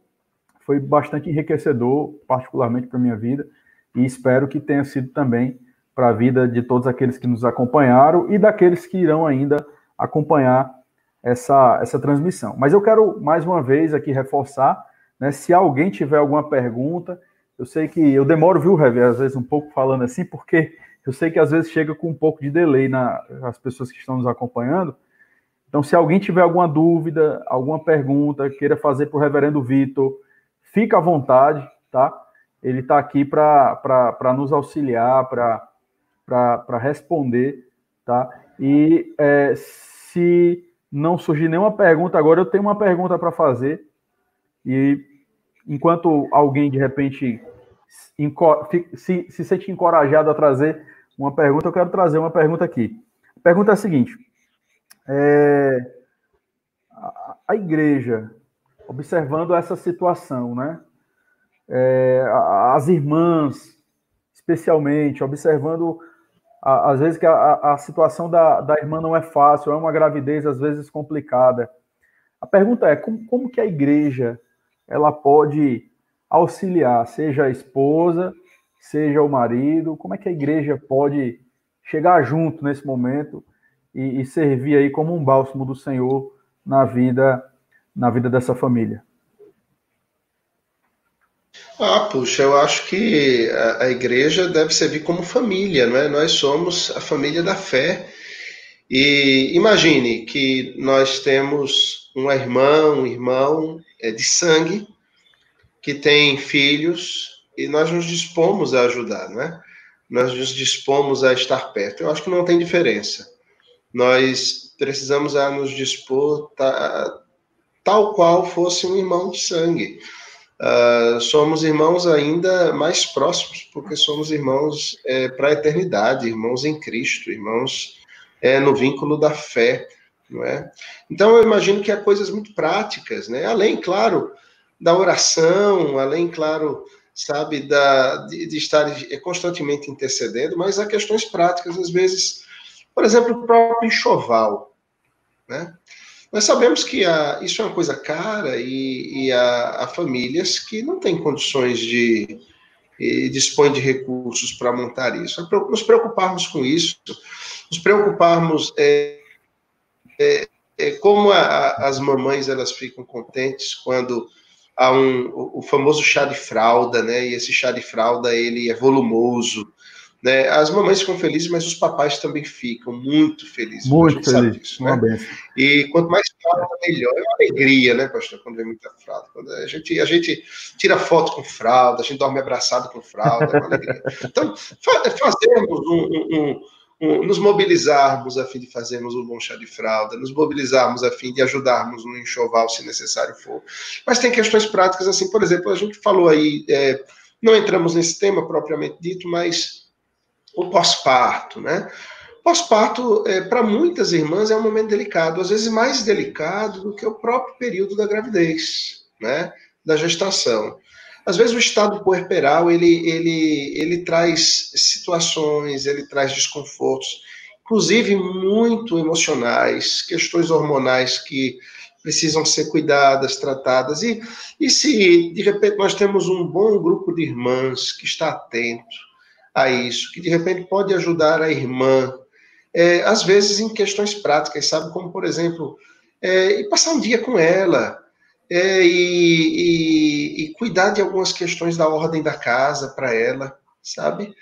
foi 0.69 0.79
bastante 0.79 1.31
enriquecedor, 1.31 2.13
particularmente 2.29 2.89
para 2.89 2.99
minha 2.99 3.17
vida, 3.17 3.49
e 3.97 4.05
espero 4.05 4.47
que 4.47 4.61
tenha 4.61 4.85
sido 4.85 5.09
também 5.09 5.59
para 5.95 6.11
a 6.11 6.13
vida 6.13 6.47
de 6.47 6.61
todos 6.61 6.87
aqueles 6.87 7.17
que 7.17 7.27
nos 7.27 7.43
acompanharam 7.43 8.31
e 8.31 8.37
daqueles 8.37 8.87
que 8.87 8.99
irão 8.99 9.27
ainda 9.27 9.67
acompanhar 9.97 10.71
essa, 11.23 11.79
essa 11.81 11.99
transmissão. 11.99 12.55
Mas 12.59 12.75
eu 12.75 12.83
quero 12.83 13.19
mais 13.19 13.47
uma 13.47 13.63
vez 13.63 13.95
aqui 13.95 14.13
reforçar, 14.13 14.79
né, 15.19 15.33
se 15.33 15.55
alguém 15.55 15.91
tiver 15.91 16.19
alguma 16.19 16.51
pergunta, 16.51 17.19
eu 17.59 17.65
sei 17.65 17.89
que 17.89 17.99
eu 18.13 18.27
demoro, 18.27 18.61
viu, 18.61 18.75
Rever, 18.75 19.09
às 19.09 19.19
vezes 19.19 19.39
um 19.39 19.43
pouco 19.43 19.73
falando 19.73 20.05
assim, 20.05 20.23
porque 20.23 20.77
eu 21.07 21.15
sei 21.15 21.31
que 21.31 21.39
às 21.39 21.51
vezes 21.51 21.71
chega 21.71 21.95
com 21.95 22.11
um 22.11 22.15
pouco 22.15 22.43
de 22.43 22.51
delay 22.51 22.89
nas 22.89 23.59
pessoas 23.59 23.91
que 23.91 23.99
estão 23.99 24.19
nos 24.19 24.27
acompanhando. 24.27 24.95
Então, 25.67 25.83
se 25.83 25.97
alguém 25.97 26.19
tiver 26.19 26.43
alguma 26.43 26.69
dúvida, 26.69 27.43
alguma 27.47 27.83
pergunta, 27.83 28.51
queira 28.51 28.77
fazer 28.77 29.07
para 29.07 29.17
o 29.17 29.21
reverendo 29.21 29.63
Vitor, 29.63 30.28
fica 30.73 30.99
à 30.99 31.01
vontade, 31.01 31.67
tá? 31.91 32.13
Ele 32.63 32.81
está 32.81 32.99
aqui 32.99 33.25
para 33.25 34.35
nos 34.37 34.53
auxiliar, 34.53 35.29
para 35.29 36.79
responder, 36.79 37.67
tá? 38.05 38.29
E 38.59 39.15
é, 39.19 39.55
se 39.57 40.65
não 40.91 41.17
surgir 41.17 41.49
nenhuma 41.49 41.77
pergunta 41.77 42.19
agora, 42.19 42.41
eu 42.41 42.47
tenho 42.47 42.63
uma 42.63 42.77
pergunta 42.77 43.19
para 43.19 43.31
fazer. 43.31 43.85
E 44.65 45.01
enquanto 45.67 46.29
alguém 46.33 46.71
de 46.71 46.79
repente 46.79 47.41
se, 48.95 49.27
se 49.31 49.45
sente 49.45 49.71
encorajado 49.71 50.31
a 50.31 50.35
trazer 50.35 50.85
uma 51.17 51.35
pergunta, 51.35 51.69
eu 51.69 51.73
quero 51.73 51.91
trazer 51.91 52.19
uma 52.19 52.31
pergunta 52.31 52.65
aqui. 52.65 53.01
A 53.37 53.41
pergunta 53.41 53.71
é 53.71 53.75
a 53.75 53.77
seguinte: 53.77 54.17
é, 55.09 55.79
a, 56.91 57.37
a 57.49 57.57
igreja 57.57 58.31
observando 58.89 59.55
essa 59.55 59.77
situação, 59.77 60.55
né? 60.55 60.81
É, 61.69 62.25
as 62.73 62.89
irmãs, 62.89 63.77
especialmente, 64.33 65.23
observando 65.23 66.01
às 66.61 66.99
vezes 66.99 67.19
que 67.19 67.27
a, 67.27 67.55
a 67.55 67.77
situação 67.77 68.29
da, 68.29 68.61
da 68.63 68.75
irmã 68.79 69.01
não 69.01 69.15
é 69.15 69.21
fácil, 69.21 69.71
é 69.71 69.77
uma 69.77 69.93
gravidez 69.93 70.45
às 70.47 70.59
vezes 70.59 70.91
complicada. 70.91 71.71
A 72.41 72.47
pergunta 72.47 72.89
é 72.89 72.97
como, 72.97 73.25
como 73.27 73.51
que 73.51 73.61
a 73.61 73.67
igreja 73.67 74.41
ela 74.89 75.13
pode 75.13 75.85
auxiliar, 76.29 77.07
seja 77.07 77.45
a 77.45 77.51
esposa, 77.51 78.33
seja 78.81 79.23
o 79.23 79.29
marido, 79.29 79.97
como 79.97 80.15
é 80.15 80.19
que 80.19 80.29
a 80.29 80.33
igreja 80.33 80.81
pode 80.89 81.41
chegar 81.83 82.23
junto 82.23 82.65
nesse 82.65 82.87
momento 82.87 83.45
e, 83.95 84.21
e 84.21 84.27
servir 84.27 84.77
aí 84.77 84.91
como 84.91 85.15
um 85.15 85.23
bálsamo 85.23 85.65
do 85.65 85.77
Senhor 85.77 86.35
na 86.65 86.85
vida 86.85 87.45
na 87.99 88.11
vida 88.11 88.31
dessa 88.31 88.55
família? 88.55 89.03
Ah, 91.81 92.09
puxa, 92.11 92.43
eu 92.43 92.57
acho 92.57 92.87
que 92.89 93.51
a, 93.51 93.85
a, 93.85 93.91
igreja 93.91 94.49
deve 94.49 94.73
servir 94.73 95.01
como 95.01 95.23
família, 95.23 95.87
não 95.87 95.97
é? 95.97 96.09
Nós 96.09 96.33
somos 96.33 96.91
a 96.97 97.01
família 97.01 97.43
da 97.43 97.55
fé. 97.55 98.09
E 98.91 99.53
imagine 99.55 100.25
que 100.25 100.75
nós 100.79 101.21
temos 101.21 102.11
uma 102.17 102.35
irmã, 102.35 102.93
um 102.93 103.07
irmão 103.07 103.81
é, 104.01 104.11
de 104.11 104.25
sangue, 104.25 104.89
que 105.83 105.95
tem 105.95 106.37
filhos, 106.37 107.45
e 107.57 107.69
nós 107.69 107.91
nos 107.91 108.07
dispomos 108.07 108.75
a 108.75 108.83
ajudar, 108.83 109.29
não 109.31 109.41
é? 109.41 109.61
Nós 110.09 110.33
nos 110.35 110.49
dispomos 110.49 111.23
a 111.23 111.33
estar 111.33 111.73
perto. 111.73 112.03
Eu 112.03 112.11
acho 112.11 112.23
que 112.23 112.31
não 112.31 112.45
tem 112.45 112.59
diferença. 112.59 113.29
Nós 113.93 114.75
precisamos 114.79 115.37
a 115.37 115.51
nos 115.51 115.71
dispor, 115.71 116.51
tá, 116.57 117.23
tal 117.89 118.13
qual 118.13 118.45
fosse 118.45 118.87
um 118.87 118.99
irmão 118.99 119.31
de 119.31 119.41
sangue. 119.41 119.99
Uh, 120.61 121.19
somos 121.23 121.65
irmãos 121.65 122.07
ainda 122.07 122.71
mais 122.75 123.07
próximos, 123.07 123.63
porque 123.73 123.97
somos 123.97 124.31
irmãos 124.31 124.99
é, 125.07 125.31
para 125.31 125.49
a 125.49 125.53
eternidade, 125.53 126.29
irmãos 126.29 126.67
em 126.67 126.79
Cristo, 126.79 127.31
irmãos 127.31 127.99
é, 128.43 128.61
no 128.61 128.75
vínculo 128.75 129.17
da 129.17 129.31
fé, 129.31 129.89
não 130.29 130.45
é? 130.45 130.71
Então 131.11 131.35
eu 131.35 131.43
imagino 131.43 131.81
que 131.81 131.91
há 131.91 131.97
coisas 131.97 132.29
muito 132.29 132.53
práticas, 132.53 133.27
né? 133.27 133.47
Além, 133.47 133.81
claro, 133.81 134.33
da 134.79 134.95
oração, 134.95 135.99
além, 135.99 136.29
claro, 136.29 136.85
sabe, 137.15 137.61
da, 137.61 138.27
de, 138.27 138.47
de 138.49 138.59
estar 138.59 138.85
constantemente 139.23 139.91
intercedendo, 139.91 140.59
mas 140.59 140.79
há 140.79 140.87
questões 140.87 141.25
práticas, 141.25 141.79
às 141.79 141.89
vezes, 141.89 142.43
por 142.95 143.03
exemplo, 143.03 143.33
o 143.33 143.47
próprio 143.47 143.87
enxoval, 143.87 144.77
né? 145.49 145.73
Nós 146.33 146.45
sabemos 146.45 146.85
que 146.85 147.05
a, 147.05 147.41
isso 147.43 147.63
é 147.63 147.65
uma 147.65 147.75
coisa 147.75 147.97
cara 147.97 148.57
e, 148.57 149.27
e 149.27 149.33
há, 149.33 149.83
há, 149.83 149.89
famílias 149.89 150.59
que 150.59 150.83
não 150.83 151.01
têm 151.01 151.19
condições 151.19 151.79
de 151.79 152.41
e 153.01 153.29
dispõem 153.29 153.73
de 153.73 153.81
recursos 153.81 154.53
para 154.53 154.73
montar 154.73 155.15
isso. 155.23 155.49
Nos 155.71 155.83
preocuparmos 155.83 156.49
com 156.49 156.65
isso, 156.65 156.97
nos 157.71 157.79
preocuparmos 157.79 158.75
é, 158.77 159.21
é, 160.19 160.49
é 160.77 160.91
como 160.93 161.31
a, 161.31 161.39
a, 161.39 161.89
as 161.89 162.01
mamães 162.01 162.49
elas 162.49 162.73
ficam 162.73 163.05
contentes 163.05 163.75
quando 163.77 164.29
há 164.77 164.93
um, 164.93 165.29
o, 165.29 165.59
o 165.61 165.63
famoso 165.63 166.03
chá 166.03 166.25
de 166.25 166.35
fralda, 166.35 167.03
né? 167.03 167.29
E 167.29 167.35
esse 167.35 167.53
chá 167.53 167.71
de 167.71 167.81
fralda 167.81 168.35
ele 168.35 168.69
é 168.69 168.75
volumoso, 168.75 169.73
Né? 170.23 170.49
As 170.49 170.69
mamães 170.71 171.01
ficam 171.01 171.17
felizes, 171.17 171.49
mas 171.49 171.65
os 171.65 171.75
papais 171.75 172.19
também 172.19 172.45
ficam 172.45 172.93
muito 172.93 173.47
felizes. 173.47 173.89
Muito 173.89 174.29
felizes. 174.29 174.61
Disso, 174.61 174.83
né? 174.83 175.19
E 175.57 175.85
quanto 175.93 176.11
mais 176.11 176.27
fralda, 176.43 176.67
melhor. 176.87 177.13
É 177.17 177.21
uma 177.21 177.35
alegria, 177.41 177.95
né, 177.95 178.09
pastor, 178.09 178.41
quando 178.43 178.57
vem 178.57 178.67
muita 178.67 178.91
fralda. 179.05 179.29
Quando 179.33 179.53
a 179.53 179.67
gente, 179.67 180.01
a 180.01 180.05
gente 180.05 180.43
tira 180.77 180.99
foto 180.99 181.33
com 181.33 181.45
fralda, 181.45 182.03
a 182.03 182.05
gente 182.05 182.19
dorme 182.19 182.41
abraçado 182.41 182.89
com 182.89 183.01
fralda, 183.01 183.45
é 183.45 183.59
uma 183.59 183.67
alegria. 183.67 184.03
Então, 184.25 184.55
fazemos 184.57 185.81
um, 185.87 186.09
um, 186.11 186.61
um, 187.01 187.23
nos 187.25 187.39
mobilizarmos 187.39 188.37
a 188.37 188.45
fim 188.45 188.59
de 188.59 188.73
fazermos 188.73 189.15
um 189.15 189.25
bom 189.25 189.39
chá 189.39 189.55
de 189.55 189.67
fralda, 189.67 190.17
nos 190.17 190.35
mobilizarmos 190.35 191.05
a 191.05 191.13
fim 191.13 191.33
de 191.33 191.43
ajudarmos 191.43 192.05
no 192.05 192.19
enxoval, 192.19 192.69
se 192.69 192.85
necessário 192.85 193.37
for. 193.37 193.63
Mas 194.05 194.19
tem 194.19 194.33
questões 194.33 194.67
práticas, 194.67 195.07
assim, 195.07 195.31
por 195.31 195.45
exemplo, 195.45 195.71
a 195.71 195.77
gente 195.77 195.97
falou 195.99 196.29
aí, 196.29 196.65
é, 196.69 197.05
não 197.41 197.55
entramos 197.55 197.95
nesse 197.95 198.19
tema 198.19 198.49
propriamente 198.49 198.97
dito, 199.01 199.29
mas 199.29 199.88
o 200.59 200.71
pós-parto, 200.71 201.61
né? 201.61 201.89
Pós-parto, 202.43 203.23
é, 203.29 203.43
para 203.43 203.63
muitas 203.63 204.13
irmãs, 204.13 204.51
é 204.51 204.57
um 204.57 204.63
momento 204.63 204.89
delicado, 204.89 205.41
às 205.41 205.51
vezes 205.51 205.69
mais 205.69 206.03
delicado 206.03 206.81
do 206.81 206.97
que 206.97 207.07
o 207.07 207.15
próprio 207.15 207.55
período 207.59 207.95
da 207.95 208.09
gravidez, 208.09 209.05
né? 209.21 209.53
Da 209.85 209.97
gestação. 209.97 210.77
Às 211.25 211.37
vezes 211.37 211.55
o 211.55 211.59
estado 211.59 212.03
puerperal, 212.03 212.71
ele, 212.71 213.09
ele, 213.09 213.79
ele 213.79 213.99
traz 213.99 214.73
situações, 214.75 215.87
ele 215.87 216.09
traz 216.09 216.33
desconfortos, 216.33 217.21
inclusive 217.61 218.17
muito 218.17 218.99
emocionais, 218.99 220.03
questões 220.03 220.51
hormonais 220.51 221.19
que 221.19 221.57
precisam 222.03 222.45
ser 222.45 222.71
cuidadas, 222.71 223.37
tratadas. 223.37 224.03
E, 224.03 224.21
e 224.59 224.71
se, 224.71 225.33
de 225.33 225.43
repente, 225.43 225.77
nós 225.77 225.95
temos 225.95 226.29
um 226.29 226.47
bom 226.47 226.83
grupo 226.83 227.13
de 227.13 227.23
irmãs 227.23 227.93
que 227.93 228.07
está 228.07 228.31
atento, 228.31 229.08
a 229.55 229.71
isso, 229.71 230.13
que 230.13 230.21
de 230.21 230.29
repente 230.29 230.69
pode 230.69 230.95
ajudar 230.95 231.43
a 231.43 231.51
irmã, 231.51 232.13
é, 232.75 233.03
às 233.03 233.23
vezes 233.23 233.61
em 233.61 233.69
questões 233.69 234.15
práticas, 234.15 234.67
sabe? 234.67 234.93
Como, 234.93 235.11
por 235.11 235.25
exemplo, 235.25 235.77
é, 236.21 236.61
e 236.61 236.69
passar 236.69 236.93
um 236.93 237.01
dia 237.01 237.19
com 237.19 237.39
ela, 237.39 237.99
é, 238.51 238.83
e, 238.83 238.87
e, 238.89 240.45
e, 240.45 240.53
cuidar 240.55 240.91
de 240.91 241.01
algumas 241.01 241.33
questões 241.33 241.77
da 241.77 241.87
ordem 241.87 242.23
da 242.23 242.35
casa 242.35 242.89
para 242.89 243.15
ela, 243.15 243.59
sabe? 243.83 244.35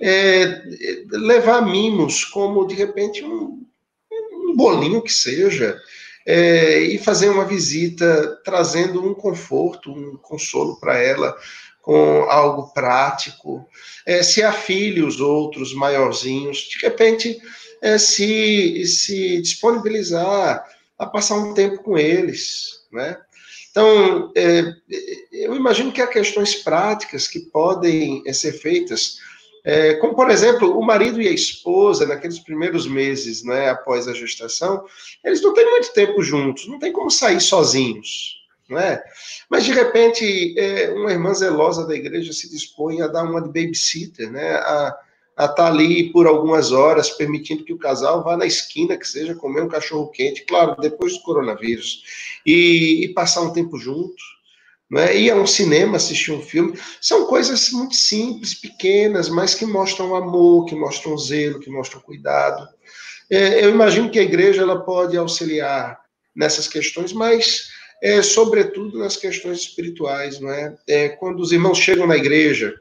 É, 0.00 0.62
levar 1.10 1.62
mimos, 1.62 2.24
como 2.24 2.66
de 2.66 2.74
repente 2.74 3.24
um, 3.24 3.64
um 4.32 4.54
bolinho 4.54 5.02
que 5.02 5.12
seja, 5.12 5.78
é, 6.26 6.80
e 6.80 6.98
fazer 6.98 7.28
uma 7.28 7.44
visita 7.44 8.40
trazendo 8.44 9.04
um 9.04 9.14
conforto, 9.14 9.92
um 9.92 10.16
consolo 10.16 10.78
para 10.78 10.98
ela, 10.98 11.36
com 11.84 12.24
algo 12.30 12.72
prático. 12.72 13.64
É, 14.06 14.22
se 14.22 14.42
há 14.42 14.52
filhos, 14.52 15.20
outros 15.20 15.74
maiorzinhos, 15.74 16.68
de 16.70 16.78
repente 16.78 17.38
é, 17.82 17.98
se, 17.98 18.86
se 18.86 19.40
disponibilizar 19.42 20.64
a 20.98 21.06
passar 21.06 21.36
um 21.36 21.52
tempo 21.52 21.82
com 21.82 21.98
eles, 21.98 22.86
né? 22.90 23.18
Então, 23.70 24.32
é, 24.36 24.72
eu 25.32 25.54
imagino 25.54 25.92
que 25.92 26.00
há 26.00 26.06
questões 26.06 26.54
práticas 26.54 27.26
que 27.28 27.40
podem 27.40 28.22
é, 28.24 28.32
ser 28.32 28.52
feitas, 28.52 29.18
é, 29.64 29.94
como, 29.94 30.14
por 30.14 30.30
exemplo, 30.30 30.78
o 30.78 30.82
marido 30.82 31.20
e 31.20 31.26
a 31.26 31.32
esposa, 31.32 32.06
naqueles 32.06 32.38
primeiros 32.38 32.86
meses 32.86 33.42
né, 33.42 33.68
após 33.68 34.06
a 34.06 34.14
gestação, 34.14 34.84
eles 35.24 35.42
não 35.42 35.52
têm 35.52 35.68
muito 35.68 35.92
tempo 35.92 36.22
juntos, 36.22 36.68
não 36.68 36.78
tem 36.78 36.92
como 36.92 37.10
sair 37.10 37.40
sozinhos, 37.40 38.43
não 38.68 38.78
é? 38.78 39.02
Mas 39.50 39.64
de 39.64 39.72
repente, 39.72 40.58
é, 40.58 40.90
uma 40.92 41.12
irmã 41.12 41.34
zelosa 41.34 41.86
da 41.86 41.94
igreja 41.94 42.32
se 42.32 42.50
dispõe 42.50 43.02
a 43.02 43.06
dar 43.06 43.24
uma 43.24 43.40
de 43.40 43.48
babysitter, 43.48 44.30
né? 44.30 44.54
A, 44.54 44.98
estar 45.36 45.48
tá 45.48 45.66
ali 45.66 46.12
por 46.12 46.26
algumas 46.26 46.70
horas, 46.70 47.10
permitindo 47.10 47.64
que 47.64 47.72
o 47.72 47.78
casal 47.78 48.22
vá 48.22 48.36
na 48.36 48.46
esquina, 48.46 48.96
que 48.96 49.06
seja 49.06 49.34
comer 49.34 49.62
um 49.62 49.68
cachorro 49.68 50.08
quente, 50.08 50.44
claro, 50.44 50.76
depois 50.80 51.14
do 51.14 51.22
coronavírus, 51.22 52.04
e, 52.46 53.04
e 53.04 53.08
passar 53.08 53.42
um 53.42 53.52
tempo 53.52 53.76
junto, 53.76 54.14
né? 54.88 55.16
ir 55.16 55.30
a 55.30 55.34
um 55.34 55.46
cinema, 55.46 55.96
assistir 55.96 56.30
um 56.30 56.40
filme, 56.40 56.78
são 57.00 57.26
coisas 57.26 57.70
muito 57.70 57.96
simples, 57.96 58.54
pequenas, 58.54 59.28
mas 59.28 59.54
que 59.54 59.66
mostram 59.66 60.14
amor, 60.14 60.66
que 60.66 60.76
mostram 60.76 61.18
zelo, 61.18 61.58
que 61.58 61.70
mostram 61.70 62.00
cuidado. 62.00 62.68
É, 63.28 63.64
eu 63.64 63.70
imagino 63.70 64.10
que 64.10 64.18
a 64.18 64.22
igreja 64.22 64.62
ela 64.62 64.84
pode 64.84 65.16
auxiliar 65.16 65.98
nessas 66.34 66.68
questões, 66.68 67.12
mas 67.12 67.68
é, 68.02 68.22
sobretudo 68.22 68.98
nas 68.98 69.16
questões 69.16 69.58
espirituais, 69.58 70.40
não 70.40 70.50
é? 70.50 70.76
é? 70.86 71.08
Quando 71.10 71.40
os 71.40 71.52
irmãos 71.52 71.78
chegam 71.78 72.06
na 72.06 72.16
igreja, 72.16 72.74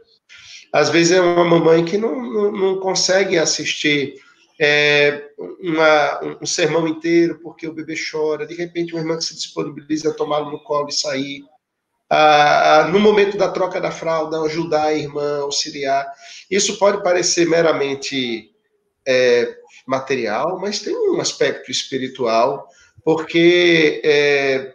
às 0.72 0.90
vezes 0.90 1.14
é 1.14 1.22
uma 1.22 1.46
mamãe 1.46 1.86
que 1.86 1.98
não, 1.98 2.16
não, 2.16 2.52
não 2.52 2.80
consegue 2.80 3.38
assistir 3.38 4.16
é, 4.60 5.30
uma, 5.60 6.38
um 6.42 6.46
sermão 6.46 6.88
inteiro 6.88 7.40
porque 7.42 7.68
o 7.68 7.74
bebê 7.74 7.96
chora, 7.96 8.46
de 8.46 8.56
repente 8.56 8.94
uma 8.94 9.02
irmã 9.02 9.18
que 9.18 9.24
se 9.24 9.36
disponibiliza 9.36 10.10
a 10.10 10.14
tomá-lo 10.14 10.52
no 10.52 10.64
colo 10.64 10.90
e 10.90 10.94
sair, 10.94 11.44
ah, 12.10 12.90
no 12.92 13.00
momento 13.00 13.38
da 13.38 13.50
troca 13.50 13.82
da 13.82 13.90
fralda, 13.90 14.40
ajudar 14.42 14.86
a 14.86 14.94
irmã, 14.94 15.42
auxiliar. 15.42 16.06
Isso 16.50 16.78
pode 16.78 17.02
parecer 17.02 17.48
meramente 17.48 18.52
é, 19.08 19.56
material, 19.88 20.60
mas 20.60 20.80
tem 20.80 20.96
um 20.96 21.20
aspecto 21.20 21.72
espiritual, 21.72 22.68
porque 23.04 24.02
é, 24.04 24.74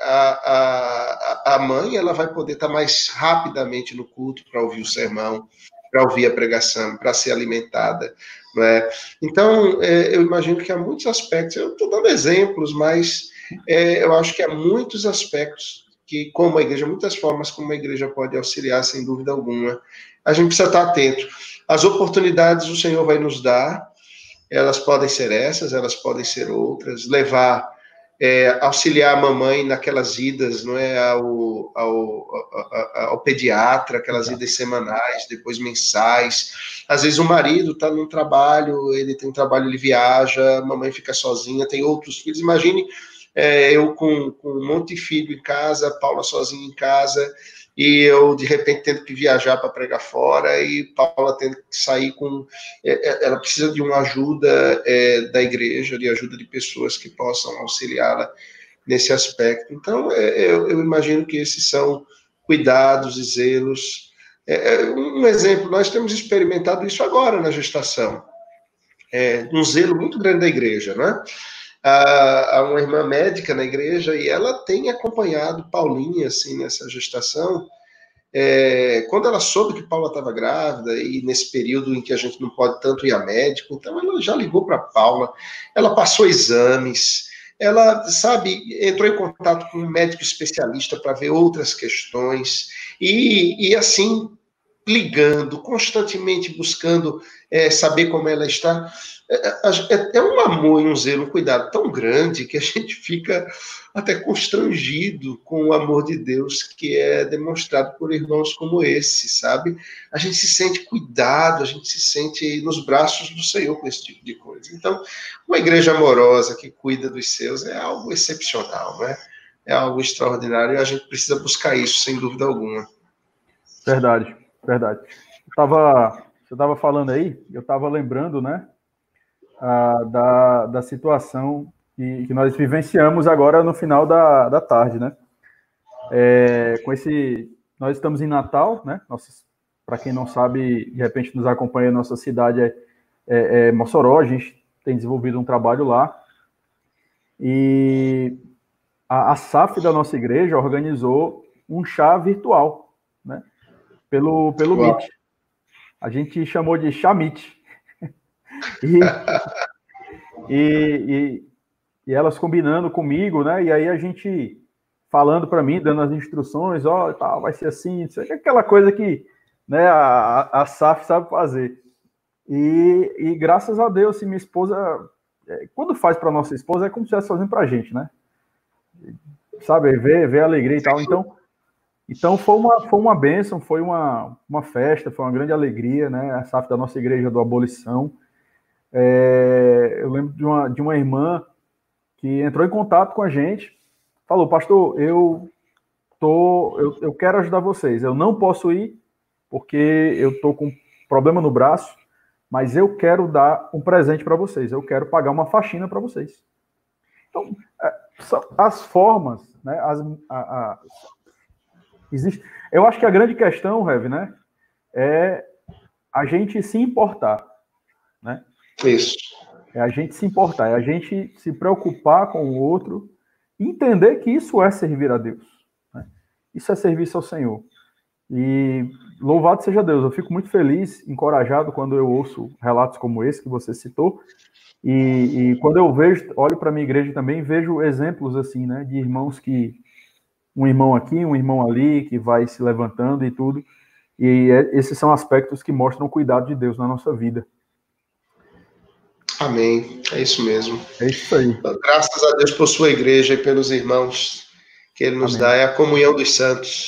a, 0.00 1.44
a, 1.44 1.54
a 1.54 1.58
mãe 1.58 1.96
ela 1.96 2.12
vai 2.12 2.32
poder 2.32 2.54
estar 2.54 2.68
mais 2.68 3.08
rapidamente 3.08 3.96
no 3.96 4.04
culto 4.04 4.42
para 4.50 4.62
ouvir 4.62 4.82
o 4.82 4.86
sermão, 4.86 5.48
para 5.90 6.02
ouvir 6.02 6.26
a 6.26 6.30
pregação, 6.30 6.96
para 6.96 7.12
ser 7.12 7.32
alimentada. 7.32 8.14
Não 8.54 8.62
é? 8.62 8.90
Então, 9.22 9.82
é, 9.82 10.14
eu 10.14 10.22
imagino 10.22 10.62
que 10.62 10.72
há 10.72 10.76
muitos 10.76 11.06
aspectos, 11.06 11.56
eu 11.56 11.72
estou 11.72 11.90
dando 11.90 12.08
exemplos, 12.08 12.72
mas 12.72 13.30
é, 13.68 14.02
eu 14.02 14.12
acho 14.14 14.34
que 14.34 14.42
há 14.42 14.48
muitos 14.48 15.06
aspectos 15.06 15.84
que, 16.06 16.30
como 16.32 16.58
a 16.58 16.62
igreja, 16.62 16.86
muitas 16.86 17.14
formas 17.14 17.50
como 17.50 17.72
a 17.72 17.76
igreja 17.76 18.08
pode 18.08 18.36
auxiliar, 18.36 18.82
sem 18.82 19.04
dúvida 19.04 19.30
alguma. 19.30 19.80
A 20.24 20.32
gente 20.32 20.48
precisa 20.48 20.68
estar 20.68 20.82
atento. 20.82 21.28
As 21.68 21.84
oportunidades 21.84 22.68
o 22.68 22.76
Senhor 22.76 23.04
vai 23.04 23.18
nos 23.18 23.40
dar, 23.40 23.88
elas 24.50 24.78
podem 24.78 25.08
ser 25.08 25.30
essas, 25.30 25.72
elas 25.72 25.94
podem 25.94 26.24
ser 26.24 26.50
outras, 26.50 27.08
levar 27.08 27.68
é, 28.20 28.58
auxiliar 28.60 29.16
a 29.16 29.20
mamãe 29.20 29.64
naquelas 29.64 30.18
idas, 30.18 30.62
não 30.62 30.76
é, 30.76 30.98
ao, 30.98 31.72
ao, 31.74 32.34
ao, 32.54 33.08
ao 33.08 33.20
pediatra, 33.20 33.96
aquelas 33.96 34.28
idas 34.28 34.54
semanais, 34.54 35.26
depois 35.28 35.58
mensais. 35.58 36.84
Às 36.86 37.02
vezes 37.02 37.18
o 37.18 37.24
marido 37.24 37.72
está 37.72 37.90
num 37.90 38.06
trabalho, 38.06 38.92
ele 38.92 39.14
tem 39.14 39.30
um 39.30 39.32
trabalho, 39.32 39.68
ele 39.68 39.78
viaja, 39.78 40.58
a 40.58 40.64
mamãe 40.64 40.92
fica 40.92 41.14
sozinha, 41.14 41.66
tem 41.66 41.82
outros 41.82 42.18
filhos. 42.18 42.40
Imagine 42.40 42.86
é, 43.34 43.72
eu 43.72 43.94
com, 43.94 44.30
com 44.32 44.50
um 44.50 44.66
monte 44.66 44.94
de 44.94 45.00
filho 45.00 45.32
em 45.32 45.40
casa, 45.40 45.90
Paula 46.00 46.22
sozinha 46.22 46.66
em 46.66 46.74
casa, 46.74 47.34
e 47.80 48.02
eu 48.02 48.36
de 48.36 48.44
repente 48.44 48.82
tendo 48.82 49.04
que 49.04 49.14
viajar 49.14 49.56
para 49.56 49.70
pregar 49.70 50.02
fora 50.02 50.62
e 50.62 50.84
Paula 50.84 51.34
tendo 51.38 51.56
que 51.56 51.62
sair 51.70 52.12
com 52.12 52.46
é, 52.84 52.92
é, 52.92 53.24
ela 53.24 53.38
precisa 53.38 53.72
de 53.72 53.80
uma 53.80 54.00
ajuda 54.00 54.82
é, 54.84 55.22
da 55.32 55.40
igreja 55.42 55.98
de 55.98 56.06
ajuda 56.06 56.36
de 56.36 56.44
pessoas 56.44 56.98
que 56.98 57.08
possam 57.08 57.58
auxiliá-la 57.60 58.30
nesse 58.86 59.14
aspecto. 59.14 59.72
Então 59.72 60.12
é, 60.12 60.40
eu, 60.44 60.68
eu, 60.68 60.80
imagino 60.80 61.24
que 61.24 61.38
esses 61.38 61.70
são 61.70 62.06
cuidados 62.42 63.16
e 63.16 63.22
zelos. 63.22 64.12
É, 64.46 64.74
é, 64.74 64.84
um 64.90 65.26
exemplo 65.26 65.70
nós 65.70 65.88
temos 65.88 66.12
experimentado 66.12 66.86
isso 66.86 67.02
agora 67.02 67.40
na 67.40 67.50
gestação. 67.50 68.22
Um 69.54 69.64
zelo 69.64 69.96
muito 69.96 70.18
grande 70.18 70.40
da 70.40 70.48
igreja 70.48 70.94
né 70.94 71.20
a, 71.82 72.58
a, 72.58 72.70
uma 72.70 72.80
irmã 72.80 73.06
médica 73.06 73.54
na 73.54 73.64
igreja 73.64 74.14
e 74.14 74.28
ela 74.28 74.54
tem 74.64 74.90
acompanhado 74.90 75.68
Paulinha 75.70 76.28
assim 76.28 76.58
nessa 76.58 76.88
gestação. 76.88 77.66
É, 78.32 79.06
quando 79.10 79.26
ela 79.26 79.40
soube 79.40 79.74
que 79.74 79.88
Paula 79.88 80.08
estava 80.08 80.32
grávida 80.32 80.94
e 81.02 81.20
nesse 81.22 81.50
período 81.50 81.94
em 81.94 82.00
que 82.00 82.12
a 82.12 82.16
gente 82.16 82.40
não 82.40 82.50
pode 82.50 82.80
tanto 82.80 83.06
ir 83.06 83.12
a 83.12 83.18
médico, 83.18 83.74
então 83.74 83.98
ela 83.98 84.20
já 84.20 84.36
ligou 84.36 84.64
para 84.64 84.78
Paula, 84.78 85.32
ela 85.74 85.94
passou 85.96 86.26
exames, 86.26 87.28
ela 87.58 88.08
sabe 88.08 88.62
entrou 88.86 89.08
em 89.08 89.16
contato 89.16 89.68
com 89.70 89.78
um 89.78 89.90
médico 89.90 90.22
especialista 90.22 90.98
para 91.00 91.12
ver 91.12 91.30
outras 91.30 91.74
questões 91.74 92.68
e, 93.00 93.68
e 93.68 93.74
assim 93.74 94.30
ligando 94.92 95.58
constantemente 95.58 96.56
buscando 96.56 97.22
é, 97.50 97.70
saber 97.70 98.06
como 98.06 98.28
ela 98.28 98.46
está 98.46 98.92
é, 99.30 99.48
é, 99.94 100.10
é, 100.14 100.22
um 100.22 100.40
amor 100.40 100.82
e 100.82 100.86
um 100.86 100.96
zelo, 100.96 101.24
um 101.24 101.30
cuidado 101.30 101.70
tão 101.70 101.88
grande 101.88 102.46
que 102.46 102.56
a 102.56 102.60
gente 102.60 102.96
fica 102.96 103.46
até 103.94 104.16
constrangido 104.16 105.38
com 105.44 105.66
o 105.66 105.72
amor 105.72 106.04
de 106.04 106.18
Deus 106.18 106.64
que 106.64 106.96
é 106.96 107.24
demonstrado 107.24 107.96
por 107.96 108.12
irmãos 108.12 108.54
como 108.54 108.82
esse, 108.82 109.28
sabe? 109.28 109.76
A 110.10 110.18
gente 110.18 110.34
se 110.34 110.48
sente 110.48 110.80
cuidado, 110.80 111.62
a 111.62 111.66
gente 111.66 111.88
se 111.88 112.00
sente 112.00 112.60
nos 112.62 112.84
braços 112.84 113.30
do 113.30 113.42
Senhor 113.42 113.76
com 113.76 113.86
esse 113.86 114.02
tipo 114.02 114.24
de 114.24 114.34
coisa. 114.34 114.70
Então, 114.74 115.00
uma 115.46 115.58
igreja 115.58 115.92
amorosa 115.92 116.56
que 116.56 116.68
cuida 116.68 117.08
dos 117.08 117.30
seus 117.30 117.64
é 117.64 117.76
algo 117.76 118.12
excepcional, 118.12 118.98
né? 118.98 119.16
É 119.64 119.72
algo 119.72 120.00
extraordinário 120.00 120.74
e 120.74 120.78
a 120.78 120.84
gente 120.84 121.06
precisa 121.06 121.38
buscar 121.38 121.76
isso, 121.76 122.00
sem 122.00 122.18
dúvida 122.18 122.46
alguma. 122.46 122.88
Verdade, 123.86 124.36
verdade. 124.66 125.00
Estava 125.48 126.30
você 126.50 126.54
estava 126.54 126.74
falando 126.74 127.10
aí, 127.10 127.40
eu 127.52 127.60
estava 127.60 127.88
lembrando, 127.88 128.42
né, 128.42 128.66
a, 129.60 130.02
da, 130.02 130.66
da 130.66 130.82
situação 130.82 131.72
que, 131.94 132.26
que, 132.26 132.34
nós 132.34 132.56
vivenciamos 132.56 133.28
agora 133.28 133.62
no 133.62 133.72
final 133.72 134.04
da, 134.04 134.48
da 134.48 134.60
tarde, 134.60 134.98
né? 134.98 135.16
É, 136.10 136.74
com 136.84 136.92
esse, 136.92 137.48
nós 137.78 137.96
estamos 137.96 138.20
em 138.20 138.26
Natal, 138.26 138.82
né? 138.84 139.00
Para 139.86 139.96
quem 139.96 140.12
não 140.12 140.26
sabe, 140.26 140.90
de 140.90 140.96
repente 140.96 141.36
nos 141.36 141.46
acompanha, 141.46 141.92
nossa 141.92 142.16
cidade 142.16 142.62
é, 142.62 142.74
é, 143.28 143.68
é 143.68 143.72
Mossoró, 143.72 144.18
a 144.18 144.24
gente 144.24 144.60
tem 144.84 144.96
desenvolvido 144.96 145.38
um 145.38 145.44
trabalho 145.44 145.84
lá. 145.84 146.20
E 147.38 148.36
a, 149.08 149.30
a 149.30 149.36
SAF 149.36 149.80
da 149.80 149.92
nossa 149.92 150.16
igreja 150.16 150.58
organizou 150.58 151.44
um 151.68 151.84
chá 151.84 152.18
virtual? 152.18 152.89
Pelo, 154.10 154.52
pelo 154.54 154.76
Meet. 154.76 155.08
A 156.00 156.10
gente 156.10 156.44
chamou 156.44 156.76
de 156.76 156.90
Chamit. 156.90 157.56
e, 158.82 158.98
e, 160.48 160.56
e, 160.56 161.48
e, 162.06 162.14
elas 162.14 162.38
combinando 162.38 162.90
comigo, 162.90 163.44
né? 163.44 163.62
E 163.62 163.72
aí 163.72 163.88
a 163.88 163.96
gente 163.96 164.60
falando 165.10 165.46
para 165.46 165.62
mim, 165.62 165.80
dando 165.80 166.02
as 166.02 166.12
instruções, 166.12 166.84
ó, 166.84 167.10
oh, 167.10 167.14
tá, 167.14 167.36
vai 167.38 167.52
ser 167.52 167.66
assim, 167.66 168.06
aquela 168.30 168.62
coisa 168.62 168.92
que 168.92 169.26
né, 169.66 169.86
a, 169.88 170.48
a 170.52 170.66
SAF 170.66 171.04
sabe 171.04 171.28
fazer. 171.28 171.80
E, 172.48 173.14
e 173.18 173.34
graças 173.36 173.78
a 173.78 173.88
Deus, 173.88 174.16
assim, 174.16 174.26
minha 174.26 174.36
esposa, 174.36 174.76
é, 175.48 175.68
quando 175.74 175.94
faz 175.94 176.16
para 176.16 176.30
nossa 176.30 176.54
esposa, 176.54 176.86
é 176.86 176.90
como 176.90 177.04
se 177.04 177.08
estivesse 177.08 177.28
fazendo 177.28 177.48
para 177.48 177.60
a 177.60 177.66
gente, 177.66 177.94
né? 177.94 178.10
Sabe, 179.60 179.96
ver, 179.96 180.28
ver 180.28 180.40
a 180.40 180.44
alegria 180.44 180.78
e 180.78 180.82
tal. 180.82 181.00
Então, 181.00 181.36
então 182.10 182.36
foi 182.36 182.56
uma, 182.56 182.88
foi 182.88 182.98
uma 182.98 183.14
bênção, 183.14 183.60
foi 183.60 183.80
uma, 183.80 184.36
uma 184.48 184.62
festa, 184.62 185.12
foi 185.12 185.24
uma 185.24 185.30
grande 185.30 185.52
alegria, 185.52 186.10
né? 186.10 186.32
A 186.32 186.44
SAF 186.44 186.68
da 186.68 186.76
nossa 186.76 186.98
igreja 186.98 187.30
do 187.30 187.38
Abolição. 187.38 188.12
É, 188.92 189.98
eu 190.00 190.10
lembro 190.10 190.32
de 190.32 190.44
uma, 190.44 190.68
de 190.68 190.82
uma 190.82 190.96
irmã 190.96 191.46
que 192.16 192.40
entrou 192.40 192.66
em 192.66 192.70
contato 192.70 193.14
com 193.14 193.22
a 193.22 193.30
gente, 193.30 193.78
falou, 194.26 194.48
pastor, 194.48 195.00
eu 195.00 195.48
tô, 196.18 196.76
eu, 196.80 196.98
eu 197.00 197.14
quero 197.14 197.38
ajudar 197.38 197.60
vocês. 197.60 198.02
Eu 198.02 198.12
não 198.14 198.34
posso 198.34 198.72
ir 198.72 199.00
porque 199.48 199.76
eu 199.76 200.40
tô 200.40 200.52
com 200.52 200.72
problema 201.08 201.40
no 201.40 201.50
braço, 201.50 201.96
mas 202.50 202.76
eu 202.76 202.96
quero 202.96 203.28
dar 203.28 203.70
um 203.72 203.80
presente 203.80 204.24
para 204.24 204.34
vocês. 204.34 204.72
Eu 204.72 204.82
quero 204.82 205.06
pagar 205.06 205.30
uma 205.30 205.46
faxina 205.46 205.88
para 205.88 206.00
vocês. 206.00 206.42
Então, 207.28 207.56
é, 207.84 207.94
as 208.58 208.82
formas, 208.82 209.42
né? 209.64 209.78
As, 209.78 210.00
a, 210.28 210.38
a, 210.38 210.78
Existe. 212.12 212.42
Eu 212.72 212.86
acho 212.86 212.98
que 212.98 213.06
a 213.06 213.10
grande 213.10 213.34
questão, 213.34 213.82
Rev, 213.82 214.08
né, 214.08 214.32
é 214.94 215.44
a 216.12 216.24
gente 216.26 216.62
se 216.62 216.78
importar, 216.78 217.44
né? 218.22 218.44
Isso. 218.84 219.16
É 219.74 219.80
a 219.80 219.88
gente 219.88 220.14
se 220.14 220.26
importar, 220.26 220.68
é 220.68 220.74
a 220.74 220.80
gente 220.80 221.32
se 221.36 221.52
preocupar 221.52 222.28
com 222.28 222.50
o 222.50 222.58
outro, 222.58 223.08
entender 223.58 224.16
que 224.16 224.30
isso 224.30 224.62
é 224.62 224.70
servir 224.70 225.12
a 225.12 225.18
Deus. 225.18 225.44
Né? 225.94 226.06
Isso 226.54 226.72
é 226.72 226.74
serviço 226.74 227.16
ao 227.16 227.22
Senhor. 227.22 227.62
E 228.28 228.88
louvado 229.20 229.62
seja 229.62 229.82
Deus, 229.82 230.02
eu 230.02 230.10
fico 230.10 230.32
muito 230.32 230.48
feliz, 230.48 231.06
encorajado 231.08 231.72
quando 231.72 231.96
eu 231.96 232.08
ouço 232.08 232.50
relatos 232.60 232.98
como 232.98 233.22
esse 233.22 233.42
que 233.42 233.48
você 233.48 233.74
citou. 233.74 234.20
E, 234.82 235.52
e 235.52 235.56
quando 235.60 235.76
eu 235.76 235.92
vejo, 235.92 236.32
olho 236.36 236.56
para 236.56 236.70
a 236.70 236.72
minha 236.72 236.84
igreja 236.84 237.12
também, 237.12 237.42
vejo 237.42 237.82
exemplos 237.82 238.34
assim, 238.34 238.66
né, 238.66 238.84
de 238.84 238.96
irmãos 238.96 239.38
que 239.38 239.74
um 240.60 240.66
irmão 240.66 240.94
aqui, 240.94 241.24
um 241.24 241.34
irmão 241.34 241.66
ali, 241.66 242.04
que 242.04 242.18
vai 242.18 242.46
se 242.46 242.62
levantando 242.62 243.24
e 243.24 243.30
tudo. 243.30 243.64
E 244.18 244.50
é, 244.50 244.78
esses 244.78 244.98
são 244.98 245.10
aspectos 245.10 245.62
que 245.62 245.72
mostram 245.72 246.06
o 246.06 246.10
cuidado 246.10 246.48
de 246.48 246.54
Deus 246.54 246.76
na 246.76 246.86
nossa 246.86 247.14
vida. 247.14 247.46
Amém. 249.38 250.02
É 250.12 250.20
isso 250.20 250.44
mesmo. 250.44 250.78
É 251.00 251.06
isso 251.06 251.34
aí. 251.34 251.58
Graças 251.82 252.22
a 252.22 252.36
Deus 252.36 252.50
por 252.50 252.66
sua 252.66 252.90
igreja 252.90 253.32
e 253.32 253.38
pelos 253.38 253.70
irmãos 253.70 254.48
que 254.94 255.02
ele 255.02 255.16
nos 255.16 255.34
Amém. 255.34 255.46
dá. 255.46 255.54
É 255.54 255.64
a 255.64 255.72
comunhão 255.72 256.14
dos 256.14 256.36
santos. 256.36 256.78